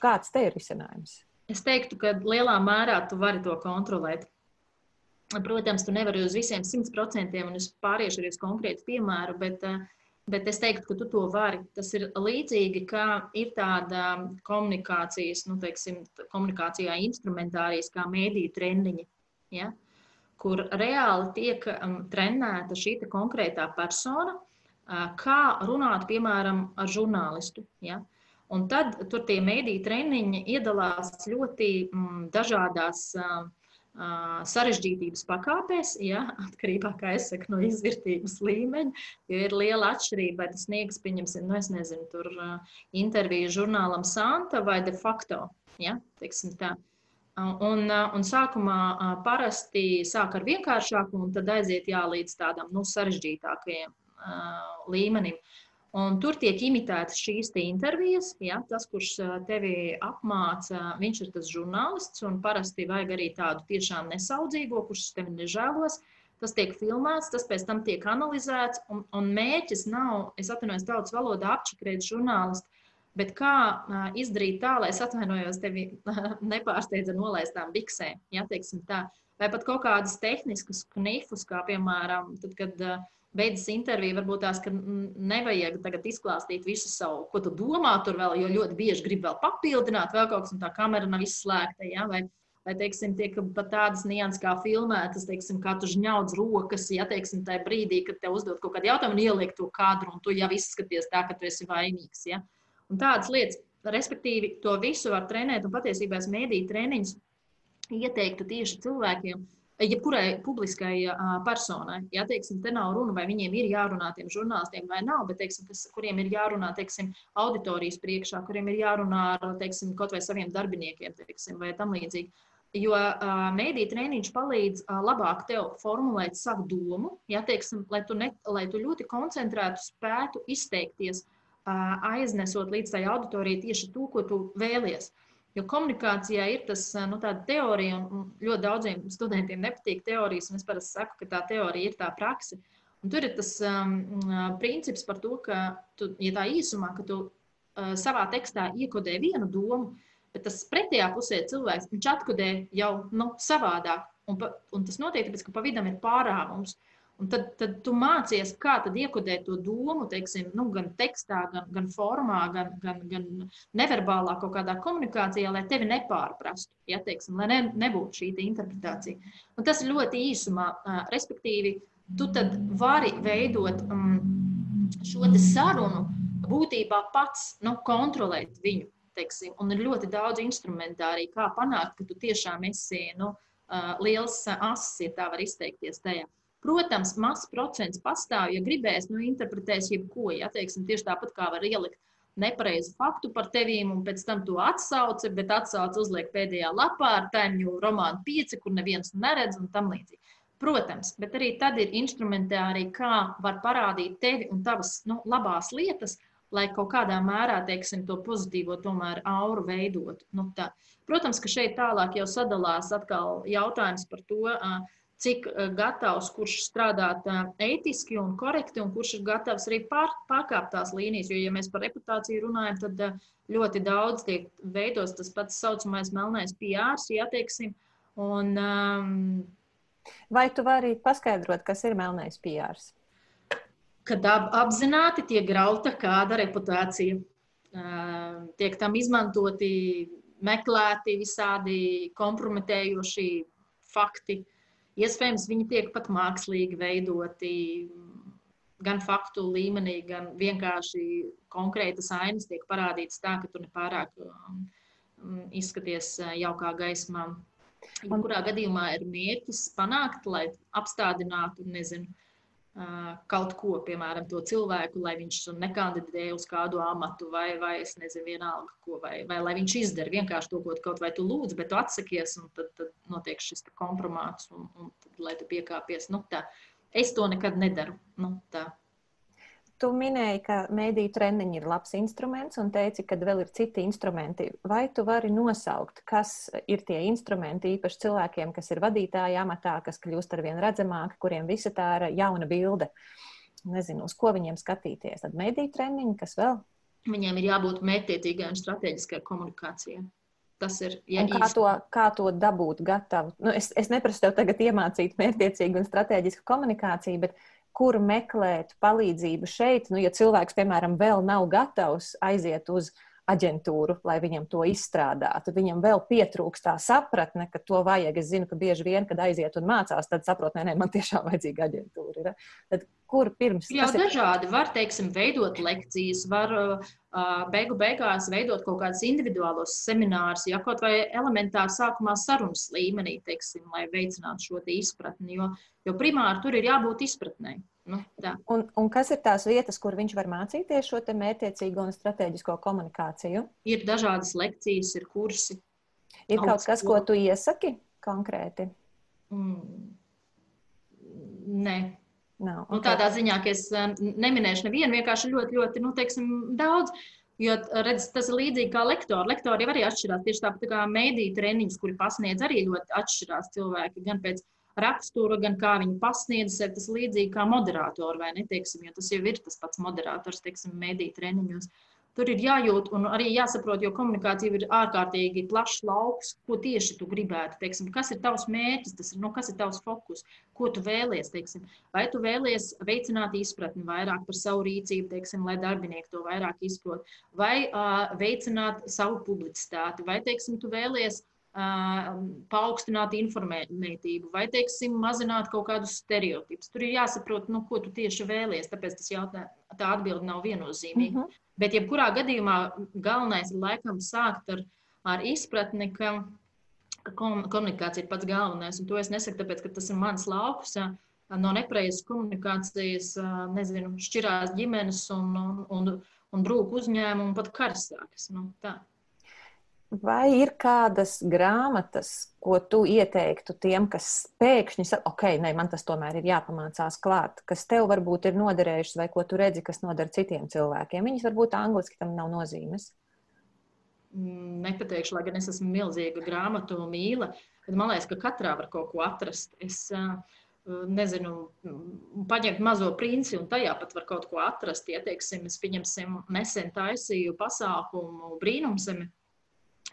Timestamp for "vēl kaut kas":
90.14-90.54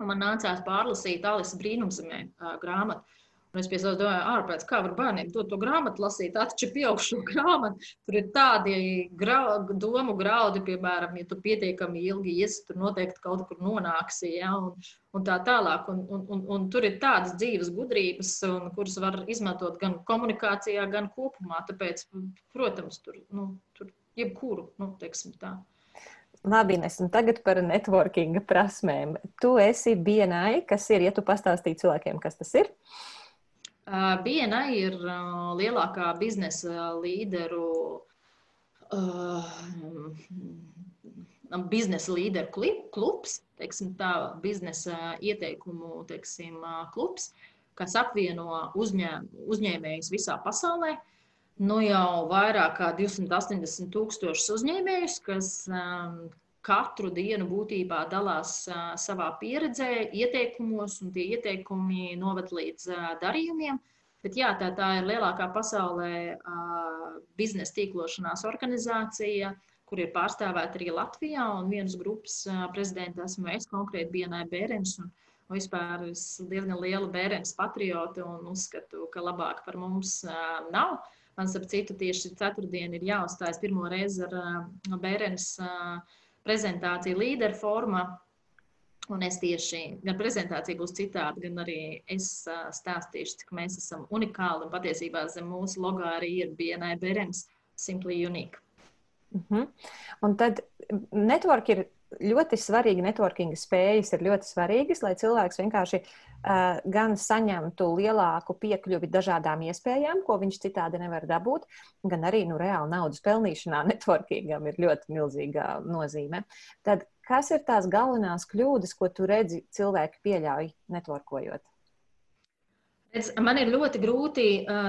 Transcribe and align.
man 0.09 0.23
nācās 0.23 0.63
pārlasīt 0.67 1.25
Alisa 1.29 1.59
brīnumzemē 1.61 2.25
grāmatu. 2.63 3.19
Un 3.51 3.59
es 3.59 3.67
pie 3.67 3.81
savas 3.83 3.97
domāju, 3.99 4.27
ārpēc 4.31 4.63
kā 4.69 4.79
var 4.85 4.93
bērniem 4.95 5.31
to, 5.35 5.43
to 5.51 5.57
grāmatu 5.59 6.05
lasīt, 6.05 6.37
atšķirt 6.39 6.75
pieaugšu 6.77 7.17
grāmatu. 7.31 7.89
Tur 8.07 8.19
ir 8.21 8.29
tādi 8.37 8.75
grau, 9.23 9.65
domu 9.85 10.15
graudi, 10.21 10.63
piemēram, 10.69 11.17
ja 11.19 11.27
tu 11.27 11.39
pietiekami 11.43 12.05
ilgi 12.13 12.37
iesi, 12.45 12.63
tur 12.69 12.79
noteikti 12.79 13.25
kaut 13.25 13.43
kur 13.49 13.59
nonāksi, 13.65 14.37
ja, 14.37 14.53
un, 14.55 14.93
un 15.19 15.27
tā 15.27 15.41
tālāk. 15.49 15.91
Un, 15.91 16.05
un, 16.15 16.23
un, 16.37 16.45
un 16.55 16.69
tur 16.71 16.87
ir 16.87 17.01
tādas 17.03 17.35
dzīves 17.43 17.73
gudrības, 17.75 18.37
un, 18.47 18.71
kuras 18.77 19.01
var 19.03 19.19
izmantot 19.27 19.83
gan 19.83 19.99
komunikācijā, 20.07 20.87
gan 20.95 21.11
kopumā. 21.17 21.65
Tāpēc, 21.73 22.07
protams, 22.55 23.03
tur, 23.03 23.19
nu, 23.35 23.51
tur 23.75 23.91
jebkuru, 24.21 24.71
nu, 24.79 24.93
teiksim 25.03 25.35
tā. 25.43 25.57
Labi, 26.49 26.79
Ines, 26.79 26.97
un 27.05 27.11
tagad 27.13 27.43
par 27.45 27.61
networking 27.61 28.39
prasmēm. 28.49 29.19
Tu 29.43 29.51
esi 29.61 29.93
BNI, 29.97 30.63
kas 30.69 30.89
ir, 30.95 31.05
ja 31.05 31.13
tu 31.13 31.25
pastāstīji 31.27 31.83
cilvēkiem, 31.83 32.21
kas 32.23 32.41
tas 32.41 32.55
ir? 32.57 32.71
BNI 34.25 34.79
ir 34.79 34.97
lielākā 35.59 36.15
biznesa 36.21 36.93
līderu 36.97 37.69
uh, 38.95 39.51
biznesa 41.69 42.15
līderu 42.15 42.79
klubs, 42.95 43.41
teiksim, 43.59 43.95
tā 43.99 44.39
biznesa 44.43 45.17
ieteikumu 45.21 46.05
teiksim, 46.09 46.61
klubs, 46.95 47.33
kas 47.75 47.97
apvieno 47.99 48.71
uzņēm, 48.79 49.29
uzņēmējus 49.51 50.13
visā 50.13 50.39
pasaulē. 50.45 50.97
Nu 51.61 51.81
jau 51.85 52.27
vairāk 52.31 52.79
kā 52.79 52.91
280 52.97 53.91
tūkstošus 53.93 54.55
uzņēmējus, 54.57 55.17
kas 55.27 55.51
um, 55.69 56.23
katru 56.65 57.11
dienu 57.13 57.45
būtībā 57.51 58.07
dalās 58.13 58.63
uh, 58.71 58.95
savā 59.01 59.29
pieredzē, 59.43 59.91
ieteikumos, 60.17 61.01
un 61.05 61.13
tie 61.13 61.27
ieteikumi 61.37 62.15
noved 62.21 62.53
līdz 62.57 62.89
uh, 62.95 63.09
darījumiem. 63.21 63.81
Bet 64.25 64.37
jā, 64.37 64.55
tā, 64.61 64.71
tā 64.77 64.95
ir 64.99 65.09
lielākā 65.09 65.51
pasaulē 65.53 66.15
uh, 66.37 67.21
biznesa 67.41 67.77
tīklošanās 67.77 68.47
organizācija, 68.49 69.53
uh, 69.53 69.71
kur 69.91 70.01
ir 70.01 70.13
pārstāvēta 70.15 70.79
arī 70.79 70.93
Latvijā. 70.95 71.45
Un 71.59 71.71
vienas 71.73 71.97
grupas 71.99 72.45
prezidenta 72.75 73.27
esmu 73.27 73.51
es 73.57 73.67
konkrēti 73.71 74.15
Bienai 74.21 74.45
Bērens. 74.51 75.01
Vispār 75.51 76.07
es 76.13 76.23
diezgan 76.47 76.79
liela 76.79 77.09
bērns 77.11 77.57
patriota 77.59 78.23
un 78.23 78.53
uzskatu, 78.53 79.09
ka 79.11 79.25
labāk 79.25 79.65
par 79.67 79.81
mums 79.83 80.21
uh, 80.29 80.61
nav. 80.71 81.01
Man, 81.41 81.49
starp 81.49 81.71
citu, 81.73 81.95
tieši 81.97 82.35
ceturtdien 82.37 82.93
ir 82.99 83.05
jāuzstājas 83.09 83.57
pirmo 83.63 83.87
reizi 83.89 84.21
ar 84.27 84.35
uh, 84.37 84.97
bērns 85.01 85.55
uh, 85.65 86.19
prezentāciju 86.45 87.17
līderu 87.17 87.57
formā. 87.57 88.03
Un 89.09 89.25
es 89.25 89.39
tieši 89.41 89.81
gan 90.05 90.19
prezentācija 90.19 90.77
būs 90.77 90.93
citāda, 90.99 91.41
gan 91.41 91.63
arī 91.63 91.79
es 92.13 92.27
stāstīšu, 92.77 93.39
cik 93.41 93.55
mēs 93.57 93.79
esam 93.81 94.05
unikāli. 94.13 94.67
Un 94.67 94.75
patiesībā 94.75 95.25
zem 95.33 95.49
mūsu 95.49 95.81
logā 95.81 96.13
arī 96.19 96.35
ir 96.45 96.53
Bienai 96.61 96.93
Bērens 97.01 97.47
Simply 97.73 98.21
Unique. 98.27 98.61
Uh 99.33 99.41
mhm. 99.41 99.63
-huh. 99.63 99.67
Un 100.21 100.37
tad 100.37 100.61
network 101.11 101.69
ir 101.69 101.87
ļoti 102.19 102.59
svarīgi, 102.59 103.05
networking 103.05 103.55
spējas 103.59 104.15
ir 104.17 104.25
ļoti 104.27 104.49
svarīgas, 104.49 105.03
lai 105.05 105.13
cilvēks 105.21 105.61
vienkārši 105.61 106.01
uh, 106.01 106.81
gan 106.85 107.17
saņemtu 107.21 107.87
lielāku 108.01 108.57
piekļuvi 108.61 109.11
dažādām 109.13 109.63
iespējām, 109.71 110.25
ko 110.27 110.41
viņš 110.43 110.61
citādi 110.67 111.01
nevar 111.03 111.29
dabūt, 111.31 111.69
gan 112.11 112.27
arī 112.27 112.45
nu, 112.51 112.59
reāli 112.61 112.91
naudas 112.93 113.23
pelnīšanā 113.27 113.85
networkingam 113.93 114.67
ir 114.71 114.83
ļoti 114.83 115.17
milzīga 115.17 115.73
nozīme. 115.87 116.45
Tad 116.87 117.07
kas 117.29 117.53
ir 117.55 117.65
tās 117.67 117.89
galvenās 117.91 118.49
kļūdas, 118.51 118.97
ko 118.99 119.13
tu 119.15 119.29
redzi 119.31 119.65
cilvēki 119.77 120.25
pieļauj 120.27 120.73
networkojot? 120.97 121.70
Man 123.43 123.59
ir 123.59 123.73
ļoti 123.73 123.99
grūti 123.99 124.43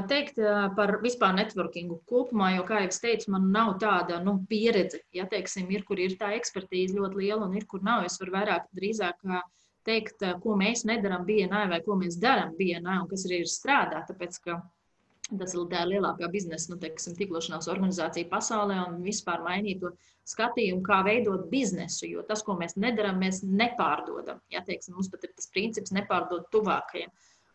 teikt 0.10 0.36
par 0.78 0.92
vispār 1.02 1.32
networkingu 1.40 2.04
kopumā, 2.06 2.52
jo, 2.54 2.66
kā 2.68 2.84
jau 2.84 2.92
es 2.92 3.02
teicu, 3.02 3.32
man 3.34 3.48
nav 3.50 3.72
tāda 3.82 4.20
nu, 4.22 4.36
pieredze. 4.50 5.00
Ja 5.18 5.26
teiksim, 5.30 5.72
ir, 5.74 5.82
kur 5.88 5.98
ir 5.98 6.14
tā 6.20 6.30
ekspertīze 6.38 7.00
ļoti 7.00 7.18
liela 7.18 7.48
un 7.48 7.56
ir, 7.58 7.66
kur 7.66 7.82
nav. 7.82 8.06
Es 8.06 8.20
varu 8.22 8.36
vairāk 8.36 8.68
drīzāk 8.78 9.26
teikt, 9.90 10.22
ko 10.44 10.54
mēs 10.60 10.86
nedarām 10.86 11.26
BNI 11.26 11.64
vai 11.72 11.82
ko 11.82 11.98
mēs 11.98 12.20
darām 12.22 12.54
BNI 12.60 13.00
un 13.02 13.10
kas 13.10 13.26
arī 13.26 13.42
ir 13.42 13.50
strādā. 13.50 14.04
Tāpēc, 14.06 14.38
tas 14.46 15.58
ir 15.58 15.66
tā 15.74 15.82
lielākā 15.90 16.30
biznesa, 16.30 16.76
nu, 16.76 16.78
teiksim, 16.84 17.18
tīklošanās 17.18 17.72
organizācija 17.74 18.30
pasaulē 18.30 18.78
un 18.86 19.02
vispār 19.02 19.42
mainīt 19.48 19.82
to 19.82 19.96
skatījumu, 20.30 20.86
kā 20.86 21.02
veidot 21.10 21.50
biznesu. 21.50 22.06
Jo 22.06 22.22
tas, 22.30 22.46
ko 22.46 22.54
mēs 22.62 22.78
nedarām, 22.78 23.18
mēs 23.26 23.42
nepārdodam. 23.42 24.46
Ja 24.54 24.62
teiksim, 24.62 24.94
mums 25.00 25.10
pat 25.10 25.26
ir 25.26 25.34
tas 25.34 25.50
princips 25.50 25.98
nepārdot 25.98 26.52
tuvākajiem. 26.54 27.10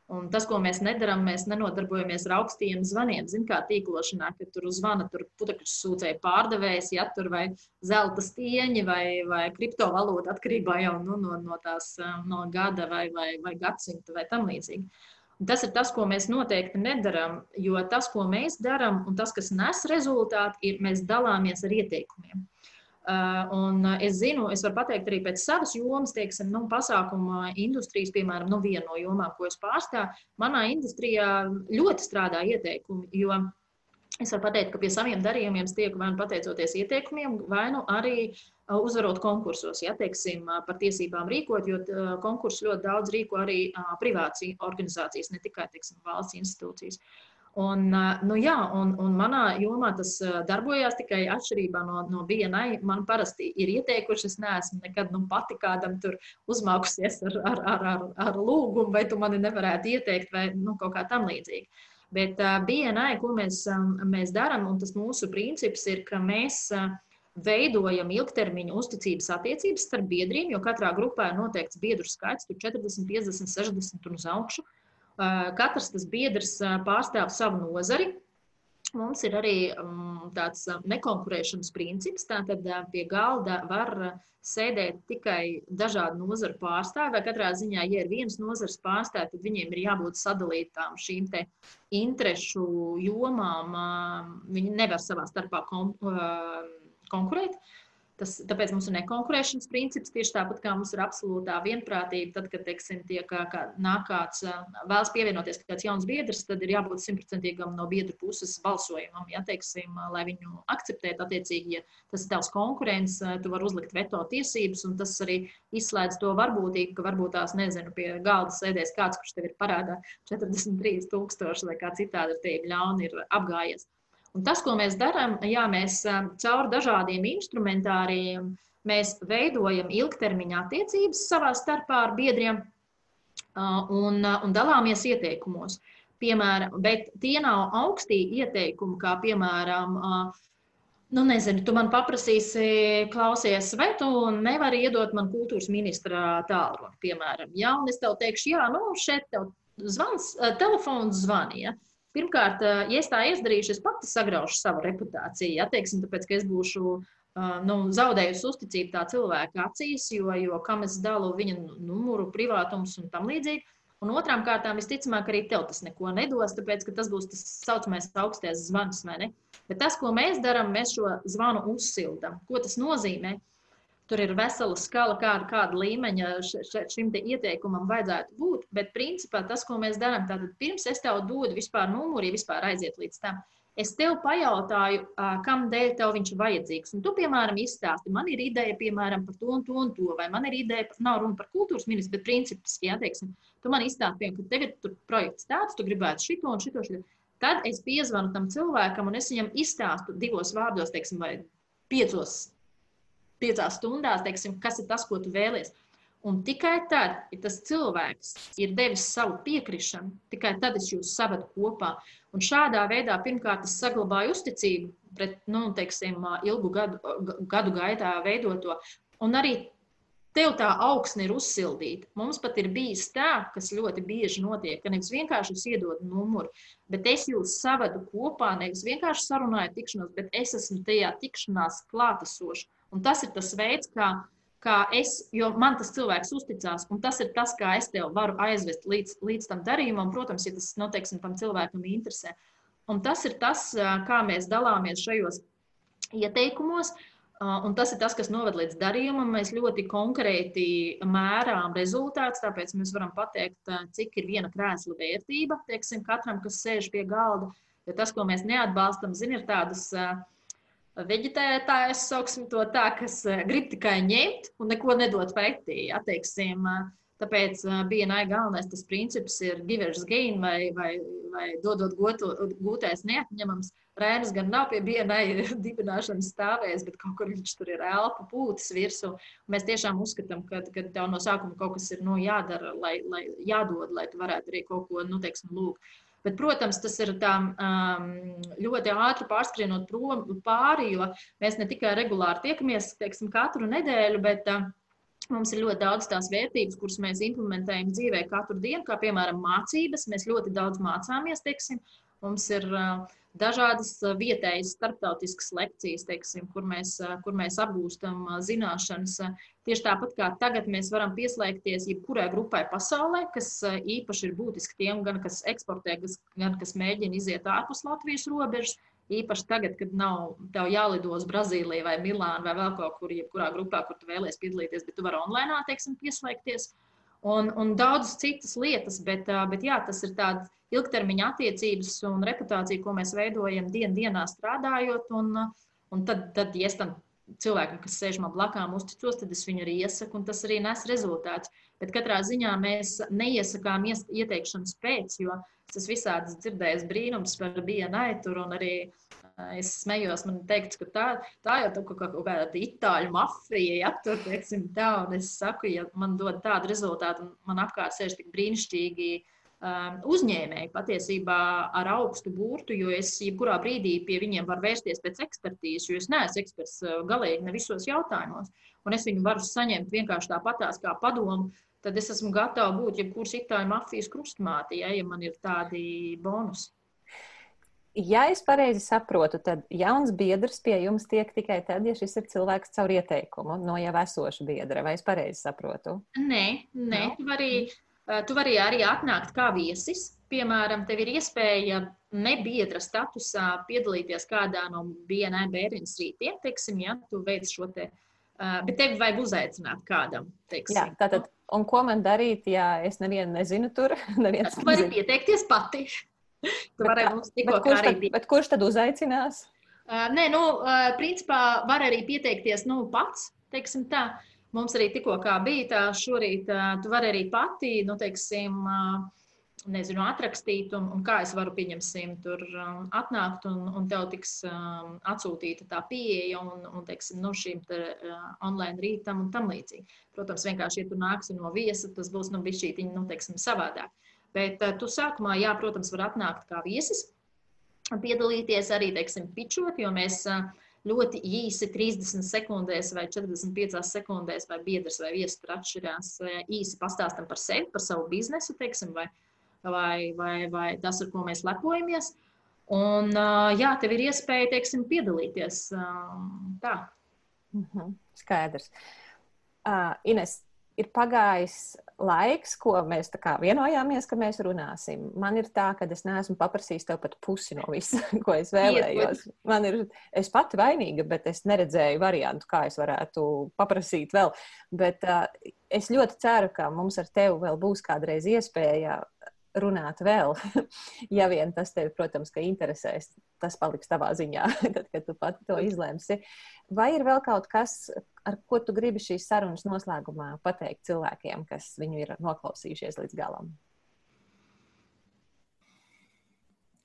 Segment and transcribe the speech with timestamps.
[0.06, 3.26] Un tas, ko mēs nedarām, mēs nenodarbojamies ar augstiem zvaniem.
[3.26, 7.48] Zinām, kā tīklošanā, kad tur uzzvana tur putekļu sūcēja pārdevējs, ja tur vai
[7.82, 11.96] zelta stieņi vai, vai kriptovalūta atkarībā jau nu, no, no, tās,
[12.30, 14.86] no gada vai, vai, vai gadsimta vai tam līdzīgi.
[15.36, 19.34] Un tas ir tas, ko mēs noteikti nedarām, jo tas, ko mēs darām, un tas,
[19.36, 22.46] kas nes rezultātu, ir mēs dalāmies ar ieteikumiem.
[23.06, 27.52] Uh, un uh, es zinu, es varu pateikt arī pēc savas jomas, teiksim, nu, pasākuma
[27.54, 30.24] industrijas, piemēram, nu, viena no jomām, ko es pārstāvu.
[30.42, 31.28] Manā industrijā
[31.70, 33.36] ļoti strādā ieteikumi, jo
[34.18, 38.32] es varu pateikt, ka pie saviem darījumiem tiek vai nu pateicoties ieteikumiem, vai nu arī
[38.32, 41.78] uh, uzvarot konkursos, ja teiksim, par tiesībām rīkot, jo
[42.26, 43.60] konkursus ļoti daudz rīko arī
[44.02, 46.98] privātas organizācijas, ne tikai teiksim, valsts institūcijas.
[46.98, 47.86] Uh, Un,
[48.28, 50.10] nu, jā, un, un manā jomā tas
[50.48, 52.82] darbojās tikai atšķirībā no, no BNI.
[52.84, 56.18] Man parasti ir ieteikuši, es neesmu nekad nu, pati kādam tur
[56.52, 60.92] uzmākusies ar, ar, ar, ar, ar lūgumu, vai tu mani nevarētu ieteikt, vai nu, kaut
[60.98, 61.88] kā tam līdzīga.
[62.16, 62.38] Bet
[62.68, 63.64] BNI, ko mēs,
[64.04, 66.66] mēs darām, un tas mūsu princips ir, ka mēs
[67.46, 73.08] veidojam ilgtermiņa uzticības attiecības starp biedriem, jo katrā grupā ir noteikts biedru skaits, tur 40,
[73.08, 74.64] 50, 60 un uz augšu.
[75.16, 78.12] Uh, Katrs tas biedrs pārstāv savu nozari.
[78.96, 82.26] Mums ir arī um, tāds nekonkurēšanas princips.
[82.28, 83.92] Tātad pie galda var
[84.46, 87.24] sēdēt tikai dažādu nozaru pārstāvji.
[87.26, 91.26] Katrā ziņā, ja ir viens nozars pārstāvji, tad viņiem ir jābūt sadalītām šīm
[91.98, 92.68] interešu
[93.02, 93.74] jomām.
[94.54, 95.96] Viņi nevar savā starpā kon
[97.10, 97.58] konkurēt.
[98.16, 102.32] Tas, tāpēc mums ir nekonkurēšanas princips, tieši tāpat kā mums ir absolūtā vienprātība.
[102.38, 104.40] Tad, kad teiksim, tiek, kā, nāk kāds
[104.88, 109.98] vēlas pievienoties kāds jauns biedrs, tad ir jābūt simtprocentīgam no biedru puses balsojumam, ja, teiksim,
[110.14, 111.26] lai viņu akceptētu.
[111.26, 111.82] Attiecīgi, ja
[112.14, 115.42] tas ir tavs konkurents, tu vari uzlikt veto tiesības, un tas arī
[115.76, 120.00] izslēdz to varbūtību, ka varbūt tās, nezinu, pie galda sēdēs kāds, kurš tev ir parādā
[120.32, 123.84] 43,000 vai kā citādi ar tevi ļauni ir apgājies.
[124.36, 126.02] Un tas, ko mēs darām, jā, mēs
[126.42, 128.50] caur dažādiem instrumentāriem
[128.86, 132.60] mēs veidojam ilgtermiņa attiecības savā starpā ar biedriem
[133.56, 135.80] un, un dalāmies ieteikumos.
[136.20, 139.98] Piemēram, bet tie nav augstie ieteikumi, kā piemēram,
[141.16, 142.68] nu, nezinu, tu man paprasīsi,
[143.12, 147.52] klausies, vai tu nevari iedot man kultūras ministra tālruni, piemēram.
[147.56, 149.50] Jā, un es tev teikšu, jā, nu, šeit tev
[149.80, 151.72] zvans, telefons zvanīja.
[151.72, 151.95] Ja?
[152.16, 155.52] Pirmkārt, eh, ja es tā izdarīšu, es pati sagraušu savu reputāciju.
[155.58, 160.60] Ja, teiksim, tāpēc, ka es būšu eh, nu, zaudējusi uzticību tā cilvēka acīs, jo, jo
[160.64, 163.66] kam es dalu viņa numuru, privātums un tam līdzīgi.
[164.04, 168.10] Un otrām kārtām, visticamāk, arī tev tas neko nedos, tāpēc, ka tas būs tas saucamais
[168.12, 169.04] augstais zvans?
[169.68, 172.36] Bet tas, ko mēs darām, mēs šo zvanu uzsildām.
[172.48, 173.38] Ko tas nozīmē?
[173.38, 173.55] Uh,
[174.06, 176.28] Tur ir vesela skala, kāda, kāda līmeņa
[176.94, 178.68] šim ieteikumam vajadzētu būt.
[178.76, 182.68] Bet, principā, tas, ko mēs darām, tātad pirms es tev dodu vispār numuru, ja vispār
[182.68, 183.42] aiziet līdz tam,
[183.76, 185.02] Es tev pajautāju,
[185.44, 186.94] kam dēļ tev viņš ir vajadzīgs.
[186.96, 190.30] Un tu, piemēram, izstāsti, man ir ideja piemēram, par to un to un to, vai
[190.32, 193.84] man ir ideja, par, nav runa par kultūras ministru, bet principus, jā, teiksim, tu man
[193.84, 197.02] izstāsti, piemēram, ka tev ir projekts tāds, tu gribētu šito un šito, šito.
[197.44, 201.34] Tad es piezvanu tam cilvēkam un es viņam izstāstu divos vārdos, teiksim, vai
[201.92, 202.46] piecos,
[203.42, 205.72] piecās stundās, teiksim, kas ir tas, ko tu vēlies.
[206.26, 211.46] Un tikai tad, ja tas cilvēks ir devis savu piekrišanu, tikai tad es jūs savedu
[211.54, 211.92] kopā.
[212.34, 216.98] Un šādā veidā pirmkārt es saglabāju uzticību pret, nu, teiksim, ilgu gadu,
[217.46, 218.74] gadu gaitā veidoto.
[219.22, 219.54] Un arī
[220.36, 222.10] tev tā augsne ir uzsildīta.
[222.18, 226.50] Mums pat ir bijis tā, kas ļoti bieži notiek, ka nevis vienkārši es iedodu numuru,
[226.92, 232.66] bet es jūs savedu kopā, nevis vienkārši sarunāju tikšanos, bet es esmu tajā tikšanās klātesošs.
[232.94, 234.12] Un tas ir tas veids, kā
[234.66, 238.36] kā es, jo man tas cilvēks uzticās, un tas ir tas, kā es tevi varu
[238.42, 242.34] aizvest līdz, līdz tam darījumam, protams, ja tas, nu, teiksim, tam cilvēkam interesē.
[242.90, 243.68] Un tas ir tas,
[244.06, 245.40] kā mēs dalāmies šajos
[246.14, 246.92] ieteikumos,
[247.42, 249.32] un tas ir tas, kas noved līdz darījumam.
[249.34, 250.68] Mēs ļoti konkrēti
[251.04, 256.90] mērām rezultātus, tāpēc mēs varam pateikt, cik ir viena krēsla vērtība, teiksim, katram, kas sēž
[256.94, 257.50] pie galda.
[257.86, 260.16] Jo tas, ko mēs neatbalstam, zin, ir tādas uh,
[261.04, 265.90] veģetētājs, sauksim to tā, kas eh, grib tikai ņemt un neko nedot pretī.
[265.92, 266.86] Atteiksim, eh,
[267.20, 270.94] tāpēc eh, BNI galvenais tas princips ir givers gain vai, vai,
[271.34, 273.72] vai dodot goto, gūtais neatņemams.
[273.96, 278.72] Rēnas gan nav pie BNI dibināšanas stāvējis, bet kaut kur viņš tur ir elpa pūtis
[278.76, 279.14] virsū.
[279.52, 283.26] Mēs tiešām uzskatām, ka, ka tev no sākuma kaut kas ir nu, jādara, lai, lai
[283.48, 285.96] jādod, lai tu varētu arī kaut ko, nu, teiksim, lūgt.
[286.26, 288.06] Bet, protams, tas ir tā, um,
[288.58, 291.06] ļoti ātri pārskrienot prom, pāri, jo
[291.42, 294.64] mēs ne tikai regulāri tiekamies teiksim, katru nedēļu, bet uh,
[295.30, 300.08] mums ir ļoti daudz tās vērtības, kuras mēs implementējam dzīvē katru dienu, kā piemēram mācības.
[300.10, 301.78] Mēs ļoti daudz mācāmies, teiksim,
[302.26, 303.06] mums ir uh,
[303.38, 309.20] dažādas vietējas, starptautiskas lekcijas, teiksim, kur, mēs, kur mēs apgūstam zināšanas.
[309.66, 315.02] Tieši tāpat kā tagad mēs varam pieslēgties jebkurai grupai pasaulē, kas īpaši ir būtiski tiem,
[315.06, 315.98] gan kas eksportē,
[316.38, 318.76] gan kas mēģina iziet ārpus Latvijas robežas.
[319.06, 323.52] Īpaši tagad, kad nav tev jālido uz Brazīliju vai Milānu vai vēl kaut kur, jebkurā
[323.54, 326.72] grupā, kur tu vēlies piedalīties, bet tu vari online, teiksim, pieslēgties.
[327.26, 332.82] Un, un daudzas citas lietas, bet, bet jā, tas ir tāds ilgtermiņa attiecības un reputācija,
[332.84, 335.10] ko mēs veidojam dien, dienā strādājot.
[335.18, 335.32] Un,
[335.94, 336.94] un tad, tad, ja es tam
[337.42, 340.86] cilvēkam, kas sēž man blakām, uzticos, tad es viņu arī iesaku, un tas arī nes
[340.86, 341.50] rezultātus.
[341.82, 345.34] Bet katrā ziņā mēs neiesakām ieteikšanas pēc, jo
[345.72, 348.74] tas visādas dzirdējis brīnums par BNI tur un arī
[349.52, 351.06] Es smējos, man teikt, ka tā,
[351.44, 355.68] tā jau tā kaut, kaut kāda itāļu mafija, ja tur, teiksim, tā, un es saku,
[355.68, 359.10] ja man dod tādu rezultātu, man apkārt sēž tik brīnišķīgi
[359.56, 361.36] Um, uzņēmēji patiesībā
[361.80, 366.10] ar augstu burtu, jo es jebkurā brīdī pie viņiem varu vērsties pēc ekspertīzes, jo es
[366.12, 368.50] neesmu eksperts uh, galīgi ne visos jautājumos.
[368.84, 373.32] Un es viņu varu saņemt vienkārši tāpatās kā padomu, tad es esmu gatava būt jebkuras
[373.40, 375.86] itāļu mafijas krustmāte, ja, ja man ir tādi
[376.20, 376.68] bonusi.
[377.96, 382.28] Ja es pareizi saprotu, tad jauns biedrs pie jums tiek tikai tad, ja šis ir
[382.32, 384.84] cilvēks caur ieteikumu no jau esoša biedra.
[384.84, 386.02] Vai es pareizi saprotu?
[386.20, 386.46] Nē,
[386.76, 387.02] nē.
[387.06, 387.14] No.
[387.16, 387.50] Tu vari
[388.06, 390.12] Eh, tu vari arī atnākt kā viesis.
[390.30, 391.80] Piemēram, tev ir iespēja
[392.14, 397.90] nebiedra statusā piedalīties kādā no BNI bērnu rītiem, teiksim, ja tu veic šo te.
[398.36, 400.26] Uh, bet tev vajag uzaicināt kādam.
[400.52, 400.76] Teiksim.
[400.76, 403.94] Jā, tātad, un ko man darīt, ja es nevienu nezinu tur?
[404.18, 405.86] Tu vari pieteikties pati.
[406.76, 407.96] Tu vari mums tikko arī.
[407.96, 409.44] Tad, bet kurš tad uzaicinās?
[409.86, 414.08] Uh, nē, nu, uh, principā var arī pieteikties, nu, pats, teiksim tā.
[414.16, 416.48] Uh, Mums arī tikko bija tā, šorīt
[416.82, 418.54] tu vari arī pati, nu, teiksim,
[419.66, 422.40] nezinu, atrakstīt, un, un kā es varu, pieņemsim, tur
[422.94, 427.82] atnākt, un, un tev tiks atsūtīta tā pieeja, un, un teiksim, nu, šīm te,
[428.46, 430.00] online rītam un tam līdzīgi.
[430.16, 433.92] Protams, vienkārši, ja tu nāksi no viesa, tas būs, nu, bišķītiņi, nu, teiksim, savādāk.
[434.36, 437.06] Bet tu sākumā, jā, protams, var atnākt kā viesis,
[437.88, 440.48] piedalīties arī, teiksim, pičot, jo mēs uh,
[440.86, 446.12] ļoti īsi, 30 sekundēs vai 45 sekundēs, vai biedrs vai viesis tur atšķirās.
[446.52, 449.08] Īsi pastāstam par sevi, par savu biznesu, teiksim, vai,
[449.66, 452.12] vai, vai, vai tas, ar ko mēs lepojamies.
[452.76, 453.12] Un,
[453.58, 455.66] jā, tev ir iespēja, teiksim, piedalīties.
[456.62, 456.76] Tā.
[457.56, 458.70] Mhm, skaidrs.
[459.66, 460.40] Uh, Ines,
[460.76, 463.08] ir pagājis laiks, ko mēs
[463.40, 465.06] vienojāmies, ka mēs runāsim.
[465.16, 469.24] Man ir tā, ka es neesmu paprasījis tev pat pusi no visa, ko es vēlējos.
[469.48, 469.78] Man ir,
[470.12, 473.26] es pati vainīga, bet es neredzēju variantu, kā es varētu
[473.56, 474.34] paprasīt vēl.
[474.76, 475.24] Bet uh,
[475.72, 479.00] es ļoti ceru, ka mums ar tevi vēl būs kādreiz iespēja
[479.60, 480.34] runāt vēl,
[481.18, 483.10] ja vien tas tevi, protams, ka interesēs.
[483.42, 484.46] Tas paliks tavā ziņā,
[484.76, 486.20] tad, kad tu pati to izlemsi.
[486.72, 487.90] Vai ir vēl kaut kas,
[488.26, 493.52] ar ko tu gribi šīs sarunas noslēgumā pateikt cilvēkiem, kas viņu ir noklausījušies līdz galam?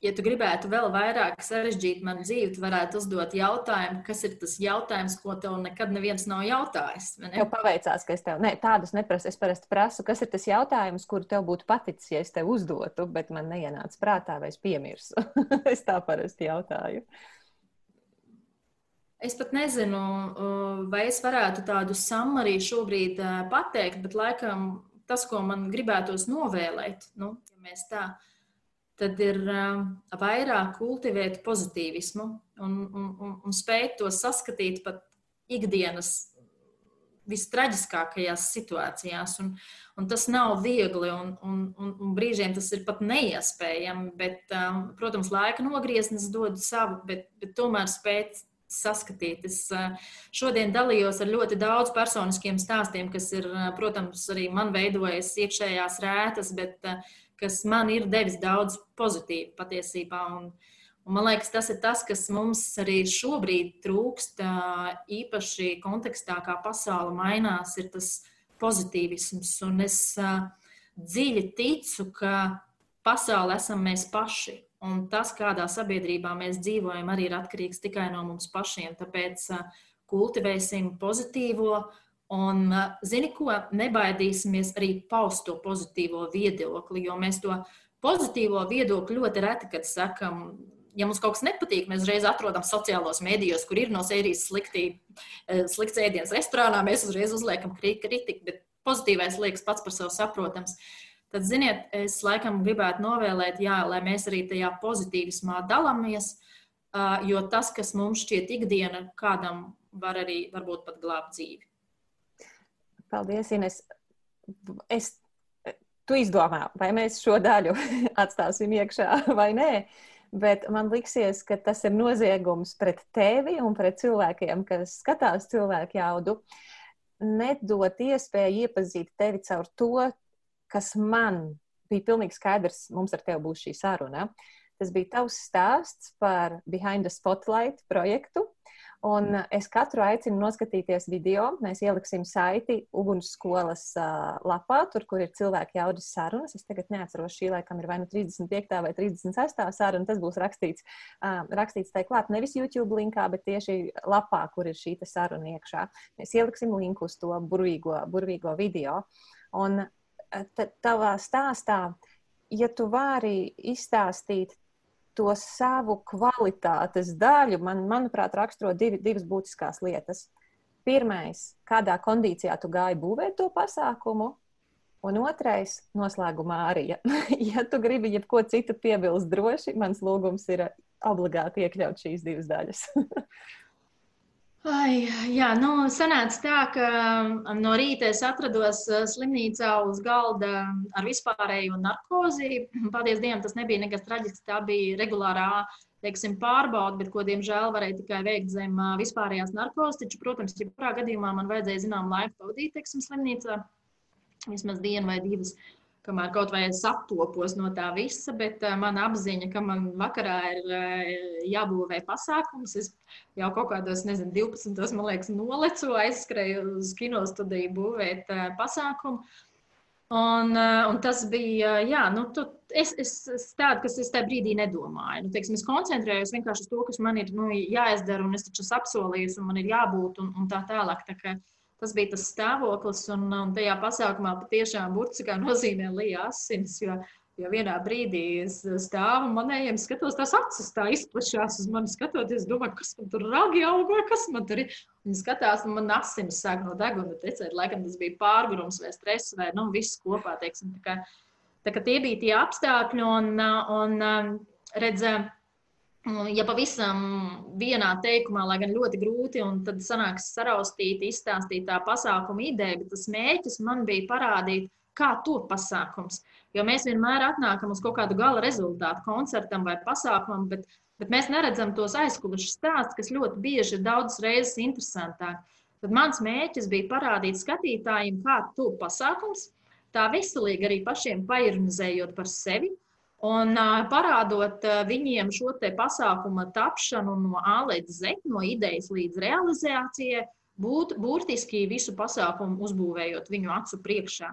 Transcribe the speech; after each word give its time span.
Ja 0.01 0.11
tu 0.17 0.23
gribētu 0.25 0.69
vēl 0.71 0.87
vairāk 0.93 1.41
sarežģīt 1.45 2.01
manu 2.05 2.25
dzīvi, 2.25 2.55
tu 2.55 2.63
varētu 2.63 2.99
uzdot 3.01 3.35
jautājumu, 3.37 4.01
kas 4.05 4.23
ir 4.27 4.37
tas 4.41 4.55
jautājums, 4.61 5.17
ko 5.21 5.35
tev 5.41 5.57
nekad 5.61 5.93
neviens 5.93 6.25
nav 6.29 6.41
jautājis. 6.47 7.11
Ne? 7.21 7.31
Tev 7.35 7.49
paveicās, 7.53 8.05
ka 8.07 8.15
es 8.17 8.25
tev 8.25 8.41
ne, 8.43 8.53
tādus 8.61 8.95
neprasu. 8.97 9.29
Es 9.31 9.37
parasti 9.41 9.69
prasu, 9.71 10.05
kas 10.07 10.23
ir 10.25 10.31
tas 10.33 10.47
jautājums, 10.49 11.05
kuru 11.09 11.29
tev 11.29 11.45
būtu 11.49 11.67
paticis, 11.69 12.09
ja 12.13 12.23
es 12.25 12.33
tev 12.33 12.49
uzdotu, 12.51 13.05
bet 13.05 13.29
man 13.33 13.51
neienāca 13.51 14.01
prātā 14.01 14.39
vai 14.41 14.49
es 14.53 14.57
piemirsu. 14.61 15.21
es 15.73 15.85
tā 15.85 15.99
parasti 16.05 16.49
jautāju. 16.49 17.05
Es 19.21 19.35
pat 19.37 19.51
nezinu, 19.53 19.99
vai 20.89 21.05
es 21.11 21.19
varētu 21.21 21.61
tādu 21.67 21.93
samariju 21.93 22.63
šobrīd 22.71 23.21
pateikt, 23.51 24.01
bet 24.01 24.17
laikam 24.17 24.71
tas, 25.05 25.27
ko 25.29 25.43
man 25.45 25.67
gribētos 25.69 26.25
novēlēt, 26.31 27.11
nu, 27.21 27.35
ja 27.53 27.61
mēs 27.67 27.85
tā 27.91 28.07
tad 29.01 29.21
ir 29.23 29.39
uh, 29.49 29.81
vairāk 30.21 30.75
kultivēt 30.77 31.41
pozitīvismu 31.45 32.27
un, 32.61 32.75
un, 32.85 33.07
un, 33.17 33.39
un 33.45 33.55
spēt 33.55 33.97
to 34.01 34.11
saskatīt 34.13 34.83
pat 34.85 35.01
ikdienas 35.51 36.31
vistraģiskākajās 37.31 38.47
situācijās. 38.55 39.37
Un, 39.43 39.51
un 39.99 40.07
tas 40.09 40.27
nav 40.31 40.59
viegli, 40.65 41.09
un, 41.13 41.33
un, 41.45 41.65
un, 41.77 41.95
un 42.01 42.13
brīžiem 42.17 42.55
tas 42.55 42.71
ir 42.75 42.85
pat 42.87 43.01
neiespējami. 43.05 44.13
Bet, 44.19 44.45
um, 44.57 44.87
protams, 44.99 45.31
laika 45.33 45.65
nogrieznis 45.65 46.29
dod 46.33 46.59
savu, 46.61 47.01
bet, 47.07 47.27
bet 47.41 47.53
tomēr 47.57 47.89
spēt 47.91 48.41
saskatīt. 48.71 49.45
Es 49.47 49.63
uh, 49.75 49.97
šodien 50.35 50.73
dalījos 50.75 51.21
ar 51.23 51.31
ļoti 51.31 51.59
daudz 51.61 51.93
personiskiem 51.95 52.59
stāstiem, 52.61 53.11
kas 53.13 53.31
ir, 53.37 53.49
protams, 53.77 54.23
arī 54.33 54.47
man 54.53 54.73
veidojas 54.75 55.33
iekšējās 55.43 55.99
rētas, 56.03 56.53
bet 56.57 56.79
uh, 56.87 57.01
kas 57.41 57.63
man 57.67 57.89
ir 57.93 58.07
devis 58.11 58.37
daudz 58.41 58.77
pozitīvu 58.99 59.55
patiesībā. 59.57 60.21
Un, 60.37 60.49
un 61.05 61.17
man 61.17 61.27
liekas, 61.29 61.51
tas 61.53 61.71
ir 61.73 61.81
tas, 61.83 62.05
kas 62.07 62.27
mums 62.33 62.63
arī 62.81 63.01
šobrīd 63.09 63.79
trūkst, 63.85 64.43
īpaši 65.21 65.75
kontekstā, 65.83 66.39
kā 66.45 66.59
pasaule 66.63 67.15
mainās, 67.17 67.75
ir 67.81 67.91
tas 67.93 68.19
pozitīvisms. 68.61 69.55
Un 69.67 69.85
es 69.87 69.99
dziļi 71.01 71.45
ticu, 71.57 72.09
ka 72.15 72.35
pasaule 73.05 73.57
esam 73.57 73.81
mēs 73.85 74.05
paši. 74.13 74.61
Un 74.81 75.03
tas, 75.11 75.29
kādā 75.37 75.67
sabiedrībā 75.69 76.31
mēs 76.33 76.57
dzīvojam, 76.63 77.09
arī 77.13 77.27
ir 77.27 77.35
atkarīgs 77.37 77.83
tikai 77.83 78.07
no 78.13 78.23
mums 78.25 78.47
pašiem. 78.49 78.95
Tāpēc 78.97 79.43
kultivēsim 80.09 80.95
pozitīvo, 81.01 81.83
Un, 82.31 82.69
zini, 83.03 83.27
ko 83.35 83.51
nebaidīsimies 83.75 84.71
arī 84.79 84.93
paust 85.11 85.43
to 85.49 85.57
pozitīvo 85.59 86.29
viedokli, 86.31 87.03
jo 87.09 87.17
mēs 87.19 87.41
to 87.43 87.57
pozitīvo 88.03 88.63
viedokli 88.69 89.17
ļoti 89.19 89.43
reti, 89.43 89.67
kad 89.73 89.83
sakam, 89.87 90.45
ja 90.95 91.07
mums 91.09 91.19
kaut 91.19 91.35
kas 91.35 91.43
nepatīk, 91.43 91.89
mēs 91.91 92.05
uzreiz 92.05 92.23
atrodam 92.27 92.63
sociālos 92.63 93.19
mēdījos, 93.25 93.65
kur 93.67 93.81
ir 93.81 93.91
no 93.91 94.03
sērijas 94.07 94.45
slikti, 94.47 94.85
slikts 95.73 95.99
ēdiens 95.99 96.31
restorānā, 96.31 96.79
mēs 96.87 97.03
uzreiz 97.07 97.33
uzliekam 97.35 97.73
kritiku, 97.75 98.39
bet 98.47 98.61
pozitīvais 98.87 99.35
liekas 99.41 99.65
pats 99.67 99.83
par 99.83 99.95
sevi 99.95 100.15
saprotams. 100.15 100.77
Tad, 101.31 101.43
ziniet, 101.47 101.85
es 101.95 102.17
laikam 102.27 102.61
gribētu 102.63 103.03
novēlēt, 103.03 103.59
jā, 103.63 103.77
lai 103.87 103.99
mēs 104.03 104.27
arī 104.31 104.45
tajā 104.49 104.71
pozitīvismā 104.81 105.61
dalāmies, 105.67 106.33
jo 107.27 107.43
tas, 107.51 107.71
kas 107.75 107.93
mums 107.95 108.23
šķiet 108.25 108.55
ikdiena, 108.57 109.03
kādam 109.19 109.69
var 109.91 110.19
arī 110.23 110.45
varbūt 110.55 110.87
pat 110.87 111.03
glābt 111.03 111.35
dzīvi. 111.37 111.70
Paldies, 113.11 113.51
Ines. 113.51 113.81
Es, 114.91 115.13
tu 116.07 116.17
izdomā, 116.19 116.69
vai 116.79 116.91
mēs 116.95 117.19
šo 117.23 117.37
daļu 117.43 117.75
atstāsim 118.23 118.73
iekšā 118.79 119.35
vai 119.37 119.51
nē. 119.57 119.71
Bet 120.31 120.63
man 120.71 120.87
liekas, 120.91 121.41
ka 121.43 121.57
tas 121.59 121.83
ir 121.83 121.91
noziegums 121.91 122.77
pret 122.79 123.01
tevi 123.11 123.57
un 123.59 123.75
pret 123.75 123.99
cilvēkiem, 123.99 124.63
kas 124.67 125.01
skatās 125.01 125.49
cilvēku 125.51 125.99
jaudu. 125.99 126.37
Nedot 127.21 127.99
iespēju 128.01 128.63
iepazīt 128.65 129.11
tevi 129.19 129.43
caur 129.45 129.67
to, 129.77 130.07
kas 130.71 130.95
man 130.95 131.43
bija 131.91 132.07
pilnīgi 132.07 132.37
skaidrs, 132.37 132.85
mums 132.95 133.11
ar 133.13 133.21
tevi 133.25 133.43
būs 133.43 133.65
šī 133.65 133.75
saruna. 133.75 134.29
Tas 134.79 134.89
bija 134.95 135.11
tavs 135.17 135.35
stāsts 135.49 136.15
par 136.17 136.61
Behind 136.65 137.05
the 137.05 137.11
Spotlight 137.13 137.83
projektu, 137.91 138.47
Un 139.01 139.33
es 139.49 139.65
katru 139.65 140.03
aicinu 140.05 140.37
noskatīties 140.37 141.07
video. 141.09 141.47
Mēs 141.65 141.79
ieliksim 141.81 142.21
saiti 142.27 142.75
ugunsskolas 142.93 143.87
lapā, 144.45 144.77
tur, 144.93 145.07
kur 145.09 145.23
ir 145.23 145.31
cilvēku 145.33 145.79
jaudas 145.79 146.11
sarunas. 146.13 146.53
Es 146.53 146.67
tagad 146.67 146.91
neatceros, 146.93 147.33
šī 147.33 147.49
laikam 147.55 147.81
ir 147.81 147.89
vai 147.89 147.97
nu 148.03 148.05
35. 148.11 148.77
vai 148.85 148.93
36. 148.93 149.65
saruna. 149.73 150.05
Tas 150.05 150.21
būs 150.21 150.37
rakstīts, 150.43 150.85
rakstīts 151.49 151.95
tai 151.95 152.05
klāt 152.05 152.29
nevis 152.29 152.53
YouTube 152.59 153.01
linkā, 153.01 153.25
bet 153.33 153.41
tieši 153.49 153.79
lapā, 154.05 154.43
kur 154.53 154.69
ir 154.69 154.77
šī 154.77 154.93
saruna 155.01 155.55
iekšā. 155.55 155.87
Mēs 156.21 156.37
ieliksim 156.37 156.77
linku 156.77 157.09
uz 157.09 157.17
to 157.17 157.33
burvīgo, 157.41 157.97
burvīgo 158.05 158.53
video. 158.59 159.01
Un 159.57 159.81
tavā 160.85 161.15
stāstā, 161.17 161.87
ja 162.53 162.69
tu 162.69 162.85
vari 162.93 163.49
izstāstīt 163.57 164.60
to 165.21 165.33
savu 165.37 165.99
kvalitātes 166.09 167.13
daļu, 167.21 167.61
man, 167.63 167.85
manuprāt, 167.89 168.35
raksturo 168.37 168.73
divi, 168.77 168.99
divas 169.01 169.25
būtiskās 169.27 169.81
lietas. 169.85 170.27
Pirmais, 170.87 171.51
kādā 171.69 171.97
kondīcijā 172.01 172.55
tu 172.57 172.71
gāji 172.73 172.97
būvēt 172.97 173.37
to 173.37 173.51
pasākumu, 173.53 174.31
un 175.05 175.19
otrais, 175.21 175.77
noslēgumā 175.97 176.59
arī, 176.71 176.87
ja, 176.93 176.99
ja 177.51 177.65
tu 177.69 177.81
gribi 177.83 178.13
jebko 178.15 178.41
citu 178.49 178.73
piebilst 178.77 179.29
droši, 179.29 179.75
mans 179.77 180.01
lūgums 180.05 180.47
ir 180.53 180.69
obligāti 181.05 181.65
iekļaut 181.65 182.01
šīs 182.01 182.25
divas 182.25 182.49
daļas. 182.49 182.85
Ai, 184.61 185.07
jā, 185.33 185.47
nu, 185.57 185.87
sanāca 185.89 186.37
tā, 186.43 186.57
ka 186.75 186.87
um, 187.23 187.61
no 187.63 187.71
rīta 187.79 188.11
es 188.11 188.19
atrados 188.21 188.83
uh, 188.91 189.07
slimnīcā 189.09 189.71
uz 189.89 190.03
galda 190.05 190.67
ar 190.93 191.07
vispārēju 191.07 191.79
narkozi. 191.81 192.67
Paldies 192.93 193.23
Dievam, 193.23 193.41
tas 193.41 193.57
nebija 193.57 193.81
nekas 193.81 194.05
traģisks. 194.05 194.43
Tā 194.45 194.59
bija 194.67 194.99
regulārā 195.01 195.65
teiksim, 196.05 196.37
pārbauda, 196.41 196.99
bet 197.01 197.09
ko, 197.09 197.25
diemžēl, 197.25 197.71
varēja 197.73 198.03
tikai 198.03 198.21
veikt 198.29 198.53
zem 198.53 198.77
uh, 198.77 198.93
vispārējās 199.01 199.55
narkozes. 199.57 199.97
Taču, 200.03 200.21
protams, 200.21 200.53
jebkurā 200.61 200.93
gadījumā 201.01 201.33
man 201.41 201.49
vajadzēja 201.49 201.87
zinām 201.87 202.13
laiku 202.13 202.37
pavadīt 202.43 202.77
teiksim, 202.77 203.01
slimnīcā, 203.01 203.63
vismaz 204.45 204.77
dienu 204.85 205.09
vai 205.09 205.17
divas. 205.25 205.55
Uh, 205.57 205.80
kamēr 206.05 206.31
kaut 206.33 206.53
vai 206.53 206.63
es 206.67 206.81
aptopos 206.87 207.53
no 207.57 207.69
tā 207.75 207.91
visa, 207.95 208.33
bet 208.37 208.63
uh, 208.65 208.73
man 208.79 208.97
apziņa, 209.01 209.51
ka 209.53 209.61
man 209.65 209.91
vakarā 209.99 210.39
ir 210.55 210.73
uh, 210.73 211.13
jābūvē 211.51 212.01
pasākums. 212.07 212.75
Es 212.79 212.91
jau 213.39 213.51
kaut 213.55 213.69
kādos, 213.73 214.03
nezinu, 214.07 214.33
12. 214.33 214.97
man 214.97 215.07
liekas, 215.11 215.31
nolecu, 215.35 215.93
aizskrēju 216.01 216.65
uz 216.81 216.95
kino 216.97 217.21
studiju 217.29 217.73
būvēt 217.77 218.33
uh, 218.33 218.49
pasākumu. 218.59 219.23
Un, 220.11 220.49
un 220.59 220.97
tas 220.99 221.21
bija, 221.31 221.77
jā, 221.87 222.01
nu, 222.11 222.25
tu, 222.35 222.43
es, 222.75 222.89
es, 222.99 223.13
es 223.31 223.45
tādu, 223.55 223.85
kas 223.85 223.93
es 224.01 224.09
tajā 224.11 224.25
brīdī 224.27 224.57
nedomāju. 224.59 225.21
Nu, 225.23 225.31
teiksim, 225.31 225.55
es 225.55 225.63
koncentrējos 225.63 226.33
vienkārši 226.35 226.65
uz 226.65 226.67
to, 226.67 226.81
kas 226.89 226.99
man 226.99 227.21
ir 227.21 227.31
nu, 227.31 227.47
jāizdara, 227.47 228.25
un 228.27 228.35
es 228.35 228.43
taču 228.43 228.65
esmu 228.65 228.75
apsolījis, 228.81 229.37
un 229.39 229.47
man 229.47 229.61
ir 229.61 229.69
jābūt, 229.71 230.19
un, 230.19 230.33
un 230.35 230.49
tā 230.51 230.59
tālāk. 230.67 231.05
Tā 231.07 231.15
kā, 231.15 231.37
uh, 231.37 231.60
tas 231.81 231.95
bija 231.97 232.11
tas 232.13 232.27
stāvoklis, 232.29 233.07
un, 233.15 233.25
un 233.33 233.55
tajā 233.57 233.73
pasākumā 233.81 234.35
patiešām 234.43 234.93
burtiski 234.93 235.33
nozīmē 235.41 235.89
lija 235.95 236.27
asins. 236.29 236.77
Jo, 236.83 236.99
jo 237.41 237.49
vienā 237.49 237.77
brīdī 237.81 238.43
es 238.43 238.59
stāvu 238.83 239.31
manējiem 239.33 239.79
skatos, 239.81 240.17
tās 240.19 240.35
acis 240.37 240.69
tā 240.75 240.85
izplešās 240.93 241.57
uz 241.63 241.71
mani 241.73 241.89
skatoties, 241.89 242.45
domāju, 242.49 242.75
kas 242.83 242.93
man 242.99 243.09
tur 243.13 243.25
ragi 243.31 243.65
aug, 243.65 243.89
vai 243.89 244.05
kas 244.09 244.27
man 244.35 244.45
tur 244.49 244.61
ir. 244.61 244.77
Viņi 245.07 245.17
skatās, 245.23 245.65
un 245.65 245.79
man 245.79 245.89
asinis 245.97 246.43
sāk 246.45 246.61
no 246.67 246.77
deguna 246.77 247.17
tecēt, 247.23 247.55
laikam 247.57 247.87
tas 247.87 247.97
bija 247.97 248.19
pārgurums 248.21 248.77
vai 248.83 248.93
stress 248.93 249.33
vai, 249.39 249.49
nu, 249.57 249.71
viss 249.73 249.97
kopā, 250.05 250.37
teiksim. 250.43 250.75
Tā 250.77 250.85
kā, 250.85 250.97
tā 251.65 251.73
kā 251.73 251.85
tie 251.87 251.97
bija 252.03 252.21
tie 252.21 252.33
apstākļi, 252.37 253.07
un, 253.07 253.41
un 253.41 254.43
redzēt, 254.77 255.33
ja 256.33 256.45
pavisam 256.47 257.01
vienā 257.61 257.91
teikumā, 258.01 258.45
lai 258.49 258.57
gan 258.63 258.73
ļoti 258.73 258.99
grūti, 259.01 259.41
un 259.45 259.61
tad 259.65 259.83
sanāks 259.85 260.31
saraustīt, 260.35 261.03
izstāstīt 261.05 261.67
tā 261.67 261.77
pasākuma 261.85 262.47
ideju, 262.49 262.83
bet 262.83 262.93
tas 262.95 263.07
mērķis 263.11 263.59
man 263.65 263.85
bija 263.85 264.07
parādīt, 264.09 264.69
kā 264.97 265.13
top 265.25 265.47
pasākums. 265.51 266.19
Jo 266.55 266.65
mēs 266.67 266.83
vienmēr 266.89 267.23
atnākam 267.29 267.71
uz 267.71 267.79
kaut 267.83 267.95
kādu 267.99 268.17
gala 268.19 268.41
rezultātu, 268.43 269.05
koncertam 269.05 269.63
vai 269.67 269.77
pasākumam, 269.85 270.49
bet, 270.51 270.65
bet 270.99 271.13
mēs 271.13 271.29
neredzam 271.31 271.71
tos 271.77 271.95
aizkulisku 271.95 272.57
stāstus, 272.57 272.97
kas 272.97 273.13
ļoti 273.13 273.39
bieži 273.45 273.77
ir 273.77 273.85
daudzas 273.85 274.19
reizes 274.25 274.57
interesantāk. 274.59 275.39
Tad 275.81 275.95
mans 275.95 276.19
mērķis 276.21 276.67
bija 276.69 276.89
parādīt 276.91 277.39
skatītājiem, 277.39 278.19
kā 278.25 278.41
top 278.57 278.77
pasākums, 278.83 279.47
tā 279.95 280.09
veselīgi 280.13 280.67
arī 280.67 280.81
pašiem 280.85 281.23
paironizējot 281.29 282.13
par 282.17 282.29
sevi. 282.29 282.73
Un 283.21 283.53
parādot 283.91 284.63
viņiem 284.89 285.29
šo 285.29 285.53
pasākumu 285.77 286.47
tapšanu 286.55 287.15
no 287.21 287.41
A 287.45 287.59
līdz 287.69 287.97
Z, 287.99 288.15
no 288.25 288.41
idejas 288.41 288.89
līdz 288.89 289.19
realizācijai, 289.21 290.23
būt, 290.57 290.95
burtiski 290.97 291.67
visu 291.69 291.93
pasākumu 291.97 292.57
uzbūvējot 292.65 293.29
viņu 293.29 293.53
acu 293.53 293.77
priekšā. 293.85 294.31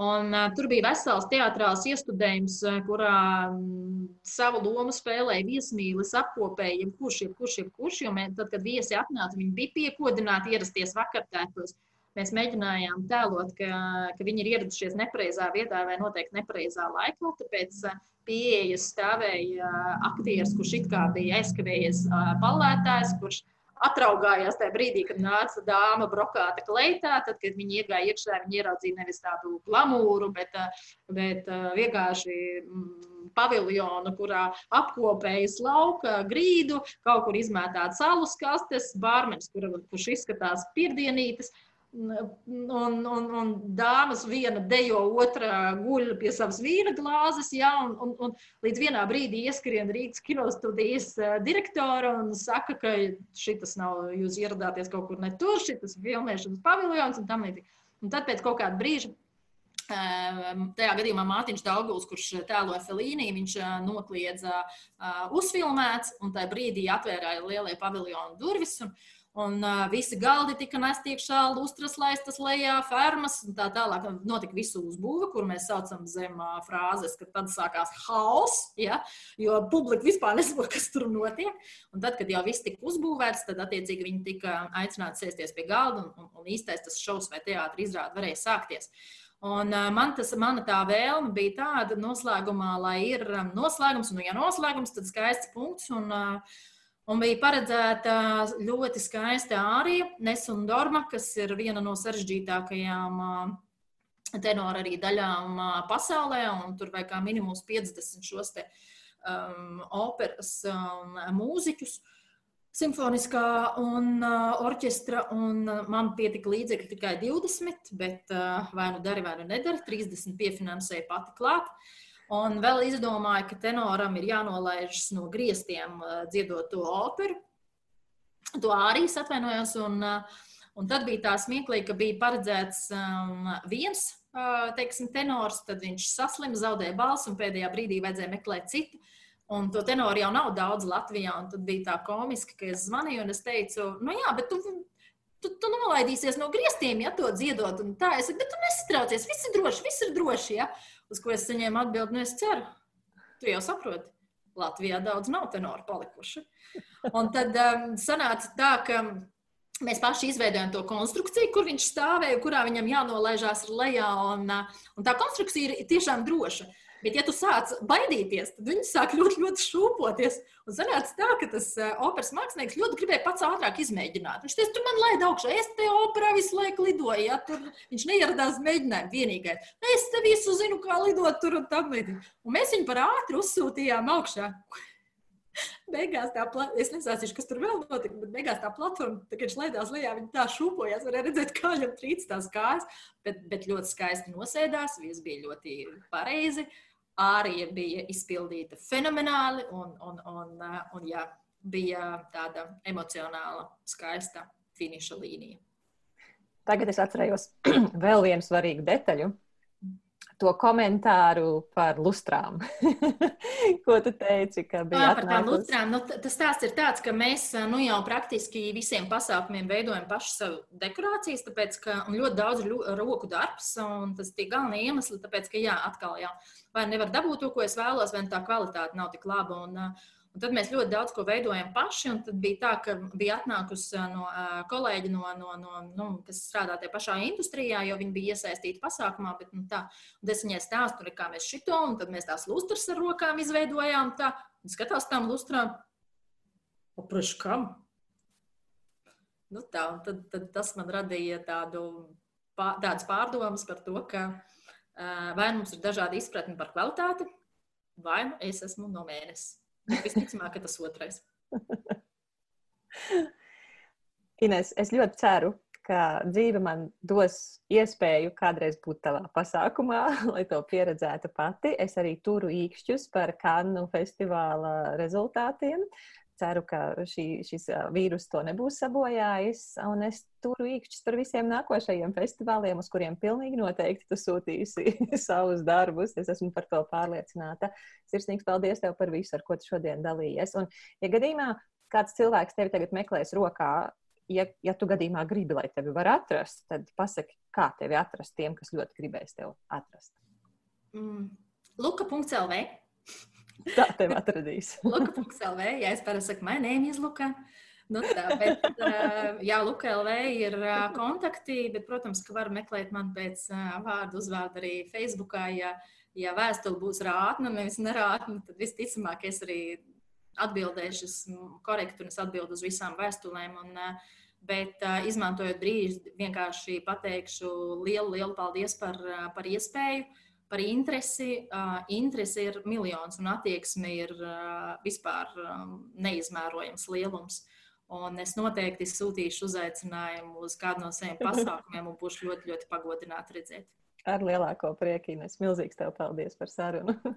Un, 0.00 0.30
uh, 0.32 0.46
tur 0.56 0.64
bija 0.70 0.86
vesels 0.86 1.26
teātrāls 1.28 1.82
iestudējums, 1.90 2.60
kurā 2.86 3.16
um, 3.50 4.06
savu 4.24 4.62
lomu 4.64 4.94
spēlēja 4.96 5.44
viesmīlis, 5.44 6.14
apkopēja 6.16 6.78
jebkurš, 6.86 7.18
jebkurš, 7.26 7.56
jebkurš. 7.60 7.98
Jo 8.06 8.14
mēs, 8.16 8.32
tad, 8.38 8.48
kad 8.54 8.64
viesi 8.64 8.96
atnāca, 8.96 9.36
viņi 9.36 9.52
bija 9.58 9.74
piekodināti 9.76 10.54
ierasties 10.54 10.96
vakartētos. 10.96 11.74
Mēs 12.18 12.32
mēģinājām 12.34 13.04
tēlot, 13.10 13.52
ka, 13.58 13.70
ka 14.16 14.26
viņi 14.26 14.42
ir 14.42 14.52
ieradušies 14.56 14.96
nepareizā 14.98 15.50
vietā 15.54 15.84
vai 15.86 15.98
noteikti 16.00 16.40
nepareizā 16.40 16.88
laikā. 16.90 17.34
Tāpēc 17.38 17.84
uh, 17.86 17.98
pieejas 18.28 18.90
stāvēja 18.92 19.70
aktieris, 20.10 20.54
kurš 20.58 20.76
it 20.80 20.90
kā 20.92 21.06
bija 21.14 21.40
aizkavējies 21.40 22.04
ballētājs, 22.42 23.16
kurš 23.22 23.42
atraugājās 23.80 24.58
tajā 24.60 24.72
brīdī, 24.74 25.06
kad 25.08 25.20
nāca 25.24 25.62
dāma 25.64 26.08
brokāta 26.10 26.64
kleitā. 26.66 27.20
Tad, 27.24 27.38
kad 27.40 27.56
viņi 27.56 27.80
iegāja 27.80 28.12
iekšā, 28.12 28.42
viņi 28.44 28.60
ieraudzīja 28.60 28.98
nevis 28.98 29.22
tādu 29.24 29.56
glamūru, 29.68 30.28
bet, 30.36 30.52
bet 31.16 31.48
vienkārši 31.78 32.36
mm, 32.60 33.30
paviljonu, 33.36 34.12
kurā 34.18 34.50
apkopējas 34.76 35.56
lauka 35.64 36.20
grīdu, 36.28 36.82
kaut 37.06 37.24
kur 37.24 37.40
izmētāt 37.40 37.96
salus 37.96 38.36
kastes, 38.40 38.92
bārmenis, 39.00 39.48
kur, 39.54 39.70
kurš 39.88 40.10
izskatās 40.18 40.68
pirdienītes. 40.76 41.52
Un, 41.90 42.12
un, 42.70 43.06
un 43.34 43.48
dāmas 43.74 44.20
viena 44.30 44.60
dejo, 44.62 45.00
otra 45.18 45.72
guļ 45.74 46.12
pie 46.20 46.30
savas 46.30 46.60
vīna 46.62 46.92
glāzes, 46.94 47.48
ja, 47.50 47.72
un, 47.82 47.96
un, 48.04 48.12
un 48.22 48.34
līdz 48.62 48.82
vienā 48.84 49.02
brīdī 49.10 49.40
ieskrien 49.50 49.90
Rīgas 49.90 50.22
kinostudijas 50.22 51.08
eh, 51.18 51.34
direktora 51.42 52.12
un 52.20 52.30
saka, 52.38 52.78
ka 52.78 52.94
šis 53.34 53.74
nav, 53.80 54.04
jūs 54.14 54.38
ieradāties 54.38 54.92
kaut 54.92 55.08
kur 55.10 55.18
ne 55.18 55.32
tur, 55.40 55.58
šis 55.58 55.98
filmēšanas 55.98 56.62
paviljons 56.62 57.18
un 57.18 57.26
tam 57.26 57.42
līdzīgi. 57.48 57.66
Un 58.06 58.14
tad 58.14 58.30
pēc 58.30 58.46
kaut 58.46 58.62
kāda 58.62 58.78
brīža 58.78 59.10
eh, 59.10 60.54
Tajā 60.78 60.94
gadījumā 61.02 61.26
Mārtiņš 61.26 61.66
Dauguls, 61.66 62.06
kurš 62.06 62.36
tēloja 62.46 62.84
Felīniju, 62.86 63.34
viņš 63.42 63.58
eh, 63.58 63.78
nokliedza 63.82 64.60
uh, 64.62 65.24
uzfilmēts, 65.42 66.20
un 66.22 66.38
tajā 66.38 66.54
brīdī 66.54 66.86
atvērāja 66.94 67.42
lielie 67.42 67.74
paviljonu 67.82 68.38
durvis. 68.38 68.78
Un, 68.86 68.94
Un 69.40 69.62
uh, 69.64 69.84
visi 69.92 70.18
galdi 70.20 70.56
tika 70.58 70.78
nesti 70.82 71.14
iekšā, 71.14 71.40
lustras 71.54 71.94
laistas 72.00 72.40
lejā, 72.42 72.74
fermas 72.88 73.38
un 73.46 73.54
tā 73.56 73.68
tālāk. 73.72 74.08
Notika 74.26 74.56
visu 74.56 74.82
uzbūve, 74.90 75.30
kur 75.32 75.46
mēs 75.48 75.68
saucam 75.70 76.02
zem 76.10 76.40
uh, 76.42 76.58
frāzes, 76.66 77.14
ka 77.20 77.28
tad 77.30 77.48
sākās 77.52 77.92
haoss, 78.08 78.72
ja? 78.80 79.00
jo 79.40 79.60
publika 79.72 80.04
vispār 80.08 80.36
nesaprot, 80.36 80.68
kas 80.74 80.90
tur 80.92 81.06
notiek. 81.12 81.70
Un 81.94 82.02
tad, 82.02 82.18
kad 82.18 82.32
jau 82.32 82.42
viss 82.44 82.66
tika 82.66 82.82
uzbūvēts, 82.90 83.46
tad 83.48 83.62
attiecīgi 83.64 84.08
viņi 84.08 84.22
tika 84.26 84.58
aicināti 84.82 85.24
sēsties 85.24 85.54
pie 85.56 85.68
galda 85.70 86.04
un, 86.04 86.12
un, 86.18 86.30
un 86.42 86.50
īstais 86.50 86.82
tas 86.84 86.98
šovs 87.00 87.30
vai 87.32 87.40
teātris 87.46 87.90
izrāde 87.90 88.18
varēja 88.18 88.42
sākties. 88.42 88.90
Un, 89.40 89.72
man 89.96 90.10
tas, 90.18 90.34
mana 90.36 90.60
tā 90.66 90.82
vēlme 90.84 91.30
bija 91.32 91.54
tāda 91.62 91.96
noslēgumā, 91.96 92.74
lai 92.82 92.98
ir 93.14 93.24
um, 93.30 93.54
noslēgums, 93.56 94.10
un, 94.12 94.20
nu, 94.20 94.26
ja 94.26 94.34
noslēgums, 94.36 94.92
tad 94.92 95.08
skaists 95.08 95.48
punkts. 95.54 95.88
Un, 95.96 96.12
uh, 96.12 96.60
Un 97.10 97.18
bija 97.18 97.40
paredzēta 97.42 98.12
ļoti 98.62 99.00
skaista 99.02 99.58
ārija, 99.80 100.06
Nesundorma, 100.22 101.02
kas 101.10 101.26
ir 101.40 101.56
viena 101.58 101.82
no 101.82 101.96
sarežģītākajām 101.98 103.16
tenora 104.38 104.78
arī 104.84 104.94
daļām 105.02 105.58
pasaulē, 105.90 106.44
un 106.52 106.76
tur 106.78 106.92
vajag 106.94 107.08
kā 107.10 107.18
minimums 107.24 107.64
50 107.66 108.22
šos 108.22 108.54
te 108.54 108.62
um, 109.26 109.80
operas 109.90 110.52
um, 110.70 111.18
mūziķus. 111.34 111.96
Simfoniskā 112.78 113.42
un 113.82 114.22
uh, 114.22 114.60
orķestra, 114.62 115.24
un 115.34 115.64
man 115.90 116.12
pietika 116.14 116.52
līdzekļi 116.52 116.92
tikai 116.92 117.16
20, 117.24 117.90
bet 117.98 118.30
uh, 118.30 118.70
vai 118.78 118.92
nu 118.94 119.02
dari, 119.02 119.26
vai 119.26 119.34
nu 119.40 119.48
nedari, 119.50 119.82
30 119.88 120.38
piefinansēja 120.38 121.08
pati 121.10 121.34
klāt. 121.40 121.66
Uh, 121.66 122.09
Un 122.30 122.60
vēl 122.62 122.84
izdomāju, 122.86 123.48
ka 123.50 123.58
tenoram 123.64 124.14
ir 124.20 124.28
jānolaižas 124.28 125.10
no 125.16 125.26
griestiem, 125.32 125.98
dziedot 126.30 126.68
to 126.70 126.84
operu. 126.86 127.34
To 128.62 128.70
arī 128.74 129.08
atvainojos. 129.08 129.74
Un, 129.82 129.98
un 130.78 130.90
tad 130.90 131.08
bija 131.08 131.24
tā 131.24 131.34
smieklīgi, 131.42 131.88
ka 131.88 131.98
bija 131.98 132.18
paredzēts 132.22 132.86
um, 132.94 133.50
viens 133.70 134.06
teiksim, 134.76 135.10
tenors, 135.12 135.64
tad 135.66 135.80
viņš 135.82 136.06
saslims, 136.12 136.60
zaudēja 136.62 136.94
balsi 136.98 137.30
un 137.30 137.38
pēdējā 137.38 137.70
brīdī 137.72 137.98
vajadzēja 138.02 138.30
meklēt 138.30 138.70
citu. 138.70 139.00
Un 139.50 139.72
to 139.74 139.82
tenoru 139.82 140.22
jau 140.22 140.30
nav 140.30 140.52
daudz 140.54 140.86
Latvijā. 140.86 141.32
Tad 141.50 141.64
bija 141.66 141.88
tā 141.88 141.96
komiski, 142.06 142.54
ka 142.54 142.70
es 142.70 142.86
zvanīju 142.86 143.24
un 143.24 143.34
es 143.34 143.42
teicu, 143.42 143.96
nu 144.06 144.14
jā, 144.14 144.34
bet 144.38 144.46
tu, 144.52 144.60
tu, 145.42 145.50
tu 145.58 145.70
nolaidīsies 145.72 146.38
no 146.38 146.52
griestiem, 146.54 147.02
ja 147.02 147.10
to 147.10 147.32
dziedot. 147.34 147.82
Un 147.82 147.96
tā 147.98 148.12
es 148.20 148.30
saku, 148.30 148.38
bet 148.38 148.52
tu 148.52 148.60
nesatraucies, 148.62 149.26
viss 149.26 149.48
ir 149.48 149.56
droši, 149.58 149.86
viss 149.88 150.06
ir 150.06 150.14
droši. 150.14 150.58
Ja? 150.60 150.68
Uz 151.10 151.20
ko 151.22 151.32
es 151.34 151.46
saņēmu 151.48 151.80
atbildi, 151.80 152.14
nu 152.14 152.22
es 152.22 152.36
ceru, 152.38 152.64
tu 153.42 153.50
jau 153.50 153.60
saproti. 153.64 154.06
Latvijā 154.58 154.98
daudz 155.02 155.30
nav 155.30 155.46
tenoru 155.52 155.84
palikuši. 155.86 156.42
Un 157.16 157.30
tad 157.32 157.54
um, 157.56 157.92
sanāca 158.00 158.50
tā, 158.58 158.70
ka 158.84 158.98
mēs 159.86 160.00
paši 160.02 160.32
izveidojam 160.32 160.72
to 160.74 160.82
konstrukciju, 160.88 161.52
kur 161.54 161.68
viņš 161.68 161.86
stāvēja, 161.92 162.40
kurā 162.42 162.64
viņam 162.66 162.90
jānolaižās 162.90 163.68
lejā. 163.70 164.10
Un, 164.34 164.44
uh, 164.50 164.82
un 164.98 165.06
tā 165.06 165.14
konstrukcija 165.18 165.70
ir 165.70 165.88
tiešām 165.90 166.26
droša. 166.26 166.66
Bet, 167.00 167.16
ja 167.16 167.22
tu 167.24 167.32
sāc 167.32 167.70
baidīties, 167.88 168.52
tad 168.56 168.66
viņi 168.68 168.82
sāk 168.84 169.14
ļoti, 169.16 169.40
ļoti 169.40 169.64
šūpoties. 169.64 170.36
Un 170.68 170.76
sanāca 170.76 171.14
tā, 171.16 171.28
ka 171.40 171.48
tas 171.54 171.70
uh, 171.80 171.94
operas 172.06 172.32
mākslinieks 172.36 172.76
ļoti 172.80 172.98
gribēja 173.00 173.22
pats 173.24 173.44
ātrāk 173.46 173.80
izmēģināt. 173.80 174.44
Viņš 174.44 174.58
teica, 174.58 174.74
tu 174.76 174.84
man 174.84 175.00
laid 175.04 175.24
augšā, 175.30 175.54
es 175.56 175.70
te 175.78 175.88
operā 176.04 176.34
visu 176.36 176.58
laiku 176.58 176.84
lidoju. 176.90 177.24
Ja? 177.24 177.40
Tur 177.46 177.62
viņš 177.92 178.04
neieradās 178.10 178.60
mēģinājumu 178.66 179.14
vienīgais. 179.14 179.72
Es 179.94 180.06
te 180.12 180.20
visu 180.26 180.54
zinu, 180.60 180.78
kā 180.84 181.00
lidot 181.06 181.40
tur 181.40 181.56
un 181.62 181.66
tam 181.72 181.88
līdzīgi. 181.94 182.20
Un 182.44 182.56
mēs 182.58 182.76
viņu 182.76 182.88
par 182.90 183.02
ātru 183.06 183.40
uzsūtījām 183.40 184.12
augšā. 184.18 184.52
Beigās 185.94 186.30
tā 186.36 186.44
platforma, 186.44 186.78
es 186.78 186.92
nesāstīšu, 186.92 187.34
kas 187.34 187.48
tur 187.48 187.58
vēl 187.64 187.80
notika, 187.80 188.14
bet 188.20 188.30
beigās 188.36 188.60
tā 188.62 188.68
platforma, 188.76 189.24
kad 189.32 189.40
viņš 189.42 189.56
laidās 189.58 189.90
lejā, 189.90 190.12
viņa 190.20 190.30
tā 190.36 190.44
šūpojās, 190.54 191.02
varēja 191.08 191.26
redzēt, 191.26 191.50
kā 191.56 191.72
viņam 191.74 191.96
trīc 191.98 192.22
tās 192.30 192.46
kājas, 192.54 192.86
bet, 193.26 193.42
bet 193.50 193.66
ļoti 193.68 193.90
skaisti 193.90 194.36
nosēdās, 194.36 195.00
viss 195.02 195.24
bija 195.24 195.48
ļoti 195.48 195.80
pareizi. 196.14 196.68
Uh, 196.68 196.86
ārija 197.20 197.68
bija 197.74 198.04
izpildīta 198.12 198.78
fenomenāli 198.80 199.66
un, 199.76 199.92
un, 200.00 200.20
un, 200.26 200.54
uh, 200.64 200.80
un 200.96 201.08
jā, 201.08 201.26
bija 201.60 202.14
tāda 202.32 202.66
emocionāla, 202.88 203.66
skaista 203.84 204.46
finiša 204.78 205.18
līnija. 205.20 205.58
Tagad 206.68 206.92
es 206.92 207.00
atcerējos 207.02 207.46
vēl 208.04 208.24
vienu 208.24 208.44
svarīgu 208.44 208.84
detaļu. 208.86 209.30
To 210.40 210.54
komentāru 210.56 211.66
par 211.76 211.98
lustrām. 212.00 212.62
Ko 213.84 213.98
tu 214.00 214.12
teici, 214.16 214.64
ka 214.64 214.86
bija? 214.88 215.02
Jā, 215.02 215.10
par 215.18 215.26
tām 215.28 215.50
lustrām. 215.50 215.90
Nu, 215.92 216.00
tas 216.08 216.32
stāsts 216.32 216.64
ir 216.64 216.72
tāds, 216.78 217.04
ka 217.04 217.12
mēs 217.12 217.50
nu, 217.68 217.82
jau 217.84 217.98
praktiski 218.06 218.70
visiem 218.76 219.04
pasākumiem 219.10 219.68
veidojam 219.68 220.08
pašu 220.08 220.32
savu 220.32 220.80
dekorācijas, 220.80 221.44
tāpēc, 221.44 221.76
ka 221.84 221.98
ļoti 222.08 222.40
daudz 222.40 222.64
roku 222.96 223.28
darbs, 223.28 223.74
un 223.84 224.16
tas 224.16 224.32
ir 224.32 224.48
galvenie 224.48 224.88
iemesli, 224.88 225.20
tāpēc, 225.20 225.52
ka 225.52 225.60
jā, 225.60 225.76
atkal. 225.90 226.16
Uh, 226.20 226.56
vai 226.74 226.86
nevar 226.90 227.10
dabūt 227.12 227.42
to, 227.42 227.50
ko 227.54 227.64
es 227.64 227.76
vēlos, 227.78 228.14
vai 228.14 228.24
tā 228.30 228.40
kvalitāte 228.46 228.98
nav 228.98 229.10
tik 229.14 229.26
laba. 229.28 229.64
Un, 229.66 229.78
un 230.34 230.42
tad 230.42 230.54
mēs 230.54 230.70
ļoti 230.72 230.92
daudz 230.92 231.14
ko 231.14 231.24
veidojam 231.26 231.72
paši. 231.74 232.12
Tad 232.26 232.38
bija 232.42 232.60
tā, 232.62 232.72
ka 232.84 232.94
bija 233.18 233.40
atnākusi 233.40 233.98
no 234.12 234.28
kolēģi, 234.70 235.10
no, 235.14 235.24
no, 235.38 235.56
no, 235.60 235.82
nu, 235.96 236.08
kas 236.26 236.42
strādā 236.46 236.78
tajā 236.80 236.92
pašā 236.94 237.18
industrijā, 237.26 237.82
jo 237.88 237.98
viņi 238.00 238.14
bija 238.14 238.36
iesaistīti 238.36 238.82
pasākumā. 238.82 239.34
Bet, 239.40 239.52
nu, 239.56 239.66
tā, 239.70 239.84
un 240.22 240.34
es 240.34 240.44
viņai 240.46 240.62
stāstu, 240.64 241.10
kā 241.16 241.30
mēs 241.32 241.48
šito, 241.50 241.76
un 241.88 241.98
tad 242.00 242.12
mēs 242.14 242.28
tās 242.30 242.46
lustras 242.50 242.86
ar 242.92 243.00
rokām 243.02 243.42
izveidojām. 243.42 244.14
Tā, 244.20 244.32
un 244.64 244.72
skatās 244.72 245.08
tām 245.10 245.28
lustrām, 245.30 245.74
apraš 247.00 247.34
kam? 247.40 247.70
Nu, 249.50 249.64
tā, 249.66 249.88
tad, 250.06 250.22
tad 250.30 250.50
tas 250.54 250.76
man 250.78 250.90
radīja 250.94 251.40
tādu, 251.42 251.82
tādas 252.54 253.02
pārdomas 253.08 253.66
par 253.66 253.80
to, 253.82 253.96
ka 254.06 254.28
vai 255.34 255.48
mums 255.56 255.72
ir 255.74 255.82
dažādi 255.82 256.20
izpratni 256.20 256.54
par 256.58 256.70
kvalitāti, 256.74 257.26
vai 258.00 258.24
nu 258.28 258.38
es 258.46 258.62
esmu 258.62 258.88
no 258.92 259.02
mēnesis. 259.08 259.56
Visticamāk, 260.04 260.54
ka 260.56 260.60
tas 260.66 260.76
otrais. 260.82 261.22
Ines, 264.44 264.72
es 264.80 264.92
ļoti 264.94 265.20
ceru, 265.20 265.50
ka 265.90 266.22
dzīve 266.28 266.60
man 266.62 266.86
dos 267.02 267.34
iespēju 267.72 268.32
kādreiz 268.38 268.78
būt 268.84 269.02
tavā 269.06 269.24
pasākumā, 269.34 270.00
lai 270.34 270.44
to 270.48 270.60
pieredzētu 270.70 271.32
pati. 271.36 271.74
Es 271.78 271.96
arī 272.00 272.16
turu 272.24 272.50
īkšķus 272.54 273.08
par 273.14 273.34
Kannu 273.40 273.86
festivāla 273.92 274.96
rezultātiem. 275.00 275.84
Ceru, 276.40 276.62
ka 276.66 276.80
šī, 277.08 277.26
šis 277.46 277.68
vīrus 277.94 278.26
to 278.32 278.42
nebūs 278.46 278.80
sabojājis. 278.82 279.62
Un 279.86 280.04
es 280.06 280.22
turu 280.44 280.66
īkšķus 280.74 281.04
par 281.06 281.18
visiem 281.20 281.50
nākošajiem 281.50 282.14
festivāliem, 282.16 282.80
uz 282.80 282.90
kuriem 282.92 283.18
pilnīgi 283.20 283.60
noteikti 283.60 284.08
tu 284.10 284.18
sūtīsi 284.18 284.96
savus 285.28 285.64
darbus. 285.66 286.16
Es 286.20 286.30
esmu 286.32 286.50
par 286.56 286.68
to 286.70 286.82
pārliecināta. 286.92 287.72
Sirsnīgs 288.10 288.46
paldies 288.48 288.82
tev 288.82 288.96
par 288.98 289.12
visu, 289.14 289.36
ar 289.36 289.44
ko 289.46 289.58
tu 289.60 289.74
šodien 289.74 290.04
dalījies. 290.06 290.56
Un, 290.60 290.68
ja 291.04 291.12
gadījumā 291.12 291.52
kāds 291.92 292.16
cilvēks 292.18 292.56
tevi 292.56 292.72
tagad 292.72 292.94
meklēs 292.96 293.34
rokā, 293.36 293.72
ja, 294.30 294.46
ja 294.64 294.74
tu 294.78 294.88
gadījumā 294.90 295.26
gribi, 295.30 295.56
lai 295.58 295.68
tevi 295.74 295.94
var 295.94 296.14
atrast, 296.16 296.64
tad 296.70 296.88
pasaki, 296.98 297.36
kā 297.54 297.70
tevi 297.80 297.98
atrast 297.98 298.36
tiem, 298.38 298.56
kas 298.58 298.72
ļoti 298.74 299.02
gribēs 299.02 299.36
tevi 299.36 299.52
atrast. 299.76 300.14
Mm. 300.96 301.30
Luka.lv 301.80 302.60
Tā 303.68 303.86
tevi 303.98 304.16
atradīs. 304.16 304.74
Luka.lv, 304.86 305.64
ja 305.82 305.92
es 305.94 306.04
parasti 306.06 306.34
saku, 306.34 306.46
my 306.46 306.58
name 306.62 306.90
is 306.90 307.00
Luka. 307.02 307.32
Nu, 307.90 308.02
tā, 308.06 308.36
bet, 308.38 308.62
jā, 309.48 309.58
Luka 309.66 309.90
LV 309.96 310.12
ir 310.30 310.56
kontakti, 310.94 311.64
bet, 311.74 311.88
protams, 311.88 312.22
ka 312.26 312.36
var 312.36 312.52
meklēt 312.54 312.92
man 312.94 313.10
pēc 313.16 313.48
vārdu 313.86 314.20
uzvārdu 314.20 314.62
arī 314.62 314.74
Facebookā. 314.92 315.48
Ja, 315.56 315.74
ja 316.14 316.34
vēstule 316.36 316.78
būs 316.78 317.02
rātna, 317.06 317.50
nevis 317.50 317.80
nerātna, 317.82 318.38
tad 318.46 318.60
visticamāk 318.60 319.26
es 319.30 319.42
arī 319.46 319.60
atbildēšu, 320.40 321.10
esmu 321.10 321.50
korekti 321.66 322.04
un 322.04 322.12
es 322.12 322.20
atbildu 322.22 322.54
uz 322.54 322.62
visām 322.64 322.94
vēstulēm. 323.00 323.58
Un, 323.64 323.76
bet 324.40 324.80
izmantojot 325.04 325.58
brīdi, 325.60 326.14
vienkārši 326.16 326.78
pateikšu 326.86 327.50
lielu, 327.82 328.14
lielu 328.14 328.32
paldies 328.38 328.72
par, 328.80 328.96
par 329.34 329.44
iespēju 329.50 330.06
par 330.50 330.62
interesi. 330.64 331.46
Uh, 331.46 331.78
interesi 331.94 332.48
ir 332.50 332.60
miljons, 332.68 333.20
un 333.22 333.30
attieksme 333.32 333.94
ir 334.02 334.14
uh, 334.18 334.74
vispār 334.84 335.30
um, 335.38 335.76
neizmērojams 335.94 336.88
lielums. 336.90 337.42
Un 337.90 338.20
es 338.22 338.36
noteikti 338.38 338.86
sūtīšu 338.86 339.48
uzaicinājumu 339.48 340.44
uz 340.46 340.54
kādu 340.58 340.84
no 340.84 340.92
saviem 340.94 341.18
pasākumiem, 341.26 341.90
un 341.90 341.98
būšu 341.98 342.28
ļoti, 342.28 342.50
ļoti 342.52 342.70
pagodināta 342.70 343.38
redzēt. 343.38 343.70
Ar 344.08 344.22
lielāko 344.24 344.72
prieku, 344.80 345.12
Ines. 345.14 345.36
Milzīgs 345.42 345.76
tev 345.76 345.92
paldies 345.96 346.38
par 346.38 346.50
sarunu. 346.52 346.96